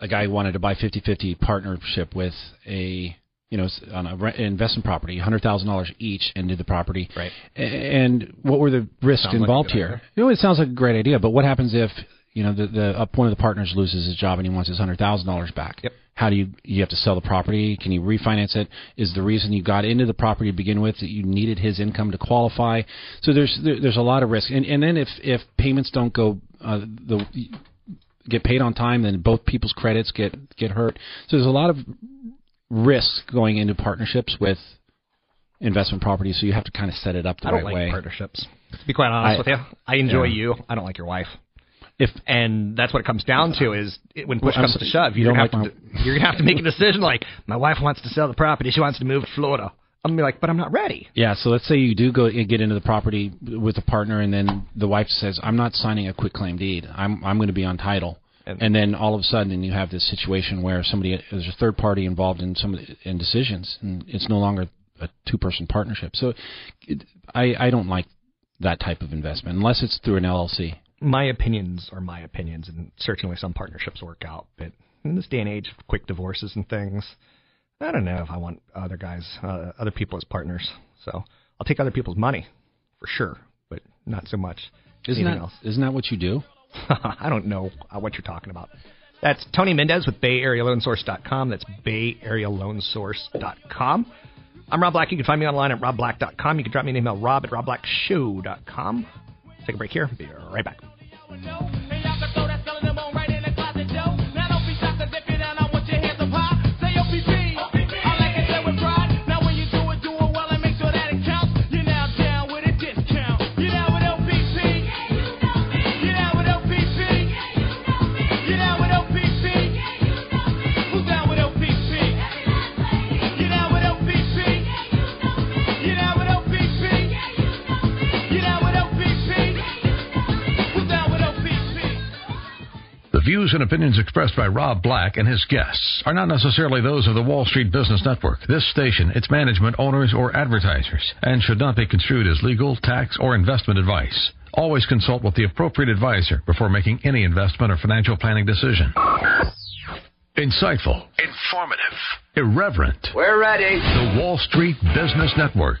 a 0.00 0.08
guy 0.08 0.24
who 0.24 0.30
wanted 0.30 0.52
to 0.52 0.58
buy 0.58 0.74
50-50 0.74 1.38
partnership 1.38 2.14
with 2.14 2.34
a 2.66 3.16
you 3.50 3.56
know 3.58 3.68
on 3.92 4.06
a 4.06 4.16
re- 4.16 4.34
investment 4.36 4.84
property, 4.84 5.18
hundred 5.18 5.42
thousand 5.42 5.68
dollars 5.68 5.90
each 5.98 6.32
into 6.36 6.56
the 6.56 6.64
property. 6.64 7.08
Right. 7.16 7.32
And 7.56 8.34
what 8.42 8.60
were 8.60 8.70
the 8.70 8.88
risks 9.02 9.24
Sounds 9.24 9.36
involved 9.36 9.68
good 9.68 9.76
here? 9.76 9.86
idea. 9.86 10.02
You 10.16 10.22
know, 10.24 10.28
it 10.30 10.38
sounds 10.38 10.58
like 10.58 10.68
a 10.68 10.72
great 10.72 10.98
idea, 10.98 11.18
but 11.18 11.30
what 11.30 11.44
happens 11.44 11.72
if 11.74 11.90
you 12.34 12.42
know 12.42 12.52
the 12.52 12.66
the 12.66 13.00
uh, 13.00 13.06
one 13.14 13.28
of 13.28 13.36
the 13.36 13.40
partners 13.40 13.72
loses 13.74 14.06
his 14.06 14.16
job 14.16 14.38
and 14.38 14.46
he 14.46 14.52
wants 14.52 14.68
his 14.68 14.78
hundred 14.78 14.98
thousand 14.98 15.26
dollars 15.26 15.50
back? 15.50 15.82
Yep. 15.82 15.92
How 16.14 16.30
do 16.30 16.36
you 16.36 16.48
you 16.64 16.80
have 16.80 16.88
to 16.90 16.96
sell 16.96 17.14
the 17.14 17.20
property? 17.20 17.78
Can 17.80 17.92
you 17.92 18.00
refinance 18.00 18.56
it? 18.56 18.68
Is 18.96 19.14
the 19.14 19.22
reason 19.22 19.52
you 19.52 19.62
got 19.62 19.84
into 19.84 20.04
the 20.04 20.14
property 20.14 20.50
to 20.50 20.56
begin 20.56 20.80
with 20.80 20.98
that 20.98 21.08
you 21.08 21.22
needed 21.22 21.58
his 21.58 21.80
income 21.80 22.10
to 22.10 22.18
qualify? 22.18 22.82
So 23.22 23.32
there's 23.32 23.58
there, 23.64 23.80
there's 23.80 23.96
a 23.96 24.02
lot 24.02 24.22
of 24.22 24.30
risk, 24.30 24.50
and 24.50 24.66
and 24.66 24.82
then 24.82 24.96
if 24.96 25.08
if 25.22 25.40
payments 25.56 25.90
don't 25.90 26.12
go 26.12 26.38
uh, 26.60 26.80
the 26.80 27.24
get 28.28 28.44
paid 28.44 28.60
on 28.60 28.74
time, 28.74 29.02
then 29.02 29.20
both 29.20 29.44
people's 29.46 29.72
credits 29.72 30.10
get 30.10 30.56
get 30.56 30.72
hurt. 30.72 30.98
So 31.28 31.36
there's 31.36 31.46
a 31.46 31.50
lot 31.50 31.70
of 31.70 31.76
risk 32.70 33.30
going 33.32 33.56
into 33.56 33.74
partnerships 33.74 34.36
with 34.40 34.58
investment 35.60 36.02
properties. 36.02 36.38
So 36.40 36.46
you 36.46 36.52
have 36.52 36.64
to 36.64 36.70
kind 36.72 36.88
of 36.90 36.94
set 36.96 37.16
it 37.16 37.26
up 37.26 37.40
the 37.40 37.48
I 37.48 37.50
don't 37.50 37.64
right 37.64 37.64
like 37.64 37.74
way. 37.74 37.90
partnerships. 37.90 38.46
To 38.72 38.86
be 38.86 38.92
quite 38.94 39.08
honest 39.10 39.34
I- 39.34 39.38
with 39.38 39.46
you, 39.46 39.76
I 39.86 39.96
enjoy 39.96 40.24
yeah. 40.24 40.34
you. 40.34 40.54
I 40.68 40.74
don't 40.74 40.84
like 40.84 40.98
your 40.98 41.06
wife. 41.06 41.26
If 41.98 42.10
And 42.28 42.76
that's 42.76 42.92
what 42.92 43.00
it 43.00 43.06
comes 43.06 43.24
down 43.24 43.54
to 43.58 43.72
is 43.72 43.98
it, 44.14 44.28
when 44.28 44.38
push 44.38 44.54
Well, 44.54 44.64
comes 44.66 44.76
to 44.76 44.84
shove, 44.84 45.16
you 45.16 45.24
you're 45.24 45.34
don't 45.34 45.50
have 45.50 45.60
like 45.60 45.72
to 45.74 46.04
you're 46.04 46.16
gonna 46.16 46.28
have 46.30 46.38
to 46.38 46.44
make 46.44 46.58
a 46.58 46.62
decision. 46.62 47.00
Like 47.00 47.24
my 47.48 47.56
wife 47.56 47.78
wants 47.82 48.00
to 48.02 48.08
sell 48.10 48.28
the 48.28 48.34
property, 48.34 48.70
she 48.70 48.80
wants 48.80 49.00
to 49.00 49.04
move 49.04 49.24
to 49.24 49.28
Florida. 49.34 49.72
I'm 50.04 50.12
gonna 50.12 50.18
be 50.20 50.22
like, 50.22 50.40
but 50.40 50.48
I'm 50.48 50.56
not 50.56 50.70
ready. 50.70 51.08
Yeah, 51.14 51.34
so 51.34 51.50
let's 51.50 51.66
say 51.66 51.74
you 51.74 51.96
do 51.96 52.12
go 52.12 52.26
and 52.26 52.48
get 52.48 52.60
into 52.60 52.76
the 52.76 52.80
property 52.80 53.32
with 53.42 53.78
a 53.78 53.82
partner, 53.82 54.20
and 54.20 54.32
then 54.32 54.66
the 54.76 54.86
wife 54.86 55.08
says, 55.08 55.40
"I'm 55.42 55.56
not 55.56 55.72
signing 55.72 56.06
a 56.06 56.14
quick 56.14 56.32
claim 56.32 56.56
deed. 56.56 56.88
I'm 56.94 57.22
I'm 57.24 57.36
going 57.36 57.48
to 57.48 57.52
be 57.52 57.64
on 57.64 57.78
title." 57.78 58.18
And- 58.60 58.74
then 58.74 58.94
all 58.94 59.14
of 59.14 59.20
a 59.20 59.24
sudden, 59.24 59.62
you 59.62 59.72
have 59.72 59.90
this 59.90 60.08
situation 60.08 60.62
where 60.62 60.82
somebody 60.82 61.20
there's 61.30 61.48
a 61.48 61.56
third 61.58 61.76
party 61.76 62.06
involved 62.06 62.40
in 62.40 62.54
some 62.54 62.74
of 62.74 62.80
the, 62.80 62.96
in 63.08 63.18
decisions, 63.18 63.78
and 63.82 64.04
it's 64.08 64.28
no 64.28 64.38
longer 64.38 64.68
a 65.00 65.08
two 65.26 65.38
person 65.38 65.66
partnership. 65.66 66.16
So, 66.16 66.32
it, 66.86 67.04
I 67.34 67.54
I 67.58 67.70
don't 67.70 67.88
like 67.88 68.06
that 68.60 68.80
type 68.80 69.02
of 69.02 69.12
investment 69.12 69.56
unless 69.56 69.82
it's 69.82 69.98
through 69.98 70.16
an 70.16 70.24
LLC. 70.24 70.74
My 71.00 71.24
opinions 71.24 71.88
are 71.92 72.00
my 72.00 72.20
opinions, 72.20 72.68
and 72.68 72.90
certainly 72.96 73.36
some 73.36 73.52
partnerships 73.54 74.02
work 74.02 74.24
out. 74.26 74.46
But 74.56 74.72
in 75.04 75.14
this 75.14 75.28
day 75.28 75.38
and 75.40 75.48
age 75.48 75.68
of 75.68 75.86
quick 75.86 76.06
divorces 76.06 76.52
and 76.56 76.68
things, 76.68 77.04
I 77.80 77.92
don't 77.92 78.04
know 78.04 78.20
if 78.22 78.30
I 78.30 78.36
want 78.36 78.60
other 78.74 78.96
guys, 78.96 79.24
uh, 79.42 79.72
other 79.78 79.92
people 79.92 80.16
as 80.18 80.24
partners. 80.24 80.68
So 81.04 81.12
I'll 81.14 81.64
take 81.66 81.78
other 81.78 81.92
people's 81.92 82.16
money 82.16 82.46
for 82.98 83.06
sure, 83.06 83.38
but 83.70 83.80
not 84.06 84.26
so 84.26 84.36
much 84.36 84.58
Isn't 85.06 85.24
that 85.24 85.38
else. 85.38 85.52
isn't 85.62 85.80
that 85.82 85.92
what 85.92 86.06
you 86.10 86.16
do? 86.16 86.42
I 86.88 87.28
don't 87.28 87.46
know 87.46 87.70
uh, 87.90 87.98
what 87.98 88.14
you're 88.14 88.22
talking 88.22 88.50
about. 88.50 88.70
That's 89.22 89.44
Tony 89.54 89.74
Mendez 89.74 90.06
with 90.06 90.20
BayAreaLoanSource.com. 90.20 91.50
That's 91.50 91.64
BayAreaLoanSource.com. 91.84 94.12
I'm 94.70 94.82
Rob 94.82 94.92
Black. 94.92 95.10
You 95.10 95.16
can 95.16 95.24
find 95.24 95.40
me 95.40 95.46
online 95.46 95.72
at 95.72 95.80
robblack.com. 95.80 96.58
You 96.58 96.64
can 96.64 96.72
drop 96.72 96.84
me 96.84 96.90
an 96.90 96.98
email, 96.98 97.16
rob 97.16 97.44
at 97.44 97.50
robblackshow.com. 97.50 99.06
Take 99.66 99.74
a 99.74 99.78
break 99.78 99.90
here. 99.90 100.08
Be 100.16 100.28
right 100.52 100.64
back. 100.64 100.78
Views 133.28 133.52
and 133.52 133.62
opinions 133.62 133.98
expressed 133.98 134.34
by 134.34 134.46
Rob 134.46 134.82
Black 134.82 135.18
and 135.18 135.28
his 135.28 135.44
guests 135.50 136.02
are 136.06 136.14
not 136.14 136.28
necessarily 136.28 136.80
those 136.80 137.06
of 137.06 137.14
the 137.14 137.22
Wall 137.22 137.44
Street 137.44 137.70
Business 137.70 138.00
Network, 138.02 138.38
this 138.48 138.66
station, 138.70 139.10
its 139.14 139.30
management, 139.30 139.76
owners, 139.78 140.14
or 140.16 140.34
advertisers, 140.34 141.12
and 141.20 141.42
should 141.42 141.58
not 141.58 141.76
be 141.76 141.86
construed 141.86 142.26
as 142.26 142.42
legal, 142.42 142.74
tax, 142.76 143.18
or 143.20 143.34
investment 143.34 143.78
advice. 143.78 144.32
Always 144.54 144.86
consult 144.86 145.22
with 145.22 145.34
the 145.34 145.44
appropriate 145.44 145.90
advisor 145.90 146.42
before 146.46 146.70
making 146.70 147.00
any 147.04 147.22
investment 147.22 147.70
or 147.70 147.76
financial 147.76 148.16
planning 148.16 148.46
decision. 148.46 148.94
Insightful, 150.38 151.04
informative, 151.18 151.98
irreverent. 152.34 153.08
We're 153.14 153.38
ready. 153.38 153.76
The 153.76 154.22
Wall 154.22 154.38
Street 154.38 154.76
Business 154.94 155.34
Network, 155.36 155.80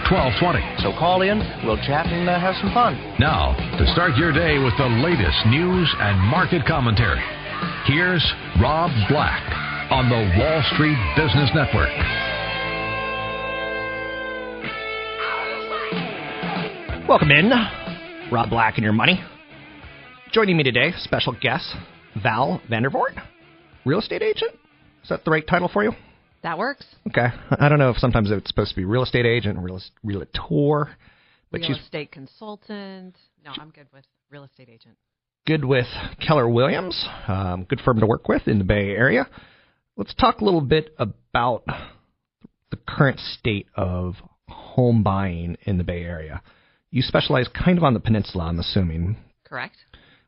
1220. 0.11 0.83
So 0.83 0.91
call 0.99 1.21
in, 1.23 1.39
we'll 1.63 1.79
chat 1.87 2.05
and 2.07 2.27
uh, 2.27 2.35
have 2.37 2.55
some 2.59 2.73
fun. 2.75 2.99
Now, 3.17 3.55
to 3.79 3.87
start 3.95 4.17
your 4.17 4.35
day 4.35 4.59
with 4.59 4.75
the 4.75 4.91
latest 4.99 5.39
news 5.47 5.87
and 5.99 6.19
market 6.27 6.67
commentary, 6.67 7.23
here's 7.87 8.19
Rob 8.59 8.91
Black 9.07 9.39
on 9.87 10.11
the 10.11 10.19
Wall 10.35 10.59
Street 10.75 10.99
Business 11.15 11.49
Network. 11.55 11.95
Welcome 17.07 17.31
in, 17.31 17.49
Rob 18.31 18.49
Black 18.49 18.75
and 18.75 18.83
your 18.83 18.93
money. 18.93 19.23
Joining 20.33 20.57
me 20.57 20.63
today, 20.63 20.91
special 20.97 21.35
guest 21.39 21.73
Val 22.21 22.61
Vandervoort, 22.69 23.15
real 23.85 23.99
estate 23.99 24.21
agent. 24.21 24.51
Is 25.03 25.09
that 25.09 25.23
the 25.23 25.31
right 25.31 25.47
title 25.47 25.69
for 25.71 25.83
you? 25.83 25.93
That 26.43 26.57
works. 26.57 26.85
Okay. 27.07 27.27
I 27.51 27.69
don't 27.69 27.77
know 27.79 27.91
if 27.91 27.97
sometimes 27.97 28.31
it's 28.31 28.47
supposed 28.47 28.71
to 28.71 28.75
be 28.75 28.85
real 28.85 29.03
estate 29.03 29.25
agent, 29.25 29.59
real 29.59 29.79
realtor, 30.03 30.89
but 31.51 31.59
real 31.61 31.67
she's 31.67 31.77
estate 31.77 32.11
consultant. 32.11 33.15
No, 33.45 33.51
I'm 33.59 33.69
good 33.69 33.87
with 33.93 34.05
real 34.31 34.43
estate 34.43 34.69
agent. 34.69 34.95
good 35.45 35.63
with 35.65 35.85
Keller 36.25 36.47
Williams, 36.49 37.05
um, 37.27 37.65
good 37.65 37.81
firm 37.81 37.99
to 37.99 38.05
work 38.07 38.27
with 38.27 38.47
in 38.47 38.57
the 38.57 38.63
Bay 38.63 38.89
Area. 38.91 39.27
Let's 39.97 40.13
talk 40.15 40.39
a 40.41 40.45
little 40.45 40.61
bit 40.61 40.95
about 40.97 41.63
the 42.71 42.77
current 42.87 43.19
state 43.19 43.67
of 43.75 44.15
home 44.47 45.03
buying 45.03 45.57
in 45.63 45.77
the 45.77 45.83
Bay 45.83 46.03
Area. 46.03 46.41
You 46.89 47.01
specialize 47.01 47.47
kind 47.49 47.77
of 47.77 47.83
on 47.83 47.93
the 47.93 47.99
peninsula, 47.99 48.45
I'm 48.45 48.59
assuming, 48.59 49.17
Correct. 49.45 49.75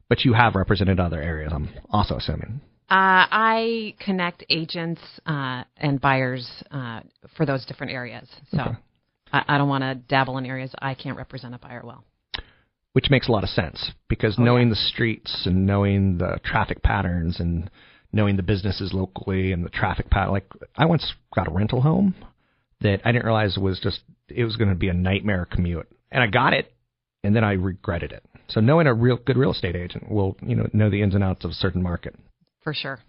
but 0.10 0.26
you 0.26 0.34
have 0.34 0.56
represented 0.56 1.00
other 1.00 1.22
areas, 1.22 1.52
I'm 1.54 1.70
also 1.90 2.18
assuming. 2.18 2.62
Uh, 2.94 3.26
I 3.32 3.96
connect 4.00 4.44
agents 4.52 5.02
uh, 5.26 5.64
and 5.78 6.00
buyers 6.00 6.48
uh, 6.70 7.00
for 7.36 7.44
those 7.46 7.66
different 7.66 7.92
areas. 7.92 8.28
So 8.52 8.62
Okay. 8.62 8.76
I, 9.32 9.40
I 9.48 9.58
don't 9.58 9.68
want 9.70 9.82
to 9.84 9.96
dabble 9.96 10.38
in 10.38 10.46
areas 10.46 10.72
I 10.80 10.94
can't 10.94 11.18
represent 11.18 11.56
a 11.56 11.58
buyer 11.58 11.82
well. 11.84 12.04
which 12.92 13.10
makes 13.10 13.28
a 13.28 13.32
lot 13.32 13.44
of 13.44 13.50
sense 13.50 13.92
because 14.08 14.36
Oh, 14.38 14.44
knowing 14.44 14.70
the 14.70 14.76
streets 14.76 15.48
and 15.48 15.66
knowing 15.66 16.20
the 16.20 16.38
traffic 16.46 16.84
patterns 16.84 17.40
and 17.40 17.72
knowing 18.12 18.36
the 18.38 18.44
businesses 18.44 18.94
locally 18.94 19.52
and 19.54 19.66
the 19.66 19.70
traffic 19.72 20.08
pattern. 20.12 20.32
Like 20.32 20.48
I 20.78 20.86
once 20.86 21.14
got 21.36 21.48
a 21.48 21.52
rental 21.52 21.82
home 21.82 22.14
that 22.82 23.02
I 23.04 23.12
didn't 23.12 23.26
realize 23.26 23.58
was 23.58 23.80
just 23.80 24.02
it 24.30 24.44
was 24.44 24.56
going 24.56 24.70
to 24.70 24.76
be 24.76 24.90
a 24.90 24.94
nightmare 24.94 25.48
commute, 25.52 25.88
and 26.12 26.22
I 26.22 26.28
got 26.28 26.54
it, 26.54 26.72
and 27.24 27.36
then 27.36 27.44
I 27.44 27.54
regretted 27.54 28.12
it. 28.12 28.24
So 28.50 28.60
knowing 28.60 28.86
a 28.86 28.94
real 28.94 29.18
good 29.18 29.38
real 29.38 29.52
estate 29.52 29.76
agent 29.76 30.12
will 30.12 30.38
you 30.46 30.56
know 30.56 30.68
know 30.74 30.92
the 30.92 31.02
ins 31.02 31.16
and 31.16 31.24
outs 31.24 31.44
of 31.44 31.50
a 31.50 31.56
certain 31.56 31.82
market. 31.82 32.14
For 32.64 32.74
sure. 32.74 33.00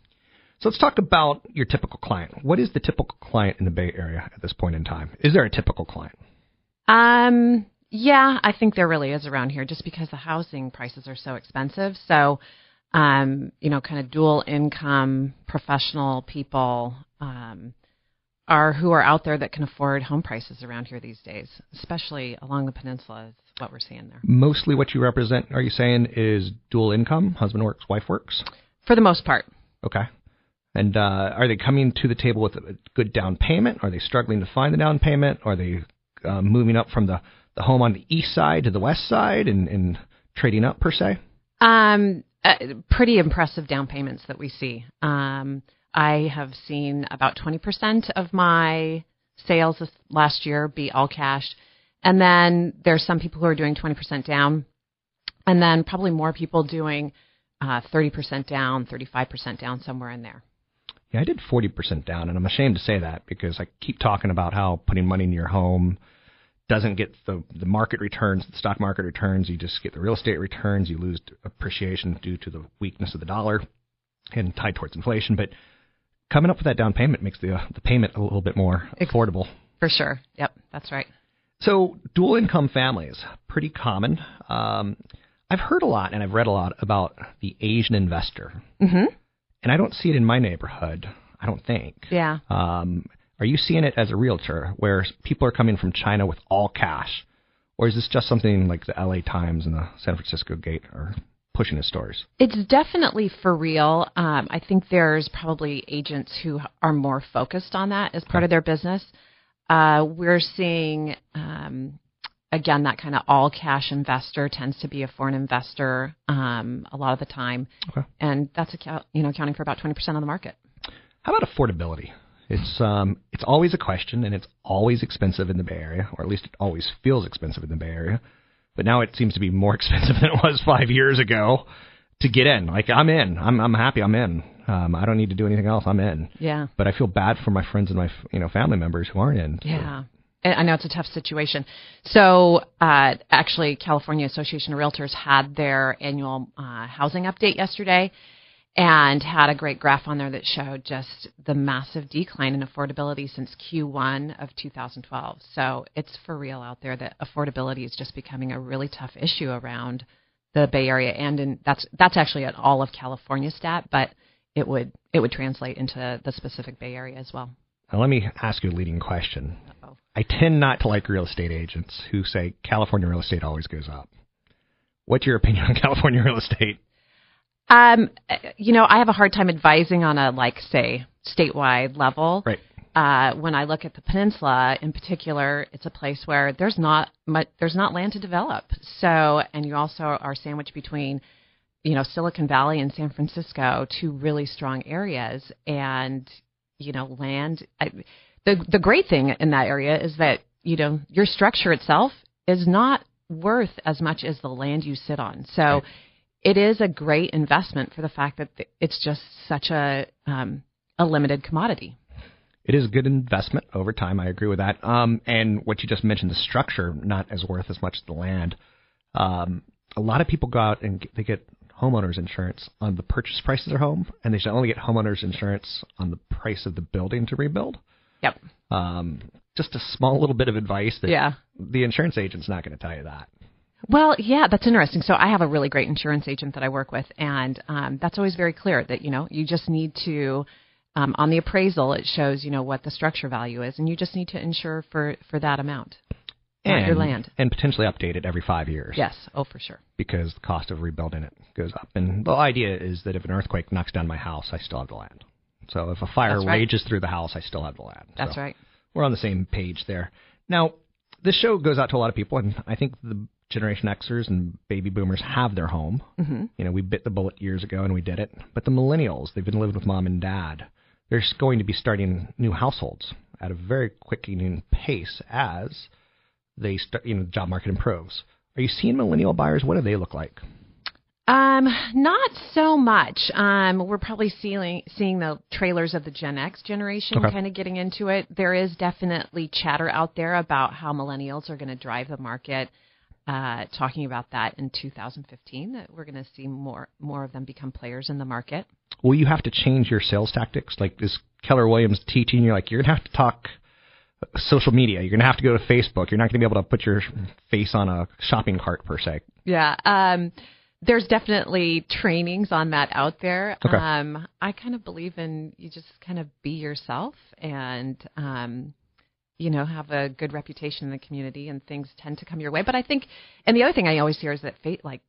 So 0.61 0.69
let's 0.69 0.79
talk 0.79 0.99
about 0.99 1.43
your 1.53 1.67
typical 1.67 1.99
client. 1.99 2.43
What 2.43 2.59
is 2.59 2.73
the 2.73 2.81
typical 2.81 3.17
client 3.21 3.59
in 3.59 3.65
the 3.65 3.71
Bay 3.71 3.93
Area 3.97 4.31
at 4.35 4.41
this 4.41 4.53
point 4.53 4.75
in 4.75 4.85
time? 4.85 5.11
Is 5.21 5.35
there 5.35 5.45
a 5.45 5.51
typical 5.51 5.85
client? 5.85 6.19
Um, 6.89 7.67
yeah, 7.91 8.39
I 8.43 8.53
think 8.53 8.75
there 8.75 8.89
really 8.89 9.13
is 9.13 9.27
around 9.27 9.51
here 9.51 9.65
just 9.65 9.85
because 9.85 10.11
the 10.11 10.17
housing 10.17 10.71
prices 10.71 11.07
are 11.07 11.17
so 11.17 11.35
expensive. 11.35 11.95
So, 12.07 12.41
um, 12.93 13.53
you 13.61 13.71
know, 13.71 13.81
kind 13.81 14.01
of 14.01 14.11
dual 14.11 14.45
income 14.47 15.35
professional 15.47 16.23
people 16.23 16.95
um, 17.21 17.75
are 18.47 18.73
who 18.73 18.91
are 18.91 19.03
out 19.03 19.25
there 19.25 19.39
that 19.39 19.53
can 19.53 19.63
afford 19.63 20.03
home 20.03 20.23
prices 20.23 20.63
around 20.63 20.87
here 20.87 21.01
these 21.01 21.21
days, 21.25 21.49
especially 21.73 22.37
along 22.43 22.67
the 22.67 22.73
peninsula 22.73 23.29
is 23.29 23.35
what 23.59 23.73
we're 23.73 23.81
seeing 23.81 24.09
there. 24.09 24.21
Mostly 24.23 24.75
what 24.75 24.95
you 24.95 25.01
represent, 25.01 25.47
are 25.53 25.63
you 25.63 25.71
saying, 25.71 26.09
is 26.17 26.51
dual 26.71 26.93
income? 26.93 27.35
Husband 27.35 27.65
works, 27.65 27.85
wife 27.89 28.05
works? 28.09 28.45
For 28.87 28.95
the 28.95 29.01
most 29.01 29.25
part. 29.25 29.47
Okay. 29.85 30.05
And 30.75 30.97
uh, 30.97 31.31
are 31.37 31.47
they 31.47 31.57
coming 31.57 31.93
to 32.03 32.09
the 32.09 32.15
table 32.15 32.43
with 32.43 32.57
a 32.57 32.77
good 32.95 33.13
down 33.13 33.37
payment? 33.37 33.79
Are 33.83 33.91
they 33.91 33.99
struggling 33.99 34.41
to 34.41 34.49
find 34.53 34.75
the 34.75 34.79
down 34.79 34.99
payment? 34.99 35.41
Are 35.45 35.57
they 35.57 35.81
uh, 36.25 36.43
moving 36.43 36.77
up 36.77 36.91
from 36.91 37.07
the, 37.07 37.21
the 37.57 37.63
home 37.63 37.83
on 37.83 37.93
the 37.93 38.05
east 38.09 38.35
side 38.35 38.65
to 38.65 38.71
the 38.71 38.81
west 38.81 39.09
side 39.09 39.47
and, 39.47 39.69
and 39.69 39.99
trading 40.37 40.65
up 40.65 40.81
per 40.81 40.91
se? 40.91 41.19
Um, 41.61 42.25
uh, 42.45 42.57
pretty 42.91 43.19
impressive 43.19 43.69
down 43.69 43.87
payments 43.87 44.25
that 44.27 44.39
we 44.39 44.49
see. 44.49 44.85
Um, 45.01 45.63
I 45.95 46.31
have 46.35 46.51
seen 46.67 47.07
about 47.11 47.37
20% 47.37 48.11
of 48.17 48.33
my 48.33 49.05
sales 49.47 49.83
last 50.11 50.45
year 50.45 50.67
be 50.67 50.91
all 50.91 51.09
cash. 51.09 51.55
And 52.03 52.21
then 52.21 52.75
there's 52.85 53.07
some 53.07 53.21
people 53.21 53.41
who 53.41 53.47
are 53.47 53.55
doing 53.55 53.75
20% 53.77 54.27
down. 54.27 54.67
And 55.47 55.63
then 55.63 55.85
probably 55.85 56.11
more 56.11 56.33
people 56.33 56.65
doing 56.65 57.13
uh, 57.69 57.81
30% 57.93 58.47
down, 58.47 58.87
35% 58.87 59.61
down, 59.61 59.81
somewhere 59.81 60.11
in 60.11 60.23
there. 60.23 60.43
Yeah, 61.13 61.21
I 61.21 61.25
did 61.25 61.41
40% 61.51 62.05
down, 62.05 62.29
and 62.29 62.37
I'm 62.37 62.47
ashamed 62.47 62.75
to 62.77 62.81
say 62.81 62.99
that 62.99 63.25
because 63.27 63.61
I 63.61 63.67
keep 63.81 63.99
talking 63.99 64.31
about 64.31 64.53
how 64.53 64.81
putting 64.87 65.07
money 65.07 65.25
in 65.25 65.33
your 65.33 65.47
home 65.47 65.99
doesn't 66.69 66.97
get 66.97 67.15
the 67.27 67.43
the 67.55 67.67
market 67.67 68.01
returns, 68.01 68.45
the 68.51 68.57
stock 68.57 68.81
market 68.81 69.03
returns. 69.03 69.49
You 69.49 69.57
just 69.57 69.83
get 69.83 69.93
the 69.93 70.01
real 70.01 70.15
estate 70.15 70.39
returns. 70.39 70.89
You 70.89 70.99
lose 70.99 71.21
appreciation 71.45 72.19
due 72.23 72.37
to 72.39 72.51
the 72.51 72.65
weakness 72.81 73.15
of 73.15 73.21
the 73.21 73.27
dollar 73.27 73.63
and 74.33 74.57
tied 74.57 74.75
towards 74.75 74.97
inflation. 74.97 75.37
But 75.37 75.51
coming 76.33 76.51
up 76.51 76.57
with 76.57 76.65
that 76.65 76.77
down 76.77 76.95
payment 76.95 77.23
makes 77.23 77.39
the 77.41 77.55
uh, 77.55 77.67
the 77.75 77.81
payment 77.81 78.15
a 78.17 78.21
little 78.23 78.41
bit 78.41 78.57
more 78.57 78.89
affordable. 79.01 79.47
For 79.79 79.89
sure. 79.89 80.21
Yep, 80.37 80.53
that's 80.73 80.91
right. 80.91 81.07
So 81.61 81.99
dual 82.15 82.37
income 82.37 82.69
families, 82.69 83.23
pretty 83.49 83.69
common. 83.69 84.19
Um, 84.49 84.97
I've 85.51 85.61
heard 85.61 85.83
a 85.83 85.87
lot 85.87 86.13
and 86.13 86.23
I've 86.23 86.33
read 86.33 86.47
a 86.47 86.51
lot 86.51 86.73
about 86.79 87.19
the 87.41 87.57
Asian 87.61 87.95
investor, 87.95 88.63
hmm 88.81 89.05
and 89.63 89.73
I 89.73 89.79
don't 89.79 89.95
see 89.95 90.11
it 90.11 90.17
in 90.17 90.25
my 90.27 90.39
neighborhood. 90.39 91.09
I 91.41 91.47
don't 91.47 91.65
think. 91.65 92.07
Yeah. 92.11 92.39
Um, 92.51 93.07
are 93.41 93.47
you 93.47 93.57
seeing 93.57 93.83
it 93.83 93.95
as 93.97 94.11
a 94.11 94.17
realtor 94.17 94.75
where 94.77 95.07
people 95.23 95.49
are 95.49 95.53
coming 95.53 95.77
from 95.77 95.93
China 95.93 96.27
with 96.27 96.39
all 96.51 96.69
cash, 96.69 97.27
or 97.79 97.89
is 97.89 97.95
this 97.95 98.09
just 98.11 98.29
something 98.29 98.69
like 98.69 98.85
the 98.87 98.95
LA 98.97 99.21
Times 99.21 99.67
and 99.67 99.75
the 99.75 99.89
San 99.99 100.17
Francisco 100.17 100.55
Gate 100.55 100.85
are 100.93 101.15
pushing 101.55 101.77
the 101.77 101.83
stories? 101.83 102.25
It's 102.39 102.57
definitely 102.67 103.31
for 103.43 103.57
real. 103.57 104.07
Um, 104.17 104.49
I 104.51 104.61
think 104.61 104.85
there's 104.91 105.29
probably 105.33 105.85
agents 105.89 106.33
who 106.43 106.61
are 106.83 106.93
more 106.93 107.23
focused 107.33 107.75
on 107.75 107.89
that 107.91 108.15
as 108.15 108.25
part 108.25 108.45
of 108.45 108.51
their 108.51 108.61
business. 108.63 109.05
Uh, 109.71 110.07
we're 110.07 110.41
seeing, 110.41 111.17
um, 111.35 111.99
again, 112.55 112.85
that 112.85 112.99
kind 112.99 113.15
of 113.15 113.23
all 113.29 113.51
cash 113.51 113.91
investor 113.93 114.49
tends 114.51 114.79
to 114.81 114.89
be 114.89 115.03
a 115.03 115.09
foreign 115.09 115.35
investor 115.35 116.15
um, 116.29 116.87
a 116.93 116.97
lot 116.97 117.13
of 117.13 117.19
the 117.19 117.27
time, 117.27 117.67
Okay. 117.91 118.07
and 118.21 118.49
that's 118.57 118.73
account, 118.75 119.05
you 119.13 119.23
know 119.23 119.29
accounting 119.31 119.55
for 119.55 119.63
about 119.63 119.79
20% 119.79 119.97
of 120.09 120.15
the 120.21 120.27
market. 120.27 120.55
How 121.23 121.35
about 121.35 121.49
affordability? 121.49 122.11
It's 122.49 122.81
um, 122.81 123.17
it's 123.33 123.45
always 123.47 123.73
a 123.75 123.79
question, 123.79 124.25
and 124.25 124.35
it's 124.35 124.47
always 124.65 125.03
expensive 125.03 125.49
in 125.51 125.57
the 125.57 125.65
Bay 125.65 125.77
Area, 125.77 126.09
or 126.17 126.25
at 126.25 126.29
least 126.31 126.45
it 126.45 126.55
always 126.61 126.87
feels 127.03 127.27
expensive 127.27 127.63
in 127.63 127.71
the 127.71 127.77
Bay 127.77 127.89
Area. 127.91 128.21
But 128.77 128.85
now 128.85 129.01
it 129.01 129.11
seems 129.15 129.35
to 129.35 129.41
be 129.41 129.51
more 129.51 129.75
expensive 129.81 130.17
than 130.21 130.31
it 130.31 130.41
was 130.43 130.63
five 130.65 130.91
years 130.91 131.19
ago 131.19 131.65
to 132.21 132.29
get 132.29 132.47
in. 132.47 132.67
Like 132.67 132.91
I'm 132.91 133.09
in, 133.09 133.39
I'm 133.39 133.61
I'm 133.61 133.75
happy, 133.75 134.03
I'm 134.03 134.15
in. 134.15 134.43
Um, 134.67 134.95
I 134.95 135.05
don't 135.05 135.17
need 135.19 135.29
to 135.31 135.35
do 135.35 135.47
anything 135.47 135.67
else. 135.67 135.85
I'm 135.87 136.01
in. 136.01 136.31
Yeah. 136.39 136.69
But 136.79 136.87
I 136.87 136.93
feel 136.93 137.07
bad 137.07 137.37
for 137.45 137.51
my 137.51 137.65
friends 137.71 137.91
and 137.91 137.99
my 137.99 138.11
you 138.33 138.39
know 138.39 138.49
family 138.49 138.77
members 138.77 139.09
who 139.13 139.19
aren't 139.21 139.39
in. 139.41 139.59
Yeah. 139.63 140.05
And 140.45 140.55
I 140.55 140.63
know 140.63 140.75
it's 140.75 140.85
a 140.85 140.89
tough 140.91 141.07
situation. 141.07 141.65
So, 142.05 142.65
uh, 142.81 143.15
actually, 143.31 143.77
California 143.77 144.27
Association 144.27 144.75
of 144.75 144.79
Realtors 144.79 145.15
had 145.15 145.57
their 145.57 145.97
annual 146.01 146.49
uh, 146.57 146.87
housing 146.87 147.25
update 147.25 147.57
yesterday 147.57 148.13
and 148.77 149.23
had 149.23 149.49
a 149.49 149.55
great 149.55 149.79
graph 149.81 150.03
on 150.07 150.19
there 150.19 150.31
that 150.31 150.45
showed 150.45 150.85
just 150.85 151.29
the 151.47 151.55
massive 151.55 152.11
decline 152.11 152.55
in 152.55 152.63
affordability 152.63 153.33
since 153.33 153.57
Q1 153.73 154.43
of 154.43 154.55
2012. 154.57 155.39
So, 155.55 155.87
it's 155.97 156.17
for 156.27 156.37
real 156.37 156.61
out 156.61 156.79
there 156.83 156.97
that 156.97 157.17
affordability 157.21 157.85
is 157.87 157.97
just 157.97 158.15
becoming 158.15 158.53
a 158.53 158.61
really 158.61 158.89
tough 158.89 159.13
issue 159.17 159.51
around 159.51 160.05
the 160.55 160.69
Bay 160.71 160.89
Area, 160.89 161.11
and 161.11 161.41
in, 161.41 161.59
that's 161.67 161.85
that's 161.99 162.17
actually 162.17 162.45
an 162.45 162.55
all 162.55 162.81
of 162.81 162.91
California 162.93 163.51
stat, 163.51 163.89
but 163.91 164.11
it 164.55 164.67
would 164.67 164.93
it 165.13 165.21
would 165.21 165.33
translate 165.33 165.77
into 165.77 166.21
the 166.25 166.33
specific 166.33 166.79
Bay 166.79 166.95
Area 166.95 167.17
as 167.17 167.33
well. 167.35 167.51
Now, 167.93 168.01
let 168.01 168.09
me 168.09 168.29
ask 168.41 168.63
you 168.65 168.71
a 168.71 168.73
leading 168.73 169.01
question. 169.01 169.57
Uh-oh. 169.69 169.97
I 170.17 170.23
tend 170.23 170.61
not 170.61 170.81
to 170.81 170.89
like 170.89 171.09
real 171.09 171.25
estate 171.25 171.51
agents 171.51 172.03
who 172.11 172.25
say 172.25 172.55
California 172.63 173.09
real 173.09 173.21
estate 173.21 173.43
always 173.43 173.67
goes 173.67 173.89
up. 173.91 174.09
What's 175.07 175.27
your 175.27 175.37
opinion 175.37 175.67
on 175.67 175.75
California 175.81 176.23
real 176.23 176.39
estate? 176.39 176.79
Um, 177.69 178.11
you 178.57 178.73
know, 178.73 178.87
I 178.89 178.99
have 178.99 179.09
a 179.09 179.13
hard 179.13 179.33
time 179.33 179.49
advising 179.49 180.05
on 180.05 180.19
a 180.19 180.31
like 180.31 180.59
say 180.71 181.07
statewide 181.27 181.97
level. 181.97 182.43
Right. 182.45 182.59
Uh, 182.95 183.35
when 183.35 183.57
I 183.57 183.65
look 183.65 183.85
at 183.85 183.95
the 183.95 184.03
peninsula 184.03 184.79
in 184.81 184.93
particular, 184.93 185.67
it's 185.73 185.85
a 185.85 185.91
place 185.91 186.23
where 186.27 186.53
there's 186.53 186.79
not 186.79 187.11
much, 187.27 187.49
there's 187.59 187.75
not 187.75 187.93
land 187.93 188.13
to 188.13 188.21
develop. 188.21 188.65
So, 189.01 189.43
and 189.53 189.67
you 189.67 189.75
also 189.75 190.05
are 190.05 190.37
sandwiched 190.37 190.75
between 190.75 191.21
you 191.85 191.95
know, 191.95 192.03
Silicon 192.03 192.49
Valley 192.49 192.81
and 192.81 192.93
San 192.93 193.11
Francisco, 193.11 193.87
two 194.01 194.13
really 194.13 194.47
strong 194.47 194.83
areas, 194.87 195.53
and 195.67 196.29
you 196.79 196.93
know, 196.93 197.17
land. 197.19 197.67
I, 197.79 197.91
the 198.47 198.65
the 198.69 198.79
great 198.79 199.07
thing 199.09 199.35
in 199.41 199.51
that 199.51 199.67
area 199.67 200.01
is 200.01 200.17
that 200.19 200.41
you 200.63 200.77
know 200.77 201.01
your 201.09 201.27
structure 201.27 201.73
itself 201.73 202.13
is 202.47 202.67
not 202.67 203.05
worth 203.29 203.79
as 203.85 204.01
much 204.01 204.23
as 204.25 204.41
the 204.41 204.49
land 204.49 204.85
you 204.85 204.95
sit 204.95 205.19
on. 205.19 205.47
So. 205.55 205.63
Right. 205.63 205.83
It 206.47 206.59
is 206.59 206.83
a 206.83 206.89
great 206.89 207.31
investment 207.31 207.95
for 207.95 208.03
the 208.03 208.09
fact 208.11 208.37
that 208.37 208.51
it's 208.79 209.03
just 209.03 209.23
such 209.49 209.71
a 209.71 210.05
um, 210.27 210.63
a 210.99 211.07
limited 211.07 211.43
commodity. 211.43 211.97
It 212.65 212.75
is 212.75 212.87
a 212.87 212.89
good 212.89 213.07
investment 213.07 213.67
over 213.75 213.93
time. 213.93 214.19
I 214.19 214.27
agree 214.27 214.49
with 214.49 214.59
that. 214.59 214.83
Um, 214.83 215.21
and 215.27 215.65
what 215.65 215.83
you 215.83 215.89
just 215.89 216.03
mentioned, 216.03 216.31
the 216.31 216.35
structure 216.35 216.95
not 216.95 217.31
as 217.31 217.45
worth 217.45 217.67
as 217.69 217.81
much 217.83 217.97
as 217.97 218.03
the 218.07 218.15
land. 218.15 218.57
Um, 219.15 219.63
a 219.97 220.01
lot 220.01 220.21
of 220.21 220.27
people 220.27 220.49
go 220.49 220.59
out 220.59 220.83
and 220.83 221.01
get, 221.01 221.15
they 221.15 221.23
get 221.23 221.47
homeowners 221.81 222.19
insurance 222.19 222.71
on 222.81 222.97
the 222.97 223.03
purchase 223.03 223.41
price 223.45 223.67
of 223.67 223.71
their 223.71 223.79
home, 223.79 224.11
and 224.23 224.33
they 224.33 224.39
should 224.39 224.53
only 224.53 224.69
get 224.69 224.79
homeowners 224.79 225.23
insurance 225.23 225.85
on 225.99 226.11
the 226.11 226.19
price 226.31 226.65
of 226.67 226.75
the 226.75 226.81
building 226.81 227.27
to 227.27 227.37
rebuild. 227.37 227.79
Yep. 228.25 228.41
Um, 228.71 229.23
just 229.57 229.75
a 229.75 229.79
small 229.79 230.21
little 230.21 230.35
bit 230.35 230.49
of 230.49 230.57
advice 230.57 230.99
that 231.03 231.11
yeah. 231.11 231.35
the 231.59 231.85
insurance 231.85 232.19
agent's 232.19 232.49
not 232.49 232.65
going 232.65 232.77
to 232.77 232.83
tell 232.83 232.97
you 232.97 233.05
that. 233.05 233.29
Well, 233.89 234.17
yeah, 234.19 234.47
that's 234.51 234.67
interesting. 234.67 235.03
So 235.03 235.15
I 235.15 235.29
have 235.29 235.43
a 235.43 235.47
really 235.47 235.69
great 235.69 235.89
insurance 235.89 236.27
agent 236.27 236.55
that 236.55 236.63
I 236.63 236.71
work 236.71 236.91
with, 236.91 237.07
and 237.19 237.63
um, 237.69 237.99
that's 238.01 238.19
always 238.19 238.35
very 238.35 238.53
clear 238.53 238.83
that 238.85 239.03
you 239.03 239.11
know 239.11 239.29
you 239.31 239.47
just 239.47 239.69
need 239.69 239.95
to 240.07 240.47
um, 240.97 241.15
on 241.19 241.31
the 241.31 241.39
appraisal 241.39 241.93
it 241.93 242.07
shows 242.07 242.45
you 242.45 242.51
know 242.51 242.63
what 242.63 242.83
the 242.83 242.91
structure 242.91 243.29
value 243.29 243.63
is, 243.63 243.79
and 243.79 243.89
you 243.89 243.95
just 243.95 244.17
need 244.17 244.29
to 244.29 244.41
insure 244.41 244.85
for 244.91 245.17
for 245.31 245.39
that 245.39 245.61
amount 245.61 245.97
and, 246.65 246.87
your 246.87 246.97
land. 246.97 247.31
And 247.39 247.51
potentially 247.51 247.87
update 247.87 248.17
it 248.17 248.25
every 248.25 248.41
five 248.41 248.69
years. 248.69 248.95
Yes, 248.97 249.15
oh 249.35 249.45
for 249.45 249.59
sure. 249.59 249.81
Because 249.97 250.35
the 250.35 250.41
cost 250.41 250.71
of 250.71 250.81
rebuilding 250.81 251.23
it 251.23 251.33
goes 251.57 251.73
up. 251.75 251.89
And 251.95 252.25
the 252.25 252.33
idea 252.33 252.77
is 252.77 253.03
that 253.05 253.17
if 253.17 253.25
an 253.25 253.31
earthquake 253.31 253.71
knocks 253.71 253.93
down 253.93 254.07
my 254.07 254.17
house, 254.17 254.49
I 254.53 254.59
still 254.59 254.79
have 254.79 254.89
the 254.89 254.95
land. 254.95 255.25
So 255.71 255.91
if 255.91 256.03
a 256.03 256.07
fire 256.07 256.39
right. 256.39 256.59
rages 256.59 256.85
through 256.87 257.01
the 257.01 257.07
house, 257.07 257.33
I 257.35 257.41
still 257.41 257.65
have 257.65 257.77
the 257.77 257.83
land. 257.83 258.07
That's 258.17 258.35
so 258.35 258.41
right. 258.41 258.57
We're 258.95 259.05
on 259.05 259.11
the 259.11 259.17
same 259.17 259.47
page 259.51 259.85
there. 259.87 260.13
Now, 260.49 260.75
this 261.23 261.39
show 261.39 261.59
goes 261.59 261.79
out 261.79 261.91
to 261.91 261.97
a 261.97 261.99
lot 261.99 262.11
of 262.11 262.15
people, 262.15 262.39
and 262.39 262.55
I 262.67 262.77
think 262.77 262.95
the 263.03 263.27
Generation 263.51 263.89
Xers 263.89 264.29
and 264.29 264.59
baby 264.69 264.91
boomers 264.91 265.23
have 265.23 265.55
their 265.55 265.67
home. 265.67 266.03
Mm-hmm. 266.19 266.45
You 266.57 266.65
know, 266.65 266.73
we 266.73 266.83
bit 266.83 267.05
the 267.05 267.11
bullet 267.11 267.41
years 267.41 267.65
ago 267.65 267.85
and 267.85 267.93
we 267.95 268.01
did 268.01 268.19
it. 268.19 268.31
But 268.55 268.65
the 268.65 268.71
millennials, 268.71 269.35
they've 269.35 269.45
been 269.45 269.61
living 269.61 269.75
with 269.75 269.87
mom 269.87 270.07
and 270.07 270.21
dad. 270.21 270.67
They're 271.11 271.23
going 271.39 271.59
to 271.59 271.65
be 271.65 271.73
starting 271.73 272.33
new 272.39 272.53
households 272.53 273.13
at 273.41 273.51
a 273.51 273.55
very 273.55 273.91
quickening 273.91 274.63
pace 274.71 275.23
as– 275.31 275.89
they 276.57 276.77
start, 276.77 277.05
you 277.05 277.15
know, 277.15 277.25
the 277.25 277.31
job 277.31 277.49
market 277.49 277.69
improves. 277.69 278.23
Are 278.57 278.63
you 278.63 278.69
seeing 278.69 278.97
millennial 278.97 279.33
buyers? 279.33 279.65
What 279.65 279.75
do 279.75 279.83
they 279.83 279.97
look 279.97 280.15
like? 280.15 280.41
Um, 281.27 281.67
not 281.95 282.31
so 282.53 282.77
much. 282.77 283.19
Um, 283.33 283.87
we're 283.87 283.99
probably 283.99 284.29
seeing 284.29 284.83
seeing 284.97 285.19
the 285.19 285.39
trailers 285.51 285.95
of 285.95 286.05
the 286.05 286.11
Gen 286.11 286.37
X 286.37 286.63
generation 286.63 287.19
okay. 287.19 287.31
kind 287.31 287.47
of 287.47 287.55
getting 287.55 287.77
into 287.77 288.09
it. 288.09 288.27
There 288.35 288.53
is 288.53 288.77
definitely 288.77 289.49
chatter 289.51 289.89
out 289.89 290.17
there 290.17 290.35
about 290.35 290.75
how 290.75 290.93
millennials 290.93 291.49
are 291.49 291.57
going 291.57 291.71
to 291.71 291.77
drive 291.77 292.09
the 292.09 292.19
market. 292.19 292.69
Uh, 293.27 293.65
talking 293.79 294.05
about 294.05 294.27
that 294.33 294.59
in 294.59 294.71
2015, 294.83 295.73
that 295.73 295.91
we're 295.91 296.05
going 296.05 296.15
to 296.15 296.27
see 296.37 296.47
more 296.47 296.89
more 297.01 297.25
of 297.25 297.33
them 297.33 297.45
become 297.45 297.73
players 297.73 298.11
in 298.11 298.19
the 298.19 298.25
market. 298.27 298.67
Will 299.03 299.15
you 299.15 299.25
have 299.25 299.43
to 299.45 299.51
change 299.51 299.91
your 299.91 300.01
sales 300.01 300.31
tactics? 300.31 300.77
Like 300.79 301.01
is 301.01 301.19
Keller 301.43 301.67
Williams 301.67 302.01
teaching 302.07 302.45
you? 302.45 302.53
Like 302.53 302.71
you're 302.71 302.83
going 302.83 302.95
to 302.95 303.03
have 303.03 303.11
to 303.11 303.17
talk 303.17 303.49
social 304.37 304.73
media. 304.73 305.01
You're 305.01 305.11
going 305.11 305.21
to 305.21 305.27
have 305.27 305.39
to 305.39 305.43
go 305.43 305.57
to 305.57 305.65
Facebook. 305.65 306.11
You're 306.11 306.19
not 306.19 306.31
going 306.31 306.39
to 306.39 306.39
be 306.39 306.45
able 306.45 306.63
to 306.63 306.69
put 306.69 306.85
your 306.85 307.01
face 307.51 307.71
on 307.75 307.89
a 307.89 308.09
shopping 308.21 308.59
cart 308.59 308.85
per 308.85 308.99
se. 308.99 309.21
Yeah. 309.45 309.77
Um, 309.87 310.33
there's 310.87 311.07
definitely 311.07 311.87
trainings 311.89 312.49
on 312.51 312.71
that 312.71 312.89
out 312.93 313.15
there. 313.21 313.57
Okay. 313.65 313.77
Um, 313.77 314.27
I 314.41 314.53
kind 314.53 314.75
of 314.75 314.85
believe 314.85 315.19
in 315.19 315.53
you 315.57 315.71
just 315.71 315.87
kind 316.05 316.19
of 316.19 316.27
be 316.43 316.51
yourself 316.51 317.15
and, 317.39 317.97
um, 318.17 318.75
you 319.39 319.51
know, 319.51 319.65
have 319.65 319.91
a 319.91 320.09
good 320.09 320.33
reputation 320.33 320.87
in 320.87 320.91
the 320.91 320.99
community 320.99 321.49
and 321.49 321.65
things 321.67 321.89
tend 321.99 322.19
to 322.19 322.25
come 322.25 322.41
your 322.41 322.51
way. 322.51 322.63
But 322.63 322.75
I 322.75 322.83
think, 322.83 323.07
and 323.47 323.57
the 323.57 323.63
other 323.63 323.73
thing 323.73 323.89
I 323.89 323.99
always 323.99 324.19
hear 324.19 324.33
is 324.33 324.43
that 324.43 324.55
fate, 324.63 324.85
like 324.85 325.01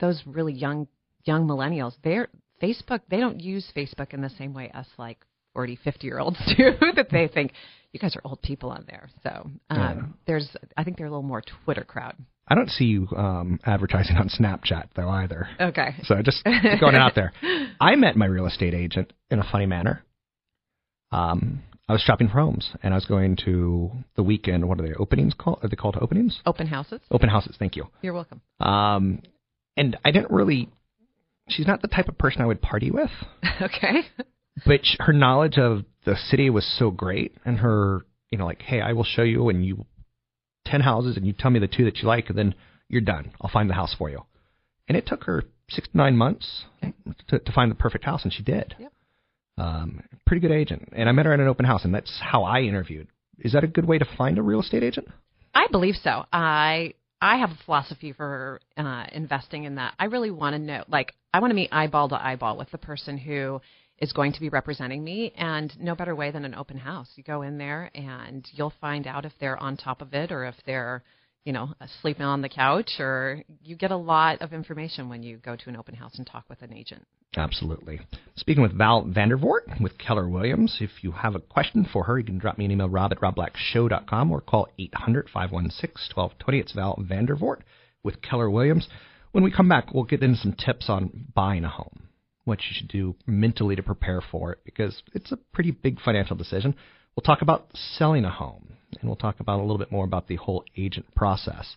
those 0.00 0.22
really 0.26 0.52
young, 0.52 0.86
young 1.24 1.46
millennials, 1.46 1.94
they're, 2.02 2.28
Facebook, 2.62 3.00
they 3.10 3.18
don't 3.18 3.40
use 3.40 3.66
Facebook 3.76 4.14
in 4.14 4.20
the 4.20 4.30
same 4.30 4.54
way 4.54 4.70
us 4.72 4.86
like 4.96 5.18
40, 5.54 5.76
50 5.82 6.06
year 6.06 6.20
olds 6.20 6.38
do, 6.56 6.70
that 6.94 7.08
they 7.10 7.28
think 7.28 7.52
you 7.92 7.98
guys 7.98 8.16
are 8.16 8.22
old 8.24 8.40
people 8.42 8.70
on 8.70 8.84
there. 8.86 9.10
So 9.22 9.50
um, 9.70 9.78
yeah. 9.78 10.02
there's, 10.26 10.48
I 10.76 10.84
think 10.84 10.96
they're 10.96 11.06
a 11.06 11.10
little 11.10 11.22
more 11.22 11.42
Twitter 11.64 11.84
crowd. 11.84 12.16
I 12.48 12.54
don't 12.54 12.68
see 12.68 12.84
you 12.84 13.08
um, 13.16 13.60
advertising 13.64 14.16
on 14.16 14.28
Snapchat 14.28 14.88
though 14.94 15.08
either. 15.08 15.48
Okay. 15.60 15.94
So 16.04 16.20
just 16.22 16.44
going 16.44 16.96
out 16.96 17.14
there. 17.14 17.32
I 17.80 17.96
met 17.96 18.16
my 18.16 18.26
real 18.26 18.46
estate 18.46 18.74
agent 18.74 19.12
in 19.30 19.38
a 19.38 19.44
funny 19.50 19.66
manner. 19.66 20.04
Um, 21.10 21.62
I 21.88 21.92
was 21.92 22.02
shopping 22.02 22.28
for 22.28 22.40
homes, 22.40 22.70
and 22.82 22.94
I 22.94 22.96
was 22.96 23.04
going 23.04 23.36
to 23.44 23.90
the 24.16 24.22
weekend. 24.22 24.66
What 24.66 24.80
are 24.80 24.82
they 24.82 24.94
openings 24.94 25.34
called? 25.36 25.58
Are 25.62 25.68
they 25.68 25.76
called 25.76 25.96
openings? 26.00 26.40
Open 26.46 26.66
houses. 26.66 27.00
Open 27.10 27.28
houses. 27.28 27.56
Thank 27.58 27.76
you. 27.76 27.88
You're 28.00 28.14
welcome. 28.14 28.40
Um, 28.60 29.22
and 29.76 29.96
I 30.04 30.10
didn't 30.10 30.30
really. 30.30 30.68
She's 31.48 31.66
not 31.66 31.82
the 31.82 31.88
type 31.88 32.08
of 32.08 32.16
person 32.16 32.40
I 32.40 32.46
would 32.46 32.62
party 32.62 32.90
with. 32.90 33.10
okay 33.60 34.02
but 34.66 34.80
her 35.00 35.12
knowledge 35.12 35.58
of 35.58 35.84
the 36.04 36.16
city 36.16 36.50
was 36.50 36.66
so 36.78 36.90
great, 36.90 37.34
and 37.44 37.58
her, 37.58 38.04
you 38.30 38.38
know, 38.38 38.44
like, 38.44 38.62
hey, 38.62 38.80
I 38.80 38.92
will 38.92 39.04
show 39.04 39.22
you, 39.22 39.48
and 39.48 39.64
you 39.64 39.86
ten 40.72 40.80
houses, 40.80 41.16
and 41.16 41.24
you 41.26 41.32
tell 41.32 41.52
me 41.52 41.60
the 41.60 41.74
two 41.76 41.84
that 41.84 41.98
you 41.98 42.08
like, 42.08 42.28
and 42.30 42.38
then 42.40 42.54
you're 42.88 43.00
done. 43.14 43.32
I'll 43.40 43.50
find 43.50 43.68
the 43.70 43.74
house 43.74 43.94
for 43.96 44.08
you. 44.10 44.20
And 44.88 44.96
it 44.96 45.06
took 45.06 45.24
her 45.24 45.44
six 45.68 45.88
to 45.88 45.96
nine 45.96 46.16
months 46.16 46.64
to, 47.28 47.38
to 47.38 47.52
find 47.52 47.70
the 47.70 47.76
perfect 47.84 48.04
house, 48.04 48.22
and 48.24 48.32
she 48.32 48.42
did. 48.42 48.74
Yep. 48.78 48.92
Um, 49.58 50.02
pretty 50.26 50.40
good 50.40 50.50
agent, 50.62 50.88
and 50.92 51.08
I 51.08 51.12
met 51.12 51.26
her 51.26 51.32
at 51.32 51.40
an 51.40 51.46
open 51.46 51.66
house, 51.66 51.84
and 51.84 51.94
that's 51.94 52.12
how 52.20 52.44
I 52.44 52.60
interviewed. 52.62 53.08
Is 53.38 53.52
that 53.52 53.64
a 53.64 53.66
good 53.76 53.86
way 53.86 53.98
to 53.98 54.06
find 54.16 54.38
a 54.38 54.42
real 54.42 54.60
estate 54.60 54.82
agent? 54.82 55.08
I 55.54 55.66
believe 55.70 55.96
so. 56.02 56.24
I 56.32 56.94
I 57.20 57.36
have 57.36 57.50
a 57.50 57.58
philosophy 57.64 58.12
for 58.12 58.60
uh, 58.76 59.04
investing 59.12 59.64
in 59.64 59.76
that. 59.76 59.94
I 59.98 60.06
really 60.06 60.32
want 60.32 60.54
to 60.54 60.58
know, 60.58 60.84
like, 60.88 61.14
I 61.32 61.38
want 61.40 61.52
to 61.52 61.54
meet 61.54 61.68
eyeball 61.70 62.08
to 62.08 62.16
eyeball 62.16 62.56
with 62.56 62.70
the 62.72 62.78
person 62.78 63.16
who 63.16 63.60
is 64.02 64.12
going 64.12 64.32
to 64.32 64.40
be 64.40 64.48
representing 64.48 65.02
me 65.02 65.32
and 65.36 65.72
no 65.80 65.94
better 65.94 66.14
way 66.14 66.32
than 66.32 66.44
an 66.44 66.56
open 66.56 66.76
house. 66.76 67.08
You 67.14 67.22
go 67.22 67.42
in 67.42 67.56
there 67.56 67.88
and 67.94 68.46
you'll 68.52 68.74
find 68.80 69.06
out 69.06 69.24
if 69.24 69.32
they're 69.38 69.56
on 69.62 69.76
top 69.76 70.02
of 70.02 70.12
it 70.12 70.32
or 70.32 70.44
if 70.44 70.56
they're 70.66 71.04
you 71.44 71.52
know 71.52 71.72
sleeping 72.00 72.24
on 72.24 72.42
the 72.42 72.48
couch 72.48 72.90
or 72.98 73.44
you 73.62 73.76
get 73.76 73.92
a 73.92 73.96
lot 73.96 74.42
of 74.42 74.52
information 74.52 75.08
when 75.08 75.22
you 75.22 75.36
go 75.36 75.54
to 75.54 75.68
an 75.68 75.76
open 75.76 75.94
house 75.94 76.18
and 76.18 76.26
talk 76.26 76.44
with 76.50 76.60
an 76.62 76.72
agent. 76.72 77.06
Absolutely. 77.36 78.00
Speaking 78.34 78.62
with 78.62 78.76
val 78.76 79.04
vandervoort 79.04 79.80
with 79.80 79.96
keller 79.98 80.28
williams 80.28 80.78
if 80.80 80.90
you 81.02 81.12
have 81.12 81.36
a 81.36 81.40
question 81.40 81.86
for 81.90 82.02
her 82.04 82.18
you 82.18 82.24
can 82.24 82.38
drop 82.38 82.58
me 82.58 82.64
an 82.64 82.72
email 82.72 82.88
rob 82.88 83.12
at 83.12 83.20
robblackshow.com 83.20 84.32
or 84.32 84.40
call 84.40 84.66
800-516-1220 84.80 86.32
it's 86.48 86.72
val 86.72 86.96
vandervoort 86.96 87.60
with 88.02 88.20
keller 88.20 88.50
williams. 88.50 88.88
When 89.30 89.44
we 89.44 89.52
come 89.52 89.68
back 89.68 89.94
we'll 89.94 90.04
get 90.04 90.24
into 90.24 90.38
some 90.38 90.54
tips 90.54 90.90
on 90.90 91.28
buying 91.34 91.64
a 91.64 91.68
home 91.68 92.08
what 92.44 92.58
you 92.60 92.68
should 92.72 92.88
do 92.88 93.14
mentally 93.26 93.76
to 93.76 93.82
prepare 93.82 94.22
for 94.30 94.52
it 94.52 94.58
because 94.64 95.02
it's 95.14 95.32
a 95.32 95.36
pretty 95.52 95.70
big 95.70 96.00
financial 96.00 96.36
decision. 96.36 96.74
We'll 97.16 97.22
talk 97.22 97.42
about 97.42 97.66
selling 97.96 98.24
a 98.24 98.30
home, 98.30 98.72
and 99.00 99.08
we'll 99.08 99.16
talk 99.16 99.40
about 99.40 99.58
a 99.58 99.62
little 99.62 99.78
bit 99.78 99.92
more 99.92 100.04
about 100.04 100.28
the 100.28 100.36
whole 100.36 100.64
agent 100.76 101.06
process 101.14 101.76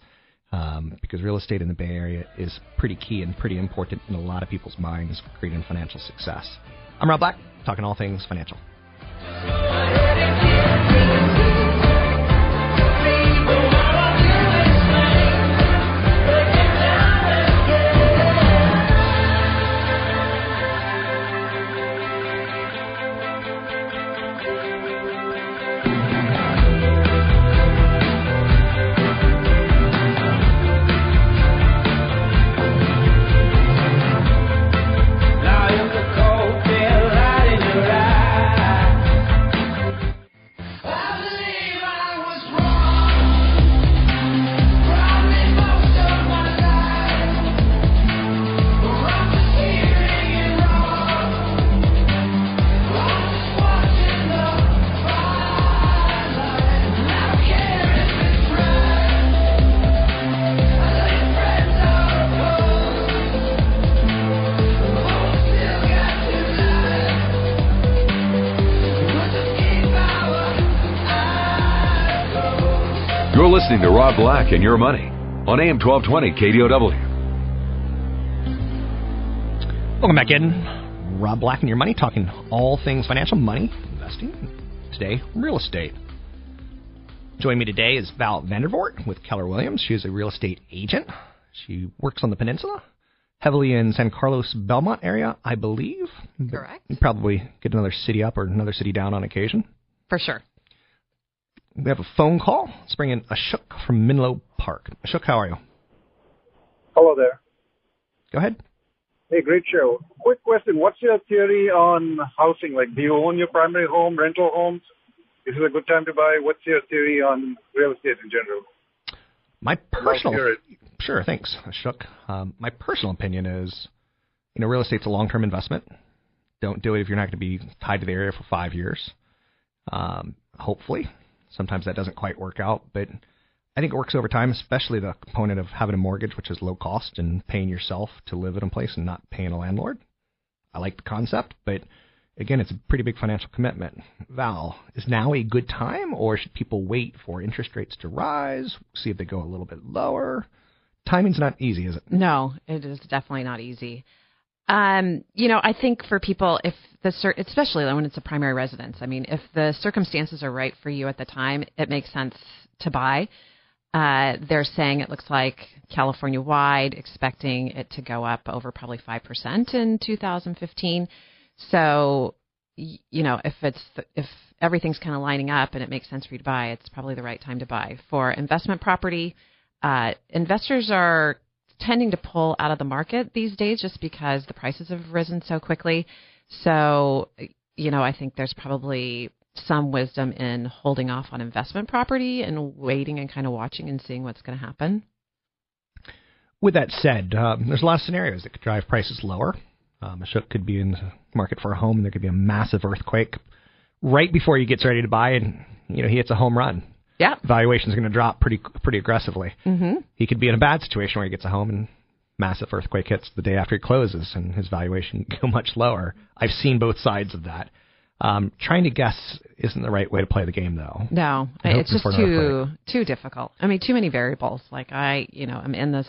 um, 0.52 0.98
because 1.02 1.22
real 1.22 1.38
estate 1.38 1.62
in 1.62 1.68
the 1.68 1.74
Bay 1.74 1.90
Area 1.90 2.26
is 2.38 2.60
pretty 2.78 2.96
key 2.96 3.22
and 3.22 3.38
pretty 3.38 3.58
important 3.58 4.02
in 4.08 4.16
a 4.16 4.22
lot 4.22 4.44
of 4.44 4.50
people's 4.50 4.78
minds 4.80 5.22
creating 5.40 5.64
financial 5.68 6.00
success. 6.00 6.58
I'm 7.00 7.10
Rob 7.10 7.20
Black, 7.20 7.38
talking 7.66 7.84
all 7.84 7.96
things 7.96 8.26
financial. 8.28 8.58
Listening 73.76 73.92
to 73.92 73.98
Rob 73.98 74.16
Black 74.16 74.54
and 74.54 74.64
Your 74.64 74.78
Money 74.78 75.10
on 75.48 75.60
AM 75.60 75.80
1220 75.80 76.32
KDOW. 76.32 76.92
Welcome 80.00 80.16
back 80.16 80.32
in. 80.32 81.20
Rob 81.20 81.42
Black 81.42 81.60
and 81.60 81.68
Your 81.68 81.78
Money, 81.78 81.94
talking 81.94 82.30
all 82.52 82.80
things 82.86 83.06
financial, 83.06 83.38
money, 83.38 83.70
investing. 83.92 84.32
Today, 84.94 85.22
real 85.36 85.58
estate. 85.58 85.92
Joining 87.40 87.60
me 87.60 87.66
today 87.66 87.96
is 87.96 88.10
Val 88.18 88.44
Vandervoort 88.44 89.06
with 89.06 89.22
Keller 89.24 89.46
Williams. 89.46 89.84
She 89.86 89.94
is 89.94 90.06
a 90.06 90.10
real 90.10 90.30
estate 90.30 90.62
agent. 90.72 91.08
She 91.66 91.92
works 92.00 92.24
on 92.24 92.30
the 92.30 92.38
peninsula, 92.38 92.82
heavily 93.40 93.74
in 93.74 93.92
San 93.92 94.10
Carlos 94.10 94.54
Belmont 94.54 95.02
area, 95.04 95.36
I 95.44 95.56
believe. 95.56 96.08
Correct. 96.50 96.84
You 96.88 96.96
probably 96.96 97.44
get 97.62 97.74
another 97.74 97.92
city 97.92 98.24
up 98.24 98.38
or 98.38 98.44
another 98.44 98.74
city 98.74 98.94
down 98.94 99.14
on 99.14 99.26
occasion. 99.26 99.66
For 100.08 100.18
sure. 100.18 100.44
We 101.76 101.90
have 101.90 102.00
a 102.00 102.08
phone 102.16 102.40
call. 102.40 102.70
Let's 102.82 102.96
bring 102.96 103.10
in 103.10 103.22
Ashok 103.22 103.86
from 103.86 104.08
Menlo 104.08 104.42
Park. 104.58 104.90
Ashok, 105.06 105.24
how 105.26 105.40
are 105.40 105.48
you? 105.48 105.58
Hello 106.96 107.16
there. 107.16 107.42
Go 108.32 108.38
ahead. 108.38 108.56
Hey, 109.30 109.42
great 109.42 109.64
show. 109.70 110.00
Quick 110.20 110.42
question. 110.44 110.78
What's 110.78 111.02
your 111.02 111.20
theory 111.28 111.70
on 111.70 112.18
housing? 112.38 112.74
Like, 112.74 112.96
do 112.96 113.02
you 113.02 113.14
own 113.14 113.38
your 113.38 113.48
primary 113.48 113.88
home, 113.88 114.18
rental 114.18 114.52
homes? 114.54 114.82
Is 115.46 115.56
it 115.58 115.64
a 115.64 115.70
good 115.70 115.86
time 115.86 116.06
to 116.06 116.14
buy? 116.14 116.40
What's 116.42 116.66
your 116.66 116.80
theory 116.90 117.22
on 117.22 117.58
real 117.76 117.92
estate 117.92 118.18
in 118.24 118.30
general? 118.30 118.62
My 119.60 119.76
personal, 119.76 120.56
sure, 121.02 121.24
thanks, 121.24 121.58
Ashok. 121.66 122.06
Um, 122.30 122.54
my 122.58 122.70
personal 122.70 123.12
opinion 123.12 123.46
is, 123.46 123.88
you 124.54 124.62
know, 124.62 124.68
real 124.68 124.82
estate's 124.82 125.06
a 125.06 125.10
long-term 125.10 125.44
investment. 125.44 125.84
Don't 126.62 126.82
do 126.82 126.96
it 126.96 127.02
if 127.02 127.10
you're 127.10 127.18
not 127.18 127.26
going 127.26 127.32
to 127.32 127.38
be 127.38 127.60
tied 127.84 128.00
to 128.00 128.06
the 128.06 128.14
area 128.14 128.32
for 128.32 128.46
five 128.50 128.74
years. 128.74 129.12
Um, 129.92 130.36
hopefully, 130.58 131.10
sometimes 131.56 131.86
that 131.86 131.96
doesn't 131.96 132.16
quite 132.16 132.40
work 132.40 132.60
out, 132.60 132.84
but 132.94 133.08
I 133.76 133.82
think 133.82 133.94
it 133.94 133.98
works 133.98 134.16
over 134.16 134.28
time, 134.28 134.52
especially 134.52 135.00
the 135.00 135.16
component 135.24 135.60
of 135.60 135.68
having 135.68 135.96
a 135.96 135.98
mortgage, 135.98 136.38
which 136.38 136.50
is 136.50 136.62
low 136.62 136.76
cost, 136.76 137.20
and 137.20 137.46
paying 137.48 137.68
yourself 137.68 138.10
to 138.28 138.36
live 138.36 138.56
in 138.56 138.64
a 138.64 138.70
place 138.70 138.94
and 138.96 139.06
not 139.06 139.30
paying 139.30 139.52
a 139.52 139.58
landlord. 139.58 139.98
I 140.74 140.80
like 140.80 140.98
the 140.98 141.04
concept, 141.04 141.56
but 141.66 141.82
again, 142.38 142.60
it's 142.60 142.72
a 142.72 142.80
pretty 142.88 143.04
big 143.04 143.18
financial 143.18 143.50
commitment. 143.54 144.02
Val, 144.30 144.80
is 144.96 145.08
now 145.08 145.34
a 145.34 145.44
good 145.44 145.68
time, 145.68 146.14
or 146.14 146.38
should 146.38 146.54
people 146.54 146.84
wait 146.84 147.16
for 147.26 147.42
interest 147.42 147.76
rates 147.76 147.98
to 147.98 148.08
rise, 148.08 148.78
see 148.94 149.10
if 149.10 149.18
they 149.18 149.26
go 149.26 149.42
a 149.42 149.46
little 149.46 149.66
bit 149.66 149.86
lower? 149.86 150.46
Timing's 151.08 151.40
not 151.40 151.60
easy, 151.62 151.86
is 151.86 151.96
it? 151.96 152.04
No, 152.10 152.54
it 152.68 152.84
is 152.84 153.00
definitely 153.00 153.44
not 153.44 153.60
easy. 153.60 154.06
Um, 154.68 155.24
you 155.34 155.48
know, 155.48 155.60
I 155.64 155.74
think 155.80 156.04
for 156.06 156.20
people, 156.20 156.60
if 156.64 156.74
the 157.04 157.34
especially 157.38 157.86
when 157.86 158.06
it's 158.06 158.18
a 158.18 158.22
primary 158.22 158.54
residence, 158.54 158.98
I 159.02 159.06
mean, 159.06 159.26
if 159.28 159.40
the 159.54 159.74
circumstances 159.80 160.42
are 160.42 160.52
right 160.52 160.74
for 160.82 160.90
you 160.90 161.08
at 161.08 161.18
the 161.18 161.26
time, 161.26 161.64
it 161.78 161.90
makes 161.90 162.12
sense 162.12 162.36
to 162.80 162.90
buy. 162.90 163.28
Uh, 163.94 164.38
they're 164.50 164.64
saying 164.66 165.00
it 165.00 165.10
looks 165.10 165.30
like 165.30 165.58
California 165.94 166.42
wide, 166.42 166.96
expecting 166.96 167.68
it 167.70 167.90
to 167.92 168.02
go 168.02 168.26
up 168.26 168.42
over 168.48 168.72
probably 168.72 169.00
five 169.06 169.24
percent 169.24 169.74
in 169.74 170.00
2015. 170.04 171.08
So, 171.70 172.34
you 172.76 173.24
know, 173.24 173.40
if 173.46 173.54
it's 173.62 173.82
if 174.16 174.26
everything's 174.62 175.00
kind 175.00 175.16
of 175.16 175.22
lining 175.22 175.52
up 175.52 175.76
and 175.76 175.84
it 175.84 175.90
makes 175.90 176.10
sense 176.10 176.26
for 176.26 176.34
you 176.34 176.40
to 176.40 176.44
buy, 176.44 176.72
it's 176.72 176.90
probably 176.90 177.14
the 177.14 177.24
right 177.24 177.42
time 177.42 177.60
to 177.60 177.66
buy. 177.66 177.98
For 178.10 178.32
investment 178.32 178.82
property, 178.82 179.36
uh, 179.84 180.14
investors 180.30 180.90
are 180.92 181.38
tending 181.80 182.12
to 182.12 182.18
pull 182.18 182.56
out 182.60 182.72
of 182.72 182.78
the 182.78 182.84
market 182.84 183.32
these 183.34 183.56
days 183.56 183.82
just 183.82 184.00
because 184.02 184.46
the 184.46 184.54
prices 184.54 184.90
have 184.90 185.12
risen 185.12 185.42
so 185.46 185.60
quickly. 185.60 186.06
So, 186.64 187.30
you 187.76 187.92
know, 187.92 188.04
I 188.04 188.14
think 188.18 188.36
there's 188.36 188.54
probably 188.54 189.32
some 189.56 189.92
wisdom 189.92 190.32
in 190.34 190.66
holding 190.66 191.10
off 191.10 191.28
on 191.32 191.42
investment 191.42 191.88
property 191.88 192.44
and 192.44 192.78
waiting 192.78 193.20
and 193.20 193.32
kind 193.32 193.48
of 193.48 193.54
watching 193.54 193.90
and 193.90 194.02
seeing 194.02 194.24
what's 194.24 194.42
going 194.42 194.58
to 194.58 194.66
happen. 194.66 195.04
With 196.62 196.74
that 196.74 196.92
said, 196.92 197.34
um, 197.36 197.68
there's 197.68 197.82
a 197.82 197.86
lot 197.86 197.96
of 197.96 198.02
scenarios 198.02 198.44
that 198.44 198.54
could 198.54 198.62
drive 198.62 198.88
prices 198.88 199.22
lower. 199.24 199.56
Um, 200.02 200.24
Ashok 200.26 200.50
could 200.50 200.66
be 200.66 200.80
in 200.80 200.92
the 200.92 201.12
market 201.34 201.60
for 201.60 201.72
a 201.72 201.78
home, 201.78 201.98
and 201.98 202.06
there 202.06 202.12
could 202.12 202.22
be 202.22 202.28
a 202.28 202.34
massive 202.34 202.84
earthquake 202.84 203.36
right 204.02 204.32
before 204.32 204.58
he 204.58 204.66
gets 204.66 204.86
ready 204.86 205.02
to 205.02 205.08
buy, 205.08 205.32
and 205.32 205.66
you 205.88 206.04
know 206.04 206.10
he 206.10 206.18
hits 206.18 206.32
a 206.32 206.36
home 206.36 206.58
run. 206.58 206.84
Yeah, 207.20 207.36
valuation 207.44 207.90
is 207.90 207.96
going 207.96 208.04
to 208.08 208.14
drop 208.14 208.40
pretty 208.40 208.60
pretty 208.84 208.98
aggressively. 208.98 209.54
Mm-hmm. 209.66 210.02
He 210.16 210.28
could 210.28 210.40
be 210.40 210.50
in 210.50 210.56
a 210.56 210.60
bad 210.60 210.82
situation 210.82 211.20
where 211.20 211.26
he 211.26 211.30
gets 211.30 211.46
a 211.46 211.50
home 211.50 211.70
and 211.70 211.88
massive 212.38 212.70
earthquake 212.74 213.08
hits 213.08 213.32
the 213.36 213.42
day 213.42 213.56
after 213.56 213.76
he 213.76 213.80
closes, 213.80 214.32
and 214.36 214.54
his 214.54 214.68
valuation 214.68 215.26
go 215.42 215.48
much 215.48 215.72
lower. 215.76 216.16
I've 216.38 216.50
seen 216.52 216.80
both 216.80 216.98
sides 216.98 217.34
of 217.34 217.44
that. 217.44 217.70
Um, 218.22 218.54
trying 218.62 218.86
to 218.86 218.90
guess 218.90 219.40
isn't 219.58 219.82
the 219.82 219.92
right 219.92 220.10
way 220.10 220.22
to 220.22 220.28
play 220.28 220.46
the 220.46 220.52
game, 220.52 220.76
though. 220.76 221.02
No, 221.12 221.50
And 221.64 221.80
it's 221.80 221.92
just 221.92 222.06
too 222.16 222.68
too 222.88 223.04
difficult. 223.04 223.52
I 223.60 223.68
mean, 223.68 223.80
too 223.86 223.94
many 223.94 224.10
variables. 224.10 224.62
Like 224.72 224.92
I, 224.94 225.28
you 225.32 225.48
know, 225.48 225.60
I'm 225.62 225.76
in 225.76 225.92
this 225.92 226.08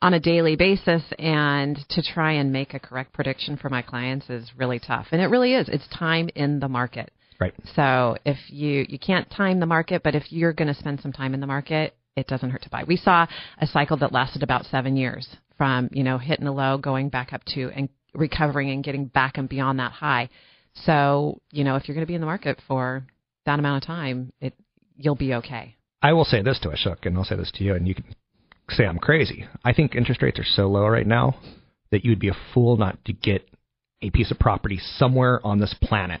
on 0.00 0.14
a 0.14 0.20
daily 0.20 0.54
basis, 0.54 1.02
and 1.18 1.76
to 1.90 2.02
try 2.02 2.34
and 2.34 2.52
make 2.52 2.74
a 2.74 2.78
correct 2.78 3.12
prediction 3.12 3.56
for 3.56 3.68
my 3.68 3.82
clients 3.82 4.30
is 4.30 4.48
really 4.56 4.78
tough. 4.78 5.06
And 5.10 5.20
it 5.20 5.26
really 5.26 5.54
is. 5.54 5.68
It's 5.68 5.86
time 5.88 6.28
in 6.36 6.60
the 6.60 6.68
market. 6.68 7.10
Right. 7.38 7.54
So 7.74 8.16
if 8.24 8.38
you 8.48 8.86
you 8.88 8.98
can't 8.98 9.28
time 9.30 9.60
the 9.60 9.66
market, 9.66 10.02
but 10.02 10.14
if 10.14 10.32
you're 10.32 10.52
going 10.52 10.72
to 10.72 10.78
spend 10.78 11.00
some 11.00 11.12
time 11.12 11.34
in 11.34 11.40
the 11.40 11.46
market, 11.46 11.96
it 12.16 12.26
doesn't 12.26 12.50
hurt 12.50 12.62
to 12.62 12.70
buy. 12.70 12.84
We 12.84 12.96
saw 12.96 13.26
a 13.58 13.66
cycle 13.66 13.96
that 13.98 14.12
lasted 14.12 14.42
about 14.42 14.64
seven 14.66 14.96
years 14.96 15.28
from 15.58 15.88
you 15.92 16.02
know 16.02 16.18
hitting 16.18 16.46
a 16.46 16.52
low, 16.52 16.78
going 16.78 17.08
back 17.08 17.32
up 17.32 17.44
to 17.54 17.70
and 17.70 17.88
recovering 18.14 18.70
and 18.70 18.82
getting 18.82 19.06
back 19.06 19.36
and 19.36 19.48
beyond 19.48 19.78
that 19.78 19.92
high. 19.92 20.28
So 20.84 21.40
you 21.50 21.64
know 21.64 21.76
if 21.76 21.86
you're 21.86 21.94
going 21.94 22.06
to 22.06 22.10
be 22.10 22.14
in 22.14 22.20
the 22.20 22.26
market 22.26 22.60
for 22.66 23.06
that 23.44 23.58
amount 23.58 23.84
of 23.84 23.86
time, 23.86 24.32
it 24.40 24.54
you'll 24.96 25.14
be 25.14 25.34
okay. 25.34 25.76
I 26.02 26.12
will 26.12 26.24
say 26.24 26.42
this 26.42 26.58
to 26.60 26.68
Ashok, 26.68 27.04
and 27.04 27.16
I'll 27.16 27.24
say 27.24 27.36
this 27.36 27.52
to 27.56 27.64
you, 27.64 27.74
and 27.74 27.86
you 27.86 27.94
can 27.94 28.04
say 28.70 28.84
I'm 28.84 28.98
crazy. 28.98 29.46
I 29.64 29.72
think 29.72 29.94
interest 29.94 30.22
rates 30.22 30.38
are 30.38 30.44
so 30.44 30.68
low 30.68 30.86
right 30.86 31.06
now 31.06 31.38
that 31.90 32.04
you'd 32.04 32.18
be 32.20 32.28
a 32.28 32.36
fool 32.52 32.76
not 32.76 33.02
to 33.04 33.12
get 33.12 33.48
a 34.02 34.10
piece 34.10 34.30
of 34.30 34.38
property 34.38 34.78
somewhere 34.78 35.44
on 35.44 35.58
this 35.58 35.74
planet 35.80 36.20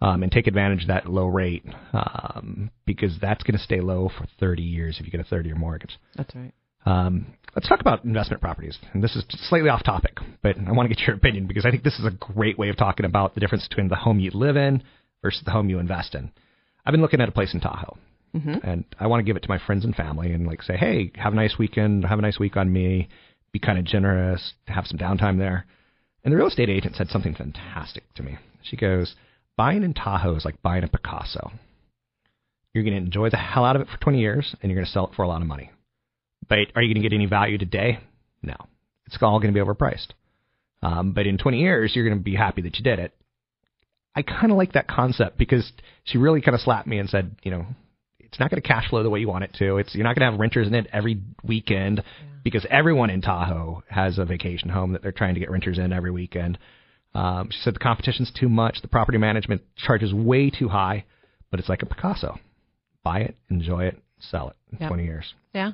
um, 0.00 0.22
and 0.22 0.30
take 0.30 0.46
advantage 0.46 0.82
of 0.82 0.88
that 0.88 1.08
low 1.08 1.26
rate 1.26 1.64
um, 1.92 2.70
because 2.86 3.18
that's 3.20 3.42
going 3.42 3.56
to 3.56 3.62
stay 3.62 3.80
low 3.80 4.10
for 4.16 4.26
30 4.38 4.62
years 4.62 4.96
if 4.98 5.06
you 5.06 5.10
get 5.10 5.20
a 5.20 5.24
30 5.24 5.48
year 5.48 5.56
mortgage. 5.56 5.98
That's 6.16 6.34
right. 6.34 6.52
Um, 6.86 7.26
let's 7.54 7.68
talk 7.68 7.80
about 7.80 8.04
investment 8.04 8.40
properties. 8.40 8.78
And 8.94 9.02
this 9.02 9.16
is 9.16 9.24
slightly 9.48 9.68
off 9.68 9.84
topic, 9.84 10.18
but 10.42 10.56
I 10.58 10.72
want 10.72 10.88
to 10.88 10.94
get 10.94 11.06
your 11.06 11.16
opinion 11.16 11.46
because 11.46 11.66
I 11.66 11.70
think 11.70 11.82
this 11.82 11.98
is 11.98 12.06
a 12.06 12.10
great 12.10 12.58
way 12.58 12.68
of 12.68 12.76
talking 12.76 13.04
about 13.04 13.34
the 13.34 13.40
difference 13.40 13.66
between 13.68 13.88
the 13.88 13.96
home 13.96 14.20
you 14.20 14.30
live 14.30 14.56
in 14.56 14.82
versus 15.22 15.42
the 15.44 15.50
home 15.50 15.68
you 15.68 15.78
invest 15.78 16.14
in. 16.14 16.30
I've 16.86 16.92
been 16.92 17.02
looking 17.02 17.20
at 17.20 17.28
a 17.28 17.32
place 17.32 17.52
in 17.54 17.60
Tahoe, 17.60 17.96
Mm-hmm. 18.34 18.56
and 18.62 18.84
I 19.00 19.06
want 19.06 19.20
to 19.20 19.24
give 19.24 19.36
it 19.36 19.42
to 19.44 19.48
my 19.48 19.58
friends 19.58 19.86
and 19.86 19.96
family 19.96 20.32
and 20.32 20.46
like 20.46 20.62
say, 20.62 20.76
hey, 20.76 21.10
have 21.14 21.32
a 21.32 21.36
nice 21.36 21.56
weekend, 21.58 22.04
have 22.04 22.18
a 22.18 22.22
nice 22.22 22.38
week 22.38 22.58
on 22.58 22.70
me, 22.70 23.08
be 23.52 23.58
kind 23.58 23.78
of 23.78 23.86
generous, 23.86 24.52
have 24.66 24.86
some 24.86 24.98
downtime 24.98 25.38
there. 25.38 25.64
And 26.22 26.32
the 26.32 26.36
real 26.36 26.48
estate 26.48 26.68
agent 26.68 26.94
said 26.96 27.08
something 27.08 27.34
fantastic 27.34 28.04
to 28.16 28.22
me. 28.22 28.36
She 28.62 28.76
goes, 28.76 29.14
buying 29.58 29.82
in 29.82 29.92
Tahoe 29.92 30.36
is 30.36 30.44
like 30.46 30.62
buying 30.62 30.84
a 30.84 30.88
Picasso. 30.88 31.50
You're 32.72 32.84
going 32.84 32.96
to 32.96 33.02
enjoy 33.02 33.28
the 33.28 33.36
hell 33.36 33.64
out 33.64 33.76
of 33.76 33.82
it 33.82 33.88
for 33.88 33.98
20 33.98 34.20
years, 34.20 34.54
and 34.62 34.70
you're 34.70 34.78
going 34.78 34.86
to 34.86 34.92
sell 34.92 35.08
it 35.08 35.14
for 35.16 35.24
a 35.24 35.28
lot 35.28 35.42
of 35.42 35.48
money. 35.48 35.72
But 36.48 36.58
are 36.74 36.82
you 36.82 36.94
going 36.94 37.02
to 37.02 37.08
get 37.08 37.14
any 37.14 37.26
value 37.26 37.58
today? 37.58 37.98
No. 38.40 38.54
It's 39.06 39.18
all 39.20 39.40
going 39.40 39.52
to 39.52 39.58
be 39.58 39.64
overpriced. 39.64 40.12
Um, 40.80 41.12
but 41.12 41.26
in 41.26 41.38
20 41.38 41.60
years, 41.60 41.92
you're 41.94 42.06
going 42.06 42.16
to 42.16 42.24
be 42.24 42.36
happy 42.36 42.62
that 42.62 42.78
you 42.78 42.84
did 42.84 43.00
it. 43.00 43.12
I 44.14 44.22
kind 44.22 44.52
of 44.52 44.56
like 44.56 44.72
that 44.72 44.88
concept 44.88 45.38
because 45.38 45.70
she 46.04 46.18
really 46.18 46.40
kind 46.40 46.54
of 46.54 46.60
slapped 46.60 46.86
me 46.86 46.98
and 46.98 47.08
said, 47.08 47.36
you 47.42 47.50
know, 47.50 47.66
it's 48.20 48.38
not 48.38 48.50
going 48.50 48.62
to 48.62 48.66
cash 48.68 48.88
flow 48.88 49.02
the 49.02 49.10
way 49.10 49.20
you 49.20 49.28
want 49.28 49.44
it 49.44 49.54
to. 49.58 49.78
It's 49.78 49.94
you're 49.94 50.04
not 50.04 50.14
going 50.16 50.26
to 50.26 50.30
have 50.30 50.40
renters 50.40 50.68
in 50.68 50.74
it 50.74 50.86
every 50.92 51.20
weekend 51.42 52.02
because 52.44 52.66
everyone 52.70 53.10
in 53.10 53.22
Tahoe 53.22 53.82
has 53.88 54.18
a 54.18 54.24
vacation 54.24 54.68
home 54.68 54.92
that 54.92 55.02
they're 55.02 55.12
trying 55.12 55.34
to 55.34 55.40
get 55.40 55.50
renters 55.50 55.78
in 55.78 55.92
every 55.92 56.10
weekend. 56.10 56.58
Um, 57.14 57.48
she 57.50 57.58
said 57.62 57.74
the 57.74 57.80
competition's 57.80 58.30
too 58.30 58.48
much. 58.48 58.80
The 58.82 58.88
property 58.88 59.18
management 59.18 59.62
charges 59.76 60.12
way 60.12 60.50
too 60.50 60.68
high, 60.68 61.04
but 61.50 61.58
it's 61.58 61.68
like 61.68 61.82
a 61.82 61.86
Picasso. 61.86 62.38
Buy 63.02 63.20
it, 63.20 63.36
enjoy 63.50 63.84
it, 63.84 64.00
sell 64.18 64.48
it 64.50 64.56
in 64.72 64.78
Yep. 64.80 64.88
20 64.88 65.04
years. 65.04 65.34
Yeah. 65.54 65.72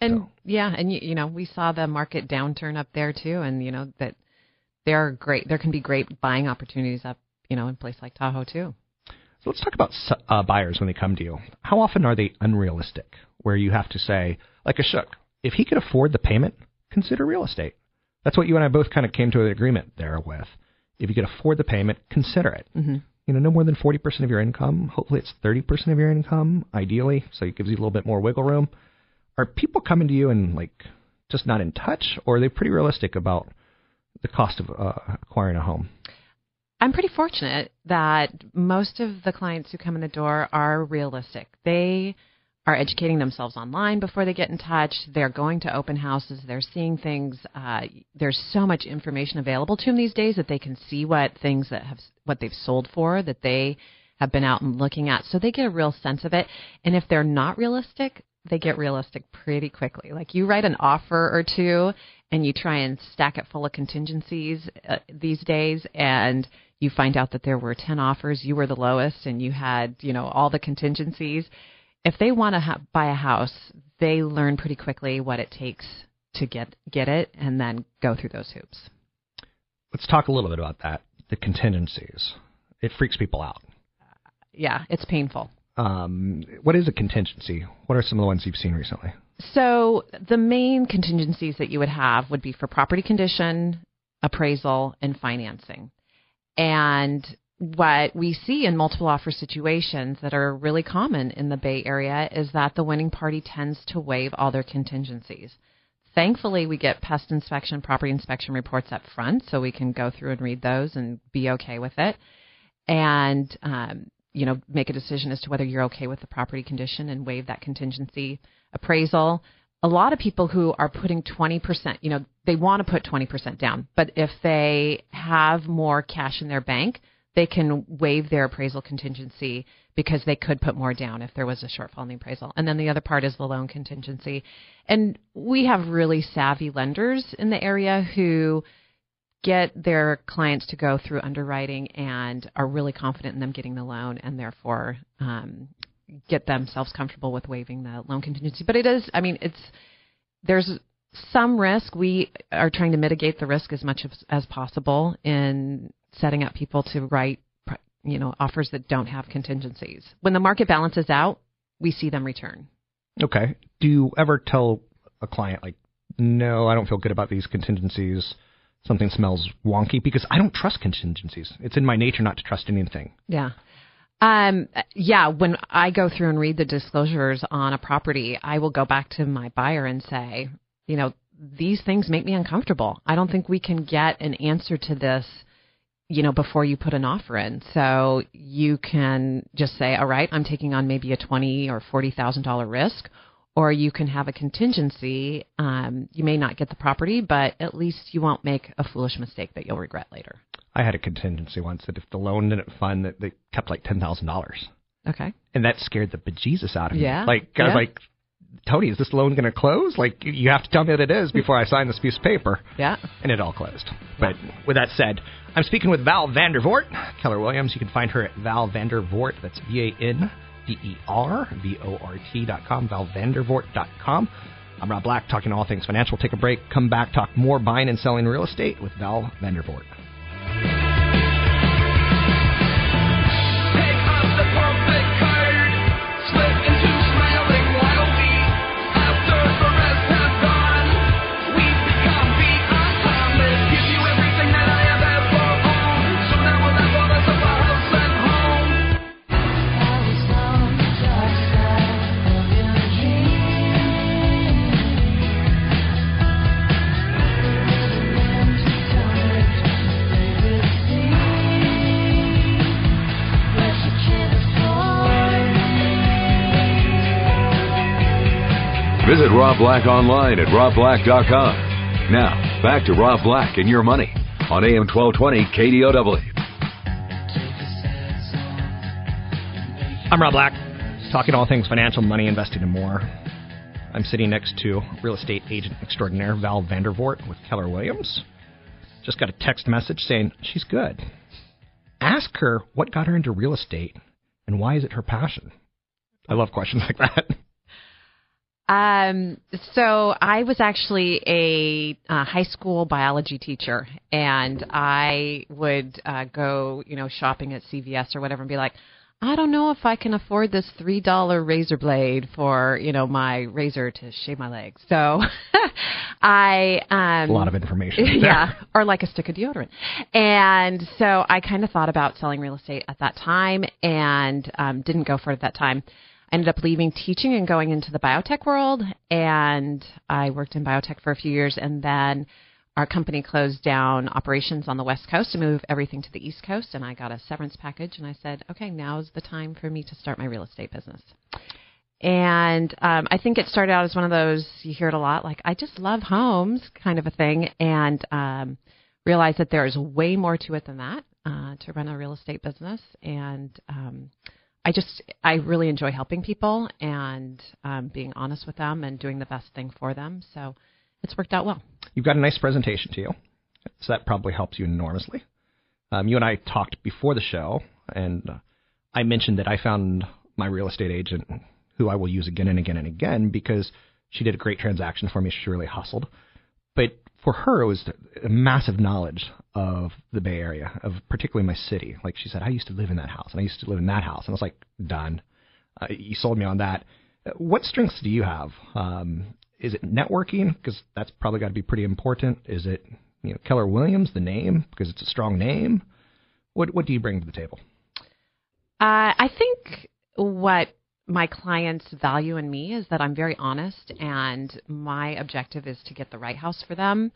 And 0.00 0.26
yeah, 0.44 0.74
and 0.76 0.92
you, 0.92 0.98
you 1.00 1.14
know, 1.14 1.28
we 1.28 1.44
saw 1.44 1.70
the 1.70 1.86
market 1.86 2.26
downturn 2.26 2.76
up 2.76 2.88
there 2.92 3.12
too, 3.12 3.40
and 3.40 3.64
you 3.64 3.70
know 3.70 3.92
that 4.00 4.16
there 4.84 5.06
are 5.06 5.12
great, 5.12 5.46
there 5.48 5.58
can 5.58 5.70
be 5.70 5.80
great 5.80 6.20
buying 6.20 6.48
opportunities 6.48 7.04
up, 7.04 7.18
you 7.48 7.54
know, 7.54 7.68
in 7.68 7.76
place 7.76 7.94
like 8.02 8.14
Tahoe 8.14 8.42
too. 8.42 8.74
So 9.06 9.50
let's 9.50 9.60
talk 9.60 9.74
about 9.74 9.90
uh, 10.28 10.42
buyers 10.42 10.78
when 10.80 10.88
they 10.88 10.92
come 10.92 11.14
to 11.16 11.24
you. 11.24 11.38
How 11.62 11.80
often 11.80 12.04
are 12.04 12.16
they 12.16 12.32
unrealistic? 12.40 13.14
Where 13.38 13.56
you 13.56 13.70
have 13.70 13.88
to 13.90 13.98
say, 13.98 14.38
like 14.64 14.76
Ashok, 14.76 15.06
if 15.42 15.54
he 15.54 15.64
could 15.64 15.78
afford 15.78 16.12
the 16.12 16.18
payment, 16.18 16.54
consider 16.90 17.24
real 17.26 17.44
estate. 17.44 17.74
That's 18.24 18.36
what 18.36 18.46
you 18.46 18.56
and 18.56 18.64
I 18.64 18.68
both 18.68 18.90
kind 18.90 19.04
of 19.04 19.12
came 19.12 19.30
to 19.32 19.42
an 19.42 19.50
agreement 19.50 19.92
there 19.96 20.18
with. 20.20 20.46
If 20.98 21.08
you 21.08 21.14
could 21.14 21.24
afford 21.24 21.58
the 21.58 21.64
payment, 21.64 21.98
consider 22.10 22.50
it. 22.50 22.68
Mm-hmm. 22.76 22.96
You 23.26 23.34
know, 23.34 23.40
no 23.40 23.50
more 23.50 23.64
than 23.64 23.76
40% 23.76 24.20
of 24.20 24.30
your 24.30 24.40
income. 24.40 24.88
Hopefully 24.88 25.20
it's 25.20 25.32
30% 25.44 25.88
of 25.88 25.98
your 25.98 26.10
income, 26.10 26.64
ideally, 26.74 27.24
so 27.32 27.44
it 27.44 27.56
gives 27.56 27.68
you 27.68 27.74
a 27.74 27.78
little 27.78 27.90
bit 27.90 28.06
more 28.06 28.20
wiggle 28.20 28.42
room. 28.42 28.68
Are 29.38 29.46
people 29.46 29.80
coming 29.80 30.08
to 30.08 30.14
you 30.14 30.30
and 30.30 30.54
like 30.54 30.84
just 31.30 31.46
not 31.46 31.60
in 31.60 31.72
touch, 31.72 32.18
or 32.26 32.36
are 32.36 32.40
they 32.40 32.48
pretty 32.48 32.70
realistic 32.70 33.16
about 33.16 33.48
the 34.20 34.28
cost 34.28 34.60
of 34.60 34.70
uh, 34.70 34.92
acquiring 35.22 35.56
a 35.56 35.62
home? 35.62 35.88
I'm 36.80 36.92
pretty 36.92 37.08
fortunate 37.14 37.72
that 37.86 38.32
most 38.52 38.98
of 39.00 39.22
the 39.24 39.32
clients 39.32 39.70
who 39.70 39.78
come 39.78 39.94
in 39.94 40.00
the 40.00 40.08
door 40.08 40.48
are 40.52 40.84
realistic. 40.84 41.46
They 41.64 42.16
are 42.66 42.76
educating 42.76 43.18
themselves 43.18 43.56
online 43.56 43.98
before 43.98 44.24
they 44.24 44.34
get 44.34 44.50
in 44.50 44.58
touch. 44.58 44.94
They're 45.12 45.28
going 45.28 45.60
to 45.60 45.74
open 45.74 45.96
houses. 45.96 46.40
They're 46.46 46.60
seeing 46.60 46.96
things. 46.96 47.38
Uh, 47.54 47.82
there's 48.14 48.40
so 48.52 48.66
much 48.66 48.84
information 48.84 49.38
available 49.38 49.76
to 49.76 49.86
them 49.86 49.96
these 49.96 50.14
days 50.14 50.36
that 50.36 50.48
they 50.48 50.60
can 50.60 50.76
see 50.88 51.04
what 51.04 51.32
things 51.42 51.68
that 51.70 51.82
have 51.82 51.98
what 52.24 52.38
they've 52.40 52.52
sold 52.52 52.88
for 52.94 53.22
that 53.22 53.42
they 53.42 53.76
have 54.20 54.30
been 54.30 54.44
out 54.44 54.62
and 54.62 54.78
looking 54.78 55.08
at. 55.08 55.24
So 55.24 55.38
they 55.38 55.50
get 55.50 55.66
a 55.66 55.70
real 55.70 55.92
sense 56.02 56.24
of 56.24 56.32
it. 56.32 56.46
And 56.84 56.94
if 56.94 57.02
they're 57.10 57.24
not 57.24 57.58
realistic, 57.58 58.24
they 58.48 58.58
get 58.58 58.78
realistic 58.78 59.24
pretty 59.32 59.68
quickly. 59.68 60.12
Like 60.12 60.34
you 60.34 60.46
write 60.46 60.64
an 60.64 60.76
offer 60.78 61.30
or 61.32 61.44
two 61.44 61.92
and 62.30 62.46
you 62.46 62.52
try 62.52 62.78
and 62.78 62.98
stack 63.12 63.38
it 63.38 63.46
full 63.50 63.66
of 63.66 63.72
contingencies 63.72 64.68
uh, 64.88 64.96
these 65.12 65.40
days 65.40 65.84
and 65.94 66.46
you 66.78 66.90
find 66.90 67.16
out 67.16 67.32
that 67.32 67.42
there 67.44 67.58
were 67.58 67.76
10 67.76 67.98
offers, 67.98 68.44
you 68.44 68.56
were 68.56 68.66
the 68.66 68.74
lowest 68.74 69.26
and 69.26 69.40
you 69.40 69.52
had, 69.52 69.94
you 70.00 70.12
know, 70.12 70.26
all 70.26 70.50
the 70.50 70.58
contingencies 70.58 71.44
if 72.04 72.14
they 72.18 72.32
want 72.32 72.54
to 72.54 72.60
ha- 72.60 72.80
buy 72.92 73.10
a 73.10 73.14
house, 73.14 73.72
they 74.00 74.22
learn 74.22 74.56
pretty 74.56 74.76
quickly 74.76 75.20
what 75.20 75.40
it 75.40 75.50
takes 75.50 75.86
to 76.34 76.46
get 76.46 76.74
get 76.90 77.08
it, 77.08 77.34
and 77.38 77.60
then 77.60 77.84
go 78.00 78.14
through 78.14 78.30
those 78.30 78.50
hoops. 78.52 78.88
Let's 79.92 80.06
talk 80.06 80.28
a 80.28 80.32
little 80.32 80.50
bit 80.50 80.58
about 80.58 80.78
that. 80.82 81.02
The 81.28 81.36
contingencies. 81.36 82.34
It 82.80 82.92
freaks 82.98 83.16
people 83.16 83.42
out. 83.42 83.62
Yeah, 84.52 84.84
it's 84.88 85.04
painful. 85.04 85.50
Um, 85.76 86.44
what 86.62 86.76
is 86.76 86.88
a 86.88 86.92
contingency? 86.92 87.64
What 87.86 87.96
are 87.96 88.02
some 88.02 88.18
of 88.18 88.22
the 88.22 88.26
ones 88.26 88.42
you've 88.44 88.56
seen 88.56 88.74
recently? 88.74 89.12
So 89.54 90.04
the 90.28 90.36
main 90.36 90.86
contingencies 90.86 91.56
that 91.58 91.70
you 91.70 91.78
would 91.78 91.88
have 91.88 92.30
would 92.30 92.42
be 92.42 92.52
for 92.52 92.66
property 92.66 93.02
condition, 93.02 93.80
appraisal, 94.22 94.94
and 95.00 95.18
financing. 95.18 95.90
And 96.56 97.26
what 97.62 98.16
we 98.16 98.32
see 98.32 98.66
in 98.66 98.76
multiple 98.76 99.06
offer 99.06 99.30
situations 99.30 100.18
that 100.20 100.34
are 100.34 100.52
really 100.52 100.82
common 100.82 101.30
in 101.30 101.48
the 101.48 101.56
Bay 101.56 101.84
Area 101.86 102.28
is 102.32 102.50
that 102.50 102.74
the 102.74 102.82
winning 102.82 103.08
party 103.08 103.40
tends 103.40 103.78
to 103.86 104.00
waive 104.00 104.34
all 104.36 104.50
their 104.50 104.64
contingencies. 104.64 105.54
Thankfully, 106.12 106.66
we 106.66 106.76
get 106.76 107.00
pest 107.00 107.30
inspection, 107.30 107.80
property 107.80 108.10
inspection 108.10 108.52
reports 108.52 108.88
up 108.90 109.02
front, 109.14 109.44
so 109.48 109.60
we 109.60 109.70
can 109.70 109.92
go 109.92 110.10
through 110.10 110.32
and 110.32 110.40
read 110.40 110.60
those 110.60 110.96
and 110.96 111.20
be 111.30 111.50
okay 111.50 111.78
with 111.78 111.92
it, 111.98 112.16
and 112.88 113.56
um, 113.62 114.10
you 114.32 114.44
know 114.44 114.60
make 114.68 114.90
a 114.90 114.92
decision 114.92 115.30
as 115.30 115.40
to 115.42 115.50
whether 115.50 115.62
you're 115.62 115.84
okay 115.84 116.08
with 116.08 116.18
the 116.18 116.26
property 116.26 116.64
condition 116.64 117.10
and 117.10 117.24
waive 117.24 117.46
that 117.46 117.60
contingency. 117.60 118.40
Appraisal. 118.72 119.40
A 119.84 119.88
lot 119.88 120.12
of 120.12 120.18
people 120.18 120.46
who 120.46 120.72
are 120.78 120.88
putting 120.88 121.24
20%, 121.24 121.98
you 122.02 122.10
know, 122.10 122.24
they 122.46 122.54
want 122.54 122.86
to 122.86 122.88
put 122.88 123.02
20% 123.02 123.58
down, 123.58 123.88
but 123.96 124.12
if 124.14 124.30
they 124.44 125.02
have 125.10 125.66
more 125.66 126.02
cash 126.02 126.40
in 126.40 126.46
their 126.46 126.60
bank, 126.60 127.00
they 127.34 127.46
can 127.46 127.84
waive 127.88 128.28
their 128.28 128.44
appraisal 128.44 128.82
contingency 128.82 129.66
because 129.94 130.22
they 130.24 130.36
could 130.36 130.60
put 130.60 130.76
more 130.76 130.94
down 130.94 131.22
if 131.22 131.30
there 131.34 131.46
was 131.46 131.62
a 131.62 131.66
shortfall 131.66 132.02
in 132.02 132.08
the 132.08 132.14
appraisal. 132.14 132.52
And 132.56 132.66
then 132.66 132.76
the 132.76 132.88
other 132.88 133.00
part 133.00 133.24
is 133.24 133.36
the 133.36 133.44
loan 133.44 133.68
contingency. 133.68 134.42
And 134.86 135.18
we 135.34 135.66
have 135.66 135.88
really 135.88 136.22
savvy 136.22 136.70
lenders 136.70 137.34
in 137.38 137.50
the 137.50 137.62
area 137.62 138.02
who 138.14 138.64
get 139.42 139.70
their 139.74 140.20
clients 140.26 140.66
to 140.68 140.76
go 140.76 140.98
through 140.98 141.20
underwriting 141.22 141.90
and 141.92 142.50
are 142.54 142.66
really 142.66 142.92
confident 142.92 143.34
in 143.34 143.40
them 143.40 143.52
getting 143.52 143.74
the 143.74 143.84
loan 143.84 144.18
and 144.18 144.38
therefore 144.38 144.96
um, 145.20 145.68
get 146.28 146.46
themselves 146.46 146.92
comfortable 146.92 147.32
with 147.32 147.48
waiving 147.48 147.82
the 147.82 148.02
loan 148.08 148.22
contingency. 148.22 148.64
But 148.64 148.76
it 148.76 148.86
is, 148.86 149.08
I 149.12 149.20
mean, 149.20 149.38
it's 149.40 149.58
there's 150.44 150.70
some 151.30 151.58
risk. 151.58 151.94
We 151.94 152.32
are 152.50 152.70
trying 152.70 152.92
to 152.92 152.98
mitigate 152.98 153.38
the 153.38 153.46
risk 153.46 153.72
as 153.72 153.82
much 153.82 154.02
as, 154.04 154.24
as 154.28 154.46
possible 154.46 155.16
in 155.24 155.92
setting 156.14 156.42
up 156.42 156.54
people 156.54 156.82
to 156.82 157.06
write 157.06 157.40
you 158.04 158.18
know 158.18 158.34
offers 158.40 158.70
that 158.72 158.88
don't 158.88 159.06
have 159.06 159.26
contingencies. 159.28 160.04
When 160.20 160.32
the 160.32 160.40
market 160.40 160.68
balances 160.68 161.08
out, 161.08 161.40
we 161.80 161.90
see 161.90 162.10
them 162.10 162.24
return. 162.24 162.68
Okay. 163.22 163.56
Do 163.80 163.88
you 163.88 164.10
ever 164.16 164.42
tell 164.44 164.80
a 165.20 165.26
client 165.26 165.62
like, 165.62 165.76
"No, 166.18 166.66
I 166.68 166.74
don't 166.74 166.88
feel 166.88 166.98
good 166.98 167.12
about 167.12 167.28
these 167.28 167.46
contingencies. 167.46 168.34
Something 168.84 169.10
smells 169.10 169.48
wonky 169.64 170.02
because 170.02 170.26
I 170.30 170.38
don't 170.38 170.52
trust 170.52 170.80
contingencies. 170.80 171.52
It's 171.60 171.76
in 171.76 171.86
my 171.86 171.96
nature 171.96 172.22
not 172.22 172.36
to 172.38 172.42
trust 172.42 172.68
anything." 172.68 173.12
Yeah. 173.28 173.50
Um, 174.20 174.68
yeah, 174.94 175.28
when 175.28 175.56
I 175.68 175.90
go 175.90 176.08
through 176.08 176.30
and 176.30 176.38
read 176.38 176.56
the 176.56 176.64
disclosures 176.64 177.44
on 177.50 177.72
a 177.72 177.78
property, 177.78 178.38
I 178.40 178.58
will 178.58 178.70
go 178.70 178.84
back 178.84 179.08
to 179.10 179.26
my 179.26 179.48
buyer 179.48 179.84
and 179.84 180.00
say, 180.00 180.48
you 180.86 180.96
know, 180.96 181.12
these 181.58 181.82
things 181.82 182.08
make 182.08 182.24
me 182.24 182.34
uncomfortable. 182.34 183.02
I 183.04 183.16
don't 183.16 183.28
think 183.28 183.48
we 183.48 183.58
can 183.58 183.82
get 183.82 184.20
an 184.20 184.34
answer 184.34 184.76
to 184.76 184.94
this 184.94 185.26
you 186.08 186.22
know, 186.22 186.32
before 186.32 186.64
you 186.64 186.76
put 186.76 186.94
an 186.94 187.04
offer 187.04 187.36
in. 187.38 187.62
So 187.72 188.22
you 188.32 188.78
can 188.78 189.48
just 189.54 189.76
say, 189.78 189.96
all 189.96 190.06
right, 190.06 190.28
I'm 190.32 190.44
taking 190.44 190.74
on 190.74 190.86
maybe 190.86 191.12
a 191.12 191.16
twenty 191.16 191.70
or 191.70 191.82
forty 191.90 192.10
thousand 192.10 192.42
dollar 192.42 192.66
risk, 192.66 193.08
or 193.56 193.72
you 193.72 193.90
can 193.90 194.06
have 194.08 194.28
a 194.28 194.32
contingency. 194.32 195.44
Um, 195.58 196.08
you 196.12 196.24
may 196.24 196.36
not 196.36 196.56
get 196.56 196.68
the 196.68 196.76
property, 196.76 197.20
but 197.20 197.54
at 197.60 197.74
least 197.74 198.12
you 198.12 198.20
won't 198.20 198.44
make 198.44 198.72
a 198.78 198.84
foolish 198.84 199.18
mistake 199.18 199.54
that 199.54 199.66
you'll 199.66 199.78
regret 199.78 200.06
later. 200.12 200.36
I 200.74 200.82
had 200.82 200.94
a 200.94 200.98
contingency 200.98 201.60
once 201.60 201.84
that 201.86 201.98
if 201.98 202.04
the 202.10 202.18
loan 202.18 202.48
didn't 202.48 202.70
fund, 202.78 203.04
that 203.04 203.20
they 203.20 203.32
kept 203.52 203.70
like 203.70 203.82
ten 203.82 204.00
thousand 204.00 204.26
dollars. 204.26 204.68
Okay. 205.08 205.32
And 205.54 205.64
that 205.64 205.78
scared 205.78 206.12
the 206.12 206.18
bejesus 206.18 206.76
out 206.76 206.92
of 206.92 206.96
me. 206.96 207.02
Yeah. 207.02 207.24
Like 207.24 207.48
I 207.56 207.64
was 207.64 207.74
like, 207.74 207.98
Tony, 208.68 208.90
is 208.90 208.98
this 208.98 209.12
loan 209.12 209.34
going 209.34 209.44
to 209.44 209.52
close? 209.52 209.98
Like, 209.98 210.24
you 210.24 210.50
have 210.50 210.62
to 210.62 210.70
tell 210.70 210.84
me 210.84 210.92
that 210.92 211.00
it 211.00 211.10
is 211.10 211.32
before 211.32 211.58
I 211.58 211.64
sign 211.64 211.88
this 211.88 211.98
piece 211.98 212.16
of 212.16 212.22
paper. 212.22 212.60
Yeah. 212.78 212.96
And 213.22 213.32
it 213.32 213.40
all 213.40 213.52
closed. 213.52 213.88
But 214.20 214.34
with 214.66 214.76
that 214.76 214.88
said, 214.96 215.20
I'm 215.54 215.64
speaking 215.64 215.90
with 215.90 216.04
Val 216.04 216.28
Vandervoort, 216.28 216.84
Keller 217.20 217.40
Williams. 217.40 217.72
You 217.74 217.80
can 217.80 217.90
find 217.90 218.10
her 218.12 218.24
at 218.24 218.36
Val 218.38 218.70
Vandervoort. 218.70 219.32
That's 219.42 219.60
V 219.70 219.94
A 220.00 220.02
N 220.02 220.30
D 220.66 220.74
E 220.82 220.96
R 221.08 221.48
V 221.62 221.76
O 221.82 221.96
R 221.96 222.16
T 222.32 222.46
dot 222.46 222.62
com, 222.66 222.88
valvandervoort.com. 222.88 224.28
I'm 224.80 224.90
Rob 224.90 225.02
Black, 225.02 225.28
talking 225.28 225.52
all 225.52 225.66
things 225.66 225.86
financial. 225.86 226.16
Take 226.16 226.32
a 226.32 226.36
break, 226.36 226.58
come 226.72 226.88
back, 226.88 227.12
talk 227.12 227.30
more 227.36 227.58
buying 227.58 227.88
and 227.88 227.98
selling 227.98 228.26
real 228.26 228.44
estate 228.44 228.82
with 228.82 228.92
Val 228.98 229.30
Vandervoort. 229.40 229.84
Visit 269.32 269.38
Rob 269.38 269.58
Black 269.58 269.86
online 269.86 270.38
at 270.38 270.48
robblack.com. 270.48 272.12
Now, 272.12 272.60
back 272.62 272.84
to 272.86 272.92
Rob 272.92 273.20
Black 273.24 273.56
and 273.56 273.66
your 273.68 273.82
money 273.82 274.12
on 274.50 274.62
AM 274.62 274.86
1220 274.86 275.46
KDOW. 275.56 276.20
I'm 280.10 280.20
Rob 280.20 280.32
Black, 280.32 280.52
talking 281.12 281.34
all 281.34 281.46
things 281.46 281.66
financial, 281.66 282.02
money, 282.02 282.26
investing, 282.26 282.62
and 282.62 282.70
more. 282.70 283.00
I'm 283.94 284.02
sitting 284.02 284.28
next 284.28 284.58
to 284.58 284.82
real 285.02 285.14
estate 285.14 285.42
agent 285.50 285.76
extraordinaire 285.80 286.36
Val 286.36 286.62
Vandervoort 286.62 287.26
with 287.26 287.38
Keller 287.48 287.68
Williams. 287.70 288.22
Just 289.02 289.18
got 289.18 289.30
a 289.30 289.34
text 289.40 289.66
message 289.66 290.00
saying 290.00 290.32
she's 290.42 290.64
good. 290.64 291.00
Ask 292.02 292.36
her 292.36 292.60
what 292.74 292.92
got 292.92 293.06
her 293.06 293.16
into 293.16 293.32
real 293.32 293.54
estate 293.54 293.96
and 294.46 294.60
why 294.60 294.76
is 294.76 294.84
it 294.84 294.92
her 294.92 295.02
passion. 295.02 295.52
I 296.28 296.34
love 296.34 296.52
questions 296.52 296.82
like 296.86 296.98
that. 296.98 297.41
Um, 298.72 299.36
so 299.74 300.14
I 300.22 300.44
was 300.44 300.58
actually 300.58 301.20
a 301.26 301.98
uh, 302.10 302.24
high 302.24 302.44
school 302.44 302.86
biology 302.86 303.38
teacher, 303.38 303.86
and 304.10 304.64
I 304.70 305.44
would 305.50 306.00
uh, 306.06 306.24
go, 306.32 306.82
you 306.86 306.96
know, 306.96 307.06
shopping 307.08 307.52
at 307.52 307.60
CVS 307.70 308.16
or 308.16 308.22
whatever, 308.22 308.40
and 308.40 308.48
be 308.48 308.56
like, 308.56 308.72
I 309.20 309.36
don't 309.36 309.50
know 309.50 309.72
if 309.72 309.84
I 309.84 309.94
can 309.94 310.14
afford 310.14 310.52
this 310.52 310.64
three 310.78 311.02
dollar 311.02 311.44
razor 311.44 311.76
blade 311.76 312.30
for, 312.34 312.78
you 312.80 312.92
know, 312.92 313.06
my 313.06 313.40
razor 313.40 313.90
to 313.90 314.10
shave 314.24 314.38
my 314.38 314.48
legs. 314.48 314.80
So 314.88 315.20
I 316.22 316.80
um 316.88 317.28
a 317.28 317.32
lot 317.32 317.48
of 317.48 317.54
information. 317.54 318.06
yeah, 318.22 318.54
or 318.74 318.86
like 318.86 319.02
a 319.02 319.06
stick 319.06 319.28
of 319.28 319.36
deodorant. 319.36 319.68
And 320.14 320.82
so 320.98 321.26
I 321.28 321.40
kind 321.40 321.62
of 321.62 321.70
thought 321.70 321.90
about 321.90 322.16
selling 322.16 322.40
real 322.40 322.54
estate 322.54 322.86
at 322.88 322.98
that 323.00 323.16
time, 323.16 323.64
and 323.82 324.50
um, 324.58 324.80
didn't 324.80 325.06
go 325.06 325.18
for 325.18 325.30
it 325.30 325.34
at 325.34 325.42
that 325.42 325.54
time 325.54 325.82
ended 326.32 326.48
up 326.48 326.62
leaving 326.64 326.90
teaching 326.90 327.34
and 327.34 327.46
going 327.46 327.70
into 327.70 327.92
the 327.92 327.98
biotech 327.98 328.46
world. 328.46 328.82
And 329.10 329.84
I 330.08 330.30
worked 330.30 330.56
in 330.56 330.64
biotech 330.64 331.00
for 331.02 331.12
a 331.12 331.16
few 331.16 331.30
years, 331.30 331.58
and 331.60 331.82
then 331.82 332.26
our 332.76 332.86
company 332.86 333.22
closed 333.22 333.62
down 333.62 334.08
operations 334.08 334.66
on 334.66 334.78
the 334.78 334.84
West 334.84 335.06
Coast 335.10 335.32
to 335.32 335.38
move 335.38 335.62
everything 335.68 336.00
to 336.00 336.10
the 336.10 336.26
East 336.26 336.42
Coast. 336.42 336.70
And 336.72 336.82
I 336.82 336.94
got 336.94 337.12
a 337.12 337.18
severance 337.28 337.54
package, 337.56 337.98
and 337.98 338.06
I 338.06 338.16
said, 338.22 338.44
okay, 338.50 338.70
now's 338.70 339.10
the 339.14 339.20
time 339.20 339.54
for 339.54 339.68
me 339.68 339.82
to 339.82 339.94
start 339.94 340.18
my 340.18 340.24
real 340.24 340.42
estate 340.42 340.72
business. 340.72 341.02
and 342.00 342.74
um, 342.82 343.06
I 343.10 343.18
think 343.18 343.38
it 343.38 343.46
started 343.46 343.72
out 343.72 343.84
as 343.84 343.94
one 343.94 344.04
of 344.04 344.10
those 344.10 344.48
you 344.62 344.74
hear 344.74 344.88
it 344.88 344.94
a 344.94 344.98
lot, 344.98 345.24
like 345.24 345.40
I 345.44 345.54
just 345.54 345.78
love 345.78 346.02
homes 346.02 346.62
kind 346.82 346.98
of 346.98 347.06
a 347.06 347.10
thing, 347.10 347.50
and 347.60 348.04
um, 348.10 348.56
realized 349.04 349.38
that 349.38 349.50
there 349.50 349.66
is 349.66 349.76
way 349.76 350.16
more 350.16 350.36
to 350.38 350.54
it 350.54 350.64
than 350.64 350.78
that 350.78 351.04
uh, 351.26 351.56
to 351.60 351.72
run 351.74 351.88
a 351.88 351.96
real 351.96 352.12
estate 352.14 352.42
business. 352.42 352.80
And 353.02 353.50
um, 353.68 354.10
I 354.64 354.72
just 354.72 355.02
I 355.24 355.34
really 355.34 355.68
enjoy 355.68 355.90
helping 355.90 356.22
people 356.22 356.68
and 356.80 357.42
um, 357.64 357.88
being 357.88 358.12
honest 358.14 358.46
with 358.46 358.56
them 358.56 358.84
and 358.84 358.98
doing 358.98 359.18
the 359.18 359.26
best 359.26 359.46
thing 359.54 359.72
for 359.78 359.92
them. 359.92 360.22
So 360.34 360.54
it's 361.02 361.16
worked 361.16 361.32
out 361.32 361.46
well. 361.46 361.62
You've 361.94 362.04
got 362.04 362.16
a 362.16 362.20
nice 362.20 362.38
presentation 362.38 362.92
to 362.92 363.00
you, 363.00 363.10
so 363.80 363.92
that 363.92 364.06
probably 364.06 364.32
helps 364.32 364.58
you 364.58 364.64
enormously. 364.64 365.24
Um, 365.90 366.08
you 366.08 366.16
and 366.16 366.24
I 366.24 366.36
talked 366.36 366.82
before 366.82 367.14
the 367.14 367.20
show, 367.20 367.60
and 367.94 368.28
uh, 368.28 368.38
I 368.94 369.02
mentioned 369.02 369.38
that 369.38 369.48
I 369.48 369.58
found 369.62 370.04
my 370.36 370.46
real 370.46 370.68
estate 370.68 370.90
agent 370.90 371.28
who 371.76 371.88
I 371.88 371.96
will 371.96 372.08
use 372.08 372.28
again 372.28 372.48
and 372.48 372.58
again 372.58 372.76
and 372.76 372.86
again 372.86 373.30
because 373.30 373.72
she 374.10 374.24
did 374.24 374.34
a 374.34 374.38
great 374.38 374.58
transaction 374.58 375.08
for 375.08 375.20
me. 375.20 375.30
She 375.30 375.50
really 375.50 375.66
hustled. 375.66 376.06
But 376.76 376.96
for 377.22 377.32
her, 377.32 377.62
it 377.62 377.66
was 377.66 377.88
a 378.24 378.28
massive 378.28 378.80
knowledge 378.80 379.26
of 379.54 379.92
the 380.12 380.20
Bay 380.20 380.38
Area, 380.38 380.80
of 380.82 380.94
particularly 381.08 381.46
my 381.46 381.54
city. 381.54 381.96
Like 382.02 382.16
she 382.16 382.28
said, 382.28 382.42
I 382.42 382.48
used 382.48 382.66
to 382.68 382.72
live 382.72 382.90
in 382.90 382.96
that 382.96 383.10
house, 383.10 383.28
and 383.32 383.40
I 383.40 383.42
used 383.42 383.60
to 383.60 383.70
live 383.70 383.78
in 383.78 383.86
that 383.86 384.02
house, 384.02 384.24
and 384.26 384.32
I 384.32 384.34
was 384.34 384.42
like, 384.42 384.56
done. 384.84 385.22
Uh, 385.80 385.86
you 385.90 386.14
sold 386.14 386.38
me 386.38 386.44
on 386.44 386.58
that. 386.58 386.84
What 387.36 387.62
strengths 387.62 388.00
do 388.02 388.10
you 388.10 388.24
have? 388.24 388.50
Um, 388.74 389.34
is 389.60 389.74
it 389.74 389.82
networking? 389.84 390.56
Because 390.56 390.82
that's 390.96 391.12
probably 391.20 391.40
got 391.40 391.48
to 391.48 391.54
be 391.54 391.62
pretty 391.62 391.84
important. 391.84 392.38
Is 392.46 392.66
it 392.66 392.84
you 393.22 393.32
know 393.32 393.38
Keller 393.44 393.66
Williams, 393.66 394.10
the 394.12 394.20
name, 394.20 394.64
because 394.70 394.90
it's 394.90 395.02
a 395.02 395.06
strong 395.06 395.38
name? 395.38 395.82
What 396.54 396.74
what 396.74 396.86
do 396.86 396.92
you 396.92 397.00
bring 397.00 397.20
to 397.20 397.26
the 397.26 397.32
table? 397.32 397.60
Uh, 398.80 399.14
I 399.16 399.30
think 399.38 399.88
what 400.16 400.68
my 401.12 401.26
clients 401.26 401.86
value 402.00 402.36
in 402.36 402.50
me 402.50 402.74
is 402.74 402.86
that 402.88 403.00
I'm 403.00 403.14
very 403.14 403.36
honest, 403.38 403.92
and 404.00 404.60
my 404.66 405.10
objective 405.10 405.66
is 405.66 405.78
to 405.86 405.94
get 405.94 406.10
the 406.10 406.18
right 406.18 406.36
house 406.36 406.64
for 406.66 406.74
them. 406.74 407.12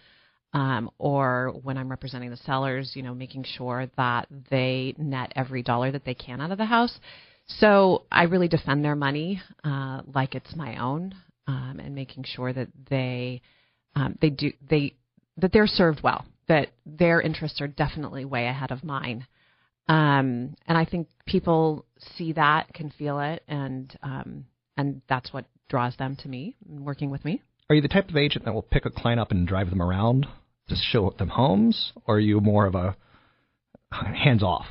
Um, 0.53 0.91
or 0.99 1.53
when 1.63 1.77
I'm 1.77 1.91
representing 1.91 2.31
the 2.31 2.37
sellers, 2.39 2.93
you 2.95 3.03
know, 3.03 3.15
making 3.15 3.45
sure 3.45 3.91
that 3.97 4.29
they 4.51 4.95
net 4.97 5.33
every 5.37 5.63
dollar 5.63 5.91
that 5.93 6.05
they 6.05 6.15
can 6.15 6.41
out 6.41 6.51
of 6.51 6.59
the 6.59 6.65
house. 6.65 6.99
So 7.47 8.05
I 8.11 8.23
really 8.25 8.49
defend 8.49 8.85
their 8.85 8.97
money 8.97 9.43
uh, 9.65 10.03
like 10.15 10.35
it's 10.35 10.57
my 10.57 10.77
own, 10.77 11.15
um, 11.47 11.81
and 11.83 11.95
making 11.95 12.25
sure 12.25 12.53
that 12.53 12.69
they 12.89 13.43
um, 13.95 14.17
they 14.21 14.31
do 14.31 14.53
they 14.69 14.95
that 15.37 15.53
they're 15.53 15.67
served 15.67 16.03
well, 16.03 16.25
that 16.49 16.69
their 16.87 17.21
interests 17.21 17.61
are 17.61 17.69
definitely 17.69 18.25
way 18.25 18.47
ahead 18.47 18.71
of 18.71 18.83
mine. 18.83 19.27
Um, 19.89 20.57
and 20.67 20.77
I 20.77 20.85
think 20.85 21.09
people 21.27 21.85
see 22.17 22.33
that, 22.33 22.73
can 22.75 22.91
feel 22.91 23.21
it, 23.21 23.43
and 23.49 23.97
um, 24.03 24.47
and 24.77 25.01
that's 25.09 25.33
what 25.33 25.45
draws 25.69 25.97
them 25.97 26.17
to 26.17 26.29
me, 26.29 26.57
working 26.67 27.11
with 27.11 27.25
me. 27.25 27.43
Are 27.69 27.75
you 27.75 27.83
the 27.83 27.89
type 27.89 28.09
of 28.09 28.17
agent 28.17 28.45
that 28.45 28.55
will 28.55 28.63
pick 28.63 28.87
a 28.87 28.91
client 28.91 29.21
up 29.21 29.31
and 29.31 29.47
drive 29.47 29.71
them 29.71 29.83
around 29.83 30.27
to 30.69 30.77
show 30.77 31.15
them 31.19 31.29
homes, 31.29 31.93
or 32.07 32.17
are 32.17 32.21
you 32.21 32.41
more 32.41 32.67
of 32.67 32.75
a 32.75 32.97
hands 33.91 34.43
off? 34.43 34.67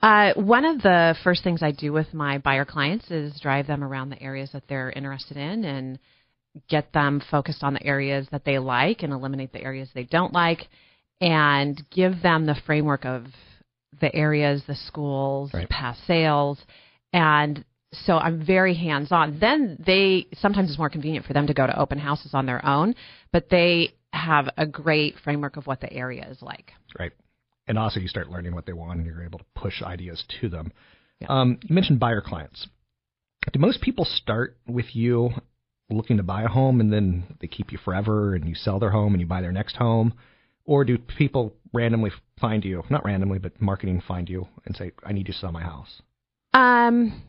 Uh, 0.00 0.32
one 0.34 0.64
of 0.64 0.80
the 0.82 1.16
first 1.24 1.42
things 1.42 1.62
I 1.62 1.72
do 1.72 1.92
with 1.92 2.14
my 2.14 2.38
buyer 2.38 2.64
clients 2.64 3.10
is 3.10 3.38
drive 3.40 3.66
them 3.66 3.82
around 3.82 4.10
the 4.10 4.22
areas 4.22 4.50
that 4.52 4.62
they're 4.68 4.90
interested 4.90 5.36
in 5.36 5.64
and 5.64 5.98
get 6.68 6.92
them 6.92 7.20
focused 7.30 7.64
on 7.64 7.74
the 7.74 7.84
areas 7.84 8.26
that 8.30 8.44
they 8.44 8.58
like 8.58 9.02
and 9.02 9.12
eliminate 9.12 9.52
the 9.52 9.62
areas 9.62 9.88
they 9.94 10.04
don't 10.04 10.32
like 10.32 10.68
and 11.20 11.82
give 11.90 12.22
them 12.22 12.46
the 12.46 12.56
framework 12.64 13.04
of 13.04 13.24
the 14.00 14.14
areas, 14.14 14.62
the 14.66 14.74
schools, 14.74 15.52
right. 15.54 15.68
past 15.68 16.00
sales, 16.06 16.58
and 17.12 17.64
so 17.92 18.18
I'm 18.18 18.44
very 18.44 18.74
hands 18.74 19.12
on. 19.12 19.38
Then 19.40 19.82
they 19.84 20.26
sometimes 20.34 20.70
it's 20.70 20.78
more 20.78 20.90
convenient 20.90 21.26
for 21.26 21.32
them 21.32 21.46
to 21.46 21.54
go 21.54 21.66
to 21.66 21.78
open 21.78 21.98
houses 21.98 22.32
on 22.34 22.46
their 22.46 22.64
own, 22.64 22.94
but 23.32 23.48
they 23.50 23.94
have 24.12 24.48
a 24.56 24.66
great 24.66 25.16
framework 25.22 25.56
of 25.56 25.66
what 25.66 25.80
the 25.80 25.92
area 25.92 26.26
is 26.30 26.42
like. 26.42 26.72
Right. 26.98 27.12
And 27.66 27.78
also 27.78 28.00
you 28.00 28.08
start 28.08 28.30
learning 28.30 28.54
what 28.54 28.66
they 28.66 28.72
want 28.72 28.98
and 28.98 29.06
you're 29.06 29.22
able 29.22 29.38
to 29.38 29.44
push 29.54 29.82
ideas 29.82 30.24
to 30.40 30.48
them. 30.48 30.72
Yeah. 31.20 31.28
Um, 31.28 31.58
you 31.62 31.74
mentioned 31.74 32.00
buyer 32.00 32.20
clients. 32.20 32.66
Do 33.52 33.58
most 33.58 33.80
people 33.80 34.04
start 34.04 34.56
with 34.66 34.94
you 34.94 35.30
looking 35.90 36.18
to 36.18 36.22
buy 36.22 36.42
a 36.42 36.48
home 36.48 36.80
and 36.80 36.92
then 36.92 37.24
they 37.40 37.46
keep 37.46 37.72
you 37.72 37.78
forever 37.78 38.34
and 38.34 38.48
you 38.48 38.54
sell 38.54 38.78
their 38.78 38.90
home 38.90 39.14
and 39.14 39.20
you 39.20 39.26
buy 39.26 39.40
their 39.40 39.52
next 39.52 39.76
home? 39.76 40.14
Or 40.68 40.84
do 40.84 40.98
people 40.98 41.54
randomly 41.72 42.10
find 42.38 42.62
you, 42.62 42.82
not 42.90 43.02
randomly, 43.02 43.38
but 43.38 43.58
marketing 43.58 44.02
find 44.06 44.28
you 44.28 44.46
and 44.66 44.76
say, 44.76 44.92
I 45.02 45.12
need 45.12 45.26
you 45.26 45.32
to 45.32 45.38
sell 45.38 45.50
my 45.50 45.62
house? 45.62 46.02
Um, 46.52 47.22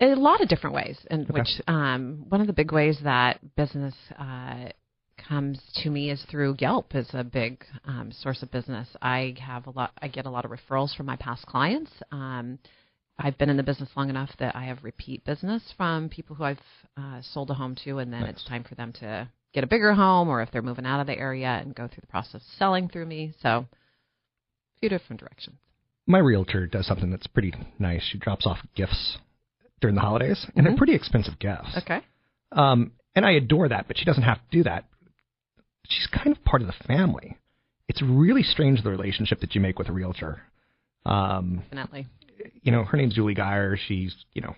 a 0.00 0.14
lot 0.14 0.40
of 0.40 0.48
different 0.48 0.76
ways, 0.76 0.96
in 1.10 1.22
okay. 1.22 1.32
which 1.32 1.60
um, 1.66 2.24
one 2.28 2.40
of 2.40 2.46
the 2.46 2.52
big 2.52 2.70
ways 2.70 2.96
that 3.02 3.40
business 3.56 3.94
uh, 4.16 4.68
comes 5.28 5.60
to 5.82 5.90
me 5.90 6.12
is 6.12 6.24
through 6.30 6.54
Yelp 6.60 6.94
is 6.94 7.08
a 7.14 7.24
big 7.24 7.64
um, 7.84 8.12
source 8.12 8.44
of 8.44 8.50
business. 8.52 8.86
I 9.02 9.34
have 9.44 9.66
a 9.66 9.70
lot. 9.70 9.90
I 10.00 10.06
get 10.06 10.26
a 10.26 10.30
lot 10.30 10.44
of 10.44 10.52
referrals 10.52 10.96
from 10.96 11.06
my 11.06 11.16
past 11.16 11.46
clients. 11.46 11.90
Um, 12.12 12.60
I've 13.18 13.36
been 13.36 13.50
in 13.50 13.56
the 13.56 13.62
business 13.62 13.88
long 13.96 14.10
enough 14.10 14.30
that 14.38 14.54
I 14.54 14.64
have 14.64 14.84
repeat 14.84 15.24
business 15.24 15.62
from 15.76 16.08
people 16.08 16.36
who 16.36 16.44
I've 16.44 16.60
uh, 16.96 17.20
sold 17.32 17.50
a 17.50 17.54
home 17.54 17.76
to, 17.84 17.98
and 17.98 18.12
then 18.12 18.20
nice. 18.20 18.30
it's 18.30 18.44
time 18.44 18.64
for 18.64 18.76
them 18.76 18.92
to 19.00 19.28
get 19.52 19.64
a 19.64 19.66
bigger 19.66 19.92
home 19.92 20.28
or 20.28 20.40
if 20.40 20.50
they're 20.52 20.62
moving 20.62 20.86
out 20.86 21.00
of 21.00 21.06
the 21.06 21.18
area 21.18 21.48
and 21.48 21.74
go 21.74 21.88
through 21.88 22.02
the 22.02 22.06
process 22.06 22.34
of 22.34 22.42
selling 22.58 22.88
through 22.88 23.06
me. 23.06 23.34
So, 23.42 23.48
a 23.48 23.66
few 24.80 24.88
different 24.88 25.20
directions. 25.20 25.56
My 26.06 26.18
realtor 26.18 26.66
does 26.66 26.86
something 26.86 27.10
that's 27.10 27.26
pretty 27.26 27.52
nice. 27.78 28.02
She 28.02 28.18
drops 28.18 28.46
off 28.46 28.58
gifts 28.76 29.18
during 29.80 29.96
the 29.96 30.00
holidays, 30.00 30.44
and 30.44 30.54
mm-hmm. 30.54 30.64
they're 30.64 30.76
pretty 30.76 30.94
expensive 30.94 31.38
gifts. 31.38 31.76
Okay. 31.76 32.00
Um, 32.52 32.92
and 33.14 33.26
I 33.26 33.32
adore 33.32 33.68
that, 33.68 33.88
but 33.88 33.98
she 33.98 34.04
doesn't 34.04 34.22
have 34.22 34.38
to 34.38 34.56
do 34.56 34.62
that. 34.62 34.84
She's 35.88 36.06
kind 36.06 36.36
of 36.36 36.44
part 36.44 36.62
of 36.62 36.68
the 36.68 36.84
family. 36.86 37.36
It's 37.88 38.02
really 38.02 38.42
strange 38.42 38.82
the 38.82 38.90
relationship 38.90 39.40
that 39.40 39.54
you 39.54 39.60
make 39.60 39.78
with 39.78 39.88
a 39.88 39.92
realtor. 39.92 40.42
Um, 41.04 41.62
Definitely. 41.70 42.06
You 42.62 42.72
know, 42.72 42.84
her 42.84 42.96
name's 42.96 43.14
Julie 43.14 43.34
Geyer. 43.34 43.76
She's, 43.88 44.14
you 44.32 44.42
know, 44.42 44.54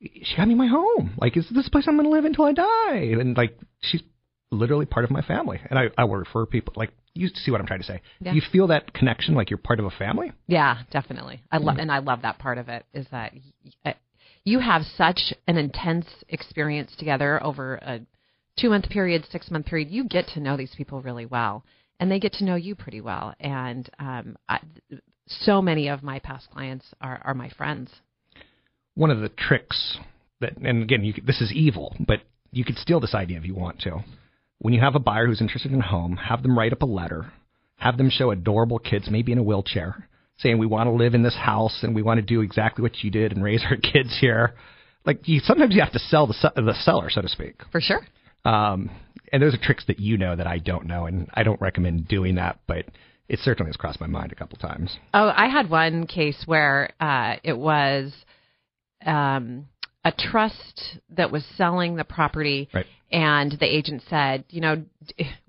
she 0.00 0.36
got 0.36 0.48
me 0.48 0.54
my 0.54 0.66
home. 0.66 1.14
Like, 1.18 1.36
is 1.36 1.46
this 1.50 1.68
place 1.68 1.84
I'm 1.86 1.96
going 1.96 2.04
to 2.04 2.10
live 2.10 2.24
until 2.24 2.44
I 2.44 2.52
die? 2.52 3.16
And 3.18 3.36
like, 3.36 3.58
she's 3.80 4.02
literally 4.50 4.86
part 4.86 5.04
of 5.04 5.10
my 5.10 5.22
family. 5.22 5.60
And 5.68 5.78
I, 5.78 5.90
I 5.96 6.04
will 6.04 6.16
refer 6.16 6.46
people 6.46 6.74
like 6.76 6.90
you 7.14 7.28
see 7.28 7.50
what 7.50 7.60
I'm 7.60 7.66
trying 7.66 7.80
to 7.80 7.86
say. 7.86 8.02
Yeah. 8.20 8.32
You 8.32 8.42
feel 8.52 8.66
that 8.68 8.92
connection, 8.92 9.34
like 9.34 9.50
you're 9.50 9.58
part 9.58 9.78
of 9.78 9.86
a 9.86 9.90
family. 9.90 10.32
Yeah, 10.46 10.82
definitely. 10.90 11.42
I 11.50 11.58
love, 11.58 11.74
mm-hmm. 11.74 11.82
and 11.82 11.92
I 11.92 11.98
love 11.98 12.22
that 12.22 12.38
part 12.38 12.58
of 12.58 12.68
it 12.68 12.84
is 12.92 13.06
that 13.12 13.32
you 14.44 14.58
have 14.58 14.82
such 14.96 15.32
an 15.46 15.56
intense 15.56 16.06
experience 16.28 16.92
together 16.98 17.42
over 17.42 17.76
a 17.76 18.00
two 18.58 18.70
month 18.70 18.88
period, 18.88 19.24
six 19.30 19.50
month 19.50 19.66
period. 19.66 19.90
You 19.90 20.04
get 20.04 20.26
to 20.34 20.40
know 20.40 20.56
these 20.56 20.74
people 20.76 21.00
really 21.02 21.26
well, 21.26 21.64
and 22.00 22.10
they 22.10 22.18
get 22.18 22.32
to 22.34 22.44
know 22.44 22.56
you 22.56 22.74
pretty 22.74 23.00
well. 23.00 23.34
And 23.38 23.88
um, 23.98 24.36
I, 24.48 24.60
so 25.26 25.62
many 25.62 25.88
of 25.88 26.02
my 26.02 26.18
past 26.18 26.50
clients 26.50 26.86
are, 27.00 27.20
are 27.24 27.34
my 27.34 27.48
friends 27.50 27.90
one 28.94 29.10
of 29.10 29.20
the 29.20 29.28
tricks 29.28 29.98
that, 30.40 30.56
and 30.56 30.82
again, 30.82 31.04
you, 31.04 31.14
this 31.24 31.40
is 31.40 31.52
evil, 31.52 31.94
but 32.00 32.20
you 32.52 32.64
could 32.64 32.76
steal 32.76 33.00
this 33.00 33.14
idea 33.14 33.38
if 33.38 33.44
you 33.44 33.54
want 33.54 33.80
to. 33.80 34.04
When 34.58 34.72
you 34.72 34.80
have 34.80 34.94
a 34.94 35.00
buyer 35.00 35.26
who's 35.26 35.40
interested 35.40 35.72
in 35.72 35.80
a 35.80 35.86
home, 35.86 36.16
have 36.16 36.42
them 36.42 36.56
write 36.56 36.72
up 36.72 36.82
a 36.82 36.86
letter, 36.86 37.32
have 37.76 37.98
them 37.98 38.10
show 38.10 38.30
adorable 38.30 38.78
kids, 38.78 39.08
maybe 39.10 39.32
in 39.32 39.38
a 39.38 39.42
wheelchair, 39.42 40.08
saying 40.38 40.58
we 40.58 40.66
want 40.66 40.86
to 40.86 40.92
live 40.92 41.14
in 41.14 41.22
this 41.22 41.36
house 41.36 41.80
and 41.82 41.94
we 41.94 42.02
want 42.02 42.18
to 42.18 42.22
do 42.22 42.40
exactly 42.40 42.82
what 42.82 43.02
you 43.02 43.10
did 43.10 43.32
and 43.32 43.42
raise 43.42 43.62
our 43.68 43.76
kids 43.92 44.16
here. 44.20 44.54
Like 45.04 45.28
you, 45.28 45.40
sometimes 45.40 45.74
you 45.74 45.82
have 45.82 45.92
to 45.92 45.98
sell 45.98 46.26
the 46.26 46.52
the 46.56 46.74
seller, 46.82 47.10
so 47.10 47.20
to 47.20 47.28
speak. 47.28 47.60
For 47.70 47.80
sure. 47.80 48.00
Um, 48.44 48.90
and 49.32 49.42
those 49.42 49.54
are 49.54 49.58
tricks 49.58 49.84
that 49.88 49.98
you 49.98 50.16
know 50.16 50.36
that 50.36 50.46
I 50.46 50.58
don't 50.58 50.86
know, 50.86 51.06
and 51.06 51.28
I 51.34 51.42
don't 51.42 51.60
recommend 51.60 52.08
doing 52.08 52.36
that, 52.36 52.60
but 52.66 52.86
it 53.28 53.38
certainly 53.40 53.68
has 53.70 53.76
crossed 53.76 54.00
my 54.00 54.06
mind 54.06 54.32
a 54.32 54.34
couple 54.34 54.58
times. 54.58 54.96
Oh, 55.12 55.32
I 55.34 55.48
had 55.48 55.70
one 55.70 56.06
case 56.06 56.42
where 56.46 56.90
uh, 57.00 57.36
it 57.42 57.56
was 57.56 58.12
um, 59.04 59.68
a 60.04 60.12
trust 60.12 60.98
that 61.10 61.30
was 61.30 61.44
selling 61.56 61.96
the 61.96 62.04
property, 62.04 62.68
right. 62.74 62.86
and 63.10 63.52
the 63.52 63.66
agent 63.66 64.02
said, 64.08 64.44
you 64.50 64.60
know, 64.60 64.84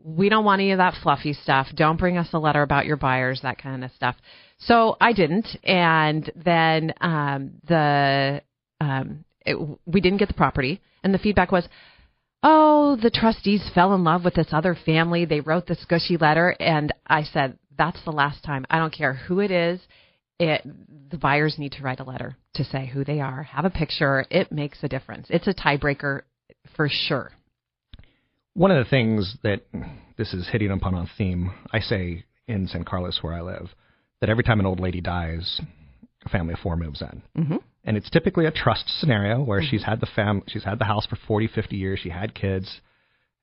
we 0.03 0.29
don't 0.29 0.45
want 0.45 0.61
any 0.61 0.71
of 0.71 0.77
that 0.77 0.95
fluffy 1.03 1.33
stuff. 1.33 1.67
Don't 1.75 1.99
bring 1.99 2.17
us 2.17 2.29
a 2.31 2.39
letter 2.39 2.61
about 2.61 2.85
your 2.85 2.97
buyers, 2.97 3.41
that 3.43 3.61
kind 3.61 3.83
of 3.83 3.91
stuff. 3.91 4.15
So 4.57 4.95
I 5.01 5.11
didn't, 5.11 5.47
and 5.63 6.31
then 6.35 6.93
um, 7.01 7.51
the 7.67 8.41
um, 8.79 9.25
it, 9.45 9.57
we 9.85 10.01
didn't 10.01 10.19
get 10.19 10.29
the 10.29 10.33
property, 10.33 10.81
and 11.03 11.13
the 11.13 11.19
feedback 11.19 11.51
was, 11.51 11.67
oh, 12.41 12.97
the 13.01 13.09
trustees 13.09 13.69
fell 13.73 13.93
in 13.93 14.03
love 14.03 14.23
with 14.23 14.35
this 14.35 14.47
other 14.51 14.77
family. 14.85 15.25
They 15.25 15.41
wrote 15.41 15.67
this 15.67 15.83
gushy 15.89 16.17
letter, 16.17 16.55
and 16.59 16.93
I 17.05 17.23
said, 17.23 17.57
that's 17.77 18.03
the 18.05 18.11
last 18.11 18.43
time. 18.43 18.65
I 18.69 18.77
don't 18.79 18.93
care 18.93 19.13
who 19.13 19.39
it 19.39 19.51
is 19.51 19.79
it 20.39 20.63
the 21.09 21.17
buyers 21.17 21.55
need 21.57 21.71
to 21.73 21.83
write 21.83 21.99
a 21.99 22.03
letter 22.03 22.35
to 22.55 22.63
say 22.65 22.87
who 22.87 23.03
they 23.03 23.21
are, 23.21 23.43
have 23.43 23.65
a 23.65 23.69
picture. 23.69 24.25
It 24.29 24.51
makes 24.51 24.79
a 24.83 24.87
difference. 24.89 25.27
It's 25.29 25.47
a 25.47 25.53
tiebreaker 25.53 26.21
for 26.75 26.89
sure. 26.89 27.31
One 28.53 28.71
of 28.71 28.83
the 28.83 28.89
things 28.89 29.37
that 29.43 29.61
this 30.17 30.33
is 30.33 30.47
hitting 30.51 30.71
upon 30.71 30.93
on 30.95 31.09
theme, 31.17 31.51
I 31.71 31.79
say 31.79 32.25
in 32.47 32.67
San 32.67 32.83
Carlos 32.83 33.19
where 33.21 33.33
I 33.33 33.41
live, 33.41 33.69
that 34.21 34.29
every 34.29 34.43
time 34.43 34.59
an 34.59 34.65
old 34.65 34.79
lady 34.79 35.01
dies, 35.01 35.61
a 36.25 36.29
family 36.29 36.53
of 36.53 36.59
four 36.59 36.75
moves 36.75 37.01
in. 37.01 37.21
Mm-hmm. 37.41 37.57
and 37.83 37.97
it's 37.97 38.09
typically 38.09 38.45
a 38.45 38.51
trust 38.51 38.89
scenario 38.99 39.41
where 39.41 39.59
Mm-hmm. 39.61 39.69
she's 39.69 39.83
had 39.83 39.99
the 39.99 40.07
fam, 40.15 40.41
she's 40.47 40.63
had 40.63 40.79
the 40.79 40.85
house 40.85 41.05
for 41.05 41.17
40, 41.27 41.47
50 41.47 41.75
years, 41.75 41.99
she 42.01 42.09
had 42.09 42.33
kids, 42.33 42.81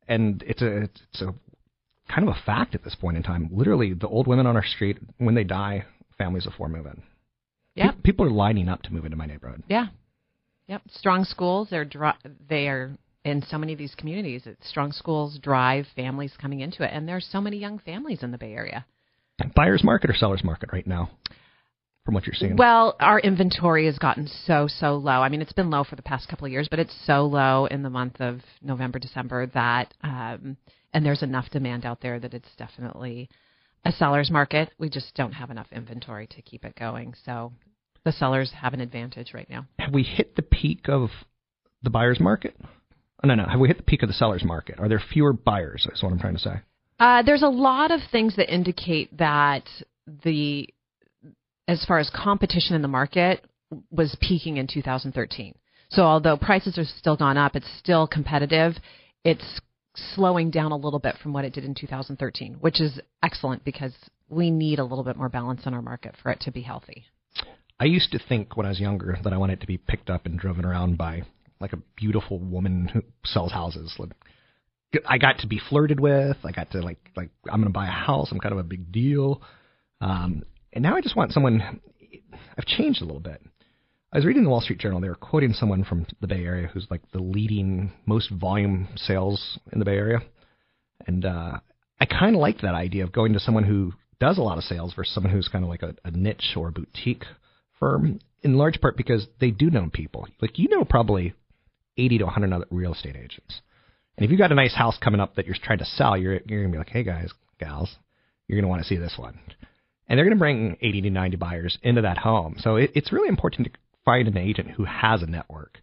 and 0.09 0.43
it's 0.47 0.63
a 0.63 0.83
it's 0.83 1.23
a 1.23 1.35
kind 2.15 2.29
of 2.29 2.35
a 2.35 2.41
fact 2.45 2.75
at 2.75 2.85
this 2.85 2.95
point 2.95 3.17
in 3.17 3.23
time. 3.23 3.49
Literally, 3.53 3.95
the 3.95 4.09
old 4.09 4.27
women 4.27 4.47
on 4.47 4.57
our 4.57 4.65
street, 4.65 4.99
when 5.19 5.35
they 5.35 5.45
die, 5.45 5.85
families 6.19 6.47
of 6.47 6.53
four 6.55 6.69
move 6.69 6.87
in. 6.87 7.03
Yep. 7.75 7.95
Pe- 7.97 8.01
people 8.03 8.27
are 8.27 8.31
lining 8.31 8.69
up 8.69 8.83
to 8.83 8.93
move 8.93 9.05
into 9.05 9.17
my 9.17 9.27
neighborhood. 9.27 9.63
Yeah. 9.69 9.87
Yep. 10.69 10.83
Strong 10.91 11.25
schools. 11.25 11.69
They're 11.71 11.85
dri- 11.85 12.13
they 12.49 12.69
are 12.69 12.97
in 13.25 13.43
so 13.43 13.59
many 13.59 13.73
of 13.73 13.79
these 13.79 13.95
communities. 13.95 14.43
It's 14.47 14.69
strong 14.69 14.93
schools 14.93 15.39
drive 15.43 15.87
families 15.95 16.33
coming 16.41 16.61
into 16.61 16.83
it, 16.83 16.91
and 16.93 17.09
there's 17.09 17.29
so 17.31 17.41
many 17.41 17.57
young 17.57 17.79
families 17.79 18.23
in 18.23 18.31
the 18.31 18.39
Bay 18.39 18.53
Area. 18.53 18.85
Buyer's 19.55 19.83
market 19.83 20.11
or 20.11 20.15
seller's 20.15 20.45
market 20.45 20.71
right 20.73 20.87
now, 20.87 21.11
from 22.05 22.15
what 22.15 22.27
you're 22.27 22.35
seeing. 22.35 22.57
Well, 22.57 22.97
our 23.01 23.19
inventory 23.21 23.87
has 23.87 23.99
gotten 23.99 24.29
so 24.47 24.69
so 24.69 24.97
low. 24.97 25.23
I 25.23 25.29
mean, 25.29 25.41
it's 25.43 25.53
been 25.53 25.71
low 25.71 25.85
for 25.85 25.97
the 25.97 26.03
past 26.03 26.29
couple 26.29 26.47
of 26.47 26.53
years, 26.53 26.69
but 26.69 26.79
it's 26.79 26.95
so 27.07 27.27
low 27.27 27.67
in 27.67 27.83
the 27.83 27.91
month 27.91 28.21
of 28.21 28.41
November, 28.61 28.99
December 28.99 29.47
that, 29.47 29.95
um, 30.03 30.57
and 30.93 31.05
there's 31.05 31.23
enough 31.23 31.51
demand 31.51 31.85
out 31.85 32.01
there 32.01 32.19
that 32.21 32.35
it's 32.35 32.55
definitely 32.57 33.29
a 33.85 33.93
seller's 33.93 34.31
market. 34.31 34.71
We 34.79 34.89
just 34.89 35.15
don't 35.15 35.33
have 35.33 35.51
enough 35.51 35.67
inventory 35.73 36.27
to 36.29 36.43
keep 36.43 36.65
it 36.65 36.77
going. 36.79 37.15
So 37.25 37.53
the 38.05 38.13
sellers 38.13 38.53
have 38.61 38.75
an 38.75 38.81
advantage 38.81 39.33
right 39.35 39.49
now. 39.49 39.67
have 39.79 39.93
we 39.93 40.03
hit 40.03 40.37
the 40.37 40.43
peak 40.43 40.89
of 40.89 41.11
the 41.83 41.91
buyer's 41.91 42.21
market? 42.21 42.55
Oh, 43.25 43.29
no, 43.29 43.35
no. 43.35 43.45
Have 43.45 43.61
we 43.61 43.69
hit 43.69 43.77
the 43.77 43.85
peak 43.85 44.03
of 44.03 44.09
the 44.09 44.15
seller's 44.15 44.45
market? 44.45 44.79
Are 44.79 44.89
there 44.89 45.01
fewer 45.13 45.33
buyers? 45.33 45.87
Is 45.93 46.03
what 46.03 46.13
I'm 46.13 46.19
trying 46.19 46.35
to 46.35 46.41
say. 46.41 46.55
Uh, 46.99 47.23
there's 47.23 47.43
a 47.43 47.49
lot 47.49 47.91
of 47.91 48.01
things 48.11 48.37
that 48.37 48.53
indicate 48.53 49.17
that 49.19 49.65
the, 50.25 50.69
as 51.69 51.85
far 51.87 51.99
as 51.99 52.11
competition 52.15 52.75
in 52.75 52.83
the 52.83 52.89
market, 52.89 53.45
was 53.91 54.17
peaking 54.21 54.59
in 54.59 54.67
2013. 54.67 55.55
So 55.91 56.03
although 56.03 56.37
prices 56.37 56.79
are 56.79 56.85
still 56.85 57.17
gone 57.17 57.37
up, 57.37 57.57
it's 57.57 57.67
still 57.79 58.07
competitive. 58.07 58.75
It's 59.25 59.61
slowing 59.95 60.51
down 60.51 60.73
a 60.73 60.77
little 60.77 60.99
bit 60.99 61.17
from 61.23 61.33
what 61.33 61.45
it 61.45 61.53
did 61.53 61.65
in 61.65 61.75
2013, 61.75 62.55
which 62.61 62.81
is 62.81 63.01
excellent 63.23 63.65
because 63.65 63.93
we 64.29 64.51
need 64.51 64.79
a 64.79 64.85
little 64.85 65.05
bit 65.05 65.17
more 65.17 65.29
balance 65.29 65.63
in 65.67 65.75
our 65.75 65.83
market 65.83 66.15
for 66.23 66.31
it 66.31 66.41
to 66.41 66.51
be 66.51 66.63
healthy. 66.63 67.05
I 67.79 67.85
used 67.85 68.13
to 68.13 68.19
think 68.29 68.57
when 68.57 68.65
I 68.65 68.71
was 68.71 68.81
younger 68.81 69.19
that 69.25 69.33
I 69.33 69.37
wanted 69.37 69.61
to 69.61 69.67
be 69.67 69.77
picked 69.77 70.09
up 70.09 70.25
and 70.27 70.39
driven 70.39 70.65
around 70.65 70.97
by 70.97 71.23
like 71.61 71.73
a 71.73 71.79
beautiful 71.97 72.39
woman 72.39 72.89
who 72.89 73.03
sells 73.25 73.53
houses. 73.53 73.95
Like, 73.99 74.13
I 75.07 75.19
got 75.19 75.39
to 75.39 75.47
be 75.47 75.61
flirted 75.69 76.01
with. 76.01 76.37
I 76.45 76.53
got 76.53 76.71
to 76.73 76.81
like 76.81 76.99
like 77.17 77.31
I'm 77.47 77.61
going 77.61 77.73
to 77.73 77.79
buy 77.79 77.87
a 77.87 77.91
house. 77.91 78.29
I'm 78.31 78.41
kind 78.41 78.53
of 78.53 78.59
a 78.59 78.65
big 78.65 78.93
deal. 78.93 79.43
Um, 80.01 80.45
and 80.73 80.83
now 80.83 80.97
I 80.97 81.01
just 81.01 81.17
want 81.17 81.33
someone. 81.33 81.81
I've 82.59 82.67
changed 82.67 83.01
a 83.01 83.05
little 83.05 83.21
bit. 83.21 83.43
I 84.13 84.19
was 84.19 84.27
reading 84.27 84.45
the 84.45 84.51
Wall 84.51 84.61
Street 84.61 84.79
Journal. 84.79 85.01
They 85.01 85.09
were 85.09 85.15
quoting 85.15 85.55
someone 85.55 85.85
from 85.85 86.07
the 86.21 86.27
Bay 86.27 86.45
Area 86.45 86.67
who's 86.67 86.87
like 86.91 87.01
the 87.13 87.23
leading, 87.23 87.93
most 88.05 88.31
volume 88.31 88.89
sales 88.95 89.59
in 89.73 89.79
the 89.79 89.87
Bay 89.87 89.97
Area, 89.97 90.19
and 91.07 91.25
uh, 91.25 91.61
I 91.99 92.05
kind 92.05 92.37
of 92.37 92.41
liked 92.43 92.61
that 92.61 92.75
idea 92.75 93.05
of 93.05 93.13
going 93.13 93.33
to 93.33 93.41
someone 93.41 93.65
who 93.65 93.95
does 94.21 94.37
a 94.37 94.43
lot 94.43 94.59
of 94.59 94.65
sales 94.65 94.93
versus 94.95 95.15
someone 95.15 95.33
who's 95.33 95.49
kind 95.49 95.65
of 95.65 95.71
like 95.71 95.83
a, 95.83 95.95
a 96.05 96.11
niche 96.11 96.53
or 96.57 96.71
boutique 96.71 97.25
firm. 97.81 98.19
In 98.43 98.59
large 98.59 98.83
part 98.83 98.99
because 98.99 99.27
they 99.41 99.51
do 99.51 99.71
know 99.71 99.89
people. 99.91 100.29
Like 100.43 100.59
you 100.59 100.69
know, 100.69 100.85
probably 100.85 101.33
80 101.97 102.19
to 102.19 102.25
100 102.25 102.53
other 102.53 102.67
real 102.71 102.93
estate 102.93 103.17
agents. 103.17 103.63
And 104.19 104.27
if 104.27 104.31
you've 104.31 104.39
got 104.39 104.53
a 104.53 104.57
nice 104.57 104.75
house 104.75 104.99
coming 105.03 105.21
up 105.21 105.37
that 105.37 105.47
you're 105.47 105.57
trying 105.63 105.79
to 105.79 105.87
sell, 105.87 106.19
you're 106.19 106.39
you're 106.47 106.61
gonna 106.61 106.73
be 106.73 106.79
like, 106.79 106.91
hey 106.91 107.03
guys, 107.03 107.31
gals, 107.59 107.97
you're 108.47 108.61
gonna 108.61 108.69
want 108.69 108.83
to 108.83 108.89
see 108.89 108.97
this 108.97 109.15
one, 109.17 109.41
and 110.07 110.19
they're 110.19 110.27
gonna 110.27 110.37
bring 110.37 110.77
80 110.83 111.01
to 111.01 111.11
90 111.11 111.37
buyers 111.39 111.79
into 111.83 112.03
that 112.03 112.19
home. 112.19 112.57
So 112.59 112.77
it, 112.77 112.91
it's 112.95 113.11
really 113.11 113.29
important 113.29 113.69
to 113.69 113.79
find 114.05 114.29
an 114.29 114.37
agent 114.37 114.71
who 114.71 114.85
has 114.85 115.23
a 115.23 115.27
network 115.27 115.79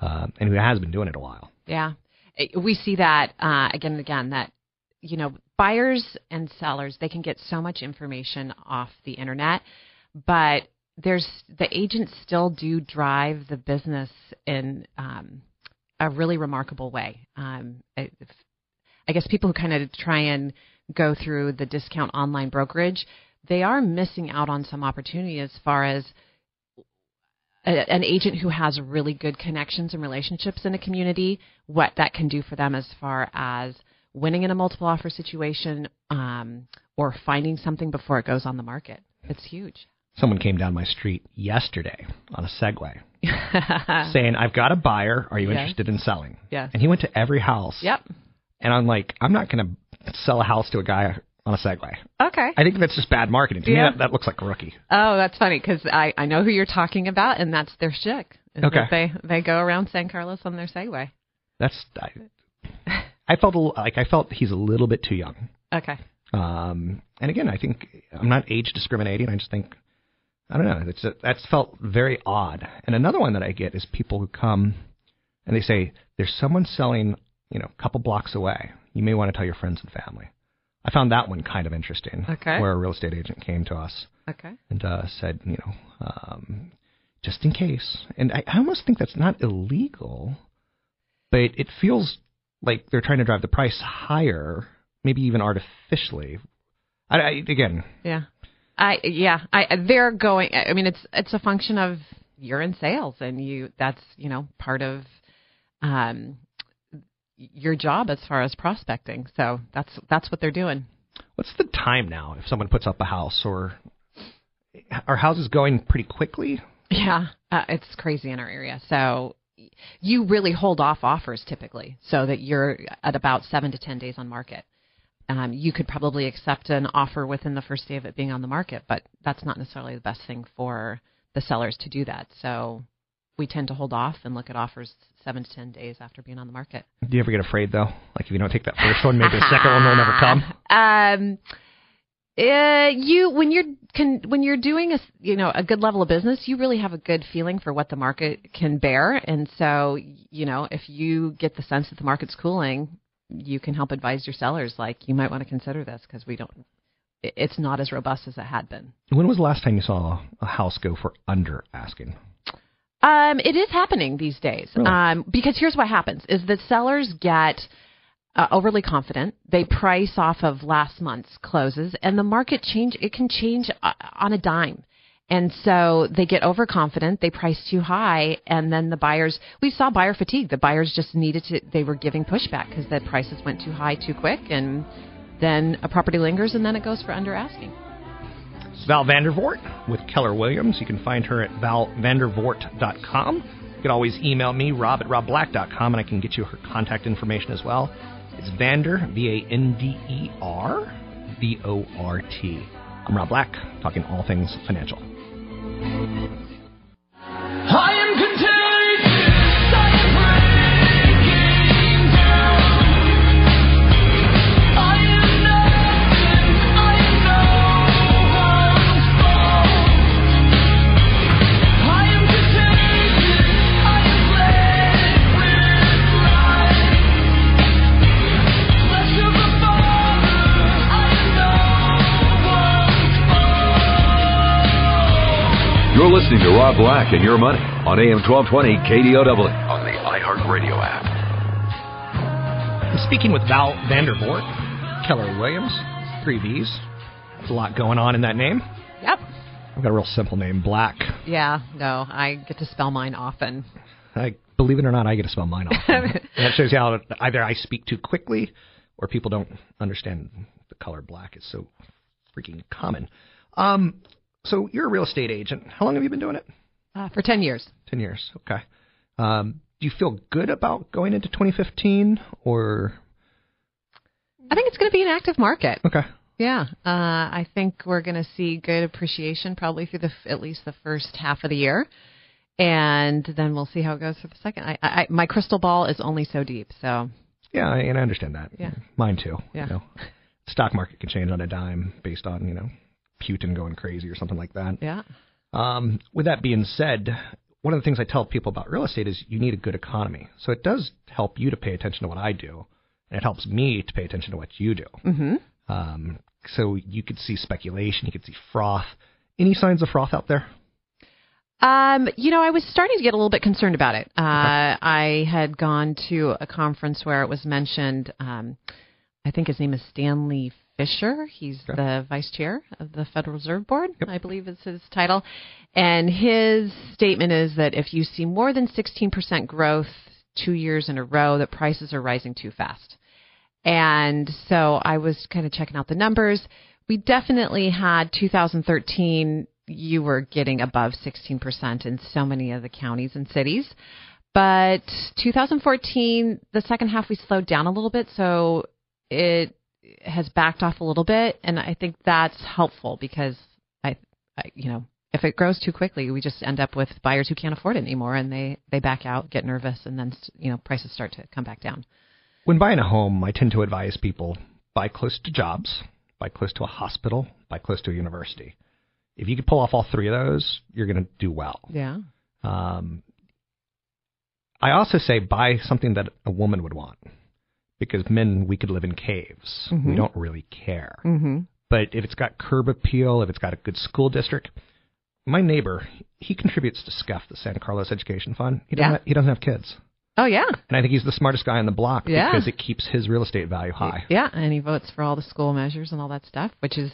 uh, 0.00 0.26
and 0.38 0.48
who 0.48 0.54
has 0.54 0.78
been 0.78 0.90
doing 0.90 1.08
it 1.08 1.16
a 1.16 1.20
while. 1.20 1.50
Yeah, 1.66 1.92
we 2.56 2.74
see 2.74 2.96
that 2.96 3.32
uh, 3.38 3.68
again 3.72 3.92
and 3.92 4.00
again. 4.00 4.30
That 4.30 4.52
you 5.00 5.16
know, 5.16 5.34
buyers 5.56 6.16
and 6.30 6.50
sellers 6.58 6.96
they 7.00 7.08
can 7.08 7.22
get 7.22 7.38
so 7.48 7.60
much 7.60 7.82
information 7.82 8.54
off 8.66 8.90
the 9.04 9.12
internet, 9.12 9.62
but 10.26 10.62
there's 10.96 11.26
the 11.58 11.68
agents 11.70 12.12
still 12.22 12.50
do 12.50 12.80
drive 12.80 13.46
the 13.48 13.56
business 13.56 14.10
in 14.46 14.86
um, 14.98 15.42
a 15.98 16.08
really 16.08 16.36
remarkable 16.36 16.90
way. 16.90 17.26
Um, 17.36 17.82
I 17.96 19.12
guess 19.12 19.26
people 19.26 19.48
who 19.50 19.54
kind 19.54 19.72
of 19.72 19.92
try 19.92 20.20
and 20.20 20.52
go 20.94 21.14
through 21.14 21.52
the 21.52 21.66
discount 21.66 22.10
online 22.14 22.48
brokerage, 22.48 23.06
they 23.48 23.62
are 23.62 23.80
missing 23.80 24.30
out 24.30 24.48
on 24.48 24.64
some 24.64 24.84
opportunity 24.84 25.40
as 25.40 25.50
far 25.64 25.84
as 25.84 26.04
a, 27.64 27.92
an 27.92 28.04
agent 28.04 28.38
who 28.38 28.48
has 28.48 28.80
really 28.80 29.14
good 29.14 29.38
connections 29.38 29.94
and 29.94 30.02
relationships 30.02 30.64
in 30.64 30.74
a 30.74 30.78
community, 30.78 31.40
what 31.66 31.92
that 31.96 32.12
can 32.12 32.28
do 32.28 32.42
for 32.42 32.56
them 32.56 32.74
as 32.74 32.86
far 33.00 33.30
as 33.34 33.74
winning 34.14 34.42
in 34.42 34.50
a 34.50 34.54
multiple 34.54 34.86
offer 34.86 35.10
situation 35.10 35.88
um, 36.10 36.66
or 36.96 37.14
finding 37.24 37.56
something 37.56 37.90
before 37.90 38.18
it 38.18 38.26
goes 38.26 38.46
on 38.46 38.56
the 38.56 38.62
market. 38.62 39.00
It's 39.24 39.44
huge. 39.44 39.88
Someone 40.16 40.38
came 40.38 40.56
down 40.56 40.74
my 40.74 40.84
street 40.84 41.24
yesterday 41.34 42.06
on 42.34 42.44
a 42.44 42.48
Segway 42.60 43.00
saying, 44.12 44.34
I've 44.34 44.52
got 44.52 44.72
a 44.72 44.76
buyer. 44.76 45.28
Are 45.30 45.38
you 45.38 45.50
interested 45.50 45.88
in 45.88 45.98
selling? 45.98 46.36
Yes. 46.50 46.70
And 46.72 46.82
he 46.82 46.88
went 46.88 47.02
to 47.02 47.18
every 47.18 47.40
house. 47.40 47.78
Yep. 47.80 48.00
And 48.60 48.74
I'm 48.74 48.86
like, 48.86 49.14
I'm 49.20 49.32
not 49.32 49.48
going 49.50 49.76
to 50.04 50.12
sell 50.14 50.40
a 50.40 50.44
house 50.44 50.68
to 50.70 50.78
a 50.78 50.82
guy 50.82 51.16
on 51.46 51.54
a 51.54 51.56
Segway. 51.58 51.94
Okay. 52.20 52.50
I 52.56 52.62
think 52.62 52.78
that's 52.78 52.94
just 52.94 53.10
bad 53.10 53.30
marketing. 53.30 53.62
To 53.64 53.70
Yeah. 53.70 53.84
me, 53.84 53.90
that, 53.92 53.98
that 53.98 54.12
looks 54.12 54.26
like 54.26 54.40
a 54.40 54.44
rookie. 54.44 54.74
Oh, 54.90 55.16
that's 55.16 55.36
funny 55.38 55.58
because 55.58 55.80
I, 55.90 56.12
I 56.16 56.26
know 56.26 56.42
who 56.44 56.50
you're 56.50 56.66
talking 56.66 57.08
about, 57.08 57.40
and 57.40 57.52
that's 57.52 57.72
their 57.80 57.92
shtick. 57.92 58.38
Okay. 58.62 58.84
They 58.90 59.12
they 59.22 59.40
go 59.42 59.58
around 59.58 59.88
San 59.90 60.08
Carlos 60.08 60.40
on 60.44 60.56
their 60.56 60.66
Segway. 60.66 61.10
That's 61.58 61.84
I, 62.00 62.10
I 63.28 63.36
felt 63.36 63.54
a, 63.54 63.58
like 63.58 63.96
I 63.96 64.04
felt 64.04 64.32
he's 64.32 64.50
a 64.50 64.56
little 64.56 64.86
bit 64.86 65.02
too 65.02 65.14
young. 65.14 65.48
Okay. 65.72 65.98
Um, 66.32 67.02
and 67.20 67.30
again, 67.30 67.48
I 67.48 67.56
think 67.56 67.86
I'm 68.12 68.28
not 68.28 68.50
age 68.50 68.72
discriminating. 68.74 69.28
I 69.28 69.36
just 69.36 69.50
think 69.50 69.76
I 70.50 70.56
don't 70.56 70.66
know. 70.66 70.82
It's 70.88 71.04
that's 71.22 71.46
felt 71.46 71.76
very 71.80 72.18
odd. 72.26 72.66
And 72.84 72.96
another 72.96 73.20
one 73.20 73.34
that 73.34 73.42
I 73.42 73.52
get 73.52 73.74
is 73.74 73.86
people 73.92 74.18
who 74.18 74.26
come 74.26 74.74
and 75.46 75.56
they 75.56 75.60
say 75.60 75.92
there's 76.16 76.34
someone 76.38 76.64
selling, 76.64 77.14
you 77.50 77.60
know, 77.60 77.68
a 77.78 77.82
couple 77.82 78.00
blocks 78.00 78.34
away. 78.34 78.70
You 78.94 79.02
may 79.04 79.14
want 79.14 79.32
to 79.32 79.36
tell 79.36 79.46
your 79.46 79.54
friends 79.54 79.80
and 79.80 79.92
family. 79.92 80.28
I 80.84 80.90
found 80.90 81.12
that 81.12 81.28
one 81.28 81.42
kind 81.42 81.66
of 81.66 81.72
interesting. 81.72 82.24
Okay. 82.28 82.58
Where 82.58 82.72
a 82.72 82.76
real 82.76 82.92
estate 82.92 83.12
agent 83.14 83.44
came 83.44 83.64
to 83.66 83.74
us 83.74 84.06
Okay. 84.28 84.52
and 84.70 84.84
uh, 84.84 85.02
said, 85.20 85.40
you 85.44 85.58
know, 85.58 85.72
um, 86.00 86.72
just 87.22 87.44
in 87.44 87.52
case. 87.52 87.98
And 88.16 88.32
I, 88.32 88.42
I 88.46 88.58
almost 88.58 88.86
think 88.86 88.98
that's 88.98 89.16
not 89.16 89.42
illegal, 89.42 90.36
but 91.30 91.50
it 91.58 91.68
feels 91.80 92.18
like 92.62 92.86
they're 92.90 93.00
trying 93.02 93.18
to 93.18 93.24
drive 93.24 93.42
the 93.42 93.48
price 93.48 93.78
higher, 93.84 94.66
maybe 95.04 95.22
even 95.22 95.40
artificially. 95.42 96.38
I, 97.10 97.18
I 97.18 97.30
again, 97.48 97.84
Yeah. 98.04 98.22
I 98.78 98.98
yeah, 99.04 99.40
I 99.52 99.76
they're 99.86 100.10
going 100.12 100.50
I 100.54 100.72
mean 100.72 100.86
it's 100.86 101.04
it's 101.12 101.34
a 101.34 101.38
function 101.38 101.76
of 101.76 101.98
you're 102.38 102.62
in 102.62 102.74
sales 102.80 103.14
and 103.20 103.44
you 103.44 103.70
that's, 103.78 104.00
you 104.16 104.30
know, 104.30 104.48
part 104.58 104.80
of 104.80 105.02
um 105.82 106.38
your 107.54 107.74
job 107.74 108.10
as 108.10 108.18
far 108.28 108.42
as 108.42 108.54
prospecting. 108.54 109.26
So 109.36 109.60
that's 109.72 109.98
that's 110.08 110.30
what 110.30 110.40
they're 110.40 110.50
doing. 110.50 110.86
what's 111.36 111.52
the 111.56 111.64
time 111.64 112.08
now 112.08 112.36
if 112.38 112.46
someone 112.46 112.68
puts 112.68 112.86
up 112.86 113.00
a 113.00 113.04
house 113.04 113.42
or 113.44 113.74
are 115.06 115.16
houses 115.16 115.48
going 115.48 115.80
pretty 115.80 116.08
quickly? 116.08 116.60
Yeah, 116.90 117.28
uh, 117.50 117.64
it's 117.68 117.94
crazy 117.96 118.30
in 118.30 118.40
our 118.40 118.48
area. 118.48 118.80
So 118.88 119.36
you 120.00 120.24
really 120.24 120.52
hold 120.52 120.80
off 120.80 120.98
offers 121.02 121.44
typically, 121.46 121.96
so 122.08 122.26
that 122.26 122.40
you're 122.40 122.78
at 123.02 123.16
about 123.16 123.44
seven 123.44 123.72
to 123.72 123.78
ten 123.78 123.98
days 123.98 124.14
on 124.18 124.28
market. 124.28 124.64
Um, 125.28 125.52
you 125.52 125.72
could 125.72 125.86
probably 125.86 126.26
accept 126.26 126.70
an 126.70 126.88
offer 126.92 127.24
within 127.24 127.54
the 127.54 127.62
first 127.62 127.86
day 127.86 127.96
of 127.96 128.04
it 128.04 128.16
being 128.16 128.32
on 128.32 128.42
the 128.42 128.48
market, 128.48 128.82
but 128.88 129.02
that's 129.24 129.44
not 129.44 129.56
necessarily 129.56 129.94
the 129.94 130.00
best 130.00 130.20
thing 130.26 130.44
for 130.56 131.00
the 131.34 131.40
sellers 131.40 131.76
to 131.80 131.88
do 131.88 132.04
that. 132.06 132.26
So 132.42 132.82
we 133.40 133.46
tend 133.46 133.66
to 133.68 133.74
hold 133.74 133.94
off 133.94 134.16
and 134.24 134.34
look 134.34 134.50
at 134.50 134.54
offers 134.54 134.94
seven 135.24 135.42
to 135.42 135.50
ten 135.50 135.72
days 135.72 135.96
after 135.98 136.20
being 136.20 136.38
on 136.38 136.46
the 136.46 136.52
market. 136.52 136.84
Do 137.08 137.16
you 137.16 137.22
ever 137.22 137.30
get 137.30 137.40
afraid 137.40 137.72
though? 137.72 137.86
Like 138.14 138.26
if 138.26 138.30
you 138.30 138.38
don't 138.38 138.50
take 138.52 138.64
that 138.64 138.76
first 138.76 139.02
one, 139.02 139.16
maybe 139.16 139.30
the 139.32 139.46
second 139.50 139.72
one 139.72 139.84
will 139.86 139.96
never 139.96 140.14
come. 140.20 140.44
Um, 140.68 141.38
uh, 142.38 142.88
you 142.94 143.30
when 143.30 143.50
you're 143.50 143.64
can 143.94 144.20
when 144.28 144.42
you're 144.42 144.56
doing 144.58 144.92
a 144.92 144.96
s- 144.96 145.00
you 145.20 145.36
know 145.36 145.50
a 145.54 145.64
good 145.64 145.80
level 145.80 146.02
of 146.02 146.08
business, 146.08 146.42
you 146.46 146.58
really 146.58 146.78
have 146.78 146.92
a 146.92 146.98
good 146.98 147.24
feeling 147.32 147.58
for 147.58 147.72
what 147.72 147.88
the 147.88 147.96
market 147.96 148.52
can 148.52 148.76
bear, 148.76 149.20
and 149.24 149.50
so 149.56 149.96
you 150.30 150.44
know 150.46 150.68
if 150.70 150.88
you 150.88 151.32
get 151.32 151.56
the 151.56 151.62
sense 151.62 151.88
that 151.88 151.96
the 151.98 152.04
market's 152.04 152.34
cooling, 152.34 152.88
you 153.30 153.58
can 153.58 153.72
help 153.72 153.90
advise 153.90 154.26
your 154.26 154.34
sellers 154.34 154.74
like 154.78 155.08
you 155.08 155.14
might 155.14 155.30
want 155.30 155.42
to 155.42 155.48
consider 155.48 155.82
this 155.82 156.02
because 156.06 156.26
we 156.26 156.36
don't. 156.36 156.50
It's 157.22 157.58
not 157.58 157.80
as 157.80 157.90
robust 157.90 158.28
as 158.28 158.38
it 158.38 158.42
had 158.44 158.68
been. 158.68 158.92
When 159.10 159.26
was 159.28 159.36
the 159.38 159.42
last 159.42 159.62
time 159.64 159.76
you 159.76 159.82
saw 159.82 160.22
a 160.40 160.46
house 160.46 160.78
go 160.78 160.94
for 160.94 161.12
under 161.26 161.64
asking? 161.74 162.16
Um, 163.02 163.40
it 163.40 163.56
is 163.56 163.70
happening 163.70 164.16
these 164.16 164.38
days. 164.40 164.68
Really? 164.76 164.88
Um, 164.88 165.24
because 165.30 165.56
here's 165.58 165.76
what 165.76 165.88
happens: 165.88 166.22
is 166.28 166.44
that 166.46 166.58
sellers 166.68 167.14
get 167.20 167.60
uh, 168.36 168.46
overly 168.50 168.82
confident. 168.82 169.34
They 169.50 169.64
price 169.64 170.12
off 170.16 170.38
of 170.42 170.62
last 170.62 171.00
month's 171.00 171.36
closes, 171.42 171.94
and 172.02 172.18
the 172.18 172.22
market 172.22 172.62
change. 172.62 172.96
It 173.00 173.12
can 173.12 173.28
change 173.28 173.70
uh, 173.82 173.92
on 174.18 174.32
a 174.32 174.38
dime, 174.38 174.84
And 175.30 175.52
so 175.64 176.08
they 176.14 176.26
get 176.26 176.42
overconfident, 176.42 177.20
they 177.20 177.30
price 177.30 177.64
too 177.70 177.80
high, 177.80 178.38
and 178.48 178.72
then 178.72 178.90
the 178.90 178.96
buyers, 178.96 179.38
we 179.62 179.70
saw 179.70 179.88
buyer 179.88 180.12
fatigue. 180.12 180.50
The 180.50 180.56
buyers 180.56 180.92
just 180.94 181.14
needed 181.14 181.44
to, 181.44 181.60
they 181.72 181.84
were 181.84 181.94
giving 181.94 182.24
pushback 182.24 182.68
because 182.68 182.86
the 182.90 183.00
prices 183.08 183.40
went 183.44 183.62
too 183.62 183.70
high 183.70 183.94
too 183.94 184.12
quick, 184.12 184.40
and 184.50 184.84
then 185.40 185.78
a 185.84 185.88
property 185.88 186.18
lingers, 186.18 186.56
and 186.56 186.66
then 186.66 186.74
it 186.74 186.82
goes 186.82 187.00
for 187.02 187.12
under 187.12 187.32
asking. 187.32 187.72
Val 188.86 189.04
Vandervort 189.04 189.88
with 189.88 190.00
Keller 190.12 190.34
Williams. 190.34 190.78
You 190.80 190.86
can 190.86 191.02
find 191.04 191.24
her 191.26 191.42
at 191.42 191.50
valvandervort.com. 191.62 193.36
You 193.76 193.82
can 193.82 193.90
always 193.90 194.18
email 194.22 194.52
me, 194.52 194.72
rob 194.72 195.00
at 195.00 195.06
robblack.com, 195.06 195.94
and 195.94 196.04
I 196.04 196.08
can 196.08 196.20
get 196.20 196.36
you 196.36 196.44
her 196.44 196.58
contact 196.70 197.06
information 197.06 197.50
as 197.52 197.62
well. 197.64 197.90
It's 198.34 198.50
Vander, 198.58 199.08
V 199.14 199.28
A 199.28 199.52
N 199.52 199.76
D 199.78 199.96
E 200.12 200.30
R, 200.40 200.86
V 201.40 201.58
O 201.64 201.84
R 201.98 202.20
T. 202.20 202.62
I'm 203.06 203.16
Rob 203.16 203.28
Black, 203.30 203.52
talking 203.82 204.04
all 204.04 204.24
things 204.26 204.56
financial. 204.66 204.98
I 207.32 207.92
am 207.92 208.14
contagious. 208.14 208.49
You're 236.00 236.08
listening 236.08 236.40
to 236.40 236.56
Rob 236.56 236.78
Black 236.78 237.12
and 237.12 237.22
Your 237.22 237.36
Money 237.36 237.58
on 237.84 238.00
AM 238.00 238.24
1220 238.24 238.72
KDOW 238.88 239.36
on 239.68 239.84
the 239.84 239.92
iHeartRadio 240.00 240.72
app. 240.80 241.04
I'm 242.88 242.96
speaking 243.06 243.32
with 243.32 243.42
Val 243.46 243.74
Vandervort, 243.84 244.40
Keller 245.06 245.38
Williams, 245.38 245.70
three 246.24 246.40
V's. 246.40 246.74
There's 247.36 247.50
a 247.50 247.52
lot 247.52 247.76
going 247.76 247.98
on 247.98 248.14
in 248.14 248.22
that 248.22 248.34
name. 248.34 248.62
Yep. 249.02 249.18
I've 249.76 249.82
got 249.82 249.90
a 249.90 249.92
real 249.92 250.06
simple 250.06 250.38
name, 250.38 250.62
Black. 250.62 250.96
Yeah, 251.26 251.60
no, 251.74 252.06
I 252.08 252.42
get 252.48 252.56
to 252.60 252.64
spell 252.64 252.90
mine 252.90 253.14
often. 253.14 253.66
I 254.14 254.36
believe 254.56 254.78
it 254.78 254.86
or 254.86 254.92
not, 254.92 255.06
I 255.06 255.16
get 255.16 255.24
to 255.24 255.28
spell 255.28 255.44
mine 255.44 255.66
off. 255.70 255.84
and 255.86 256.18
that 256.38 256.54
shows 256.54 256.72
you 256.72 256.78
how 256.78 256.98
either 257.20 257.42
I 257.42 257.52
speak 257.52 257.84
too 257.84 257.98
quickly 257.98 258.54
or 258.96 259.06
people 259.06 259.28
don't 259.28 259.50
understand 259.80 260.30
the 260.70 260.76
color 260.76 261.02
black 261.02 261.36
is 261.36 261.46
so 261.52 261.66
freaking 262.34 262.64
common. 262.70 263.06
Um, 263.58 263.96
so 264.44 264.68
you're 264.72 264.86
a 264.86 264.90
real 264.90 265.04
estate 265.04 265.30
agent. 265.30 265.64
How 265.68 265.86
long 265.86 265.94
have 265.94 266.02
you 266.02 266.10
been 266.10 266.20
doing 266.20 266.36
it? 266.36 266.46
Uh, 266.94 267.08
for 267.10 267.22
10 267.22 267.42
years. 267.42 267.68
10 267.88 268.00
years. 268.00 268.30
Okay. 268.38 268.62
Um, 269.18 269.60
do 269.80 269.86
you 269.86 269.92
feel 269.98 270.18
good 270.30 270.50
about 270.50 270.90
going 270.92 271.12
into 271.12 271.28
2015 271.28 272.20
or? 272.44 272.94
I 274.50 274.54
think 274.54 274.68
it's 274.68 274.76
going 274.76 274.90
to 274.90 274.92
be 274.92 275.02
an 275.02 275.08
active 275.08 275.38
market. 275.38 275.80
Okay. 275.84 276.02
Yeah, 276.40 276.64
uh, 276.86 276.88
I 276.88 277.46
think 277.54 277.82
we're 277.84 278.00
going 278.00 278.14
to 278.14 278.26
see 278.34 278.56
good 278.56 278.82
appreciation 278.82 279.54
probably 279.54 279.84
through 279.84 279.98
the 279.98 280.10
at 280.24 280.40
least 280.40 280.64
the 280.64 280.72
first 280.82 281.14
half 281.16 281.44
of 281.44 281.50
the 281.50 281.56
year, 281.56 281.86
and 282.58 283.30
then 283.36 283.54
we'll 283.54 283.66
see 283.66 283.82
how 283.82 283.92
it 283.92 284.00
goes 284.00 284.16
for 284.18 284.28
the 284.28 284.36
second. 284.42 284.62
I, 284.62 284.78
I, 284.82 285.06
my 285.10 285.26
crystal 285.26 285.58
ball 285.58 285.84
is 285.84 286.00
only 286.00 286.24
so 286.24 286.42
deep, 286.42 286.68
so 286.80 287.10
Yeah, 287.52 287.74
and 287.74 287.98
I 287.98 288.00
understand 288.00 288.36
that. 288.36 288.52
Yeah. 288.58 288.70
Mine 288.96 289.18
too. 289.22 289.36
Yeah. 289.52 289.66
You 289.66 289.72
know, 289.74 289.82
stock 290.48 290.72
market 290.72 290.98
can 290.98 291.10
change 291.10 291.30
on 291.30 291.42
a 291.42 291.46
dime 291.46 291.92
based 292.02 292.26
on 292.26 292.48
you 292.48 292.54
know 292.54 292.70
Putin 293.20 293.54
going 293.54 293.74
crazy 293.74 294.08
or 294.08 294.14
something 294.14 294.38
like 294.38 294.52
that. 294.54 294.78
yeah. 294.80 295.02
Um, 295.52 295.98
with 296.12 296.26
that 296.26 296.42
being 296.42 296.64
said, 296.64 297.16
one 297.62 297.74
of 297.74 297.80
the 297.80 297.84
things 297.84 297.98
I 298.00 298.04
tell 298.04 298.24
people 298.24 298.50
about 298.50 298.70
real 298.70 298.84
estate 298.84 299.08
is 299.08 299.24
you 299.28 299.38
need 299.38 299.54
a 299.54 299.58
good 299.58 299.74
economy. 299.74 300.28
So 300.38 300.52
it 300.52 300.62
does 300.62 300.92
help 301.08 301.38
you 301.38 301.50
to 301.50 301.56
pay 301.56 301.74
attention 301.74 302.02
to 302.02 302.08
what 302.08 302.18
I 302.18 302.32
do, 302.32 302.66
and 303.10 303.18
it 303.18 303.22
helps 303.22 303.46
me 303.46 303.82
to 303.82 303.92
pay 303.92 304.04
attention 304.04 304.30
to 304.30 304.36
what 304.36 304.48
you 304.58 304.74
do. 304.74 304.86
Mm-hmm. 305.04 305.34
Um, 305.68 306.18
so 306.46 306.74
you 306.74 307.02
could 307.02 307.18
see 307.18 307.36
speculation, 307.36 308.06
you 308.06 308.12
could 308.12 308.24
see 308.24 308.34
froth. 308.52 308.86
Any 309.38 309.54
signs 309.54 309.82
of 309.82 309.88
froth 309.88 310.14
out 310.14 310.28
there? 310.28 310.46
Um, 311.60 312.08
you 312.16 312.30
know, 312.30 312.40
I 312.40 312.50
was 312.50 312.64
starting 312.64 312.96
to 312.96 313.02
get 313.02 313.12
a 313.12 313.16
little 313.16 313.30
bit 313.30 313.42
concerned 313.42 313.74
about 313.74 313.94
it. 313.94 314.10
Uh, 314.16 314.80
I 314.80 315.26
had 315.30 315.58
gone 315.58 315.94
to 316.08 316.34
a 316.40 316.46
conference 316.46 317.04
where 317.04 317.22
it 317.22 317.28
was 317.28 317.44
mentioned. 317.44 318.12
Um, 318.18 318.56
I 319.26 319.30
think 319.30 319.48
his 319.48 319.60
name 319.60 319.74
is 319.74 319.82
Stanley 319.90 320.52
Fischer. 320.80 321.26
He's 321.26 321.60
the 321.66 322.06
vice 322.08 322.30
chair 322.30 322.62
of 322.78 322.92
the 322.92 323.04
Federal 323.12 323.34
Reserve 323.34 323.66
Board, 323.66 323.90
I 324.08 324.16
believe 324.16 324.48
is 324.48 324.58
his 324.62 324.80
title. 324.90 325.22
And 325.74 326.08
his 326.08 326.72
statement 326.94 327.32
is 327.32 327.54
that 327.56 327.74
if 327.74 327.92
you 327.92 328.02
see 328.02 328.24
more 328.24 328.54
than 328.54 328.66
16% 328.66 329.46
growth 329.46 329.86
two 330.42 330.52
years 330.52 330.88
in 330.88 330.96
a 330.96 331.04
row, 331.04 331.36
that 331.36 331.50
prices 331.50 331.92
are 331.92 332.00
rising 332.00 332.34
too 332.34 332.50
fast. 332.50 332.96
And 333.62 334.30
so 334.48 334.80
I 334.82 334.96
was 334.96 335.26
kind 335.30 335.44
of 335.44 335.52
checking 335.52 335.76
out 335.76 335.86
the 335.86 335.94
numbers. 335.94 336.40
We 336.88 336.96
definitely 336.96 337.68
had 337.68 338.10
2013, 338.18 339.46
you 339.66 340.02
were 340.02 340.22
getting 340.22 340.62
above 340.62 340.92
16% 341.04 341.84
in 341.84 342.00
so 342.14 342.24
many 342.24 342.52
of 342.52 342.62
the 342.62 342.70
counties 342.70 343.16
and 343.16 343.28
cities. 343.28 343.68
But 344.32 344.80
2014, 345.22 346.40
the 346.54 346.62
second 346.62 346.88
half, 346.88 347.10
we 347.10 347.16
slowed 347.16 347.46
down 347.46 347.66
a 347.66 347.70
little 347.70 347.90
bit. 347.90 348.06
So 348.16 348.64
it 349.10 349.54
has 350.02 350.28
backed 350.28 350.62
off 350.62 350.80
a 350.80 350.84
little 350.84 351.04
bit. 351.04 351.38
And 351.42 351.58
I 351.58 351.74
think 351.78 351.96
that's 352.04 352.42
helpful 352.44 352.98
because 353.00 353.36
I, 353.84 353.96
I 354.36 354.50
you 354.54 354.70
know, 354.70 354.84
if 355.12 355.24
it 355.24 355.36
grows 355.36 355.58
too 355.58 355.72
quickly, 355.72 356.10
we 356.10 356.20
just 356.20 356.42
end 356.42 356.60
up 356.60 356.76
with 356.76 356.88
buyers 357.02 357.28
who 357.28 357.34
can't 357.34 357.56
afford 357.56 357.76
it 357.76 357.80
anymore 357.80 358.14
and 358.14 358.32
they, 358.32 358.58
they 358.70 358.80
back 358.80 359.04
out, 359.04 359.30
get 359.30 359.44
nervous, 359.44 359.80
and 359.84 359.98
then, 359.98 360.12
you 360.38 360.50
know, 360.50 360.58
prices 360.58 360.92
start 360.92 361.12
to 361.12 361.26
come 361.34 361.44
back 361.44 361.60
down. 361.60 361.84
When 362.44 362.58
buying 362.58 362.78
a 362.78 362.88
home, 362.88 363.22
I 363.24 363.32
tend 363.32 363.52
to 363.52 363.62
advise 363.62 363.96
people 363.96 364.36
buy 364.72 364.88
close 364.88 365.18
to 365.24 365.32
jobs, 365.32 365.82
buy 366.20 366.28
close 366.28 366.52
to 366.54 366.64
a 366.64 366.68
hospital, 366.68 367.26
buy 367.48 367.58
close 367.58 367.82
to 367.82 367.90
a 367.90 367.94
university. 367.94 368.56
If 369.16 369.28
you 369.28 369.36
could 369.36 369.46
pull 369.46 369.58
off 369.58 369.70
all 369.72 369.84
three 369.90 370.08
of 370.08 370.14
those, 370.14 370.60
you're 370.72 370.86
going 370.86 371.04
to 371.04 371.10
do 371.18 371.30
well. 371.30 371.60
Yeah. 371.68 371.98
Um, 372.42 373.02
I 374.60 374.70
also 374.70 374.98
say 374.98 375.18
buy 375.18 375.56
something 375.62 375.94
that 375.94 376.10
a 376.24 376.30
woman 376.30 376.62
would 376.62 376.72
want 376.72 376.98
because 377.80 378.08
men, 378.08 378.46
we 378.46 378.56
could 378.56 378.70
live 378.70 378.84
in 378.84 378.94
caves. 378.94 379.68
We 379.72 379.78
Mhm. 379.78 379.96
don't 379.96 380.14
really 380.14 380.42
care. 380.50 380.94
Mm-hmm. 381.04 381.40
But 381.68 381.92
if 381.94 382.04
it's 382.04 382.14
got 382.14 382.38
curb 382.38 382.68
appeal, 382.68 383.22
if 383.22 383.28
it's 383.30 383.38
got 383.38 383.52
a 383.52 383.56
good 383.56 383.76
school 383.76 384.08
district, 384.10 384.50
my 385.26 385.40
neighbor, 385.40 385.86
he 386.18 386.34
contributes 386.34 386.82
to 386.84 386.90
SCEF, 386.90 387.26
the 387.28 387.36
San 387.36 387.58
Carlos 387.58 387.90
Education 387.90 388.34
Fund. 388.34 388.60
He 388.68 388.76
doesn't, 388.76 388.90
Yeah. 388.90 388.92
have, 388.98 389.04
he 389.06 389.14
doesn't 389.14 389.28
have 389.28 389.40
kids. 389.40 389.76
Oh, 390.16 390.24
yeah. 390.26 390.46
And 390.68 390.76
I 390.76 390.82
think 390.82 390.92
he's 390.92 391.04
the 391.04 391.12
smartest 391.12 391.44
guy 391.44 391.58
on 391.58 391.66
the 391.66 391.72
block 391.72 392.08
Yeah. 392.08 392.30
because 392.30 392.46
it 392.46 392.58
keeps 392.58 392.86
his 392.86 393.08
real 393.08 393.22
estate 393.22 393.48
value 393.48 393.72
high. 393.72 394.04
Yeah, 394.08 394.28
and 394.32 394.52
he 394.52 394.58
votes 394.58 394.90
for 394.90 395.02
all 395.02 395.16
the 395.16 395.22
school 395.22 395.52
measures 395.54 395.92
and 395.92 396.00
all 396.00 396.08
that 396.08 396.26
stuff, 396.26 396.50
which 396.60 396.76
is 396.76 396.92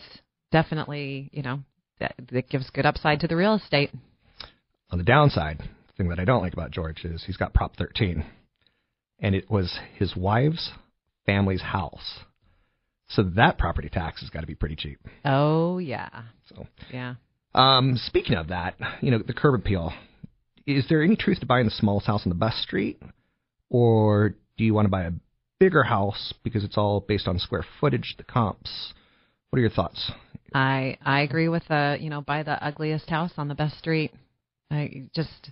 definitely, 0.52 1.30
you 1.32 1.42
know, 1.42 1.60
that, 1.98 2.14
that 2.30 2.48
gives 2.48 2.68
good 2.70 2.86
upside 2.86 3.20
to 3.20 3.26
the 3.28 3.36
real 3.36 3.54
estate. 3.54 3.90
On 4.90 4.98
the 4.98 5.04
downside, 5.04 5.58
the 5.58 5.92
thing 5.96 6.08
that 6.10 6.20
I 6.20 6.24
don't 6.24 6.42
like 6.42 6.52
about 6.52 6.70
George 6.70 7.04
is 7.04 7.24
he's 7.24 7.36
got 7.38 7.54
Prop 7.54 7.74
13, 7.76 8.24
and 9.18 9.34
it 9.34 9.50
was 9.50 9.78
his 9.94 10.14
wife's 10.16 10.70
family's 11.24 11.62
house. 11.62 12.20
So 13.08 13.22
that 13.36 13.58
property 13.58 13.88
tax 13.88 14.20
has 14.20 14.30
got 14.30 14.40
to 14.40 14.46
be 14.46 14.54
pretty 14.54 14.76
cheap. 14.76 14.98
Oh, 15.24 15.78
yeah. 15.78 16.08
So, 16.48 16.66
Yeah. 16.92 17.14
um, 17.54 17.96
speaking 17.96 18.36
of 18.36 18.48
that, 18.48 18.74
you 19.00 19.10
know, 19.10 19.18
the 19.18 19.32
curb 19.32 19.54
appeal. 19.54 19.92
Is 20.66 20.86
there 20.88 21.02
any 21.02 21.14
truth 21.16 21.40
to 21.40 21.46
buying 21.46 21.64
the 21.64 21.70
smallest 21.70 22.06
house 22.08 22.22
on 22.26 22.30
the 22.30 22.34
best 22.34 22.58
street, 22.58 23.00
or 23.70 24.34
do 24.56 24.64
you 24.64 24.74
want 24.74 24.86
to 24.86 24.90
buy 24.90 25.04
a 25.04 25.12
bigger 25.60 25.84
house 25.84 26.34
because 26.42 26.64
it's 26.64 26.76
all 26.76 27.00
based 27.00 27.28
on 27.28 27.38
square 27.38 27.64
footage, 27.80 28.14
the 28.18 28.24
comps? 28.24 28.92
What 29.50 29.58
are 29.58 29.60
your 29.60 29.70
thoughts? 29.70 30.10
I 30.52 30.98
I 31.04 31.20
agree 31.20 31.48
with 31.48 31.62
the 31.68 31.96
you 32.00 32.10
know 32.10 32.20
buy 32.20 32.42
the 32.42 32.62
ugliest 32.64 33.08
house 33.08 33.32
on 33.36 33.46
the 33.46 33.54
best 33.54 33.78
street. 33.78 34.12
I 34.70 35.04
just 35.14 35.50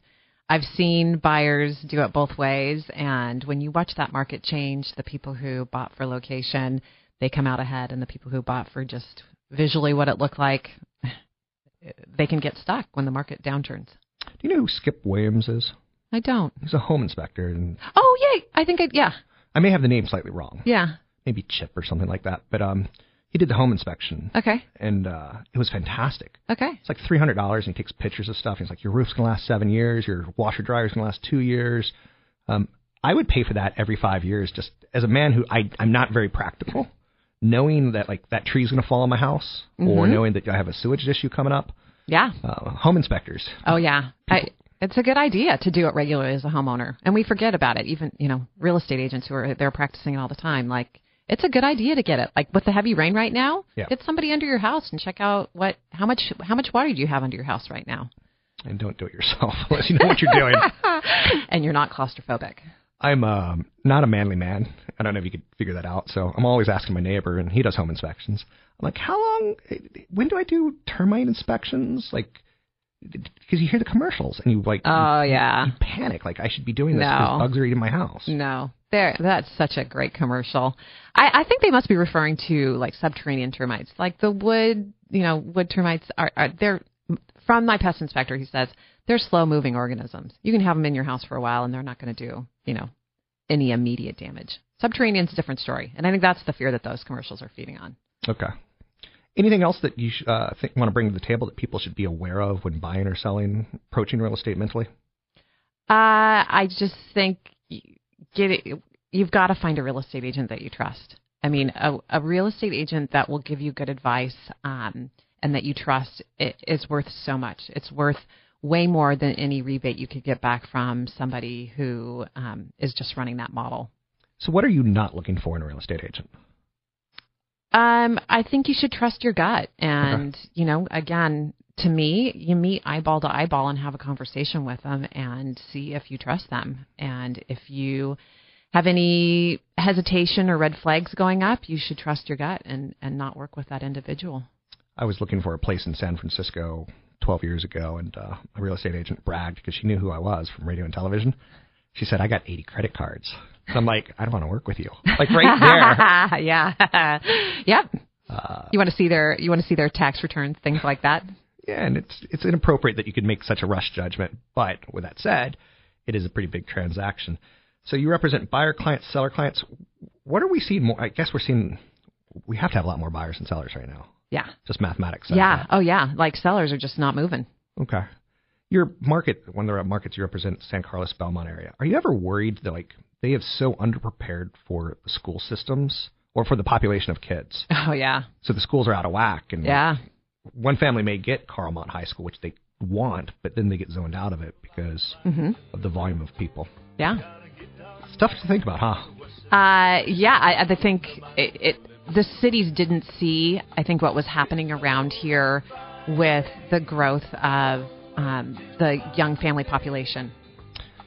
I've 0.54 0.62
seen 0.76 1.16
buyers 1.16 1.76
do 1.84 2.00
it 2.02 2.12
both 2.12 2.38
ways, 2.38 2.84
and 2.94 3.42
when 3.42 3.60
you 3.60 3.72
watch 3.72 3.90
that 3.96 4.12
market 4.12 4.44
change, 4.44 4.92
the 4.96 5.02
people 5.02 5.34
who 5.34 5.64
bought 5.64 5.90
for 5.96 6.06
location 6.06 6.80
they 7.20 7.28
come 7.28 7.48
out 7.48 7.58
ahead, 7.58 7.90
and 7.90 8.00
the 8.00 8.06
people 8.06 8.30
who 8.30 8.40
bought 8.40 8.68
for 8.72 8.84
just 8.84 9.24
visually 9.50 9.92
what 9.92 10.06
it 10.06 10.18
looked 10.18 10.38
like, 10.38 10.68
they 12.16 12.28
can 12.28 12.38
get 12.38 12.56
stuck 12.56 12.86
when 12.92 13.04
the 13.04 13.10
market 13.10 13.42
downturns. 13.42 13.88
Do 14.26 14.30
you 14.42 14.50
know 14.50 14.60
who 14.60 14.68
Skip 14.68 15.00
Williams 15.04 15.48
is? 15.48 15.72
I 16.12 16.20
don't. 16.20 16.52
He's 16.60 16.74
a 16.74 16.78
home 16.78 17.02
inspector, 17.02 17.48
and 17.48 17.76
Oh 17.96 18.16
yay! 18.20 18.44
I 18.54 18.64
think 18.64 18.80
I 18.80 18.86
yeah 18.92 19.10
I 19.56 19.58
may 19.58 19.72
have 19.72 19.82
the 19.82 19.88
name 19.88 20.06
slightly 20.06 20.30
wrong. 20.30 20.62
yeah 20.64 20.98
maybe 21.26 21.44
Chip 21.48 21.76
or 21.76 21.82
something 21.82 22.08
like 22.08 22.22
that. 22.22 22.42
But 22.48 22.62
um, 22.62 22.86
he 23.34 23.38
did 23.38 23.48
the 23.48 23.54
home 23.54 23.72
inspection, 23.72 24.30
okay 24.34 24.64
and 24.76 25.06
uh, 25.06 25.32
it 25.52 25.58
was 25.58 25.68
fantastic. 25.68 26.38
okay 26.48 26.70
It's 26.80 26.88
like 26.88 26.98
three 27.06 27.18
hundred 27.18 27.34
dollars, 27.34 27.66
and 27.66 27.76
he 27.76 27.82
takes 27.82 27.90
pictures 27.92 28.28
of 28.28 28.36
stuff. 28.36 28.58
He's 28.58 28.70
like, 28.70 28.82
your 28.84 28.92
roof's 28.92 29.12
gonna 29.12 29.28
last 29.28 29.44
seven 29.44 29.68
years, 29.68 30.06
your 30.06 30.24
washer 30.36 30.62
dryer's 30.62 30.92
gonna 30.92 31.04
last 31.06 31.26
two 31.28 31.40
years. 31.40 31.92
Um, 32.48 32.68
I 33.02 33.12
would 33.12 33.26
pay 33.28 33.42
for 33.42 33.54
that 33.54 33.74
every 33.76 33.96
five 33.96 34.22
years, 34.24 34.50
just 34.52 34.70
as 34.94 35.02
a 35.04 35.08
man 35.08 35.32
who 35.32 35.44
I 35.50 35.68
I'm 35.80 35.92
not 35.92 36.12
very 36.12 36.28
practical. 36.30 36.86
Knowing 37.42 37.92
that 37.92 38.08
like 38.08 38.26
that 38.30 38.46
tree's 38.46 38.70
gonna 38.70 38.82
fall 38.88 39.02
on 39.02 39.10
my 39.10 39.18
house, 39.18 39.64
or 39.78 40.06
Mhm. 40.06 40.10
knowing 40.10 40.32
that 40.34 40.48
I 40.48 40.56
have 40.56 40.68
a 40.68 40.72
sewage 40.72 41.06
issue 41.06 41.28
coming 41.28 41.52
up, 41.52 41.72
Yeah. 42.06 42.30
Uh, 42.42 42.70
home 42.70 42.96
inspectors. 42.96 43.46
Oh 43.66 43.76
yeah. 43.76 44.10
I, 44.30 44.48
it's 44.80 44.96
a 44.96 45.02
good 45.02 45.16
idea 45.18 45.58
to 45.58 45.70
do 45.70 45.86
it 45.88 45.94
regularly 45.94 46.34
as 46.34 46.44
a 46.44 46.48
homeowner, 46.48 46.96
and 47.02 47.14
we 47.14 47.22
forget 47.24 47.54
about 47.54 47.76
it. 47.78 47.86
Even 47.86 48.12
you 48.18 48.28
know, 48.28 48.46
real 48.58 48.76
estate 48.78 49.00
agents 49.00 49.26
who 49.26 49.34
are 49.34 49.54
they're 49.54 49.70
practicing 49.70 50.14
it 50.14 50.18
all 50.18 50.28
the 50.28 50.34
time. 50.34 50.68
Like 50.68 51.00
it's 51.28 51.44
a 51.44 51.48
good 51.48 51.64
idea 51.64 51.94
to 51.94 52.02
get 52.02 52.18
it. 52.18 52.30
Like 52.36 52.52
with 52.52 52.64
the 52.64 52.72
heavy 52.72 52.94
rain 52.94 53.14
right 53.14 53.32
now, 53.32 53.64
Yeah. 53.76 53.86
get 53.88 54.02
somebody 54.04 54.32
under 54.32 54.46
your 54.46 54.58
house 54.58 54.90
and 54.90 55.00
check 55.00 55.20
out 55.20 55.50
what 55.52 55.76
how 55.90 56.06
much 56.06 56.32
how 56.40 56.54
much 56.54 56.68
water 56.74 56.92
do 56.92 57.00
you 57.00 57.06
have 57.06 57.22
under 57.22 57.36
your 57.36 57.44
house 57.44 57.70
right 57.70 57.86
now, 57.86 58.10
And 58.64 58.78
don't 58.78 58.96
do 58.98 59.06
it 59.06 59.12
yourself 59.14 59.54
unless 59.70 59.88
you 59.90 59.98
know 59.98 60.06
what 60.06 60.20
you're 60.20 60.32
doing. 60.34 60.54
and 61.48 61.64
you're 61.64 61.72
not 61.72 61.90
claustrophobic. 61.90 62.54
I'm 63.00 63.24
um, 63.24 63.66
not 63.84 64.04
a 64.04 64.06
manly 64.06 64.36
man. 64.36 64.72
I 64.98 65.02
don't 65.02 65.12
know 65.14 65.18
if 65.18 65.24
you 65.24 65.30
could 65.30 65.42
figure 65.58 65.74
that 65.74 65.84
out. 65.84 66.08
So 66.08 66.32
I'm 66.36 66.46
always 66.46 66.68
asking 66.70 66.94
my 66.94 67.00
neighbor, 67.00 67.38
and 67.38 67.50
he 67.50 67.60
does 67.60 67.76
home 67.76 67.90
inspections. 67.90 68.44
I'm 68.80 68.86
like, 68.86 68.96
how 68.96 69.18
long? 69.20 69.56
When 70.10 70.28
do 70.28 70.36
I 70.38 70.44
do 70.44 70.76
termite 70.86 71.26
inspections? 71.26 72.08
Like, 72.12 72.28
because 73.10 73.60
you 73.60 73.68
hear 73.68 73.78
the 73.78 73.84
commercials 73.84 74.40
and 74.44 74.52
you 74.52 74.62
like, 74.62 74.82
Oh 74.84 75.22
yeah. 75.22 75.66
you 75.66 75.72
panic. 75.80 76.24
Like 76.24 76.40
I 76.40 76.48
should 76.48 76.64
be 76.64 76.72
doing 76.72 76.96
this 76.96 77.02
No. 77.02 77.36
bugs 77.38 77.56
are 77.56 77.64
eating 77.64 77.78
my 77.78 77.90
house. 77.90 78.24
No, 78.26 78.70
there. 78.90 79.16
That's 79.18 79.48
such 79.56 79.72
a 79.76 79.84
great 79.84 80.14
commercial. 80.14 80.76
I, 81.14 81.40
I 81.40 81.44
think 81.44 81.62
they 81.62 81.70
must 81.70 81.88
be 81.88 81.96
referring 81.96 82.38
to 82.48 82.76
like 82.76 82.94
subterranean 82.94 83.52
termites, 83.52 83.90
like 83.98 84.18
the 84.18 84.30
wood. 84.30 84.92
You 85.10 85.22
know, 85.22 85.36
wood 85.36 85.70
termites 85.70 86.06
are, 86.18 86.30
are 86.36 86.48
they're 86.58 86.80
from 87.46 87.66
my 87.66 87.78
pest 87.78 88.00
inspector. 88.00 88.36
He 88.36 88.46
says 88.46 88.68
they're 89.06 89.18
slow 89.18 89.46
moving 89.46 89.76
organisms. 89.76 90.32
You 90.42 90.52
can 90.52 90.62
have 90.62 90.76
them 90.76 90.86
in 90.86 90.94
your 90.94 91.04
house 91.04 91.24
for 91.24 91.36
a 91.36 91.40
while, 91.40 91.64
and 91.64 91.72
they're 91.72 91.82
not 91.82 92.00
going 92.00 92.14
to 92.14 92.28
do 92.28 92.46
you 92.64 92.74
know 92.74 92.88
any 93.48 93.70
immediate 93.72 94.16
damage. 94.16 94.58
Subterranean's 94.80 95.32
a 95.32 95.36
different 95.36 95.60
story, 95.60 95.92
and 95.96 96.06
I 96.06 96.10
think 96.10 96.22
that's 96.22 96.42
the 96.46 96.52
fear 96.52 96.72
that 96.72 96.82
those 96.82 97.04
commercials 97.04 97.42
are 97.42 97.50
feeding 97.54 97.78
on. 97.78 97.96
Okay. 98.28 98.46
Anything 99.36 99.62
else 99.62 99.78
that 99.82 99.98
you 99.98 100.10
uh, 100.26 100.50
think, 100.60 100.76
want 100.76 100.88
to 100.88 100.92
bring 100.92 101.08
to 101.08 101.14
the 101.14 101.24
table 101.24 101.46
that 101.46 101.56
people 101.56 101.80
should 101.80 101.94
be 101.94 102.04
aware 102.04 102.40
of 102.40 102.64
when 102.64 102.78
buying 102.78 103.06
or 103.06 103.16
selling, 103.16 103.66
approaching 103.90 104.20
real 104.20 104.34
estate 104.34 104.56
mentally? 104.56 104.86
Uh, 105.90 106.46
I 106.48 106.68
just 106.70 106.94
think 107.12 107.38
get 108.34 108.50
it. 108.50 108.82
You've 109.10 109.30
got 109.30 109.48
to 109.48 109.54
find 109.54 109.78
a 109.78 109.82
real 109.82 109.98
estate 109.98 110.24
agent 110.24 110.48
that 110.50 110.62
you 110.62 110.70
trust. 110.70 111.16
I 111.42 111.48
mean, 111.48 111.70
a, 111.74 111.98
a 112.08 112.20
real 112.20 112.46
estate 112.46 112.72
agent 112.72 113.12
that 113.12 113.28
will 113.28 113.40
give 113.40 113.60
you 113.60 113.72
good 113.72 113.88
advice 113.88 114.36
um, 114.64 115.10
and 115.42 115.54
that 115.54 115.62
you 115.62 115.74
trust 115.74 116.22
is 116.38 116.88
worth 116.88 117.08
so 117.24 117.36
much. 117.36 117.60
It's 117.68 117.92
worth 117.92 118.16
way 118.62 118.86
more 118.86 119.14
than 119.14 119.32
any 119.32 119.60
rebate 119.60 119.98
you 119.98 120.08
could 120.08 120.24
get 120.24 120.40
back 120.40 120.66
from 120.68 121.06
somebody 121.06 121.72
who 121.76 122.24
um, 122.34 122.72
is 122.78 122.94
just 122.94 123.16
running 123.16 123.36
that 123.36 123.52
model. 123.52 123.90
So, 124.38 124.50
what 124.50 124.64
are 124.64 124.68
you 124.68 124.82
not 124.82 125.14
looking 125.14 125.38
for 125.38 125.56
in 125.56 125.62
a 125.62 125.66
real 125.66 125.78
estate 125.78 126.00
agent? 126.02 126.30
Um, 127.74 128.20
I 128.28 128.44
think 128.48 128.68
you 128.68 128.74
should 128.78 128.92
trust 128.92 129.24
your 129.24 129.32
gut. 129.32 129.68
And, 129.80 130.36
you 130.54 130.64
know, 130.64 130.86
again, 130.92 131.52
to 131.78 131.88
me, 131.88 132.32
you 132.36 132.54
meet 132.54 132.82
eyeball 132.86 133.20
to 133.22 133.28
eyeball 133.28 133.68
and 133.68 133.76
have 133.80 133.96
a 133.96 133.98
conversation 133.98 134.64
with 134.64 134.80
them 134.82 135.08
and 135.10 135.60
see 135.72 135.92
if 135.92 136.08
you 136.08 136.16
trust 136.16 136.48
them. 136.50 136.86
And 137.00 137.44
if 137.48 137.58
you 137.66 138.16
have 138.72 138.86
any 138.86 139.60
hesitation 139.76 140.48
or 140.48 140.56
red 140.56 140.76
flags 140.84 141.14
going 141.14 141.42
up, 141.42 141.68
you 141.68 141.76
should 141.76 141.98
trust 141.98 142.28
your 142.28 142.38
gut 142.38 142.62
and, 142.64 142.94
and 143.02 143.18
not 143.18 143.36
work 143.36 143.56
with 143.56 143.68
that 143.70 143.82
individual. 143.82 144.44
I 144.96 145.04
was 145.04 145.20
looking 145.20 145.42
for 145.42 145.52
a 145.52 145.58
place 145.58 145.84
in 145.84 145.94
San 145.94 146.16
Francisco 146.16 146.86
12 147.24 147.42
years 147.42 147.64
ago, 147.64 147.96
and 147.96 148.16
uh, 148.16 148.36
a 148.54 148.62
real 148.62 148.74
estate 148.74 148.94
agent 148.94 149.24
bragged 149.24 149.56
because 149.56 149.74
she 149.74 149.88
knew 149.88 149.98
who 149.98 150.12
I 150.12 150.18
was 150.18 150.48
from 150.54 150.68
radio 150.68 150.84
and 150.84 150.94
television. 150.94 151.34
She 151.94 152.04
said, 152.04 152.20
I 152.20 152.28
got 152.28 152.42
80 152.46 152.62
credit 152.64 152.94
cards. 152.94 153.32
And 153.66 153.76
I'm 153.78 153.86
like, 153.86 154.12
I 154.18 154.24
don't 154.24 154.32
want 154.32 154.44
to 154.44 154.48
work 154.48 154.68
with 154.68 154.78
you. 154.78 154.90
Like 155.18 155.30
right 155.30 156.28
there. 156.30 156.38
yeah. 156.40 157.18
yep. 157.66 157.90
Uh, 158.28 158.68
You 158.72 158.78
want 158.78 158.90
to 158.90 158.96
see 158.96 159.08
their 159.08 159.36
you 159.38 159.48
want 159.50 159.62
to 159.62 159.66
see 159.66 159.74
their 159.74 159.88
tax 159.88 160.22
returns, 160.22 160.56
things 160.62 160.80
like 160.84 161.02
that. 161.02 161.22
yeah, 161.66 161.84
and 161.84 161.96
it's 161.96 162.26
it's 162.30 162.44
inappropriate 162.44 162.96
that 162.98 163.06
you 163.06 163.12
could 163.12 163.24
make 163.24 163.42
such 163.42 163.62
a 163.62 163.66
rush 163.66 163.90
judgment. 163.94 164.36
But 164.54 164.78
with 164.92 165.04
that 165.04 165.18
said, 165.18 165.56
it 166.06 166.14
is 166.14 166.24
a 166.26 166.28
pretty 166.28 166.48
big 166.48 166.66
transaction. 166.66 167.38
So 167.84 167.96
you 167.96 168.10
represent 168.10 168.50
buyer 168.50 168.72
clients, 168.72 169.10
seller 169.12 169.30
clients. 169.30 169.62
What 170.24 170.42
are 170.42 170.48
we 170.48 170.60
seeing 170.60 170.82
more? 170.82 171.00
I 171.00 171.08
guess 171.08 171.30
we're 171.34 171.40
seeing 171.40 171.78
we 172.46 172.56
have 172.56 172.70
to 172.70 172.76
have 172.76 172.84
a 172.84 172.88
lot 172.88 172.98
more 172.98 173.10
buyers 173.10 173.36
than 173.38 173.46
sellers 173.46 173.72
right 173.76 173.88
now. 173.88 174.06
Yeah. 174.30 174.46
Just 174.66 174.80
mathematics. 174.80 175.28
Yeah. 175.30 175.58
that. 175.58 175.66
Oh 175.70 175.80
yeah. 175.80 176.12
Like 176.16 176.36
sellers 176.36 176.72
are 176.72 176.78
just 176.78 176.98
not 176.98 177.14
moving. 177.14 177.46
Okay. 177.80 178.00
Your 178.74 178.90
market, 179.00 179.44
one 179.52 179.70
of 179.70 179.76
the 179.76 179.84
markets 179.84 180.16
you 180.16 180.24
represent, 180.24 180.60
San 180.68 180.82
Carlos 180.82 181.12
Belmont 181.12 181.48
area. 181.48 181.74
Are 181.78 181.86
you 181.86 181.96
ever 181.96 182.12
worried 182.12 182.58
that 182.64 182.72
like 182.72 182.92
they 183.22 183.30
have 183.30 183.42
so 183.44 183.74
underprepared 183.74 184.50
for 184.66 184.96
the 185.04 185.10
school 185.10 185.38
systems 185.38 186.10
or 186.34 186.44
for 186.44 186.56
the 186.56 186.64
population 186.64 187.12
of 187.12 187.20
kids? 187.20 187.66
Oh 187.86 187.92
yeah. 187.92 188.24
So 188.42 188.52
the 188.52 188.60
schools 188.60 188.88
are 188.88 188.92
out 188.92 189.04
of 189.06 189.12
whack, 189.12 189.52
and 189.52 189.64
Yeah. 189.64 189.98
one 190.54 190.76
family 190.76 191.04
may 191.04 191.18
get 191.18 191.46
Carlmont 191.46 191.88
High 191.90 192.02
School, 192.02 192.24
which 192.24 192.40
they 192.42 192.52
want, 192.80 193.30
but 193.44 193.54
then 193.54 193.68
they 193.68 193.76
get 193.76 193.90
zoned 193.92 194.16
out 194.16 194.32
of 194.32 194.42
it 194.42 194.56
because 194.60 195.14
Mhm. 195.24 195.54
of 195.72 195.82
the 195.82 195.88
volume 195.88 196.20
of 196.20 196.36
people. 196.36 196.66
Yeah. 196.98 197.18
It's 198.08 198.16
tough 198.16 198.32
to 198.42 198.48
think 198.48 198.64
about, 198.64 198.80
huh? 198.80 199.56
Uh, 199.56 200.02
yeah, 200.08 200.36
I, 200.40 200.64
I 200.68 200.74
think 200.82 201.06
it, 201.36 201.56
it. 201.60 201.76
The 202.12 202.24
cities 202.40 202.72
didn't 202.72 203.04
see, 203.20 203.60
I 203.78 203.84
think, 203.84 204.02
what 204.02 204.16
was 204.16 204.26
happening 204.26 204.72
around 204.72 205.12
here 205.12 205.62
with 206.08 206.44
the 206.72 206.80
growth 206.80 207.32
of 207.34 207.86
um, 208.16 208.58
the 208.78 208.98
young 209.16 209.36
family 209.36 209.64
population. 209.64 210.32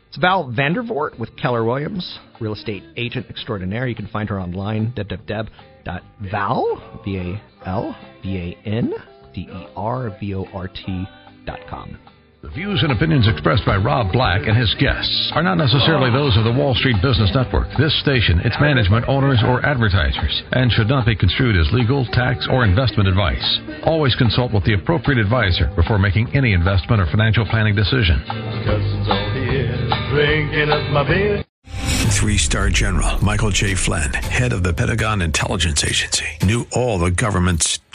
It's 0.09 0.17
Val 0.17 0.51
Vandervort 0.51 1.19
with 1.19 1.35
Keller 1.37 1.63
Williams, 1.63 2.19
real 2.39 2.53
estate 2.53 2.83
agent 2.95 3.27
extraordinaire. 3.29 3.87
You 3.87 3.95
can 3.95 4.07
find 4.07 4.29
her 4.29 4.39
online, 4.39 4.93
www.val, 4.95 5.41
V-A-L, 7.03 7.95
V-A-N, 8.23 8.93
D-E-R-V-O-R-T 9.33 11.05
dot 11.45 11.59
com. 11.69 11.99
The 12.47 12.63
views 12.63 12.79
and 12.81 12.93
opinions 12.93 13.27
expressed 13.27 13.65
by 13.65 13.75
Rob 13.75 14.13
Black 14.13 14.47
and 14.47 14.55
his 14.55 14.73
guests 14.79 15.31
are 15.35 15.43
not 15.43 15.59
necessarily 15.59 16.09
those 16.09 16.31
of 16.37 16.45
the 16.45 16.55
Wall 16.55 16.73
Street 16.75 16.95
Business 17.03 17.29
Network, 17.35 17.67
this 17.77 17.91
station, 17.99 18.39
its 18.39 18.55
management, 18.61 19.03
owners, 19.09 19.43
or 19.43 19.59
advertisers, 19.65 20.31
and 20.53 20.71
should 20.71 20.87
not 20.87 21.05
be 21.05 21.13
construed 21.13 21.59
as 21.59 21.67
legal, 21.73 22.07
tax, 22.15 22.47
or 22.49 22.63
investment 22.63 23.09
advice. 23.09 23.43
Always 23.83 24.15
consult 24.15 24.53
with 24.53 24.63
the 24.63 24.79
appropriate 24.79 25.19
advisor 25.19 25.67
before 25.75 25.99
making 25.99 26.31
any 26.33 26.53
investment 26.53 27.01
or 27.01 27.11
financial 27.11 27.43
planning 27.51 27.75
decision. 27.75 28.23
Three 32.15 32.37
star 32.37 32.69
general 32.69 33.21
Michael 33.21 33.49
J. 33.49 33.75
Flynn, 33.75 34.13
head 34.13 34.53
of 34.53 34.63
the 34.63 34.73
Pentagon 34.73 35.21
Intelligence 35.21 35.83
Agency, 35.83 36.25
knew 36.43 36.65
all 36.71 36.97
the 36.97 37.11
government's 37.11 37.79